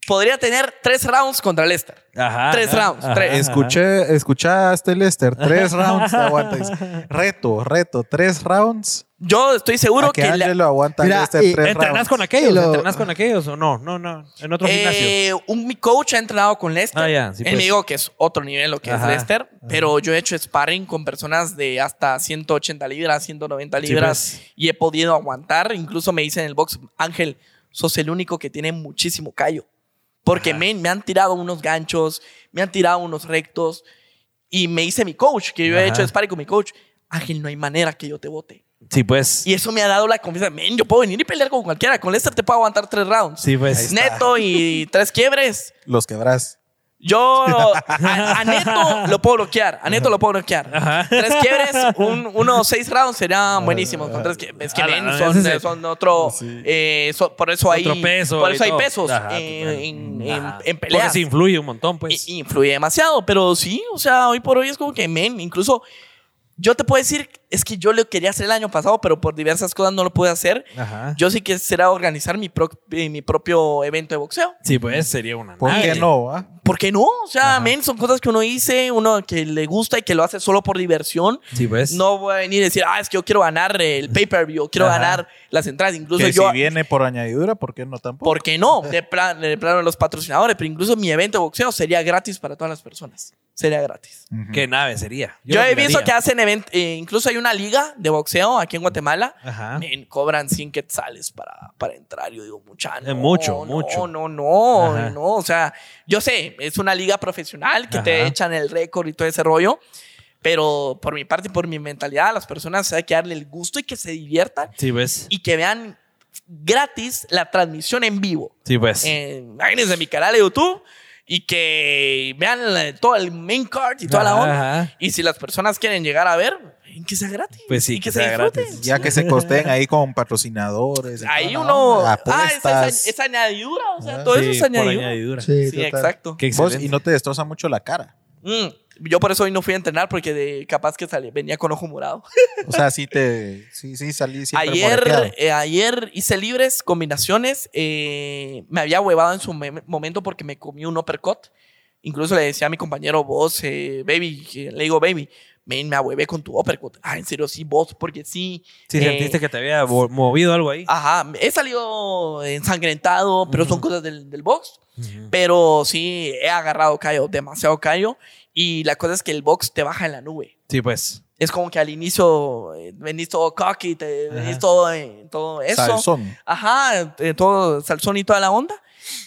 Podría 0.06 0.38
tener 0.38 0.74
tres 0.82 1.04
rounds 1.04 1.40
contra 1.40 1.64
Lester. 1.66 1.99
Ajá. 2.16 2.50
Tres 2.52 2.68
ajá, 2.74 2.86
rounds, 2.88 3.04
ajá, 3.04 3.14
tres. 3.14 3.38
Escuché, 3.48 4.14
escuchaste, 4.14 4.96
Lester. 4.96 5.36
Tres 5.36 5.72
rounds 5.72 6.10
te 6.10 6.16
aguantas. 6.16 6.70
Reto, 7.08 7.62
reto. 7.64 8.02
Tres 8.04 8.42
rounds. 8.42 9.06
Yo 9.22 9.54
estoy 9.54 9.76
seguro 9.76 10.08
¿A 10.08 10.12
que 10.12 10.22
que. 10.22 10.28
la- 10.28 10.46
Ángelo 10.46 10.64
aguanta 10.64 11.02
Mira, 11.04 11.20
Lester 11.20 11.44
y- 11.44 11.52
tres 11.52 11.66
¿Entrenas 11.68 11.92
rounds? 11.94 12.08
con 12.08 12.22
aquellos? 12.22 12.52
Lo- 12.54 12.64
¿Entrenas 12.64 12.96
con 12.96 13.10
aquellos 13.10 13.46
o 13.48 13.56
no? 13.56 13.76
No, 13.78 13.98
no. 13.98 14.24
En 14.38 14.52
otro 14.52 14.66
gimnasio. 14.66 14.98
eh, 15.06 15.32
un, 15.46 15.66
mi 15.66 15.74
coach 15.76 16.14
ha 16.14 16.18
entrenado 16.18 16.56
con 16.58 16.72
Lester. 16.72 17.02
Ah, 17.02 17.08
ya, 17.10 17.34
sí, 17.34 17.42
Él 17.42 17.50
pues. 17.50 17.56
me 17.58 17.62
dijo 17.64 17.84
que 17.84 17.94
es 17.94 18.10
otro 18.16 18.42
nivel 18.44 18.70
lo 18.70 18.80
que 18.80 18.90
Ajá, 18.90 19.10
es 19.12 19.18
Lester. 19.18 19.48
Pero 19.68 19.98
yo 19.98 20.14
he 20.14 20.18
hecho 20.18 20.36
sparring 20.38 20.86
con 20.86 21.04
personas 21.04 21.54
de 21.54 21.80
hasta 21.82 22.18
180 22.18 22.88
libras, 22.88 23.22
190 23.24 23.78
Sí, 23.80 23.86
libras. 23.88 24.30
pues. 24.38 24.52
Y 24.56 24.68
he 24.70 24.74
podido 24.74 25.14
aguantar. 25.14 25.72
Incluso 25.74 26.12
me 26.12 26.22
dicen 26.22 26.44
en 26.44 26.48
el 26.48 26.54
box, 26.54 26.80
Ángel, 26.96 27.36
sos 27.70 27.96
el 27.98 28.08
único 28.08 28.38
que 28.38 28.48
tiene 28.48 28.72
muchísimo 28.72 29.32
callo. 29.32 29.66
Porque 30.24 30.54
men, 30.54 30.80
me 30.82 30.88
han 30.88 31.02
tirado 31.02 31.34
unos 31.34 31.62
ganchos, 31.62 32.22
me 32.52 32.62
han 32.62 32.70
tirado 32.70 32.98
unos 32.98 33.24
rectos. 33.24 33.84
Y 34.48 34.68
me 34.68 34.82
dice 34.82 35.04
mi 35.04 35.14
coach, 35.14 35.50
que 35.52 35.66
yo 35.66 35.76
he 35.76 35.84
Ajá. 35.84 35.88
hecho 35.88 36.08
sparring 36.08 36.28
con 36.28 36.38
mi 36.38 36.46
coach, 36.46 36.72
Ángel, 37.08 37.40
no 37.42 37.48
hay 37.48 37.56
manera 37.56 37.92
que 37.92 38.08
yo 38.08 38.18
te 38.18 38.28
bote. 38.28 38.64
Sí, 38.90 39.04
pues. 39.04 39.46
Y 39.46 39.52
eso 39.52 39.72
me 39.72 39.82
ha 39.82 39.88
dado 39.88 40.08
la 40.08 40.18
confianza. 40.18 40.48
Men, 40.50 40.76
yo 40.76 40.84
puedo 40.84 41.00
venir 41.00 41.20
y 41.20 41.24
pelear 41.24 41.50
con 41.50 41.62
cualquiera. 41.62 41.98
Con 42.00 42.12
Lester 42.12 42.34
te 42.34 42.42
puedo 42.42 42.58
aguantar 42.58 42.88
tres 42.88 43.06
rounds. 43.06 43.40
Sí, 43.42 43.56
pues. 43.56 43.92
Neto 43.92 44.38
y 44.38 44.88
tres 44.90 45.12
quiebres. 45.12 45.74
Los 45.84 46.06
quebrás. 46.06 46.59
Yo 47.02 47.44
a, 47.88 48.40
a 48.40 48.44
Neto 48.44 49.06
lo 49.08 49.18
puedo 49.22 49.36
bloquear. 49.36 49.80
A 49.82 49.88
Neto 49.88 50.10
lo 50.10 50.18
puedo 50.18 50.32
bloquear. 50.34 50.70
Ajá. 50.74 51.06
Tres 51.08 51.32
quiebres, 51.40 51.70
un, 51.96 52.30
unos 52.34 52.68
seis 52.68 52.88
rounds 52.90 53.16
serían 53.16 53.64
buenísimos. 53.64 54.10
Con 54.10 54.22
tres 54.22 54.36
quiebres. 54.36 54.66
Es 54.68 54.74
que 54.74 54.82
Ah, 54.82 54.86
men, 54.86 55.06
la- 55.06 55.60
son, 55.60 55.84
otro. 55.86 56.32
eh, 56.42 57.12
por 57.38 57.50
eso 57.50 57.72
hay. 57.72 57.86
Otro 57.86 58.00
peso. 58.02 58.38
Por 58.40 58.52
eso 58.52 58.64
hay 58.64 58.70
todo. 58.70 58.78
pesos 58.78 59.10
Ajá, 59.10 59.38
en, 59.38 59.68
en, 59.68 60.22
en- 60.22 60.32
Ajá. 60.46 60.58
en 60.64 60.76
Porque 60.76 60.92
peleas. 60.92 61.12
se 61.12 61.20
influye 61.20 61.58
un 61.58 61.66
montón, 61.66 61.98
pues. 61.98 62.28
I- 62.28 62.38
influye 62.40 62.72
demasiado, 62.72 63.24
pero 63.24 63.54
sí, 63.56 63.82
o 63.92 63.98
sea, 63.98 64.28
hoy 64.28 64.40
por 64.40 64.58
hoy 64.58 64.68
es 64.68 64.76
como 64.76 64.92
que, 64.92 65.08
men, 65.08 65.40
incluso 65.40 65.82
Yo 66.60 66.74
te 66.74 66.84
puedo 66.84 67.00
decir, 67.00 67.30
es 67.48 67.64
que 67.64 67.78
yo 67.78 67.92
lo 67.94 68.06
quería 68.08 68.30
hacer 68.30 68.44
el 68.44 68.52
año 68.52 68.70
pasado, 68.70 69.00
pero 69.00 69.18
por 69.20 69.34
diversas 69.34 69.74
cosas 69.74 69.94
no 69.94 70.04
lo 70.04 70.12
pude 70.12 70.28
hacer. 70.28 70.64
Ajá. 70.76 71.14
Yo 71.16 71.30
sí 71.30 71.40
quisiera 71.40 71.90
organizar 71.90 72.36
mi, 72.36 72.48
pro- 72.50 72.68
eh, 72.90 73.08
mi 73.08 73.22
propio 73.22 73.82
evento 73.82 74.14
de 74.14 74.18
boxeo. 74.18 74.52
Sí, 74.62 74.78
pues 74.78 75.06
sería 75.08 75.36
una 75.38 75.56
¿Por 75.56 75.70
nave. 75.70 75.82
qué 75.92 75.98
no? 75.98 76.30
ah? 76.30 76.46
¿Por 76.62 76.76
qué 76.78 76.92
no? 76.92 77.00
O 77.02 77.26
sea, 77.26 77.58
men, 77.60 77.82
son 77.82 77.96
cosas 77.96 78.20
que 78.20 78.28
uno 78.28 78.40
dice, 78.40 78.92
uno 78.92 79.22
que 79.26 79.46
le 79.46 79.64
gusta 79.66 79.98
y 79.98 80.02
que 80.02 80.14
lo 80.14 80.22
hace 80.22 80.38
solo 80.38 80.62
por 80.62 80.76
diversión. 80.76 81.40
Sí, 81.54 81.66
pues. 81.66 81.92
No 81.92 82.18
voy 82.18 82.34
a 82.34 82.36
venir 82.36 82.60
y 82.60 82.64
decir, 82.64 82.84
ah, 82.86 83.00
es 83.00 83.08
que 83.08 83.16
yo 83.16 83.24
quiero 83.24 83.40
ganar 83.40 83.80
el 83.80 84.10
pay-per-view, 84.10 84.68
quiero 84.70 84.86
Ajá. 84.86 84.98
ganar 84.98 85.28
las 85.48 85.66
entradas. 85.66 85.96
Incluso 85.96 86.24
Que 86.24 86.30
yo, 86.32 86.46
si 86.48 86.52
viene 86.52 86.84
por 86.84 87.02
añadidura, 87.02 87.54
¿por 87.54 87.72
qué 87.74 87.86
no 87.86 87.98
tampoco? 87.98 88.30
¿por 88.30 88.42
qué 88.42 88.58
no? 88.58 88.82
De, 88.82 89.02
plan, 89.02 89.40
de 89.40 89.56
plano 89.56 89.80
los 89.82 89.96
patrocinadores, 89.96 90.54
pero 90.56 90.70
incluso 90.70 90.94
mi 90.94 91.10
evento 91.10 91.38
de 91.38 91.42
boxeo 91.42 91.72
sería 91.72 92.02
gratis 92.02 92.38
para 92.38 92.54
todas 92.54 92.68
las 92.68 92.82
personas. 92.82 93.32
Sería 93.60 93.82
gratis. 93.82 94.24
Ujú. 94.32 94.52
¿Qué 94.52 94.66
nave 94.66 94.96
sería? 94.96 95.36
Yo, 95.44 95.56
lo 95.60 95.66
he 95.66 95.74
visto 95.74 96.02
que 96.02 96.12
hacen 96.12 96.40
eventos, 96.40 96.72
incluso 96.72 97.28
hay 97.28 97.36
una 97.36 97.52
liga 97.52 97.92
de 97.98 98.08
boxeo 98.08 98.58
aquí 98.58 98.76
en 98.76 98.82
Guatemala. 98.82 99.34
Ajá. 99.42 99.78
Men, 99.78 100.06
cobran 100.06 100.48
100 100.48 100.72
quetzales 100.72 101.30
para, 101.30 101.74
para 101.76 101.94
entrar. 101.94 102.32
Yo 102.32 102.42
digo, 102.42 102.62
mucha, 102.66 102.98
no, 103.00 103.10
Es 103.10 103.14
mucho, 103.16 103.52
no, 103.52 103.64
mucho. 103.66 104.06
No, 104.06 104.28
no, 104.30 104.86
Ajá. 104.96 105.10
no. 105.10 105.22
O 105.34 105.42
sea, 105.42 105.74
yo 106.06 106.22
sé, 106.22 106.56
es 106.58 106.78
una 106.78 106.94
liga 106.94 107.18
profesional 107.18 107.90
que 107.90 107.98
te 107.98 108.20
Ajá. 108.20 108.28
echan 108.28 108.54
el 108.54 108.70
récord 108.70 109.06
y 109.08 109.12
todo 109.12 109.28
ese 109.28 109.42
rollo. 109.42 109.78
Pero 110.40 110.98
por 111.02 111.12
mi 111.12 111.26
parte 111.26 111.48
y 111.48 111.50
por 111.50 111.66
mi 111.66 111.78
mentalidad, 111.78 112.28
a 112.28 112.32
las 112.32 112.46
personas 112.46 112.90
hay 112.94 113.02
que 113.02 113.12
darle 113.12 113.34
el 113.34 113.44
gusto 113.44 113.78
y 113.78 113.82
que 113.82 113.94
se 113.96 114.12
diviertan 114.12 114.70
Sí, 114.78 114.90
pues. 114.90 115.26
y 115.28 115.40
que 115.42 115.56
vean 115.58 115.98
gratis 116.46 117.26
la 117.28 117.50
transmisión 117.50 118.04
en 118.04 118.22
vivo. 118.22 118.56
Sí, 118.64 118.78
pues. 118.78 119.04
En, 119.04 119.50
imagínense 119.52 119.98
mi 119.98 120.06
canal 120.06 120.32
de 120.32 120.38
YouTube 120.38 120.82
y 121.32 121.42
que 121.46 122.34
vean 122.38 122.74
la- 122.74 122.92
todo 122.96 123.14
el 123.14 123.30
main 123.30 123.64
card 123.64 123.98
y 124.02 124.08
toda 124.08 124.24
la 124.24 124.34
onda. 124.34 124.80
ajá. 124.80 124.96
Y 124.98 125.12
si 125.12 125.22
las 125.22 125.38
personas 125.38 125.78
quieren 125.78 126.02
llegar 126.02 126.26
a 126.26 126.34
ver, 126.34 126.58
que 127.06 127.14
sea 127.14 127.28
gratis. 127.28 127.60
Pues 127.68 127.84
sí, 127.84 127.94
y 127.94 128.00
que, 128.00 128.04
que 128.04 128.12
se 128.12 128.18
sea 128.18 128.28
disfruten. 128.30 128.64
gratis. 128.64 128.80
Ya 128.80 128.98
que 128.98 129.10
se 129.12 129.26
costeen 129.28 129.68
ahí 129.68 129.86
con 129.86 130.12
patrocinadores. 130.12 131.22
Ahí 131.28 131.54
uno. 131.54 131.98
onda, 132.00 132.20
Ah, 132.26 132.48
esa, 132.54 132.88
esa 132.88 133.22
añadidura. 133.24 133.84
O 133.96 134.02
sea, 134.02 134.16
Ah, 134.16 134.24
todo 134.24 134.34
Sí, 134.34 134.40
eso 134.40 134.50
es 134.50 134.62
añadidura. 134.64 135.06
añadidura. 135.06 135.40
Sí, 135.40 135.70
exacto. 135.76 136.36
Qué 136.36 136.48
Vos, 136.48 136.58
excelente. 136.58 136.84
y 136.86 136.88
no 136.88 136.98
te 136.98 137.12
destroza 137.12 137.44
mucho 137.44 137.68
la 137.68 137.78
cara. 137.80 138.16
Mm, 138.42 138.66
Yo 139.02 139.18
por 139.18 139.32
eso 139.32 139.44
hoy 139.44 139.50
no 139.50 139.62
fui 139.62 139.72
a 139.72 139.76
entrenar 139.76 140.08
porque 140.08 140.34
de, 140.34 140.66
capaz 140.66 140.96
que 140.96 141.06
salí, 141.06 141.30
venía 141.30 141.56
con 141.56 141.72
ojo 141.72 141.86
morado. 141.86 142.22
O 142.68 142.72
sea, 142.72 142.90
sí 142.90 143.06
te. 143.06 143.66
Sí, 143.72 143.96
sí, 143.96 144.12
salí 144.12 144.44
siempre 144.46 144.70
Ayer, 144.70 145.34
eh, 145.38 145.50
ayer 145.52 146.10
hice 146.12 146.36
libres 146.36 146.82
combinaciones. 146.82 147.70
eh, 147.72 148.64
me 148.68 148.82
había 148.82 149.00
huevado 149.00 149.32
en 149.32 149.40
su 149.40 149.54
me- 149.54 149.82
momento 149.86 150.22
porque 150.22 150.44
me 150.44 150.58
comí 150.58 150.84
un 150.84 150.96
uppercut. 150.98 151.46
Incluso 152.02 152.34
le 152.34 152.42
decía 152.42 152.66
a 152.66 152.70
mi 152.70 152.76
compañero, 152.76 153.24
vos, 153.24 153.62
eh, 153.62 154.02
baby, 154.06 154.46
le 154.72 154.84
digo, 154.84 154.98
baby, 155.00 155.28
men, 155.66 155.86
me 155.88 155.96
ahuevé 155.96 156.26
con 156.26 156.42
tu 156.42 156.58
uppercut. 156.58 156.96
Ah, 157.02 157.18
en 157.18 157.26
serio, 157.26 157.46
sí, 157.46 157.62
vos, 157.64 157.94
porque 157.94 158.24
sí. 158.24 158.64
Sí, 158.88 158.98
eh, 158.98 159.02
sentiste 159.02 159.38
que 159.40 159.48
te 159.50 159.58
había 159.58 159.84
mo- 159.84 160.08
movido 160.08 160.52
algo 160.54 160.70
ahí. 160.70 160.84
Ajá, 160.88 161.30
he 161.40 161.50
salido 161.50 162.42
ensangrentado, 162.44 163.50
pero 163.50 163.64
son 163.66 163.80
cosas 163.80 164.02
del, 164.02 164.28
del 164.30 164.42
box. 164.42 164.78
Pero 165.30 165.82
sí, 165.86 166.34
he 166.42 166.50
agarrado 166.50 166.98
callo, 166.98 167.26
demasiado 167.28 167.78
callo. 167.78 168.18
Y 168.52 168.84
la 168.84 168.96
cosa 168.96 169.14
es 169.14 169.22
que 169.22 169.30
el 169.30 169.42
box 169.42 169.72
te 169.72 169.82
baja 169.82 170.06
en 170.06 170.12
la 170.12 170.20
nube. 170.20 170.58
Sí, 170.68 170.82
pues. 170.82 171.22
Es 171.38 171.50
como 171.50 171.70
que 171.70 171.78
al 171.78 171.88
inicio 171.88 172.74
eh, 172.74 172.92
venís 172.94 173.28
todo 173.28 173.54
cocky, 173.54 173.94
te 173.94 174.28
venís 174.28 174.58
todo, 174.58 174.92
eh, 174.92 175.26
todo 175.30 175.62
eso. 175.62 175.86
Salsón. 175.86 176.36
Ajá, 176.44 177.14
eh, 177.18 177.34
todo 177.34 177.80
salsón 177.80 178.16
y 178.18 178.24
toda 178.24 178.40
la 178.40 178.50
onda. 178.50 178.74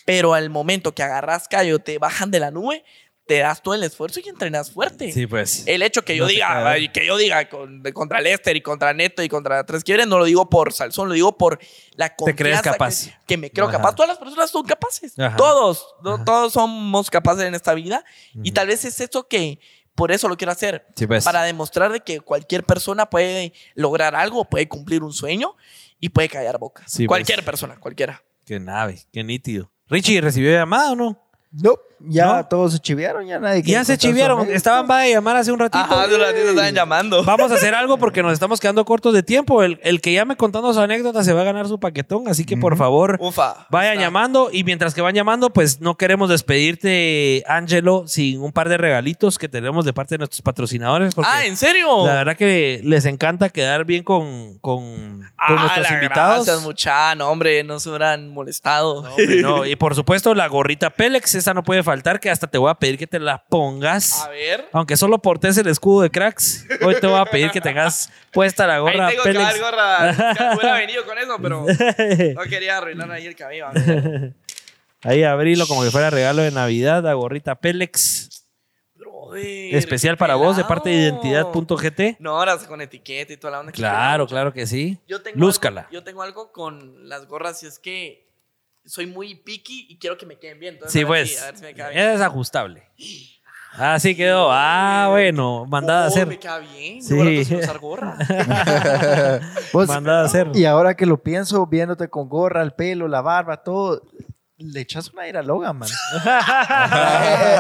Pero 0.05 0.33
al 0.33 0.49
momento 0.49 0.93
que 0.93 1.01
agarras 1.01 1.47
callo, 1.47 1.79
te 1.79 1.97
bajan 1.97 2.29
de 2.29 2.39
la 2.39 2.51
nube, 2.51 2.83
te 3.25 3.37
das 3.39 3.63
todo 3.63 3.73
el 3.73 3.83
esfuerzo 3.83 4.19
y 4.19 4.27
entrenas 4.27 4.69
fuerte. 4.71 5.11
Sí, 5.11 5.27
pues. 5.27 5.63
El 5.65 5.81
hecho 5.81 6.03
que 6.03 6.17
yo 6.17 6.23
No 6.25 6.29
diga, 6.29 6.69
ay, 6.69 6.89
que 6.89 7.05
yo 7.05 7.15
diga 7.17 7.47
con- 7.47 7.81
de- 7.81 7.93
contra 7.93 8.19
Lester 8.19 8.55
y 8.57 8.61
contra 8.61 8.93
Neto 8.93 9.23
y 9.23 9.29
contra 9.29 9.65
Tres 9.65 9.83
Quiebres, 9.83 10.07
no 10.07 10.19
lo 10.19 10.25
digo 10.25 10.49
por 10.49 10.73
Salsón, 10.73 11.07
lo 11.07 11.13
digo 11.13 11.37
por 11.37 11.57
la 11.95 12.09
Te 12.09 12.35
crees 12.35 12.57
confianza 12.57 12.71
capaz. 12.71 13.05
Que, 13.05 13.13
que 13.27 13.37
me 13.37 13.49
creo 13.51 13.67
Ajá. 13.67 13.77
capaz. 13.77 13.95
Todas 13.95 14.09
las 14.09 14.17
personas 14.17 14.49
son 14.51 14.63
capaces. 14.65 15.17
Ajá. 15.17 15.37
Todos, 15.37 15.85
no- 16.03 16.15
Ajá. 16.15 16.25
todos 16.25 16.53
somos 16.53 17.09
capaces 17.09 17.45
en 17.45 17.55
esta 17.55 17.73
vida. 17.73 18.03
Y 18.43 18.51
tal 18.51 18.67
vez 18.67 18.83
es 18.83 18.99
eso 18.99 19.27
que 19.27 19.59
por 19.95 20.11
eso 20.11 20.27
lo 20.27 20.35
quiero 20.35 20.51
hacer. 20.51 20.85
Sí, 20.95 21.07
pues. 21.07 21.23
Para 21.23 21.43
demostrar 21.43 21.91
de 21.93 22.01
que 22.01 22.19
cualquier 22.19 22.63
persona 22.65 23.09
puede 23.09 23.53
lograr 23.75 24.15
algo, 24.15 24.43
puede 24.49 24.67
cumplir 24.67 25.01
un 25.03 25.13
sueño 25.13 25.55
y 25.99 26.09
puede 26.09 26.27
callar 26.27 26.57
bocas. 26.57 26.91
Sí, 26.91 27.03
pues. 27.03 27.07
cualquier 27.07 27.45
persona, 27.45 27.79
cualquiera. 27.79 28.21
Qué 28.45 28.59
nave, 28.59 28.99
qué 29.13 29.23
nítido. 29.23 29.71
Richie, 29.87 30.19
¿recibió 30.19 30.51
llamada 30.51 30.91
o 30.91 30.95
no? 30.95 31.19
No, 31.51 31.75
ya 32.05 32.25
¿No? 32.38 32.45
todos 32.45 32.73
se 32.73 32.80
chivearon, 32.80 33.25
ya 33.25 33.39
nadie 33.39 33.61
quiere 33.63 33.80
Ya 33.80 33.85
se 33.85 33.97
chiviaron. 33.97 34.49
Estaban 34.51 34.89
va 34.89 35.01
a 35.01 35.07
llamar 35.07 35.35
hace 35.38 35.51
un 35.51 35.59
ratito. 35.59 35.84
hace 35.84 36.15
un 36.15 36.21
ratito 36.21 36.49
estaban 36.49 36.73
llamando. 36.75 37.23
Vamos 37.23 37.51
a 37.51 37.55
hacer 37.55 37.73
algo 37.75 37.97
porque 37.97 38.21
nos 38.23 38.34
estamos 38.34 38.59
quedando 38.59 38.84
cortos 38.85 39.13
de 39.13 39.23
tiempo. 39.23 39.63
El, 39.63 39.80
el 39.84 40.01
que 40.01 40.13
llame 40.13 40.35
contando 40.35 40.73
su 40.73 40.80
anécdota 40.80 41.23
se 41.23 41.34
va 41.34 41.41
a 41.41 41.45
ganar 41.45 41.67
su 41.67 41.80
paquetón. 41.80 42.27
Así 42.27 42.45
que, 42.45 42.57
por 42.57 42.75
favor, 42.77 43.17
Ufa. 43.21 43.67
vayan 43.69 43.93
Está. 43.93 44.05
llamando. 44.05 44.49
Y 44.51 44.63
mientras 44.63 44.93
que 44.93 45.01
van 45.01 45.15
llamando, 45.15 45.51
pues 45.51 45.80
no 45.81 45.95
queremos 45.95 46.30
despedirte, 46.30 47.43
Angelo, 47.47 48.03
sin 48.07 48.41
un 48.41 48.51
par 48.51 48.69
de 48.69 48.77
regalitos 48.77 49.38
que 49.38 49.47
tenemos 49.49 49.85
de 49.85 49.93
parte 49.93 50.15
de 50.15 50.19
nuestros 50.19 50.41
patrocinadores. 50.41 51.13
Ah, 51.23 51.45
¿en 51.45 51.57
serio? 51.57 52.05
la 52.05 52.15
verdad 52.15 52.35
que 52.35 52.81
les 52.84 53.05
encanta 53.05 53.49
quedar 53.49 53.85
bien 53.85 54.03
con, 54.03 54.57
con, 54.59 54.84
con 55.21 55.23
Ah, 55.38 55.55
nuestros 55.61 55.91
invitados. 55.91 56.45
Gracias, 56.45 56.63
mucha. 56.65 57.15
No, 57.15 57.30
hombre, 57.30 57.63
no 57.63 57.80
se 57.80 57.89
hubieran 57.89 58.30
molestado. 58.34 59.03
No, 59.03 59.09
hombre, 59.09 59.41
no. 59.41 59.65
Y 59.73 59.75
por 59.75 59.95
supuesto, 59.95 60.34
la 60.35 60.47
gorrita 60.47 60.89
Pélex, 60.89 61.35
esa 61.35 61.53
no 61.53 61.63
puede 61.63 61.84
faltar, 61.84 61.92
que 62.19 62.29
hasta 62.29 62.47
te 62.47 62.57
voy 62.57 62.69
a 62.71 62.73
pedir 62.75 62.97
que 62.97 63.05
te 63.07 63.19
la 63.19 63.43
pongas. 63.45 64.23
A 64.23 64.29
ver. 64.29 64.67
Aunque 64.71 64.97
solo 64.97 65.19
portes 65.19 65.57
el 65.57 65.67
escudo 65.67 66.01
de 66.01 66.09
cracks, 66.09 66.65
hoy 66.81 66.95
te 66.99 67.07
voy 67.07 67.19
a 67.19 67.25
pedir 67.25 67.51
que 67.51 67.61
tengas 67.61 68.09
puesta 68.31 68.65
la 68.65 68.79
gorra 68.79 69.07
ahí 69.07 69.15
tengo 69.15 69.23
que 69.23 69.33
dar 69.33 69.59
gorra. 69.59 70.55
Hubiera 70.55 70.75
venido 70.77 71.05
con 71.05 71.17
eso, 71.17 71.37
pero 71.41 71.65
no 72.35 72.41
quería 72.49 72.77
arruinar 72.77 73.11
ahí 73.11 73.27
el 73.27 73.35
cabello. 73.35 73.67
amigo. 73.67 74.33
Ahí 75.05 75.21
abrilo 75.25 75.67
como 75.67 75.83
que 75.83 75.91
fuera 75.91 76.09
regalo 76.09 76.41
de 76.43 76.51
Navidad, 76.51 77.03
la 77.03 77.13
gorrita 77.13 77.55
Pélex. 77.55 78.47
Brother, 78.95 79.75
Especial 79.75 80.15
para 80.15 80.35
vos 80.35 80.55
de 80.55 80.63
pelado. 80.63 80.67
parte 80.69 80.89
de 80.91 80.95
identidad.gt. 80.95 82.19
No, 82.19 82.37
ahora 82.37 82.57
con 82.59 82.79
etiqueta 82.79 83.33
y 83.33 83.37
toda 83.37 83.51
la 83.51 83.59
onda. 83.59 83.73
que 83.73 83.77
Claro, 83.77 84.25
quiero. 84.25 84.27
claro 84.27 84.53
que 84.53 84.65
sí. 84.65 84.97
Yo 85.05 85.21
tengo 85.21 85.37
Lúzcala. 85.39 85.81
Algo, 85.81 85.91
yo 85.91 86.03
tengo 86.05 86.21
algo 86.23 86.53
con 86.53 87.09
las 87.09 87.27
gorras 87.27 87.61
y 87.63 87.67
es 87.67 87.79
que 87.79 88.22
soy 88.85 89.05
muy 89.07 89.35
picky 89.35 89.88
y 89.89 89.97
quiero 89.97 90.18
que 90.18 90.26
me 90.26 90.38
queden 90.38 90.60
bien. 90.60 90.73
Entonces, 90.76 90.99
Sí, 90.99 91.05
pues. 91.05 91.41
a 91.41 91.45
ver 91.45 91.57
si 91.57 91.64
me 91.64 91.73
queda 91.73 91.89
bien. 91.89 92.10
Es 92.10 92.22
ajustable. 92.22 92.84
Así 93.76 94.15
quedó. 94.15 94.49
Ah, 94.51 95.07
bueno. 95.10 95.65
Mandada 95.65 96.05
a 96.05 96.07
hacer. 96.07 96.27
Me 96.27 96.38
queda 96.39 96.60
bien. 96.60 97.01
Sí. 97.01 97.55
Usar 97.55 97.80
gorra. 97.80 98.15
Vos- 99.72 99.88
Mandada 99.88 100.22
a 100.22 100.26
hacer. 100.26 100.49
y 100.53 100.65
ahora 100.65 100.95
que 100.95 101.05
lo 101.05 101.22
pienso, 101.23 101.65
viéndote 101.65 102.07
con 102.10 102.30
gorra, 102.30 102.61
el 102.61 102.73
pelo, 102.73 103.07
la 103.07 103.22
barba, 103.22 103.64
todo, 103.64 104.03
le 104.57 104.80
echas 104.81 105.10
una 105.11 105.27
ira 105.27 105.39
a 105.39 105.43
Logan, 105.43 105.77
man. 105.80 105.89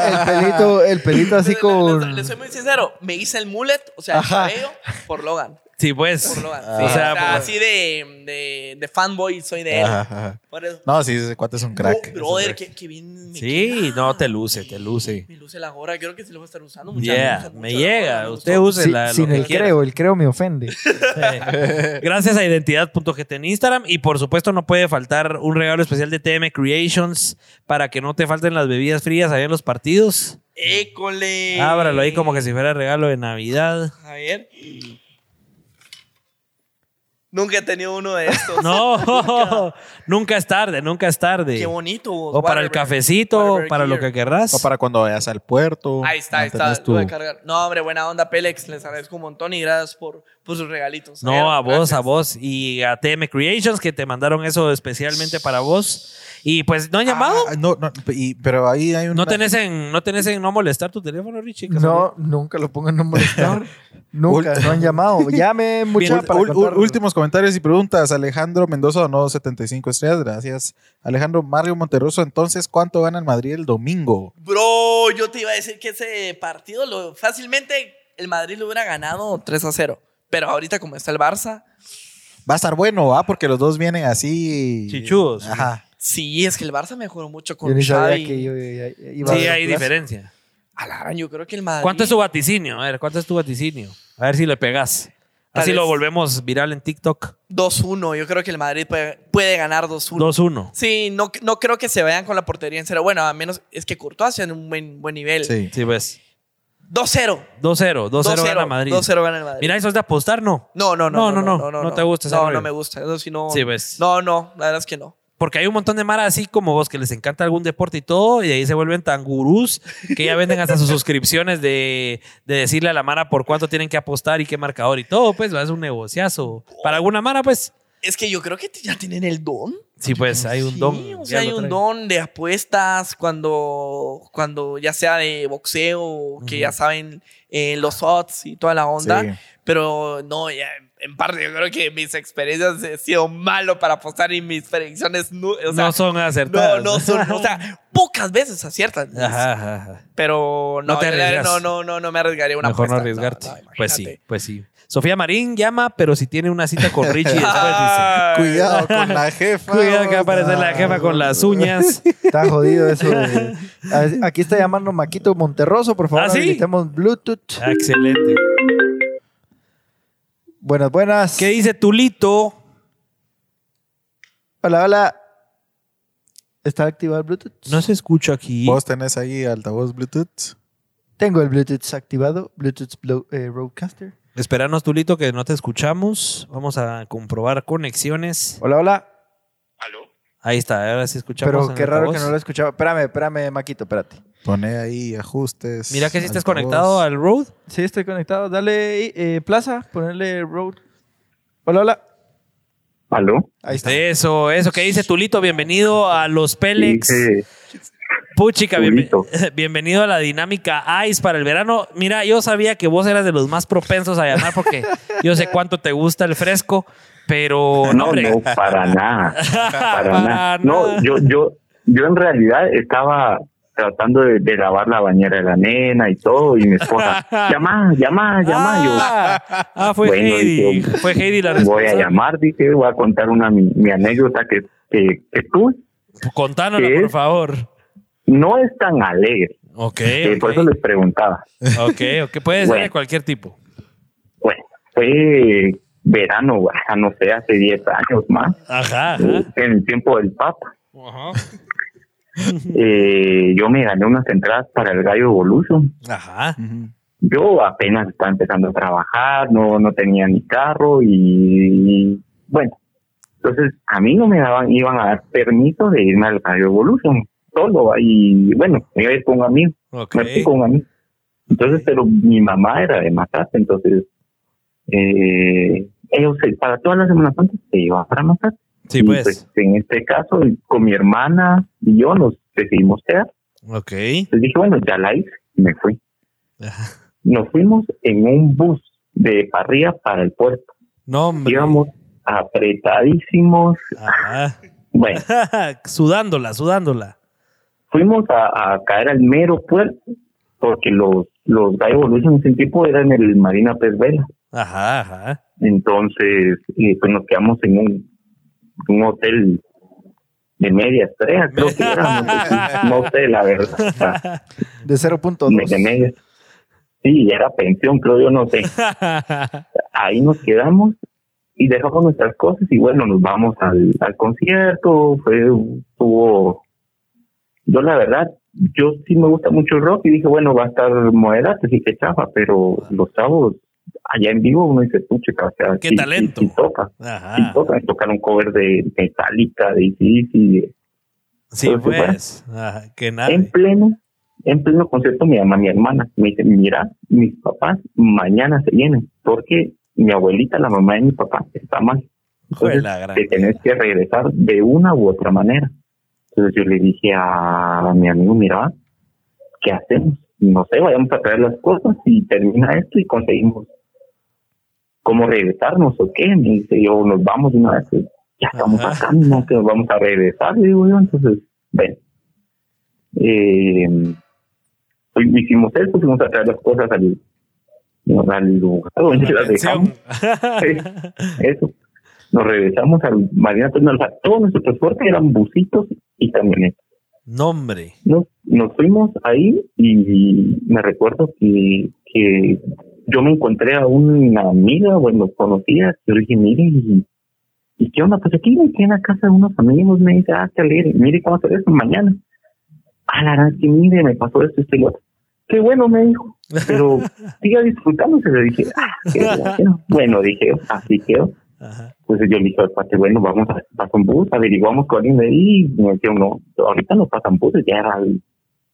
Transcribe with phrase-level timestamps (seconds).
[0.07, 2.15] el, pelito, el pelito así Le- le- con...
[2.15, 2.93] Le, soy muy sincero.
[3.01, 4.71] Me hice el mullet, o sea, el cabello,
[5.07, 5.59] por Logan.
[5.77, 6.25] Sí, pues.
[6.25, 6.33] Ah.
[6.35, 9.85] Sí, O o sea, sea, por- así de, de, de fanboy soy de él.
[9.85, 10.39] Ajá, ajá.
[10.49, 10.79] Por eso.
[10.85, 12.11] No, sí, ese cuate es un crack.
[12.11, 13.95] Oh, brother, que bien me Sí, queda.
[13.95, 15.25] no, te luce, te luce.
[15.27, 15.97] Me luce la gorra.
[15.97, 16.93] Creo que sí lo voy a estar usando.
[16.93, 18.17] mucha- Yeah, me mucho llega.
[18.23, 19.65] gorra, Usted use Sí, la, sin el quiera.
[19.65, 20.67] creo, el creo me ofende.
[22.01, 23.83] Gracias a identidad.gt en Instagram.
[23.87, 28.13] Y por supuesto, no puede faltar un regalo especial de TM Creations para que no
[28.15, 30.37] te falten las bebidas frías ahí en los partidos.
[30.55, 31.59] École.
[31.59, 33.91] Ábralo ahí como que si fuera regalo de Navidad.
[34.03, 34.49] A ver.
[37.33, 38.63] Nunca he tenido uno de estos.
[38.63, 39.73] No,
[40.07, 41.57] nunca es tarde, nunca es tarde.
[41.57, 42.13] Qué bonito.
[42.13, 44.53] O para el cafecito, para lo que querrás.
[44.53, 46.03] O para cuando vayas al puerto.
[46.05, 46.73] Ahí está, ahí está.
[46.85, 47.41] Lo cargar.
[47.43, 48.67] No, hombre, buena onda, Pélex.
[48.67, 51.23] Les agradezco un montón y gracias por, por sus regalitos.
[51.23, 51.93] No, a vos, Gracias.
[51.97, 52.37] a vos.
[52.39, 56.09] Y a TM Creations que te mandaron eso especialmente para vos.
[56.45, 57.37] Y pues, ¿no han llamado?
[57.47, 59.15] Ah, no, no, y- pero ahí hay un.
[59.15, 61.69] ¿No tenés, en, ¿No tenés en no molestar tu teléfono, Richie?
[61.69, 63.63] No, nunca lo pongan no molestar.
[64.11, 65.21] nunca, no han llamado.
[65.29, 68.11] Llame contar- últimos comentarios y preguntas.
[68.11, 70.19] Alejandro Mendoza donó 75 estrellas.
[70.21, 70.75] Gracias.
[71.01, 72.21] Alejandro Mario Monterroso.
[72.21, 74.33] Entonces, ¿cuánto gana el Madrid el domingo?
[74.35, 78.83] Bro, yo te iba a decir que ese partido lo fácilmente el Madrid lo hubiera
[78.83, 79.99] ganado 3 a 0.
[80.33, 81.63] Pero ahorita como está el Barça,
[82.49, 83.23] Va a estar bueno, ¿va?
[83.25, 84.87] Porque los dos vienen así.
[84.91, 85.47] Chichudos.
[85.47, 85.85] Ajá.
[85.97, 88.25] sí, es que el Barça mejoró mucho Yo con ni sabía Xavi.
[88.25, 90.33] que yo iba- iba Sí, a- hay diferencia.
[90.75, 91.83] A la gran, yo creo que el Madrid...
[91.83, 92.81] ¿Cuánto es tu vaticinio?
[92.81, 93.91] A ver, ¿cuánto es tu vaticinio?
[94.17, 95.09] A ver si le pegas.
[95.53, 97.35] Así lo volvemos viral en TikTok.
[97.49, 98.17] 2-1.
[98.17, 100.17] Yo creo que el Madrid puede, puede ganar 2-1.
[100.17, 100.71] 2-1.
[100.73, 103.03] Sí, no, no creo que se vayan con la portería en cero.
[103.03, 105.45] Bueno, a menos es que Courtois en un buen, buen nivel.
[105.45, 105.69] Sí.
[105.71, 106.19] Sí, ves.
[106.93, 107.39] 2-0.
[107.61, 108.09] 2-0.
[108.09, 108.93] 2-0 gana Madrid.
[108.93, 109.59] 2-0 gana el Madrid.
[109.61, 110.69] Mira, eso es de apostar, ¿no?
[110.75, 111.83] no, no, No, no, no, no.
[111.83, 113.01] No te gusta ese No, no me gusta.
[113.01, 113.49] Eso sí, no.
[113.49, 113.97] Sí, ves.
[113.99, 115.17] No, no, la verdad es que no.
[115.39, 118.01] Porque hay un montón de mara así como vos que les encanta algún deporte y
[118.01, 119.81] todo, y ahí se vuelven tan gurús
[120.15, 123.89] que ya venden hasta sus suscripciones de, de decirle a la mara por cuánto tienen
[123.89, 126.63] que apostar y qué marcador y todo, pues es un negociazo.
[126.83, 129.73] Para alguna mara, pues, Es que yo creo que ya tienen el don.
[130.03, 130.95] Sí, pues hay un Sí, don.
[130.95, 136.59] o ya sea, hay un don de apuestas cuando, cuando ya sea de boxeo, que
[136.59, 139.21] ya saben eh, los odds y toda la onda.
[139.21, 139.29] Sí.
[139.63, 140.67] Pero no, ya
[140.99, 145.31] en parte yo creo que mis experiencias he sido malo para apostar y mis predicciones
[145.33, 146.81] no, o sea, no son no, acertadas.
[146.83, 149.11] no son, o sea, pocas veces aciertan.
[149.17, 150.01] Ajá, ajá, ajá.
[150.15, 151.11] Pero no, No te
[151.43, 153.01] no, no, no, no me arriesgaría una Mejor no apuesta.
[153.21, 153.47] arriesgarte.
[153.47, 154.63] No, no, pues sí, pues sí.
[154.93, 158.33] Sofía Marín llama, pero si tiene una cita con Richie después dice.
[158.37, 159.71] Cuidado con la jefa.
[159.71, 162.03] Cuidado que va a aparecer la jefa con las uñas.
[162.05, 163.09] Está jodido eso.
[163.09, 163.57] de-
[164.21, 166.25] Aquí está llamando Maquito Monterroso, por favor.
[166.25, 166.59] ¿Ah, sí?
[166.93, 167.39] Bluetooth.
[167.59, 168.35] Ah, Excelente.
[170.59, 171.37] Buenas, buenas.
[171.37, 172.53] ¿Qué dice Tulito?
[174.61, 175.15] Hola, hola.
[176.63, 177.65] ¿Está activado el Bluetooth?
[177.71, 178.67] No se escucha aquí.
[178.67, 180.55] Vos tenés ahí altavoz Bluetooth.
[181.17, 182.51] Tengo el Bluetooth activado.
[182.57, 182.93] Bluetooth
[183.31, 184.21] eh, Roadcaster.
[184.35, 186.47] Esperanos, Tulito, que no te escuchamos.
[186.51, 188.57] Vamos a comprobar conexiones.
[188.61, 189.09] Hola, hola.
[190.45, 191.53] Ahí está, ahora sí escuchamos.
[191.53, 192.69] Pero en qué raro que no lo escuchaba.
[192.69, 194.17] Espérame, espérame, Maquito, espérate.
[194.43, 195.93] Poné ahí ajustes.
[195.93, 196.63] Mira que si estás altavoz.
[196.63, 197.47] conectado al Road.
[197.67, 198.49] Sí, estoy conectado.
[198.49, 200.73] Dale, eh, Plaza, ponerle Road.
[201.63, 202.03] Hola, hola.
[203.09, 203.51] ¿Aló?
[203.61, 203.93] Ahí está.
[203.93, 205.39] Eso, eso que dice Tulito.
[205.39, 207.07] Bienvenido a los Pélex.
[207.07, 207.45] Dice,
[208.35, 209.25] Puchica, Tulito.
[209.55, 211.87] bienvenido a la dinámica ICE para el verano.
[211.95, 214.83] Mira, yo sabía que vos eras de los más propensos a llamar porque
[215.23, 216.85] yo sé cuánto te gusta el fresco,
[217.27, 219.35] pero no, no, para nada.
[219.71, 219.71] Para,
[220.11, 220.57] Para nada.
[220.63, 221.51] No, yo, yo,
[221.85, 223.37] yo en realidad estaba
[223.75, 227.91] tratando de, de lavar la bañera de la nena y todo, y mi esposa, llama,
[227.97, 228.83] llama, llama.
[228.85, 229.43] Yo, Ah,
[229.75, 230.73] ah, fue Bueno, Heidi.
[230.75, 231.89] dije, Fue Heidi la voy responsable.
[231.89, 234.61] a llamar, dije, voy a contar una mi, mi anécdota que,
[234.91, 235.73] que, que tuve.
[236.35, 237.55] Contánosla, ¿Qué por favor.
[238.25, 240.57] No es tan alegre, Ok, eh, por ok.
[240.57, 241.43] eso les preguntaba.
[241.79, 242.43] Ok, ok.
[242.43, 242.83] Puede ser Bueno.
[242.83, 243.57] de cualquier tipo.
[244.41, 244.63] Bueno,
[244.93, 245.71] fue
[246.03, 246.65] verano,
[246.97, 249.23] no sé, hace 10 años más, Ajá, ajá.
[249.55, 250.73] en el tiempo del Papa.
[250.93, 251.31] Ajá.
[252.75, 255.93] Eh, yo me gané unas entradas para el Gallo Evolution.
[256.09, 256.55] Ajá.
[257.19, 262.71] Yo apenas estaba empezando a trabajar, no, no tenía ni carro y bueno,
[263.37, 267.23] entonces a mí no me daban, iban a dar permiso de irme al Gallo Evolution
[267.53, 270.15] solo y bueno, me iba a ir con un amigo, Ok.
[270.15, 270.85] me fui con un amigo.
[271.49, 274.03] Entonces, pero mi mamá era de Matate, entonces
[274.87, 278.57] eh, ellos para todas las Semanas Santas se iban para Matate.
[278.89, 279.47] Sí, Y, pues.
[279.55, 283.31] en este caso, con mi hermana y yo nos decidimos quedar.
[283.67, 283.91] Ok.
[283.93, 285.99] Entonces dije, bueno, ya la hice y me fui.
[286.59, 286.99] Ajá.
[287.23, 288.81] Nos fuimos en un bus
[289.13, 290.65] de parrilla para el puerto.
[291.05, 291.53] No, hombre.
[291.53, 291.87] Íbamos
[292.25, 293.77] apretadísimos.
[293.97, 294.59] Ajá.
[294.91, 295.19] Bueno,
[295.85, 297.17] sudándola, sudándola.
[297.93, 299.95] Fuimos a, a caer al mero puerto
[300.59, 304.25] porque los, los Gallo Evolution en ese tiempo eran en el Marina Pez Vela.
[304.51, 305.41] Ajá, ajá.
[305.61, 308.09] Entonces, eh, pues nos quedamos en un,
[308.89, 309.61] un hotel
[310.57, 313.77] de media estrella, creo que era, no sé, si- no sé la verdad.
[314.85, 315.79] De de 0.2.
[315.83, 316.11] media.
[317.03, 318.61] Sí, era pensión, creo yo, no sé.
[319.93, 320.95] ahí nos quedamos
[321.55, 325.41] y dejamos nuestras cosas y bueno, nos vamos al, al concierto, fue,
[325.97, 326.62] tuvo,
[327.65, 330.67] yo la verdad, yo sí me gusta mucho el rock y dije, bueno, va a
[330.67, 333.55] estar moderato, sí que chafa, pero los chavos
[334.09, 336.41] allá en vivo uno dice, pucha, o sea, Qué sí- talento.
[336.41, 336.89] Sí, sí toca,
[337.35, 340.73] sí toca, tocaron cover de Metallica, de ACDC,
[341.49, 342.43] Sí, pues.
[342.49, 343.31] Ajá, que nada.
[343.31, 343.91] en pleno,
[344.43, 349.09] en pleno concierto me llama mi hermana, me dice, mira, mis papás mañana se vienen,
[349.23, 352.03] porque mi abuelita, la mamá de mi papá, está mal.
[352.49, 352.83] Entonces,
[353.15, 355.69] te tenés que regresar de una u otra manera.
[356.35, 358.71] Entonces yo le dije a mi amigo, mira,
[359.61, 360.17] ¿qué hacemos?
[360.39, 363.67] No sé, vayamos a traer las cosas y termina esto y conseguimos
[365.03, 366.35] cómo regresarnos o qué.
[366.35, 367.87] Me dice yo, nos vamos una vez.
[368.41, 369.07] Ya estamos Ajá.
[369.07, 370.99] acá, no que nos vamos a regresar, le digo yo.
[370.99, 371.39] Entonces,
[371.71, 371.97] ven.
[373.15, 373.87] Eh,
[375.15, 377.17] hicimos eso, fuimos a traer las cosas al,
[378.05, 378.43] lugar
[378.95, 379.91] donde las dejamos.
[381.39, 381.71] Eso.
[382.33, 383.95] Nos regresamos al Marina Terminal.
[383.95, 385.87] O sea, todo nuestro transporte eran busitos
[386.23, 386.83] y camionetas.
[387.25, 387.93] Nombre.
[388.05, 392.59] Nos, nos fuimos ahí y me recuerdo que, que
[393.07, 397.05] yo me encontré a una amiga, bueno, conocida, que yo le dije, mire, y,
[397.77, 398.17] ¿y qué onda?
[398.17, 400.93] Pues aquí me quedé en la casa de unos amigos, me dice, ah, qué alegre,
[400.93, 402.13] mire cómo hacer eso mañana.
[403.07, 405.01] Ah, la verdad que mire, me pasó esto, esto y lo otro.
[405.47, 406.37] Qué bueno, me dijo,
[406.67, 406.99] pero
[407.41, 408.29] siga disfrutándose.
[408.29, 409.19] Le dije, ah, qué
[409.57, 409.79] bueno.
[409.89, 411.31] Bueno, dije, así quedó.
[411.63, 411.95] Ajá.
[412.05, 415.65] Pues yo le dije al cuate, bueno, vamos a pasar un bus, averiguamos con ahí,
[415.65, 417.99] y me decía, no, ahorita no pasan buses, ya era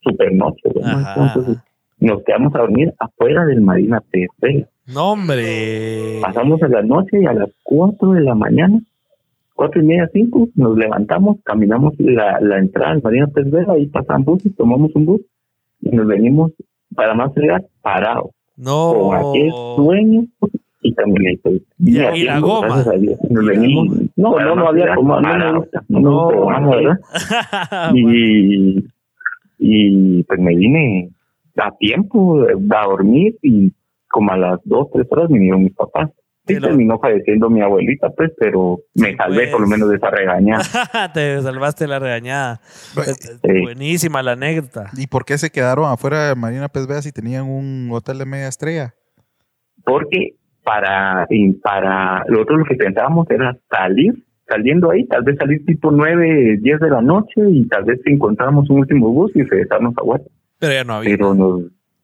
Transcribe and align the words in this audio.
super 0.02 0.34
noche, 0.34 0.62
entonces 0.74 1.58
nos 2.00 2.24
quedamos 2.24 2.56
a 2.56 2.60
dormir 2.60 2.94
afuera 3.00 3.46
del 3.46 3.62
Marina 3.62 4.02
PC. 4.10 4.68
Nombre. 4.88 6.20
Pasamos 6.22 6.62
a 6.64 6.68
la 6.68 6.82
noche 6.82 7.20
y 7.22 7.26
a 7.26 7.34
las 7.34 7.50
4 7.64 8.12
de 8.14 8.22
la 8.22 8.36
mañana, 8.36 8.80
cuatro 9.54 9.82
y 9.82 9.86
media, 9.86 10.10
cinco, 10.14 10.48
nos 10.56 10.78
levantamos, 10.78 11.38
caminamos 11.44 11.94
la, 12.00 12.40
la 12.40 12.60
entrada 12.60 12.92
al 12.92 13.02
Marina 13.04 13.28
PC, 13.28 13.66
ahí 13.70 13.88
pasan 13.88 14.24
buses, 14.24 14.56
tomamos 14.56 14.92
un 14.96 15.06
bus 15.06 15.22
y 15.82 15.90
nos 15.90 16.08
venimos 16.08 16.52
para 16.96 17.14
más 17.14 17.36
llegar 17.36 17.66
parados, 17.82 18.30
No. 18.56 18.94
con 18.98 19.16
aquel 19.18 19.52
sueño 19.76 20.24
y 20.82 20.94
también 20.94 21.40
Y 21.80 22.00
y 22.00 22.24
la 22.24 22.40
goma. 22.40 22.84
Nos 23.30 23.46
venimos, 23.46 23.88
no, 24.16 24.40
no, 24.40 24.56
no 24.56 24.68
había 24.70 24.96
goma, 24.96 25.22
no 25.22 25.66
no 25.90 26.12
goma, 26.32 26.70
¿verdad? 26.70 27.00
y, 27.94 28.86
y 29.58 30.24
pues 30.24 30.40
me 30.40 30.56
vine 30.56 31.10
a 31.58 31.72
tiempo 31.78 32.42
a 32.44 32.86
dormir 32.86 33.36
y 33.42 33.74
como 34.10 34.32
a 34.32 34.38
las 34.38 34.60
dos, 34.64 34.88
tres 34.94 35.06
horas 35.12 35.28
vinieron 35.30 35.64
mis 35.64 35.74
papás. 35.76 36.10
Sí, 36.48 36.56
lo- 36.56 36.68
terminó 36.70 36.98
falleciendo 36.98 37.48
mi 37.50 37.62
abuelita, 37.62 38.10
pues, 38.10 38.32
pero 38.40 38.80
me 38.96 39.16
salvé 39.16 39.36
pues. 39.42 39.52
por 39.52 39.62
lo 39.62 39.68
menos 39.68 39.88
de 39.90 39.98
esa 39.98 40.10
regañada. 40.10 40.64
Te 41.14 41.40
salvaste 41.44 41.86
la 41.86 42.00
regañada. 42.00 42.60
Sí. 42.64 43.62
Buenísima 43.62 44.24
la 44.24 44.32
anécdota. 44.32 44.90
¿Y 44.98 45.06
por 45.08 45.26
qué 45.26 45.38
se 45.38 45.52
quedaron 45.52 45.86
afuera 45.86 46.30
de 46.30 46.36
Marina 46.36 46.68
Pez 46.70 46.88
Vea 46.88 47.02
si 47.04 47.12
tenían 47.12 47.44
un 47.46 47.90
hotel 47.92 48.18
de 48.18 48.26
media 48.26 48.48
estrella? 48.48 48.96
Porque 49.84 50.36
para, 50.70 51.26
y 51.32 51.54
para 51.54 52.24
nosotros 52.30 52.60
lo 52.60 52.66
que 52.66 52.76
pensábamos 52.76 53.26
era 53.32 53.58
salir, 53.72 54.24
saliendo 54.48 54.92
ahí, 54.92 55.04
tal 55.08 55.24
vez 55.24 55.36
salir 55.40 55.66
tipo 55.66 55.90
nueve, 55.90 56.60
diez 56.62 56.80
de 56.80 56.92
la 56.92 57.02
noche 57.02 57.42
y 57.50 57.68
tal 57.68 57.86
vez 57.86 58.00
encontramos 58.06 58.70
un 58.70 58.82
último 58.82 59.10
bus 59.10 59.32
y 59.34 59.42
regresarnos 59.42 59.96
a 59.98 60.04
Huerta. 60.04 60.30
Pero 60.60 60.74
ya 60.74 60.84
no 60.84 60.94
había. 60.94 61.18
pero 61.18 61.34
nos, 61.34 61.62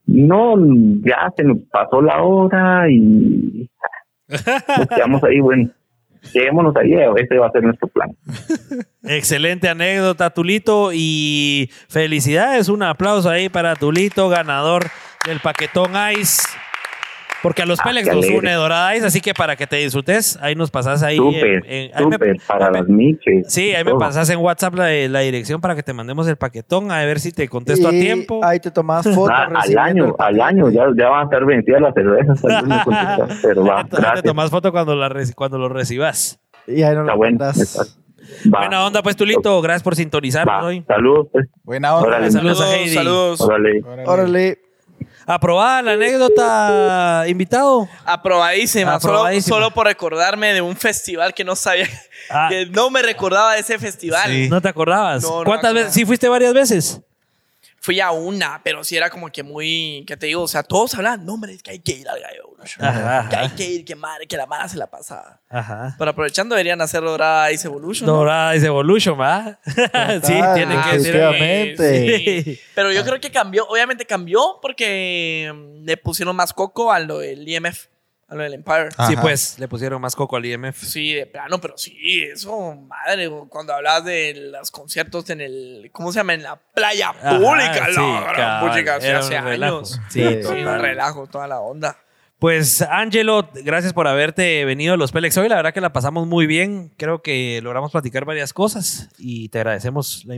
no, 0.08 0.56
ya 1.04 1.32
se 1.38 1.44
nos 1.44 1.60
pasó 1.72 2.02
la 2.02 2.24
hora 2.24 2.90
y 2.90 3.70
nos 4.30 4.88
quedamos 4.88 5.24
ahí, 5.24 5.40
bueno, 5.42 5.70
quedémonos 6.34 6.76
ahí, 6.76 6.94
ese 7.18 7.38
va 7.38 7.46
a 7.46 7.52
ser 7.52 7.62
nuestro 7.62 7.88
plan. 7.90 8.10
Excelente 9.04 9.70
anécdota, 9.70 10.32
Tulito. 10.32 10.90
Y 10.92 11.70
felicidades. 11.88 12.70
Un 12.70 12.82
aplauso 12.82 13.30
ahí 13.30 13.48
para 13.48 13.76
Tulito, 13.76 14.28
ganador 14.28 14.86
del 15.28 15.40
paquetón 15.40 15.92
Ice. 16.20 16.42
Porque 17.46 17.62
a 17.62 17.66
los 17.68 17.80
Ah, 17.80 17.84
Pélex 17.84 18.08
nos 18.12 18.26
une 18.28 18.52
Dorada 18.54 18.96
Ice, 18.96 19.06
así 19.06 19.22
que 19.22 19.36
para 19.36 19.56
que 19.56 19.68
te 19.68 19.76
disfrutes, 19.76 20.36
ahí 20.42 20.56
nos 20.56 20.72
pasas 20.72 21.04
ahí. 21.04 21.18
Súper, 21.18 21.46
en- 21.46 21.66
en- 21.68 21.92
ahí 21.96 22.06
me- 22.08 22.14
súper, 22.14 22.38
para 22.48 22.72
me- 22.72 22.80
las 22.80 22.88
miches. 22.90 23.54
Sí, 23.54 23.76
ahí 23.76 23.84
me 23.84 23.92
todo. 23.92 24.00
pasas 24.00 24.28
en 24.32 24.40
WhatsApp 24.40 24.74
la, 24.74 24.90
la 25.10 25.20
dirección 25.20 25.62
para 25.62 25.76
que 25.76 25.84
te 25.84 25.94
mandemos 25.94 26.28
el 26.28 26.38
paquetón, 26.38 26.92
a 26.92 27.06
ver 27.06 27.20
si 27.20 27.32
te 27.32 27.48
contesto 27.48 27.88
a 27.88 27.92
tiempo. 27.92 28.44
Ahí 28.44 28.60
te 28.60 28.72
tomas 28.72 29.04
fotos. 29.16 29.30
Ah, 29.32 29.48
al 29.54 29.78
año, 29.78 30.16
al 30.18 30.42
año, 30.42 30.72
ya, 30.72 30.86
ya 30.98 31.10
van 31.10 31.22
a 31.22 31.24
estar 31.26 31.46
vencidas 31.46 31.82
las 31.82 31.94
cervezas, 31.94 32.44
me 32.66 32.76
pero 33.44 33.64
va, 33.64 33.82
Entonces 33.82 34.14
te 34.16 34.22
tomas 34.24 34.50
foto 34.50 34.72
cuando, 34.72 34.96
la 34.96 35.14
cuando 35.36 35.60
lo 35.60 35.70
recibas. 35.70 36.40
Y 36.66 36.82
ahí 36.82 36.96
no 36.96 37.02
está 37.02 37.12
lo 37.12 37.18
bueno. 37.18 37.38
Va, 38.52 38.60
Buena 38.60 38.84
onda, 38.88 39.04
pues, 39.04 39.16
Tulito. 39.16 39.62
Gracias 39.62 39.84
por 39.84 39.96
sintonizarnos 39.96 40.64
hoy. 40.66 40.84
saludos, 40.88 41.28
pues, 41.32 41.46
Buena 41.64 41.96
onda. 41.96 42.08
Órale. 42.08 42.32
Saludos 42.32 42.60
a 42.60 42.64
Saludos, 42.64 42.80
Heidi. 42.82 42.96
saludos. 42.96 43.42
órale. 43.42 43.82
Órale. 43.86 44.04
Órale. 44.08 44.60
Aprobada 45.28 45.82
la 45.82 45.92
anécdota, 45.94 47.24
invitado. 47.28 47.88
Aprobadísima. 48.06 49.00
Solo, 49.00 49.14
Aprobadísima. 49.16 49.56
solo 49.56 49.72
por 49.72 49.88
recordarme 49.88 50.54
de 50.54 50.62
un 50.62 50.76
festival 50.76 51.34
que 51.34 51.44
no 51.44 51.56
sabía, 51.56 51.88
Ah. 52.30 52.48
que 52.50 52.66
no 52.68 52.90
me 52.90 53.02
recordaba 53.02 53.54
de 53.54 53.60
ese 53.62 53.78
festival. 53.80 54.30
Sí. 54.32 54.50
¿No 54.50 54.62
te 54.62 54.70
acordabas? 54.70 55.24
No, 55.24 55.30
no 55.32 55.38
me 55.40 55.46
¿Cuántas 55.46 55.74
veces? 55.74 55.94
¿Sí 55.94 56.06
fuiste 56.06 56.28
varias 56.30 56.54
veces? 56.54 57.02
Fui 57.86 58.00
a 58.00 58.10
una, 58.10 58.62
pero 58.64 58.84
sí 58.84 58.98
era 58.98 59.12
como 59.12 59.30
que 59.32 59.44
muy, 59.44 60.06
¿qué 60.08 60.18
te 60.18 60.26
digo? 60.26 60.42
O 60.42 60.48
sea, 60.48 60.64
todos 60.64 60.96
hablaban, 60.96 61.24
no, 61.24 61.36
hombre, 61.36 61.54
es 61.54 61.62
que 61.62 61.70
hay 61.70 61.78
que 61.78 61.92
ir 61.92 62.10
al 62.10 62.20
Gallo 62.20 62.46
Evolution. 62.46 62.84
Ajá, 62.84 63.30
Que 63.30 63.36
hay 63.36 63.50
que 63.50 63.64
ir, 63.64 63.86
que 63.86 63.94
madre, 63.94 64.26
que 64.26 64.36
la 64.36 64.48
mara 64.48 64.68
se 64.68 64.76
la 64.76 64.88
pasaba. 64.88 65.40
Ajá. 65.48 65.94
Pero 65.96 66.10
aprovechando, 66.10 66.56
deberían 66.56 66.82
hacer 66.82 67.04
Dorada 67.04 67.52
Ice 67.52 67.68
Evolution. 67.68 68.08
¿no? 68.08 68.16
Dorada 68.16 68.56
Ice 68.56 68.66
Evolution, 68.66 69.22
¿va? 69.22 69.60
sí, 69.66 69.74
Total, 69.76 70.56
tiene 70.56 70.82
que 70.90 71.00
ser. 71.00 71.78
Sí. 71.78 72.60
Pero 72.74 72.92
yo 72.92 73.04
creo 73.06 73.22
que 73.22 73.30
cambió, 73.30 73.68
obviamente 73.68 74.04
cambió 74.08 74.58
porque 74.64 75.54
mm, 75.54 75.86
le 75.86 75.98
pusieron 75.98 76.36
más 76.36 76.54
coco 76.54 76.92
a 76.92 76.98
lo 76.98 77.20
del 77.20 77.48
IMF, 77.48 77.86
a 78.28 78.36
lo 78.36 78.44
del 78.44 78.56
Empire. 78.56 78.90
Sí, 79.08 79.16
pues, 79.22 79.60
le 79.60 79.68
pusieron 79.68 80.02
más 80.02 80.16
coco 80.16 80.36
al 80.36 80.46
IMF. 80.46 80.78
Sí, 80.84 81.14
de 81.14 81.26
plano, 81.28 81.62
pero 81.62 81.78
sí, 81.78 82.24
eso, 82.24 82.76
madre, 82.76 83.30
cuando 83.50 83.74
hablas 83.74 84.04
de 84.04 84.34
los 84.52 84.72
conciertos 84.72 85.30
en 85.30 85.42
el, 85.42 85.90
¿cómo 85.92 86.12
se 86.12 86.20
llama? 86.20 86.34
En 86.34 86.44
la 86.44 86.56
playa 86.56 87.10
Ajá, 87.10 87.38
pública, 87.38 87.86
sí, 87.88 87.96
la 87.98 88.34
gran 88.34 89.04
era 89.04 89.20
hace 89.20 89.42
relajo. 89.42 89.76
años. 89.78 90.00
Sí, 90.10 90.24
Sí, 90.24 90.30
Sí, 90.36 90.42
total. 90.42 90.68
un 90.68 90.80
relajo, 90.80 91.28
toda 91.28 91.48
la 91.48 91.60
onda. 91.60 91.98
Pues, 92.46 92.84
Angelo, 92.84 93.50
gracias 93.56 93.92
por 93.92 94.08
haberte 94.08 94.66
venido 94.66 94.94
a 94.94 94.98
los 94.98 95.12
Pelex 95.12 95.36
hoy. 95.36 95.50
La 95.50 95.56
verdad 95.56 95.74
que 95.74 95.82
la 95.82 95.92
pasamos 95.92 96.28
muy 96.28 96.46
bien. 96.46 96.92
Creo 96.96 97.24
que 97.24 97.60
logramos 97.64 97.92
platicar 97.92 98.24
varias 98.24 98.54
cosas 98.54 99.10
y 99.18 99.50
te 99.50 99.58
agradecemos 99.58 100.24
la 100.26 100.36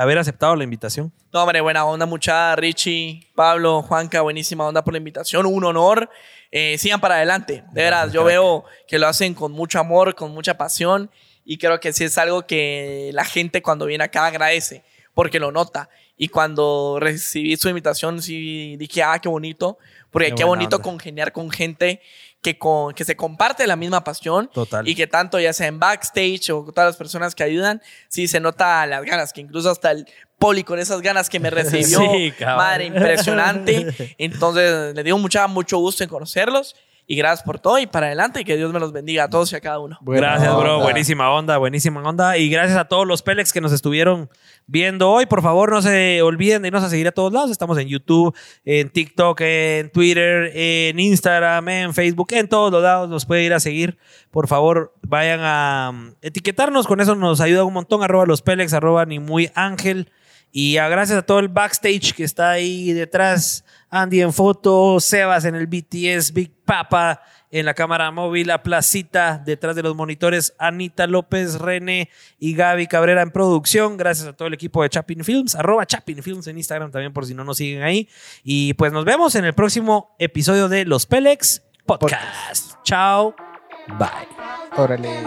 haber 0.00 0.18
aceptado 0.18 0.54
la 0.54 0.62
invitación. 0.62 1.12
No, 1.32 1.42
hombre, 1.42 1.60
buena 1.60 1.84
onda, 1.84 2.06
mucha 2.06 2.54
Richie, 2.54 3.26
Pablo, 3.34 3.82
Juanca, 3.82 4.20
buenísima 4.20 4.68
onda 4.68 4.84
por 4.84 4.94
la 4.94 4.98
invitación, 4.98 5.46
un 5.46 5.64
honor. 5.64 6.08
Eh, 6.52 6.78
sigan 6.78 7.00
para 7.00 7.16
adelante, 7.16 7.64
de 7.72 7.82
veras, 7.82 8.12
yo 8.12 8.22
veo 8.22 8.64
que 8.86 9.00
lo 9.00 9.08
hacen 9.08 9.34
con 9.34 9.50
mucho 9.50 9.80
amor, 9.80 10.14
con 10.14 10.30
mucha 10.30 10.56
pasión 10.56 11.10
y 11.44 11.58
creo 11.58 11.80
que 11.80 11.92
sí 11.92 12.04
es 12.04 12.16
algo 12.18 12.46
que 12.46 13.10
la 13.14 13.24
gente 13.24 13.62
cuando 13.62 13.84
viene 13.84 14.04
acá 14.04 14.26
agradece 14.26 14.84
porque 15.12 15.40
lo 15.40 15.50
nota. 15.50 15.90
Y 16.16 16.28
cuando 16.28 16.98
recibí 17.00 17.56
su 17.56 17.68
invitación, 17.68 18.22
sí 18.22 18.76
dije, 18.76 19.02
ah, 19.02 19.18
qué 19.20 19.28
bonito, 19.28 19.78
porque 20.10 20.34
Qué 20.34 20.44
bonito 20.44 20.76
onda. 20.76 20.84
congeniar 20.84 21.32
con 21.32 21.50
gente 21.50 22.00
que, 22.40 22.56
con, 22.58 22.94
que 22.94 23.04
se 23.04 23.16
comparte 23.16 23.66
la 23.66 23.76
misma 23.76 24.04
pasión 24.04 24.48
Total. 24.52 24.86
y 24.86 24.94
que 24.94 25.06
tanto 25.06 25.40
ya 25.40 25.52
sea 25.52 25.66
en 25.66 25.78
backstage 25.78 26.50
o 26.50 26.64
todas 26.72 26.88
las 26.90 26.96
personas 26.96 27.34
que 27.34 27.42
ayudan, 27.42 27.82
sí 28.08 28.28
se 28.28 28.40
nota 28.40 28.86
las 28.86 29.04
ganas, 29.04 29.32
que 29.32 29.40
incluso 29.40 29.70
hasta 29.70 29.90
el 29.90 30.06
poli 30.38 30.62
con 30.62 30.78
esas 30.78 31.00
ganas 31.02 31.28
que 31.28 31.40
me 31.40 31.50
recibió, 31.50 32.00
Sí, 32.00 32.32
madre, 32.40 32.86
impresionante. 32.86 34.14
Entonces, 34.18 34.94
le 34.94 35.02
digo 35.02 35.18
mucha, 35.18 35.46
mucho 35.48 35.78
gusto 35.78 36.04
en 36.04 36.10
conocerlos 36.10 36.76
y 37.10 37.16
gracias 37.16 37.42
por 37.42 37.58
todo 37.58 37.78
y 37.78 37.86
para 37.86 38.08
adelante 38.08 38.42
y 38.42 38.44
que 38.44 38.54
Dios 38.58 38.70
me 38.70 38.78
los 38.78 38.92
bendiga 38.92 39.24
a 39.24 39.30
todos 39.30 39.50
y 39.54 39.56
a 39.56 39.60
cada 39.62 39.78
uno. 39.78 39.96
Buena 40.02 40.26
gracias, 40.26 40.54
bro. 40.54 40.74
onda. 40.74 40.84
Buenísima 40.84 41.30
onda, 41.32 41.56
buenísima 41.56 42.02
onda. 42.02 42.36
Y 42.36 42.50
gracias 42.50 42.76
a 42.76 42.84
todos 42.84 43.06
los 43.06 43.22
Pelex 43.22 43.50
que 43.50 43.62
nos 43.62 43.72
estuvieron 43.72 44.28
viendo 44.66 45.10
hoy. 45.10 45.24
Por 45.24 45.40
favor, 45.40 45.72
no 45.72 45.80
se 45.80 46.20
olviden 46.20 46.60
de 46.60 46.68
irnos 46.68 46.84
a 46.84 46.90
seguir 46.90 47.08
a 47.08 47.12
todos 47.12 47.32
lados. 47.32 47.50
Estamos 47.50 47.78
en 47.78 47.88
YouTube, 47.88 48.36
en 48.66 48.90
TikTok, 48.90 49.40
en 49.40 49.90
Twitter, 49.90 50.52
en 50.54 51.00
Instagram, 51.00 51.66
en 51.70 51.94
Facebook, 51.94 52.28
en 52.32 52.46
todos 52.46 52.70
los 52.70 52.82
lados. 52.82 53.08
Nos 53.08 53.24
puede 53.24 53.42
ir 53.42 53.54
a 53.54 53.60
seguir. 53.60 53.96
Por 54.30 54.46
favor, 54.46 54.94
vayan 55.00 55.40
a 55.42 55.88
um, 55.90 56.12
etiquetarnos. 56.20 56.86
Con 56.86 57.00
eso 57.00 57.14
nos 57.14 57.40
ayuda 57.40 57.64
un 57.64 57.72
montón. 57.72 58.02
Arroba 58.02 58.26
los 58.26 58.42
Pelex, 58.42 58.74
arroba 58.74 59.06
ni 59.06 59.18
muy 59.18 59.50
ángel. 59.54 60.12
Y 60.52 60.76
a 60.76 60.90
gracias 60.90 61.18
a 61.18 61.22
todo 61.22 61.38
el 61.38 61.48
backstage 61.48 62.12
que 62.12 62.24
está 62.24 62.50
ahí 62.50 62.92
detrás. 62.92 63.64
Andy 63.88 64.20
en 64.20 64.34
foto, 64.34 65.00
Sebas 65.00 65.46
en 65.46 65.54
el 65.54 65.66
BTS, 65.66 66.34
Big 66.34 66.57
Papa 66.68 67.22
en 67.50 67.64
la 67.64 67.72
cámara 67.72 68.10
móvil, 68.10 68.48
la 68.48 68.62
placita 68.62 69.38
detrás 69.38 69.74
de 69.74 69.82
los 69.82 69.96
monitores, 69.96 70.54
Anita 70.58 71.06
López, 71.06 71.58
René 71.58 72.10
y 72.38 72.54
Gaby 72.54 72.86
Cabrera 72.88 73.22
en 73.22 73.30
producción. 73.30 73.96
Gracias 73.96 74.28
a 74.28 74.34
todo 74.34 74.48
el 74.48 74.54
equipo 74.54 74.82
de 74.82 74.90
Chapin 74.90 75.24
Films, 75.24 75.54
arroba 75.54 75.86
Chapin 75.86 76.22
Films 76.22 76.46
en 76.46 76.58
Instagram 76.58 76.90
también 76.90 77.14
por 77.14 77.24
si 77.24 77.32
no 77.32 77.42
nos 77.42 77.56
siguen 77.56 77.82
ahí. 77.82 78.06
Y 78.44 78.74
pues 78.74 78.92
nos 78.92 79.06
vemos 79.06 79.34
en 79.34 79.46
el 79.46 79.54
próximo 79.54 80.14
episodio 80.18 80.68
de 80.68 80.84
Los 80.84 81.06
Pelex 81.06 81.62
Podcast. 81.86 82.74
Chao. 82.84 83.34
Bye. 83.98 84.28
Órale. 84.76 85.22